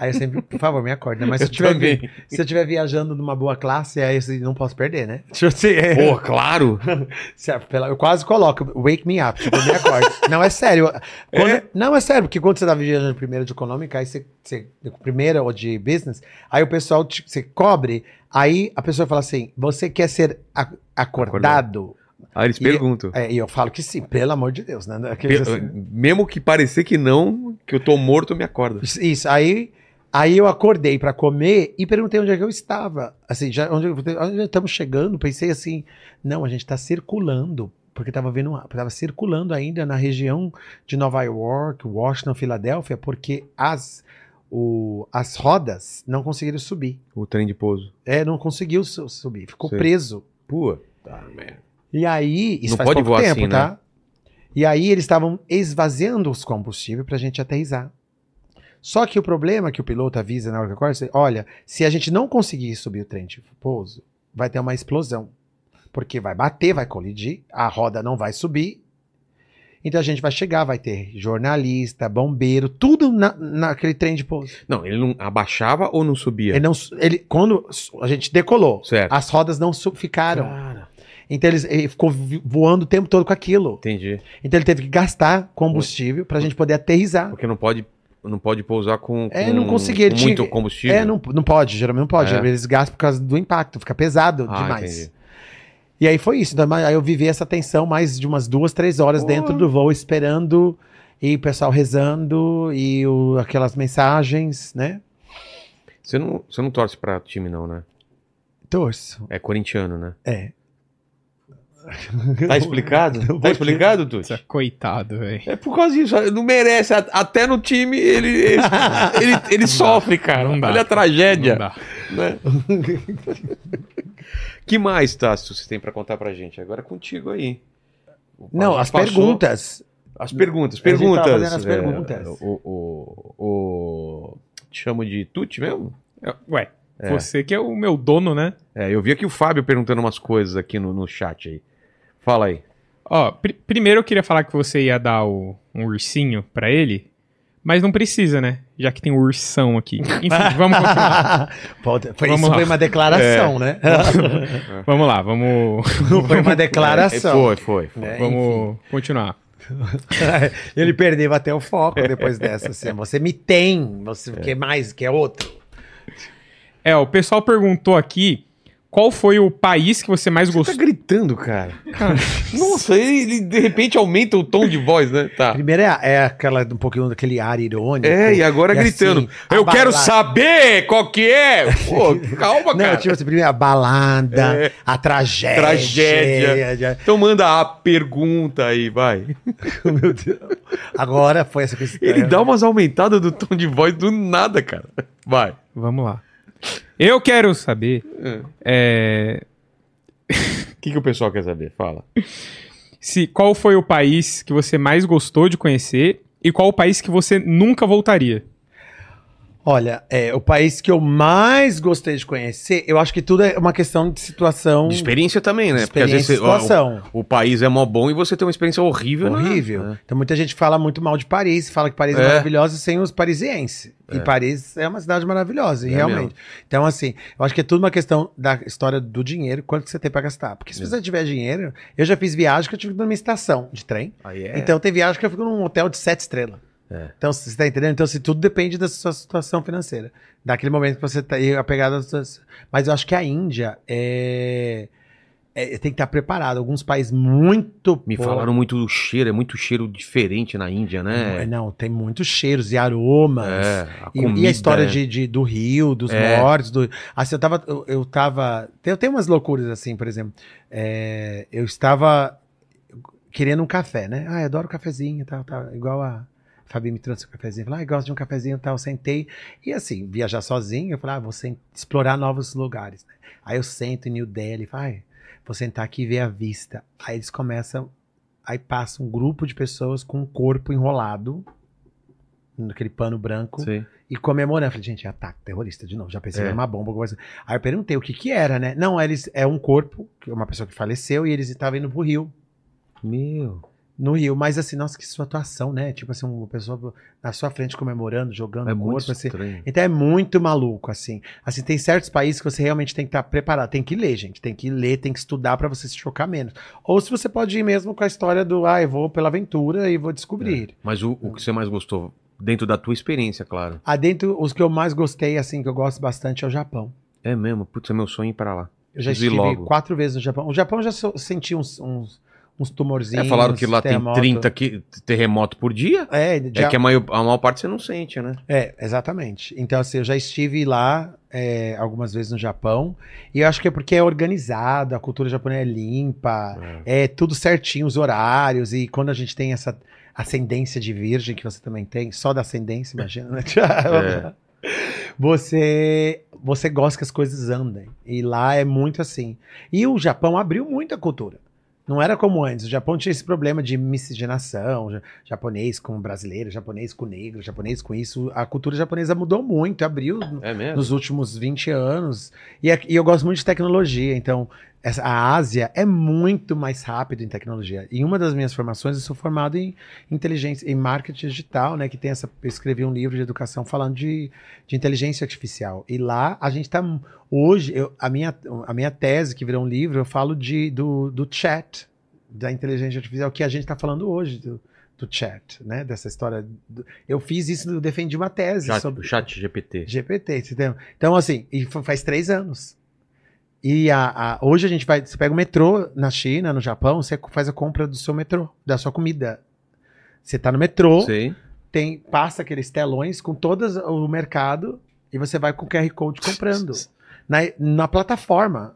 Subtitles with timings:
[0.00, 1.26] Aí eu sempre, por favor, me acorde, né?
[1.26, 4.40] Mas se eu, Eu tiver, vi- se eu tiver viajando numa boa classe, aí eu
[4.40, 5.20] não posso perder, né?
[5.30, 6.80] Tipo assim, é- Pô, claro.
[7.88, 10.06] Eu quase coloco, wake me up, tipo, me acorde.
[10.30, 10.90] não, é sério.
[11.30, 14.66] Quando- Não, é sério, porque quando você tá viajando primeiro de econômica, aí você, você
[15.02, 18.02] primeira ou de business, aí o pessoal, te, você cobre,
[18.32, 21.94] aí a pessoa fala assim, você quer ser a- acordado?
[22.34, 23.10] Aí eles E- perguntam.
[23.12, 24.98] É, e eu falo que sim, pelo amor de Deus, né?
[25.16, 28.80] Pe- assim- Mesmo que parecer que não, que eu tô morto, me acorda.
[28.82, 29.72] Isso, aí,
[30.12, 33.14] aí eu acordei pra comer e perguntei onde é que eu estava.
[33.28, 35.18] Assim, já, onde, onde estamos chegando?
[35.18, 35.84] Pensei assim,
[36.22, 40.52] não, a gente tá circulando, porque tava vendo, uma- tava circulando ainda na região
[40.86, 44.02] de Nova York, Washington, Filadélfia, porque as,
[44.50, 46.98] o, as rodas não conseguiram subir.
[47.14, 47.92] O trem de pouso.
[48.04, 49.78] É, não conseguiu su- subir, ficou Sei.
[49.78, 50.24] preso.
[50.48, 51.58] Pô, tá, merda.
[51.92, 53.78] E aí, isso Não faz pode pouco voar tempo, assim, tá?
[54.54, 57.92] E aí eles estavam esvaziando os combustíveis pra gente aterrissar.
[58.82, 61.84] Só que o problema é que o piloto avisa na hora que acorda, olha, se
[61.84, 64.02] a gente não conseguir subir o trem de pouso,
[64.34, 65.28] vai ter uma explosão.
[65.92, 68.80] Porque vai bater, vai colidir, a roda não vai subir.
[69.84, 74.52] Então a gente vai chegar, vai ter jornalista, bombeiro, tudo na, naquele trem de pouso.
[74.68, 76.52] Não, ele não abaixava ou não subia?
[76.54, 77.66] Ele não, ele, quando
[78.02, 79.10] a gente decolou, Certo.
[79.12, 80.44] as rodas não ficaram.
[80.44, 80.88] Cara,
[81.30, 82.10] Então eles, ele ficou
[82.44, 83.74] voando o tempo todo com aquilo.
[83.78, 84.20] entendi.
[84.44, 87.30] Então ele teve que gastar combustível pra gente poder aterrissar.
[87.30, 87.84] Porque não pode,
[88.22, 90.96] não pode pousar com, É, com- não conseguia, ele com tinha- muito combustível.
[90.96, 92.34] É, não, não pode, geralmente não pode.
[92.34, 92.38] É.
[92.38, 94.98] Eles gastam por causa do impacto, fica pesado Ah, demais.
[94.98, 95.12] entendi.
[96.00, 96.54] E aí foi isso.
[96.54, 99.26] Então, aí eu vivi essa tensão mais de umas duas, três horas Pô.
[99.28, 100.78] dentro do voo, esperando,
[101.20, 105.00] e o pessoal rezando, e o- aquelas mensagens, né?
[106.02, 107.82] Você não, você não torce pra time, não, né?
[108.68, 109.26] Torço.
[109.28, 110.14] É corintiano, né?
[110.24, 110.52] É.
[112.46, 113.40] Tá explicado?
[113.40, 114.36] Tá explicado, Tuti?
[114.46, 115.42] Coitado, velho.
[115.46, 116.14] É por causa disso.
[116.30, 116.92] Não merece.
[116.94, 118.62] Até no time ele, ele,
[119.20, 120.48] ele, ele sofre, cara.
[120.48, 120.68] Não dá.
[120.68, 121.52] Olha a tragédia.
[121.52, 121.74] Não dá.
[122.12, 122.38] né?
[124.66, 126.60] que mais, Tássio, você tem pra contar pra gente?
[126.60, 127.60] Agora é contigo aí.
[128.52, 129.82] Não, as passou- perguntas.
[130.18, 131.42] As perguntas, perguntas.
[131.52, 132.26] as é, perguntas.
[132.42, 134.38] o, o, o-
[134.70, 135.94] Te chamo de Tuti mesmo?
[136.48, 137.08] Ué, É.
[137.10, 138.52] você que é o meu dono, né?
[138.74, 141.62] É, eu vi aqui o Fábio perguntando umas coisas aqui no, no chat aí.
[142.20, 142.60] Fala aí.
[143.04, 147.08] Ó, pri- primeiro eu queria falar que você ia dar o- um ursinho pra ele,
[147.62, 148.58] mas não precisa, né?
[148.78, 150.00] Já que tem um ursão aqui.
[150.00, 151.54] Enfim, vamos continuar.
[151.82, 152.54] Pode- foi, Vamos isso lá.
[152.54, 153.80] foi uma declaração, né?
[154.86, 157.32] Vamos lá, vamos, Não foi uma É, declaração.
[157.32, 157.86] foi, foi.
[157.88, 158.04] foi.
[158.04, 159.36] É, vamos continuar.
[160.76, 162.70] Ele perdeu até o foco depois dessa.
[162.70, 165.50] Assim, você me tem, você quer mais, quer outro.
[166.82, 168.46] É, o pessoal perguntou aqui
[168.90, 170.76] qual foi o país que você mais Você tá gostou?
[170.84, 171.70] gritando, cara.
[172.52, 175.30] Nossa, ele, ele, de repente aumenta o tom de voz, né?
[175.36, 175.52] Tá.
[175.52, 178.12] Primeiro é, é aquela, um pouquinho daquele ar irônico.
[178.12, 179.20] É, e agora E gritando.
[179.20, 181.66] assim, eu quero saber qual que é.
[181.88, 182.96] Pô, calma, Não, cara.
[182.96, 184.72] tipo assim, primeiro a balada, É.
[184.84, 185.62] a tragédia.
[185.62, 186.98] Tragédia.
[187.00, 189.24] Então manda a pergunta aí, vai.
[189.84, 190.38] Meu Deus.
[190.98, 191.98] Agora foi essa questão.
[192.02, 194.84] Ele dá umas aumentadas do tom de voz do nada, cara.
[195.26, 195.54] Vai.
[195.74, 196.20] Vamos lá.
[196.98, 198.04] Eu quero saber
[198.64, 199.44] é,
[200.30, 201.72] O que, que o pessoal quer saber?
[201.76, 202.04] Fala.
[203.00, 207.00] se qual foi o país que você mais gostou de conhecer e qual o país
[207.00, 208.44] que você nunca voltaria.
[209.62, 213.58] Olha, é, o país que eu mais gostei de conhecer, eu acho que tudo é
[213.58, 214.88] uma questão de situação.
[214.88, 215.82] De experiência também, né?
[215.82, 217.02] experiência e você- ó, situação.
[217.12, 219.36] o, o país é mó bom e você tem uma experiência horrível, né?
[219.38, 219.92] horrível.
[219.92, 219.98] É.
[220.04, 222.28] Então muita gente fala muito mal de Paris, fala que Paris é, É.
[222.28, 223.92] maravilhosa sem os parisienses.
[224.10, 224.20] E É.
[224.20, 226.18] Paris é uma cidade maravilhosa, e É realmente.
[226.20, 226.32] mesmo.
[226.66, 229.90] Então, assim, eu acho que é tudo uma questão da história do dinheiro, quanto que
[229.90, 230.56] você tem pra gastar.
[230.56, 233.84] Porque se você tiver dinheiro, eu já fiz viagem que eu tive numa estação de
[233.84, 234.12] trem.
[234.24, 234.58] Aí é.
[234.58, 236.58] Então tem viagem que eu fico num hotel de sete estrelas.
[236.90, 237.10] É.
[237.16, 237.92] Então, você tá entendendo?
[237.92, 240.12] Então, se tudo depende da sua situação financeira.
[240.44, 242.40] Daquele momento que você tá aí apegado suas...
[242.72, 244.88] Mas eu acho que a Índia é...
[245.54, 246.56] é- tem que estar preparado.
[246.58, 248.02] Alguns países muito...
[248.04, 251.46] Me pô- falaram muito do cheiro, é muito cheiro diferente na Índia, né?
[251.46, 253.46] Não, tem muitos cheiros e aromas.
[253.46, 256.38] É, a E, comida e a história é- de, de- do rio, dos É.
[256.38, 256.90] mortos, do...
[257.14, 257.62] Assim, eu tava...
[257.68, 258.68] Eu, eu tava...
[258.84, 260.32] Eu tenho umas loucuras, assim, por exemplo.
[260.68, 262.36] É, eu estava
[263.30, 264.26] querendo um café, né?
[264.28, 265.72] Ah, eu adoro cafezinho e tal, tal.
[265.72, 266.26] Igual a
[266.70, 267.66] Fabi me trouxe um cafezinho.
[267.66, 268.74] Falei, ah, gosto de um cafezinho e tal.
[268.74, 269.26] Eu sentei.
[269.66, 271.32] E assim, viajar sozinho, eu falei, ah, vou
[271.74, 273.04] explorar novos lugares.
[273.04, 273.12] né?
[273.44, 275.02] Aí eu sento em New Delhi, vai,
[275.44, 276.84] vou sentar aqui e ver a vista.
[277.04, 277.90] Aí eles começam,
[278.46, 281.44] aí passa um grupo de pessoas com um corpo enrolado,
[282.56, 283.84] naquele pano branco, Sim.
[284.08, 284.66] e comemorando.
[284.68, 286.10] Eu falei, gente, é ataque terrorista de novo.
[286.10, 286.44] Já pensei É.
[286.44, 287.18] que era uma bomba, alguma coisa.
[287.46, 288.74] Aí eu perguntei o que que era, né?
[288.76, 291.90] Não, eles é um corpo, que é uma pessoa que faleceu, e eles estavam indo
[291.90, 292.32] pro rio.
[293.02, 293.62] Meu.
[294.00, 295.92] No Rio, mas assim, nossa, que sua atuação, né?
[295.92, 299.28] Tipo assim, uma pessoa na sua frente comemorando, jogando É muito corpo, assim.
[299.66, 301.20] Então é muito maluco, assim.
[301.44, 303.68] Assim, tem certos países que você realmente tem que estar preparado.
[303.68, 304.40] Tem que ler, gente.
[304.40, 306.54] Tem que ler, tem que estudar pra você se chocar menos.
[306.82, 309.90] Ou se você pode ir mesmo com a história do, ah, eu vou pela aventura
[309.90, 310.74] e vou descobrir.
[310.82, 312.10] Mas o, o que você mais gostou,
[312.40, 313.82] dentro da tua experiência, claro.
[313.84, 316.90] Ah, dentro, os que eu mais gostei, assim, que eu gosto bastante é o Japão.
[317.22, 318.70] É mesmo, putz, é meu sonho ir pra lá.
[318.94, 320.48] Eu já estive quatro vezes no Japão.
[320.48, 322.20] O Japão eu já senti uns, uns,
[322.60, 323.24] uns tumorzinhos.
[323.26, 324.20] É, falaram que lá terremoto.
[324.20, 326.06] tem 30 que, terremoto por dia.
[326.12, 328.36] É, É já- que a maior, a maior parte você não sente, né?
[328.46, 329.54] É, exatamente.
[329.56, 332.94] Então, assim, eu já estive lá é, algumas vezes no Japão,
[333.32, 337.34] e eu acho que é porque é organizado, a cultura japonesa é limpa, é tudo
[337.34, 339.78] certinho, os horários, e quando a gente tem essa
[340.14, 343.42] ascendência de virgem, que você também tem, só da ascendência, imagina, né?
[345.18, 349.36] Você, você gosta que as coisas andem, e lá é muito assim.
[349.72, 351.38] E o Japão abriu muito a cultura.
[351.90, 352.66] Não era como antes.
[352.66, 357.82] O Japão tinha esse problema de miscigenação, ja- japonês com brasileiro, japonês com negro, japonês
[357.82, 358.30] com isso.
[358.32, 362.32] A cultura japonesa mudou muito, abriu É nos últimos 20 anos.
[362.62, 364.48] E, aqui- e eu gosto muito de tecnologia, então
[364.82, 367.86] essa- a Ásia é muito mais rápido em tecnologia.
[367.90, 369.74] Em uma das minhas formações, eu sou formado em
[370.10, 371.88] inteligência, em marketing digital, né?
[371.88, 372.28] Que tem essa.
[372.42, 374.30] Eu escrevi um livro de educação falando de,
[374.66, 375.84] de inteligência artificial.
[375.88, 376.82] E lá a gente está
[377.30, 378.34] hoje, eu- a, minha,
[378.66, 381.86] a minha tese, que virou um livro, eu falo de, do, do chat,
[382.28, 384.38] da inteligência artificial, que a gente está falando hoje.
[384.38, 384.60] Do,
[384.98, 385.82] do chat, né?
[385.82, 386.46] Dessa história.
[386.68, 389.86] do- eu fiz isso, eu defendi uma tese Chat, sobre chat GPT.
[389.86, 390.74] GPT, entendeu?
[390.94, 392.76] Então, assim, e fa- faz três anos.
[393.62, 395.04] E a, a- hoje a gente vai.
[395.04, 398.48] Você pega o metrô na China, no Japão, você faz a compra do seu metrô,
[398.64, 399.40] da sua comida.
[400.22, 401.34] Você tá no metrô, Sei.
[401.72, 404.80] tem, passa aqueles telões com todo o mercado
[405.12, 406.72] e você vai com o QR Code comprando.
[407.28, 408.74] Na, na plataforma,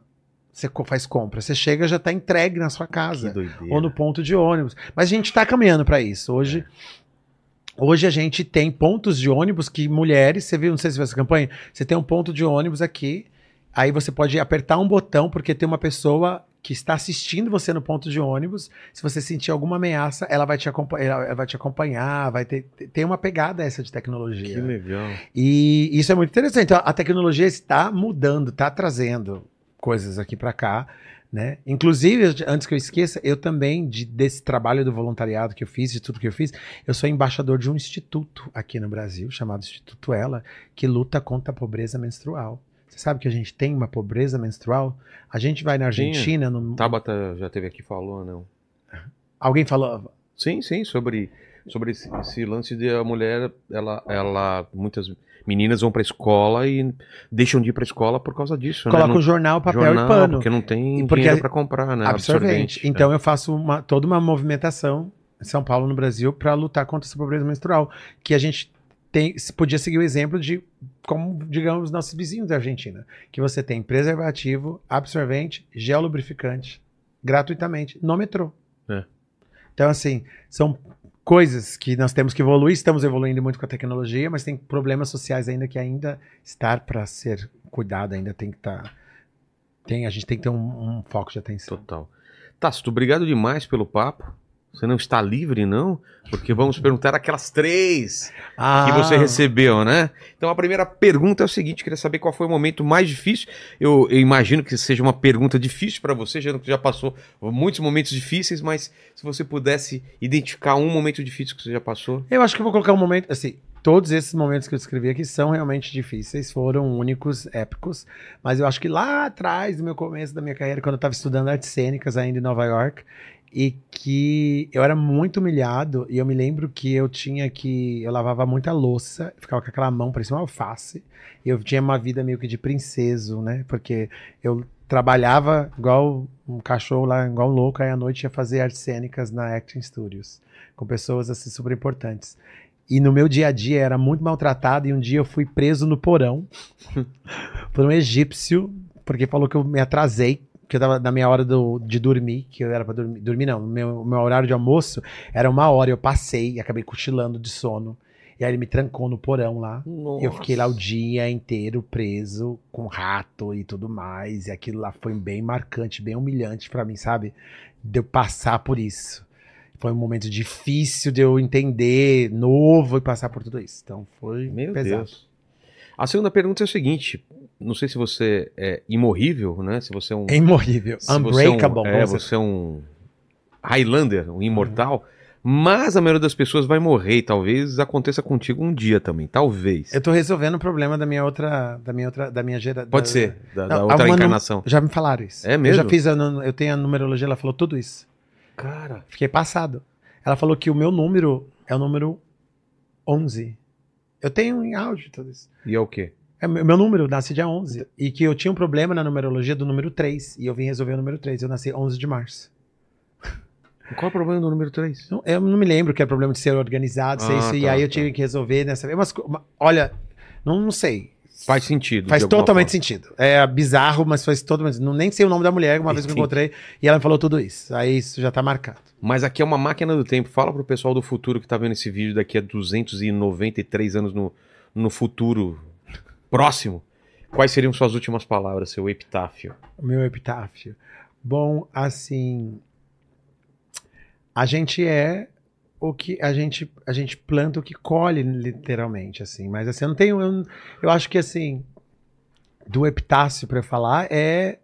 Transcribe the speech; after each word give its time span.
você 0.53 0.71
faz 0.87 1.07
compra. 1.07 1.41
Você 1.41 1.55
chega 1.55 1.89
já 1.89 1.99
tá 1.99 2.13
entregue 2.13 2.59
na 2.59 2.71
sua 2.71 2.87
casa 2.87 3.33
ou 3.71 3.81
no 3.81 3.91
ponto 3.91 4.23
de 4.23 4.35
ônibus. 4.35 4.77
Mas 4.95 5.07
a 5.07 5.11
gente 5.17 5.27
está 5.27 5.45
caminhando 5.47 5.85
para 5.85 6.01
isso. 6.01 6.33
Hoje, 6.33 6.65
hoje 7.77 8.07
a 8.07 8.11
gente 8.11 8.45
tem 8.45 8.71
pontos 8.71 9.19
de 9.19 9.29
ônibus 9.29 9.69
que 9.69 9.89
mulheres, 9.89 10.45
você 10.45 10.57
viu, 10.59 10.71
não 10.71 10.79
sei 10.79 10.91
se 10.91 10.97
viu 10.97 11.05
essa 11.05 11.15
campanha, 11.15 11.49
você 11.73 11.85
tem 11.85 11.97
um 11.97 12.03
ponto 12.03 12.33
de 12.33 12.45
ônibus 12.45 12.81
aqui, 12.81 13.27
aí 13.75 13.91
você 13.93 14.11
pode 14.13 14.39
apertar 14.39 14.79
um 14.79 14.87
botão 14.89 15.29
porque 15.29 15.55
tem 15.55 15.67
uma 15.67 15.79
pessoa 15.79 16.45
que 16.63 16.73
está 16.73 16.95
assistindo 16.95 17.51
você 17.51 17.75
no 17.75 17.83
ponto 17.83 18.09
de 18.09 18.19
ônibus. 18.19 18.71
Se 18.93 19.03
você 19.03 19.21
sentir 19.21 19.51
alguma 19.51 19.77
ameaça, 19.77 20.27
ela 20.31 20.47
vai 20.47 20.57
te, 20.57 20.67
ela 20.99 21.35
vai 21.35 21.47
te 21.47 21.57
acompanhar, 21.57 22.31
vai 22.31 22.45
ter 22.47 22.63
tem 22.93 23.05
uma 23.05 23.19
pegada 23.19 23.63
essa 23.63 23.83
de 23.83 23.89
Que 23.91 23.93
tecnologia. 23.93 24.63
legal. 24.63 25.11
E 25.35 25.91
isso 25.93 26.11
é 26.11 26.15
muito 26.15 26.31
interessante. 26.31 26.65
Então, 26.65 26.81
a 26.83 26.93
tecnologia 26.95 27.47
está 27.47 27.93
mudando, 27.93 28.49
está 28.49 28.71
trazendo 28.71 29.45
coisas 29.77 30.19
aqui 30.19 30.35
para 30.37 30.55
cá, 30.55 30.87
né? 31.31 31.59
Inclusive, 31.67 32.35
antes 32.47 32.67
que 32.67 32.73
eu 32.73 32.79
esqueça, 32.79 33.21
eu 33.23 33.37
também, 33.37 33.87
de- 33.87 34.07
desse 34.07 34.43
trabalho 34.43 34.87
do 34.87 34.93
voluntariado 34.93 35.55
que 35.55 35.65
eu 35.65 35.69
fiz, 35.69 35.93
de 35.93 36.01
tudo 36.01 36.19
que 36.19 36.27
eu 36.29 36.33
fiz, 36.33 36.51
eu 36.87 36.95
sou 36.95 37.07
embaixador 37.11 37.59
de 37.59 37.71
um 37.71 37.77
instituto 37.77 38.51
aqui 38.55 38.81
no 38.81 38.89
Brasil, 38.89 39.31
chamado 39.31 39.63
Instituto 39.65 40.15
Ela, 40.15 40.43
que 40.75 40.87
luta 40.87 41.21
contra 41.21 41.51
a 41.53 41.55
pobreza 41.55 41.99
menstrual. 41.99 42.63
Você 42.95 43.01
sabe 43.01 43.19
que 43.19 43.27
a 43.27 43.31
gente 43.31 43.53
tem 43.53 43.75
uma 43.75 43.89
pobreza 43.89 44.39
menstrual? 44.39 44.97
A 45.29 45.37
gente 45.39 45.65
vai 45.65 45.77
na. 45.77 45.87
Argentina, 45.87 46.49
no... 46.49 46.77
Tabata 46.77 47.35
já 47.37 47.51
teve 47.51 47.67
aqui 47.67 47.83
falou, 47.83 48.25
não? 48.25 48.45
alguém 49.41 49.65
falou, 49.65 50.13
Sim, 50.37 50.63
sim, 50.63 50.85
sobre 50.85 51.29
sobre 51.69 51.91
esse, 51.91 52.09
esse 52.17 52.45
lance 52.45 52.77
de 52.77 52.89
a 52.91 53.03
mulher, 53.03 53.51
ela, 53.71 54.03
ela, 54.09 54.67
muitas 54.73 55.11
meninas 55.47 55.81
vão 55.81 55.91
pra 55.91 56.03
escola 56.03 56.69
e 56.69 56.95
deixam 57.33 57.61
de 57.61 57.71
ir 57.71 57.73
pra 57.73 57.83
escola 57.83 58.21
por 58.21 58.35
causa 58.35 58.57
disso, 58.57 58.89
Coloca 58.89 59.09
né? 59.09 59.15
o 59.15 59.21
jornal, 59.21 59.61
papel 59.61 59.83
jornal, 59.83 60.05
e 60.05 60.09
pano. 60.09 60.35
porque 60.35 60.51
não 60.51 60.61
tem 60.63 61.07
porque 61.07 61.23
dinheiro 61.23 61.39
é 61.39 61.41
pra 61.41 61.49
comprar, 61.49 61.97
né? 61.97 62.07
absorvente. 62.07 62.87
Então 62.87 63.13
eu 63.13 63.19
faço 63.19 63.55
uma- 63.57 63.83
toda 63.83 64.07
uma 64.07 64.21
movimentação 64.21 65.11
em 65.41 65.45
São 65.45 65.65
Paulo, 65.65 65.87
no 65.89 65.95
Brasil, 65.97 66.33
para 66.33 66.55
lutar 66.55 66.87
contra 66.87 67.09
essa 67.09 67.17
pobreza 67.17 67.45
menstrual. 67.45 67.91
Que 68.23 68.35
a 68.35 68.39
gente 68.39 68.71
tem, 69.15 69.33
podia 69.57 69.79
seguir 69.79 69.99
o 69.99 70.03
exemplo 70.03 70.41
de, 70.41 70.61
como, 71.07 71.45
digamos, 71.47 71.89
nossos 71.89 72.15
vizinhos 72.15 72.49
da 72.49 72.57
Argentina. 72.57 73.07
Que 73.31 73.41
você 73.41 73.63
tem 73.63 73.81
preservativo, 73.81 74.83
absorvente, 74.91 75.65
gel 75.73 76.01
lubrificante, 76.01 76.83
gratuitamente, 77.23 77.97
no 78.03 78.17
metrô. 78.17 78.53
É. 78.89 79.05
Então, 79.73 79.89
assim, 79.89 80.25
são 80.51 80.77
coisas 81.25 81.77
que 81.77 81.97
nós 81.97 82.13
temos 82.13 82.35
que 82.35 82.43
evoluir, 82.43 82.75
estamos 82.75 83.05
evoluindo 83.05 83.41
muito 83.41 83.57
com 83.57 83.65
a 83.65 83.69
tecnologia, 83.69 84.29
mas 84.29 84.43
tem 84.43 84.57
problemas 84.57 85.11
sociais 85.11 85.49
ainda 85.49 85.69
que 85.69 85.79
ainda 85.79 86.19
estar 86.43 86.81
para 86.81 87.07
ser 87.07 87.49
cuidado, 87.71 88.15
ainda 88.15 88.35
tem 88.35 88.51
que 88.51 88.57
estar. 88.57 88.97
tem, 89.87 90.07
a 90.07 90.11
gente 90.11 90.27
tem 90.27 90.37
que 90.37 90.43
ter 90.43 90.49
um, 90.49 90.99
um 90.99 91.05
foco 91.05 91.31
de 91.31 91.39
atenção. 91.39 91.79
Total. 91.79 92.11
Tácito, 92.59 92.91
obrigado 92.91 93.25
demais 93.25 93.65
pelo 93.65 93.87
papo. 93.87 94.35
Você 94.75 94.87
não 94.87 94.97
está 94.97 95.23
livre, 95.23 95.65
não? 95.65 96.01
Porque 96.31 96.53
vamos 96.53 96.79
perguntar 96.79 97.15
aquelas 97.15 97.51
três 97.51 98.33
Ah, 98.57 98.87
que 98.87 98.93
você 98.93 99.17
recebeu, 99.17 99.85
né? 99.85 100.11
Então 100.37 100.49
a 100.49 100.55
primeira 100.55 100.85
pergunta 100.85 101.45
é 101.45 101.47
o 101.47 101.49
seguinte: 101.49 101.85
queria 101.85 101.97
saber 101.97 102.19
qual 102.19 102.33
foi 102.33 102.47
o 102.47 102.51
momento 102.51 102.83
mais 102.83 103.09
difícil. 103.09 103.49
Eu, 103.79 104.09
eu 104.11 104.19
imagino 104.19 104.65
que 104.65 104.77
seja 104.77 105.03
uma 105.03 105.13
pergunta 105.13 105.59
difícil 105.59 106.01
para 106.01 106.15
você, 106.15 106.41
já 106.41 106.59
que 106.59 106.67
já 106.67 106.79
passou 106.79 107.15
muitos 107.41 107.81
momentos 107.81 108.11
difíceis, 108.11 108.61
mas 108.61 108.93
se 109.15 109.23
você 109.23 109.45
pudesse 109.45 110.03
identificar 110.21 110.75
um 110.75 110.89
momento 110.89 111.23
difícil 111.23 111.57
que 111.57 111.63
você 111.63 111.73
já 111.73 111.81
passou. 111.81 112.25
Eu 112.31 112.43
acho 112.43 112.55
que 112.55 112.63
eu 112.63 112.65
vou 112.65 112.73
colocar 112.73 112.93
um 112.93 112.97
momento, 112.97 113.31
assim, 113.31 113.57
todos 113.85 114.11
esses 114.11 114.33
momentos 114.33 114.67
que 114.67 114.75
eu 114.75 114.79
descrevi 114.79 115.11
aqui 115.11 115.27
são 115.27 115.51
realmente 115.51 115.93
difíceis, 115.93 116.51
foram 116.51 116.99
únicos, 116.99 117.47
épicos, 117.53 118.07
mas 118.43 118.59
eu 118.59 118.67
acho 118.67 118.81
que 118.81 118.89
lá 118.89 119.27
atrás, 119.27 119.77
no 119.77 119.85
meu 119.85 119.95
começo 119.95 120.35
da 120.35 120.41
minha 120.41 120.55
carreira, 120.55 120.81
quando 120.81 120.95
eu 120.95 120.97
estava 120.97 121.13
estudando 121.13 121.49
artes 121.49 121.69
cênicas 121.69 122.17
ainda 122.17 122.39
em 122.39 122.43
Nova 122.43 122.65
York, 122.65 123.05
e 123.55 123.71
que 123.89 124.69
eu 124.73 124.83
era 124.83 124.97
muito 124.97 125.39
humilhado, 125.39 126.07
e 126.11 126.19
eu 126.19 126.27
me 126.27 126.35
lembro 126.35 126.69
que 126.69 126.93
eu 126.93 127.09
tinha 127.09 127.49
que, 127.49 128.03
eu 128.03 128.11
lavava 128.11 128.45
muita 128.45 128.73
louça, 128.73 129.33
ficava 129.39 129.63
com 129.63 129.69
aquela 129.69 129.91
mão, 129.93 130.11
parecia 130.11 130.35
uma 130.35 130.41
alface, 130.41 131.05
e 131.45 131.49
eu 131.49 131.63
tinha 131.63 131.81
uma 131.81 131.97
vida 131.97 132.25
meio 132.25 132.37
que 132.37 132.49
de 132.49 132.59
princeso, 132.59 133.41
né, 133.41 133.65
porque 133.69 134.11
eu 134.43 134.65
trabalhava 134.89 135.71
igual 135.79 136.27
um 136.49 136.59
cachorro 136.59 137.05
lá, 137.05 137.27
igual 137.27 137.49
um 137.49 137.55
louco, 137.55 137.81
aí 137.81 137.91
à 137.91 137.97
noite 137.97 138.25
ia 138.25 138.31
fazer 138.31 138.61
artes 138.61 138.79
cênicas 138.79 139.31
na 139.31 139.55
Acting 139.55 139.81
Studios, 139.81 140.43
com 140.75 140.85
pessoas 140.85 141.31
assim 141.31 141.49
super 141.49 141.73
importantes. 141.73 142.37
E 142.91 143.01
no 143.01 143.13
meu 143.13 143.29
dia 143.29 143.49
a 143.49 143.53
dia 143.53 143.81
era 143.81 143.97
muito 143.97 144.23
maltratado. 144.23 144.87
E 144.87 144.93
um 144.93 145.01
dia 145.01 145.19
eu 145.19 145.25
fui 145.25 145.47
preso 145.47 145.87
no 145.87 145.97
porão 145.97 146.47
por 147.73 147.87
um 147.87 147.91
egípcio, 147.91 148.71
porque 149.05 149.27
falou 149.27 149.49
que 149.49 149.57
eu 149.57 149.65
me 149.65 149.81
atrasei, 149.81 150.43
que 150.75 150.77
eu 150.77 150.81
tava 150.81 150.99
na 150.99 151.13
minha 151.13 151.29
hora 151.29 151.45
do- 151.45 151.79
de 151.79 151.99
dormir, 152.01 152.47
que 152.51 152.65
eu 152.65 152.73
era 152.73 152.85
pra 152.85 152.93
dormir. 152.93 153.21
Dormir 153.21 153.47
não, 153.47 153.61
meu, 153.65 154.05
meu 154.05 154.19
horário 154.19 154.47
de 154.47 154.53
almoço 154.53 155.01
era 155.33 155.49
uma 155.49 155.71
hora. 155.71 155.91
Eu 155.91 155.97
passei 155.97 156.55
e 156.55 156.61
acabei 156.61 156.83
cochilando 156.83 157.39
de 157.39 157.49
sono. 157.49 157.97
E 158.41 158.45
aí 158.45 158.51
ele 158.51 158.59
me 158.59 158.67
trancou 158.67 159.09
no 159.09 159.17
porão 159.17 159.61
lá. 159.61 159.85
E 160.21 160.25
eu 160.25 160.33
fiquei 160.33 160.57
lá 160.57 160.67
o 160.67 160.75
dia 160.75 161.31
inteiro 161.31 161.81
preso, 161.83 162.59
com 162.73 162.87
rato 162.89 163.55
e 163.55 163.63
tudo 163.63 163.89
mais. 163.89 164.49
E 164.49 164.51
aquilo 164.51 164.81
lá 164.81 164.91
foi 164.91 165.15
bem 165.15 165.41
marcante, 165.41 166.03
bem 166.03 166.17
humilhante 166.17 166.69
pra 166.69 166.85
mim, 166.85 166.97
sabe? 166.97 167.33
De 167.83 168.01
eu 168.01 168.05
passar 168.05 168.59
por 168.59 168.77
isso. 168.77 169.25
Foi 169.77 169.93
um 169.93 169.97
momento 169.97 170.29
difícil 170.29 171.13
de 171.13 171.21
eu 171.21 171.39
entender, 171.39 172.29
novo, 172.33 172.97
e 172.97 173.01
passar 173.01 173.29
por 173.29 173.45
tudo 173.45 173.61
isso. 173.61 173.81
Então 173.85 174.05
foi 174.21 174.49
Meu 174.51 174.73
pesado. 174.73 174.97
Deus. 175.05 175.29
A 175.97 176.07
segunda 176.09 176.29
pergunta 176.31 176.63
é 176.63 176.65
o 176.65 176.69
seguinte: 176.69 177.25
não 177.61 177.75
sei 177.75 177.89
se 177.89 177.97
você 177.97 178.51
é 178.57 178.83
imorrível, 178.89 179.63
né? 179.63 179.81
Se 179.81 179.91
você 179.93 180.13
é 180.13 180.17
um. 180.17 180.27
É 180.29 180.37
imorrível. 180.37 180.99
se 181.01 181.07
você 181.07 181.13
é 181.47 181.49
um- 181.51 181.55
Unbreakable. 181.55 181.87
É, 181.89 182.07
você 182.07 182.35
é 182.35 182.39
um 182.39 182.83
Highlander, 183.63 184.31
um 184.31 184.43
imortal. 184.43 185.05
Mas 185.47 185.95
a 185.95 186.01
maioria 186.01 186.21
das 186.21 186.35
pessoas 186.35 186.65
vai 186.65 186.79
morrer 186.79 187.17
e 187.17 187.23
talvez 187.23 187.79
aconteça 187.79 188.23
contigo 188.23 188.65
um 188.65 188.73
dia 188.73 188.99
também. 188.99 189.27
Talvez. 189.27 189.93
Eu 189.93 190.01
tô 190.01 190.11
resolvendo 190.11 190.55
o 190.55 190.59
problema 190.59 190.97
da 190.97 191.05
minha 191.05 191.23
outra. 191.23 191.79
Da 191.85 191.93
minha 191.93 192.09
outra. 192.09 192.31
Da 192.31 192.43
minha 192.43 192.59
gera, 192.59 192.87
Pode 192.87 193.07
da- 193.09 193.13
ser, 193.13 193.37
da, 193.55 193.67
da 193.67 193.77
Não, 193.77 193.83
outra 193.89 194.09
encarnação. 194.09 194.63
Já 194.65 194.81
me 194.81 194.89
falaram 194.89 195.23
isso. 195.25 195.47
É 195.47 195.55
Eu 195.55 195.59
mesmo? 195.59 195.83
já 195.83 195.89
fiz, 195.89 196.07
a, 196.07 196.13
eu 196.13 196.53
tenho 196.55 196.73
a 196.73 196.77
numerologia, 196.79 197.27
ela 197.27 197.37
falou 197.37 197.53
tudo 197.53 197.77
isso. 197.77 198.07
Cara. 198.57 199.05
Fiquei 199.07 199.29
passado. 199.29 199.83
Ela 200.25 200.35
falou 200.37 200.57
que 200.57 200.71
o 200.71 200.75
meu 200.75 200.91
número 200.91 201.47
é 201.67 201.75
o 201.75 201.79
número 201.79 202.19
11. 203.07 203.55
Eu 204.23 204.31
tenho 204.31 204.65
em 204.65 204.75
áudio 204.75 205.11
tudo 205.13 205.31
isso. 205.31 205.51
E 205.67 205.75
é 205.75 205.79
o 205.79 205.87
quê? 205.87 206.13
É 206.45 206.49
meu 206.49 206.77
número, 206.77 207.09
nasci 207.09 207.33
dia 207.33 207.49
11. 207.49 207.87
E 207.99 208.11
que 208.11 208.23
eu 208.25 208.35
tinha 208.35 208.53
um 208.53 208.55
problema 208.55 208.95
na 208.95 209.03
numerologia 209.03 209.55
do 209.57 209.65
número 209.65 209.91
3. 209.91 210.37
E 210.39 210.47
eu 210.47 210.55
vim 210.55 210.65
resolver 210.65 210.93
o 210.93 210.97
número 210.99 211.17
3. 211.19 211.43
Eu 211.43 211.49
nasci 211.49 211.73
11 211.73 211.97
de 211.99 212.07
março. 212.07 212.53
Qual 213.97 214.05
é 214.05 214.07
o 214.09 214.11
problema 214.11 214.41
do 214.41 214.51
número 214.51 214.71
3? 214.71 215.09
Não- 215.11 215.23
Eu 215.25 215.41
não 215.41 215.57
me 215.57 215.65
lembro 215.65 215.95
que 215.95 216.03
é 216.03 216.07
problema 216.07 216.33
de 216.33 216.39
ser 216.39 216.55
organizado, 216.55 217.23
Ah, 217.25 217.39
isso. 217.39 217.55
E 217.55 217.63
tá, 217.63 217.73
aí 217.73 217.83
eu 217.83 217.89
tá. 217.89 217.93
tive 217.93 218.13
que 218.13 218.21
resolver 218.21 218.65
nessa. 218.65 218.95
Mas, 218.97 219.13
olha, 219.59 219.93
não, 220.45 220.61
não 220.61 220.71
sei. 220.71 221.13
Faz 221.47 221.65
sentido. 221.65 222.09
Faz 222.09 222.25
totalmente 222.27 222.69
forma. 222.69 222.85
sentido. 222.85 223.09
É 223.19 223.45
bizarro, 223.47 224.05
mas 224.07 224.25
faz 224.25 224.41
totalmente 224.43 224.81
não 224.81 224.95
Nem 224.95 225.11
sei 225.11 225.27
o 225.27 225.29
nome 225.29 225.43
da 225.43 225.51
mulher, 225.51 225.81
uma 225.81 225.93
vez 225.93 226.07
que 226.07 226.13
eu 226.13 226.17
encontrei, 226.17 226.53
e 226.81 226.87
ela 226.89 226.99
me 226.99 227.03
falou 227.03 227.19
tudo 227.19 227.41
isso. 227.41 227.75
Aí 227.75 227.99
isso 227.99 228.21
já 228.21 228.31
tá 228.31 228.43
marcado. 228.43 228.81
Mas 229.01 229.25
aqui 229.25 229.43
é 229.43 229.45
uma 229.45 229.59
máquina 229.59 229.95
do 229.97 230.05
tempo. 230.05 230.29
Fala 230.29 230.53
pro 230.53 230.65
pessoal 230.65 230.95
do 230.95 231.03
futuro 231.03 231.41
que 231.41 231.47
tá 231.49 231.57
vendo 231.59 231.73
esse 231.73 231.91
vídeo 231.91 232.15
daqui 232.15 232.39
a 232.39 232.41
293 232.41 233.97
anos 233.97 234.15
no, 234.15 234.33
no 234.75 234.89
futuro 234.89 235.59
próximo. 236.35 236.83
Quais 237.31 237.53
seriam 237.53 237.73
suas 237.73 237.95
últimas 237.95 238.25
palavras, 238.25 238.71
seu 238.71 238.91
epitáfio? 238.91 239.55
Meu 239.81 240.05
epitáfio. 240.05 240.75
Bom, 241.23 241.69
assim. 241.73 242.61
A 244.35 244.45
gente 244.45 244.85
é 244.85 245.29
o 245.79 245.95
que 245.95 246.21
a 246.21 246.33
gente 246.33 246.69
a 246.85 246.93
gente 246.93 247.17
planta 247.17 247.61
o 247.61 247.63
que 247.63 247.73
colhe 247.73 248.23
literalmente 248.23 249.23
assim, 249.23 249.49
mas 249.49 249.69
assim, 249.69 249.85
eu 249.85 249.89
não 249.91 249.95
tenho 249.95 250.21
eu, 250.21 250.43
eu 250.83 250.91
acho 250.91 251.09
que 251.09 251.19
assim 251.19 251.65
do 252.67 252.85
epitáfio 252.85 253.47
para 253.47 253.63
falar 253.63 254.11
é 254.11 254.59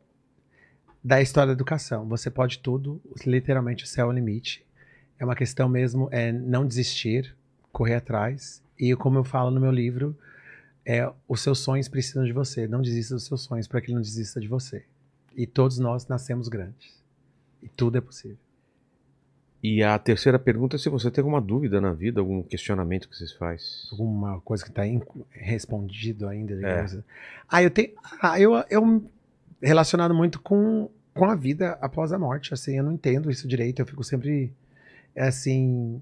da 1.05 1.21
história 1.21 1.49
da 1.49 1.53
educação. 1.53 2.09
Você 2.09 2.31
pode 2.31 2.59
tudo, 2.59 3.01
literalmente 3.25 3.85
o 3.85 3.87
céu 3.87 4.07
é 4.07 4.09
o 4.09 4.13
limite. 4.13 4.67
É 5.21 5.25
uma 5.25 5.37
questão 5.37 5.69
mesmo 5.69 6.09
é 6.11 6.33
não 6.33 6.67
desistir, 6.67 7.37
correr 7.71 7.95
atrás 7.95 8.61
e 8.77 8.97
como 8.97 9.19
eu 9.19 9.25
falo 9.25 9.53
no 9.53 9.61
meu 9.61 9.71
livro, 9.71 10.17
é 10.85 11.11
os 11.29 11.41
seus 11.41 11.59
sonhos 11.59 11.89
precisam 11.89 12.25
de 12.25 12.33
você. 12.33 12.67
Não 12.67 12.83
desista 12.83 13.15
dos 13.15 13.25
seus 13.25 13.43
sonhos 13.43 13.67
para 13.67 13.81
que 13.81 13.89
ele 13.89 13.95
não 13.95 14.03
desista 14.03 14.41
de 14.41 14.49
você. 14.49 14.85
E 15.37 15.47
todos 15.47 15.79
nós 15.79 16.07
nascemos 16.07 16.49
grandes. 16.49 17.01
E 17.63 17.69
tudo 17.69 17.99
é 17.99 18.01
possível. 18.01 18.39
E 19.63 19.83
a 19.83 19.99
terceira 19.99 20.39
pergunta 20.39 20.77
é 20.77 20.79
se 20.79 20.89
você 20.89 21.11
tem 21.11 21.21
alguma 21.21 21.41
dúvida 21.41 21.81
na 21.81 21.93
vida, 21.93 22.21
algum 22.21 22.43
questionamento 22.43 23.09
que 23.09 23.17
vocês 23.17 23.33
faz. 23.33 23.89
Alguma 23.93 24.41
coisa 24.41 24.65
que 24.65 24.71
está 24.71 24.83
respondido 25.31 26.27
ainda. 26.27 26.55
É. 26.55 26.57
digamos 26.57 26.95
assim. 26.95 27.05
Ah, 27.49 27.63
eu 27.63 27.71
tenho. 27.71 27.93
Ah, 28.23 28.41
eu, 28.41 28.53
eu 28.71 29.05
relacionado 29.61 30.15
muito 30.15 30.41
com, 30.41 30.89
com 31.13 31.27
a 31.27 31.35
vida 31.35 31.73
após 31.83 32.11
a 32.13 32.19
morte. 32.19 32.55
Assim, 32.55 32.79
eu 32.79 32.85
não 32.85 32.93
entendo 32.93 33.31
isso 33.31 33.47
direito. 33.47 33.81
Eu 33.81 33.87
fico 33.87 34.03
sempre 34.03 34.51
é 35.15 35.27
assim. 35.29 36.01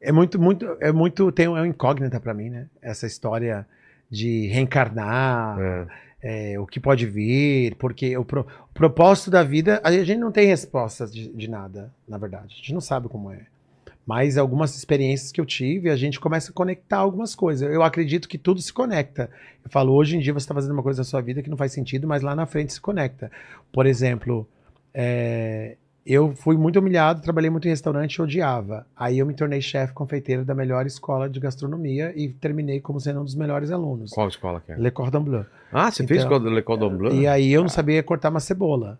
É 0.00 0.12
muito, 0.12 0.40
muito, 0.40 0.64
é 0.80 0.92
muito, 0.92 1.30
tem 1.32 1.46
é 1.46 1.48
uma 1.48 1.66
incógnita 1.66 2.20
para 2.20 2.32
mim, 2.34 2.50
né? 2.50 2.66
Essa 2.80 3.06
história 3.06 3.66
de 4.10 4.46
reencarnar, 4.48 5.58
É. 6.22 6.52
é, 6.54 6.60
o 6.60 6.66
que 6.66 6.80
pode 6.80 7.04
vir, 7.06 7.74
porque 7.76 8.16
o, 8.16 8.24
pro- 8.24 8.46
o 8.70 8.74
propósito 8.74 9.30
da 9.30 9.42
vida, 9.42 9.80
a 9.84 9.90
gente 9.92 10.16
não 10.16 10.30
tem 10.32 10.46
respostas 10.46 11.12
de, 11.12 11.28
de 11.28 11.48
nada, 11.50 11.92
na 12.08 12.16
verdade. 12.16 12.54
A 12.54 12.56
gente 12.56 12.72
não 12.72 12.80
sabe 12.80 13.08
como 13.08 13.30
é. 13.30 13.40
Mas 14.06 14.38
algumas 14.38 14.74
experiências 14.74 15.30
que 15.30 15.40
eu 15.40 15.44
tive, 15.44 15.90
a 15.90 15.96
gente 15.96 16.18
começa 16.18 16.50
a 16.50 16.54
conectar 16.54 16.96
algumas 16.96 17.34
coisas. 17.34 17.70
Eu 17.70 17.82
acredito 17.82 18.26
que 18.26 18.38
tudo 18.38 18.62
se 18.62 18.72
conecta. 18.72 19.28
Eu 19.62 19.70
falo, 19.70 19.92
hoje 19.92 20.16
em 20.16 20.20
dia 20.20 20.32
você 20.32 20.44
está 20.44 20.54
fazendo 20.54 20.72
uma 20.72 20.82
coisa 20.82 21.00
na 21.00 21.04
sua 21.04 21.20
vida 21.20 21.42
que 21.42 21.50
não 21.50 21.58
faz 21.58 21.72
sentido, 21.72 22.08
mas 22.08 22.22
lá 22.22 22.34
na 22.34 22.46
frente 22.46 22.72
se 22.72 22.80
conecta. 22.80 23.30
Por 23.70 23.84
exemplo, 23.84 24.48
é, 24.94 25.76
eu 26.14 26.34
fui 26.34 26.56
muito 26.56 26.78
humilhado, 26.78 27.20
trabalhei 27.20 27.50
muito 27.50 27.66
em 27.66 27.70
restaurante 27.70 28.14
e 28.14 28.22
odiava. 28.22 28.86
Aí 28.96 29.18
eu 29.18 29.26
me 29.26 29.34
tornei 29.34 29.60
chefe 29.60 29.92
confeiteiro 29.92 30.44
da 30.44 30.54
melhor 30.54 30.86
escola 30.86 31.28
de 31.28 31.38
gastronomia 31.38 32.12
e 32.16 32.28
terminei 32.28 32.80
como 32.80 32.98
sendo 33.00 33.20
um 33.20 33.24
dos 33.24 33.34
melhores 33.34 33.70
alunos. 33.70 34.10
Qual 34.12 34.26
escola 34.28 34.60
que 34.64 34.72
é? 34.72 34.76
Le 34.76 34.90
Cordon 34.90 35.22
Bleu. 35.22 35.46
Ah, 35.72 35.90
você 35.90 36.06
fez 36.06 36.22
Então, 36.22 36.32
escola 36.36 36.54
Le 36.54 36.62
Cordon 36.62 36.96
Bleu? 36.96 37.12
E 37.12 37.26
aí 37.26 37.52
eu 37.52 37.60
não 37.62 37.68
sabia 37.68 38.02
cortar 38.02 38.30
uma 38.30 38.40
cebola. 38.40 38.98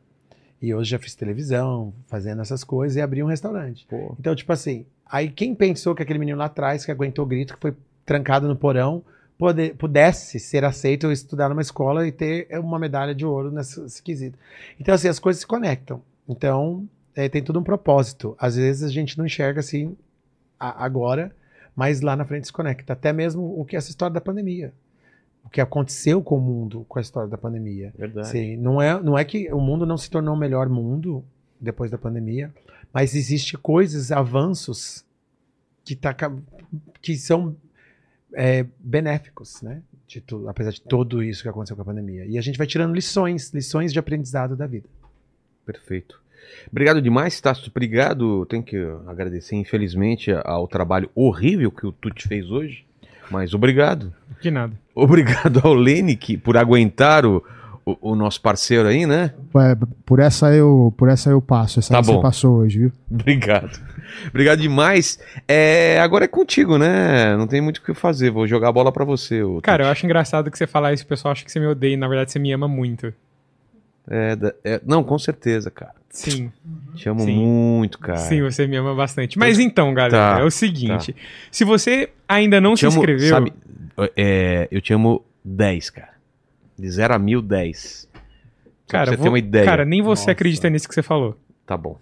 E 0.60 0.74
hoje 0.74 0.90
já 0.90 0.98
fiz 0.98 1.14
televisão, 1.14 1.94
fazendo 2.08 2.42
essas 2.42 2.64
coisas 2.64 2.96
e 2.96 3.00
abri 3.00 3.22
um 3.22 3.26
restaurante. 3.26 3.86
Pô. 3.88 4.14
Então, 4.18 4.34
tipo 4.34 4.52
assim, 4.52 4.84
aí 5.06 5.30
quem 5.30 5.54
pensou 5.54 5.94
que 5.94 6.02
aquele 6.02 6.18
menino 6.18 6.36
lá 6.38 6.46
atrás, 6.46 6.84
que 6.84 6.90
aguentou 6.90 7.24
o 7.24 7.28
grito, 7.28 7.54
que 7.54 7.60
foi 7.60 7.74
trancado 8.04 8.48
no 8.48 8.56
porão, 8.56 9.02
pode- 9.38 9.70
pudesse 9.74 10.40
ser 10.40 10.64
aceito 10.64 11.06
ou 11.06 11.12
estudar 11.12 11.48
numa 11.48 11.62
escola 11.62 12.06
e 12.06 12.10
ter 12.12 12.48
uma 12.58 12.78
medalha 12.78 13.14
de 13.14 13.24
ouro 13.24 13.52
nesse, 13.52 13.80
nesse 13.80 14.02
quesito. 14.02 14.36
Então, 14.80 14.92
assim, 14.94 15.06
as 15.08 15.20
coisas 15.20 15.40
se 15.40 15.46
conectam. 15.46 16.02
Então, 16.28 16.88
é, 17.18 17.28
tem 17.28 17.42
tudo 17.42 17.58
um 17.58 17.62
propósito. 17.64 18.36
Às 18.38 18.54
vezes 18.56 18.82
a 18.84 18.88
gente 18.88 19.18
não 19.18 19.26
enxerga 19.26 19.60
assim 19.60 19.96
a- 20.58 20.84
agora, 20.84 21.34
mas 21.74 22.00
lá 22.00 22.14
na 22.14 22.24
frente 22.24 22.46
se 22.46 22.52
conecta. 22.52 22.92
Até 22.92 23.12
mesmo 23.12 23.58
o 23.60 23.64
que 23.64 23.74
é 23.74 23.78
essa 23.78 23.90
história 23.90 24.14
da 24.14 24.20
pandemia. 24.20 24.72
O 25.44 25.48
que 25.48 25.60
aconteceu 25.60 26.22
com 26.22 26.36
o 26.36 26.40
mundo 26.40 26.84
com 26.88 26.98
a 26.98 27.02
história 27.02 27.28
da 27.28 27.38
pandemia. 27.38 27.92
Verdade. 27.98 28.28
Sim, 28.28 28.56
não 28.56 28.80
é, 28.80 29.00
não 29.02 29.16
é 29.18 29.24
que 29.24 29.52
o 29.52 29.60
mundo 29.60 29.84
não 29.86 29.96
se 29.96 30.08
tornou 30.10 30.34
um 30.34 30.38
melhor 30.38 30.68
mundo 30.68 31.24
depois 31.60 31.90
da 31.90 31.98
pandemia, 31.98 32.52
mas 32.92 33.14
existe 33.14 33.56
coisas, 33.58 34.12
avanços 34.12 35.04
que, 35.84 35.96
tá, 35.96 36.14
que 37.02 37.16
são 37.16 37.56
é, 38.34 38.64
benéficos, 38.78 39.60
né? 39.62 39.82
De 40.06 40.20
tu- 40.20 40.48
apesar 40.48 40.70
de 40.70 40.82
tudo 40.82 41.22
isso 41.22 41.42
que 41.42 41.48
aconteceu 41.48 41.74
com 41.74 41.82
a 41.82 41.84
pandemia. 41.84 42.26
E 42.26 42.36
a 42.38 42.40
gente 42.42 42.58
vai 42.58 42.66
tirando 42.66 42.94
lições, 42.94 43.50
lições 43.52 43.92
de 43.92 43.98
aprendizado 43.98 44.54
da 44.54 44.66
vida. 44.66 44.86
Perfeito. 45.64 46.20
Obrigado 46.70 47.00
demais, 47.00 47.40
Tássio. 47.40 47.70
Obrigado. 47.70 48.44
Tenho 48.46 48.62
que 48.62 48.76
agradecer, 49.06 49.56
infelizmente, 49.56 50.30
ao 50.44 50.66
trabalho 50.68 51.10
horrível 51.14 51.70
que 51.70 51.86
o 51.86 51.92
Tuti 51.92 52.26
fez 52.28 52.50
hoje. 52.50 52.84
Mas 53.30 53.52
obrigado. 53.54 54.12
De 54.40 54.50
nada. 54.50 54.72
Obrigado 54.94 55.60
ao 55.64 55.74
Lenick 55.74 56.36
por 56.38 56.56
aguentar 56.56 57.26
o, 57.26 57.44
o, 57.84 58.12
o 58.12 58.14
nosso 58.16 58.40
parceiro 58.40 58.88
aí, 58.88 59.06
né? 59.06 59.34
É, 59.56 59.76
por 60.06 60.18
essa 60.18 60.52
eu, 60.54 60.92
por 60.96 61.08
essa 61.08 61.30
eu 61.30 61.40
passo. 61.42 61.78
Essa 61.78 61.92
Tá 61.92 61.98
aí 61.98 62.04
você 62.04 62.12
bom. 62.12 62.22
passou 62.22 62.56
hoje, 62.58 62.78
viu? 62.78 62.92
Obrigado. 63.10 63.78
Obrigado 64.28 64.60
demais. 64.60 65.18
É, 65.46 66.00
agora 66.00 66.24
é 66.24 66.28
contigo, 66.28 66.78
né? 66.78 67.36
Não 67.36 67.46
tem 67.46 67.60
muito 67.60 67.78
o 67.78 67.82
que 67.82 67.92
fazer. 67.92 68.30
Vou 68.30 68.46
jogar 68.46 68.68
a 68.68 68.72
bola 68.72 68.90
pra 68.90 69.04
você. 69.04 69.42
Cara, 69.62 69.84
eu 69.84 69.88
acho 69.88 70.06
engraçado 70.06 70.50
que 70.50 70.56
você 70.56 70.66
falar 70.66 70.94
isso, 70.94 71.04
o 71.04 71.06
pessoal 71.06 71.32
acha 71.32 71.44
que 71.44 71.52
você 71.52 71.60
me 71.60 71.66
odeia 71.66 71.92
e 71.92 71.96
na 71.98 72.08
verdade 72.08 72.32
você 72.32 72.38
me 72.38 72.50
ama 72.50 72.66
muito. 72.66 73.12
É, 74.10 74.36
é, 74.64 74.80
não, 74.86 75.02
com 75.04 75.18
certeza, 75.18 75.70
cara. 75.70 75.94
Sim, 76.10 76.50
Te 76.94 77.08
amo 77.08 77.20
Sim. 77.20 77.36
muito, 77.36 77.98
cara. 77.98 78.18
sim, 78.18 78.40
você 78.42 78.66
me 78.66 78.76
ama 78.76 78.94
bastante. 78.94 79.38
Mas 79.38 79.58
então, 79.58 79.92
galera, 79.92 80.36
Tá, 80.36 80.40
é 80.40 80.44
o 80.44 80.50
seguinte: 80.50 81.14
se 81.50 81.64
você 81.64 82.08
ainda 82.26 82.60
não 82.60 82.74
Te 82.74 82.80
se 82.80 82.86
amo, 82.86 82.96
inscreveu, 82.96 83.28
Sabe, 83.28 83.52
é, 84.16 84.66
eu 84.70 84.80
te 84.80 84.92
amo 84.92 85.22
10, 85.44 85.90
cara. 85.90 86.14
De 86.78 86.90
0 86.90 87.14
a 87.14 87.18
1000, 87.18 87.42
10. 87.42 88.08
Só 88.86 88.92
cara, 88.92 89.04
pra 89.04 89.10
você 89.12 89.16
vou- 89.18 89.24
ter 89.24 89.28
uma 89.28 89.38
ideia. 89.38 89.64
cara, 89.66 89.84
nem 89.84 90.00
você 90.00 90.22
Nossa. 90.22 90.30
acredita 90.30 90.70
nisso 90.70 90.88
que 90.88 90.94
você 90.94 91.02
falou. 91.02 91.36
Tá 91.66 91.76
bom. 91.76 91.98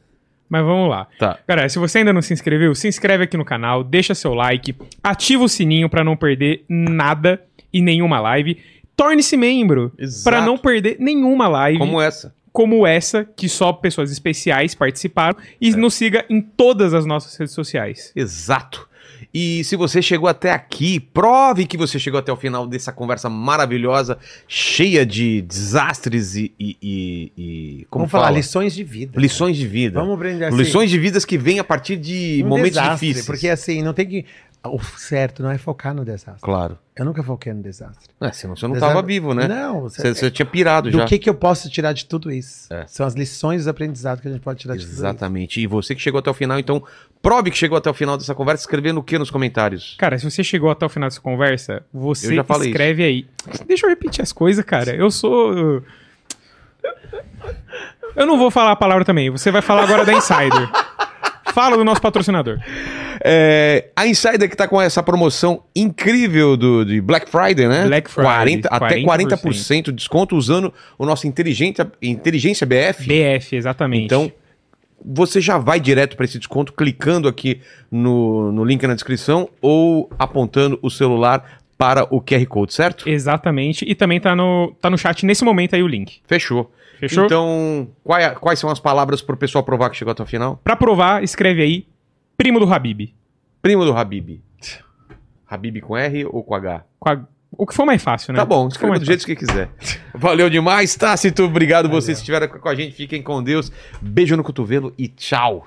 Mas 0.48 0.64
vamos 0.64 0.88
lá. 0.88 1.08
Tá. 1.18 1.38
Galera, 1.48 1.68
se 1.68 1.76
você 1.78 1.98
ainda 1.98 2.12
não 2.12 2.22
se 2.22 2.32
inscreveu, 2.32 2.72
se 2.76 2.86
inscreve 2.86 3.24
aqui 3.24 3.36
no 3.36 3.44
canal, 3.44 3.82
deixa 3.82 4.14
seu 4.14 4.32
like, 4.32 4.76
ativa 5.02 5.42
o 5.42 5.48
sininho 5.48 5.88
pra 5.90 6.04
não 6.04 6.16
perder 6.16 6.64
nada 6.68 7.42
e 7.72 7.82
nenhuma 7.82 8.20
live. 8.20 8.56
Torne-se 8.96 9.36
membro 9.36 9.92
Exato. 9.98 10.24
pra 10.24 10.44
não 10.44 10.56
perder 10.56 10.96
nenhuma 10.98 11.46
live 11.48 11.78
Como 11.78 12.00
essa. 12.00 12.34
como 12.52 12.86
essa, 12.86 13.24
que 13.36 13.48
só 13.48 13.72
pessoas 13.72 14.10
especiais 14.10 14.74
participaram. 14.74 15.36
E 15.60 15.68
É. 15.70 15.76
nos 15.76 15.94
siga 15.94 16.24
em 16.30 16.40
todas 16.40 16.94
as 16.94 17.04
nossas 17.04 17.36
redes 17.36 17.52
sociais. 17.54 18.12
Exato. 18.16 18.88
E 19.34 19.62
se 19.64 19.76
você 19.76 20.00
chegou 20.00 20.28
até 20.28 20.50
aqui, 20.50 20.98
prove 20.98 21.66
que 21.66 21.76
você 21.76 21.98
chegou 21.98 22.18
até 22.18 22.32
o 22.32 22.36
final 22.36 22.66
dessa 22.66 22.90
conversa 22.90 23.28
maravilhosa, 23.28 24.16
cheia 24.48 25.04
de 25.04 25.42
desastres 25.42 26.34
e. 26.36 26.52
e, 26.58 26.76
e- 26.82 27.32
e- 27.36 27.86
como 27.90 28.02
Vamos 28.04 28.12
falar 28.12 28.26
fala? 28.26 28.36
lições 28.38 28.74
de 28.74 28.82
vida. 28.82 29.20
Lições 29.20 29.56
de 29.58 29.66
vida. 29.66 30.00
Vamos 30.00 30.14
aprender 30.16 30.46
assim. 30.46 30.56
Lições 30.56 30.90
de 30.90 30.98
vidas 30.98 31.24
que 31.26 31.36
vêm 31.36 31.58
a 31.58 31.64
partir 31.64 31.96
de 31.96 32.40
um 32.44 32.48
momentos 32.48 32.72
desastre, 32.78 32.94
difíceis. 33.08 33.26
Porque 33.26 33.48
assim, 33.50 33.82
não 33.82 33.92
tem 33.92 34.06
que. 34.06 34.24
O 34.68 34.80
certo 34.82 35.42
não 35.42 35.50
é 35.50 35.58
focar 35.58 35.94
no 35.94 36.04
desastre. 36.04 36.40
Claro. 36.42 36.78
Eu 36.96 37.04
nunca 37.04 37.22
foquei 37.22 37.52
no 37.52 37.62
desastre. 37.62 38.08
É, 38.20 38.32
senão 38.32 38.56
você 38.56 38.66
não 38.66 38.72
Desastre- 38.74 38.94
estava 38.96 39.06
vivo, 39.06 39.34
né? 39.34 39.46
Não, 39.46 39.82
Você, 39.82 40.14
você 40.14 40.30
tinha 40.30 40.46
pirado 40.46 40.90
do 40.90 40.98
já. 40.98 41.04
que, 41.04 41.18
que 41.18 41.28
eu 41.28 41.34
posso 41.34 41.68
tirar 41.68 41.92
de 41.92 42.06
tudo 42.06 42.32
isso? 42.32 42.72
É. 42.72 42.86
São 42.86 43.04
as 43.06 43.14
lições 43.14 43.58
dos 43.62 43.66
aprendizados 43.68 44.22
que 44.22 44.28
a 44.28 44.30
gente 44.30 44.40
pode 44.40 44.58
tirar 44.60 44.74
de 44.76 44.80
tudo 44.80 44.92
isso. 44.92 45.00
Exatamente. 45.00 45.60
E 45.60 45.66
você 45.66 45.94
que 45.94 46.00
chegou 46.00 46.18
até 46.20 46.30
o 46.30 46.34
final, 46.34 46.58
então, 46.58 46.82
prove 47.20 47.50
que 47.50 47.56
chegou 47.58 47.76
até 47.76 47.90
o 47.90 47.94
final 47.94 48.16
dessa 48.16 48.34
conversa 48.34 48.62
escrevendo 48.62 48.98
o 48.98 49.02
que 49.02 49.18
nos 49.18 49.30
comentários? 49.30 49.94
Cara, 49.98 50.18
se 50.18 50.24
você 50.30 50.42
chegou 50.42 50.70
até 50.70 50.86
o 50.86 50.88
final 50.88 51.08
dessa 51.10 51.20
conversa, 51.20 51.82
você 51.92 52.28
Eu 52.28 52.36
já 52.36 52.44
falei 52.44 52.70
escreve 52.70 53.04
aí. 53.04 53.26
Deixa 53.66 53.84
eu 53.84 53.90
repetir 53.90 54.22
as 54.22 54.32
coisas, 54.32 54.64
cara. 54.64 54.94
Eu 54.96 55.10
sou. 55.10 55.82
Eu 58.14 58.24
não 58.26 58.38
vou 58.38 58.50
falar 58.50 58.72
a 58.72 58.76
palavra 58.76 59.04
também. 59.04 59.28
Você 59.30 59.50
vai 59.50 59.60
falar 59.60 59.82
agora 59.82 60.04
da 60.04 60.14
Insider. 60.14 60.70
Fala 61.56 61.74
do 61.74 61.84
nosso 61.84 62.02
patrocinador. 62.02 62.58
É, 63.28 63.86
a 63.96 64.06
Insider 64.06 64.48
que 64.48 64.54
tá 64.54 64.68
com 64.68 64.80
essa 64.80 65.02
promoção 65.02 65.62
incrível 65.74 66.54
do, 66.54 66.84
de 66.84 67.00
Black 67.00 67.28
Friday, 67.30 67.66
né? 67.66 67.86
Black 67.86 68.10
Friday, 68.10 68.60
40, 68.62 68.68
até 68.68 69.00
40% 69.00 69.84
de 69.84 69.92
desconto 69.92 70.36
usando 70.36 70.72
o 70.98 71.06
nosso 71.06 71.26
inteligência, 71.26 71.90
inteligência 72.00 72.66
BF. 72.66 73.08
BF, 73.08 73.56
exatamente. 73.56 74.04
Então, 74.04 74.30
você 75.02 75.40
já 75.40 75.56
vai 75.56 75.80
direto 75.80 76.14
para 76.14 76.26
esse 76.26 76.38
desconto 76.38 76.74
clicando 76.74 77.26
aqui 77.26 77.62
no, 77.90 78.52
no 78.52 78.62
link 78.62 78.86
na 78.86 78.94
descrição 78.94 79.48
ou 79.62 80.10
apontando 80.18 80.78
o 80.82 80.90
celular 80.90 81.60
para 81.78 82.04
o 82.14 82.20
QR 82.20 82.44
Code, 82.46 82.74
certo? 82.74 83.08
Exatamente. 83.08 83.84
E 83.88 83.94
também 83.94 84.20
tá 84.20 84.36
no, 84.36 84.76
tá 84.80 84.90
no 84.90 84.98
chat 84.98 85.24
nesse 85.24 85.42
momento 85.42 85.74
aí 85.74 85.82
o 85.82 85.88
link. 85.88 86.20
Fechou. 86.28 86.70
Fechou? 86.98 87.24
Então, 87.26 87.88
qual 88.02 88.18
é- 88.18 88.30
quais 88.30 88.58
são 88.58 88.70
as 88.70 88.80
palavras 88.80 89.20
para 89.22 89.34
o 89.34 89.38
pessoal 89.38 89.62
provar 89.64 89.90
que 89.90 89.96
chegou 89.96 90.12
até 90.12 90.22
o 90.22 90.26
final? 90.26 90.60
Pra 90.64 90.76
provar, 90.76 91.22
escreve 91.22 91.62
aí. 91.62 91.86
Primo 92.36 92.58
do 92.58 92.72
Habib. 92.72 93.14
Primo 93.62 93.84
do 93.84 93.96
Habib. 93.96 94.40
Habib 95.48 95.80
com 95.80 95.96
R 95.96 96.24
ou 96.26 96.42
com 96.42 96.54
H? 96.54 96.84
Com 96.98 97.24
O 97.58 97.66
que 97.66 97.74
for 97.74 97.86
mais 97.86 98.02
fácil, 98.02 98.32
né? 98.32 98.38
Tá 98.38 98.44
bom, 98.44 98.66
escreva 98.68 98.98
do 98.98 99.04
jeito 99.04 99.24
que 99.24 99.36
quiser. 99.36 99.70
Valeu 100.14 100.50
demais, 100.50 100.94
Tácito. 100.96 101.44
Obrigado 101.44 101.88
vocês 101.88 102.18
que 102.18 102.22
estiveram 102.22 102.48
com 102.48 102.68
a 102.68 102.74
gente. 102.74 102.94
Fiquem 102.94 103.22
com 103.22 103.42
Deus. 103.42 103.70
Beijo 104.02 104.36
no 104.36 104.42
cotovelo 104.42 104.92
e 104.98 105.08
tchau. 105.08 105.66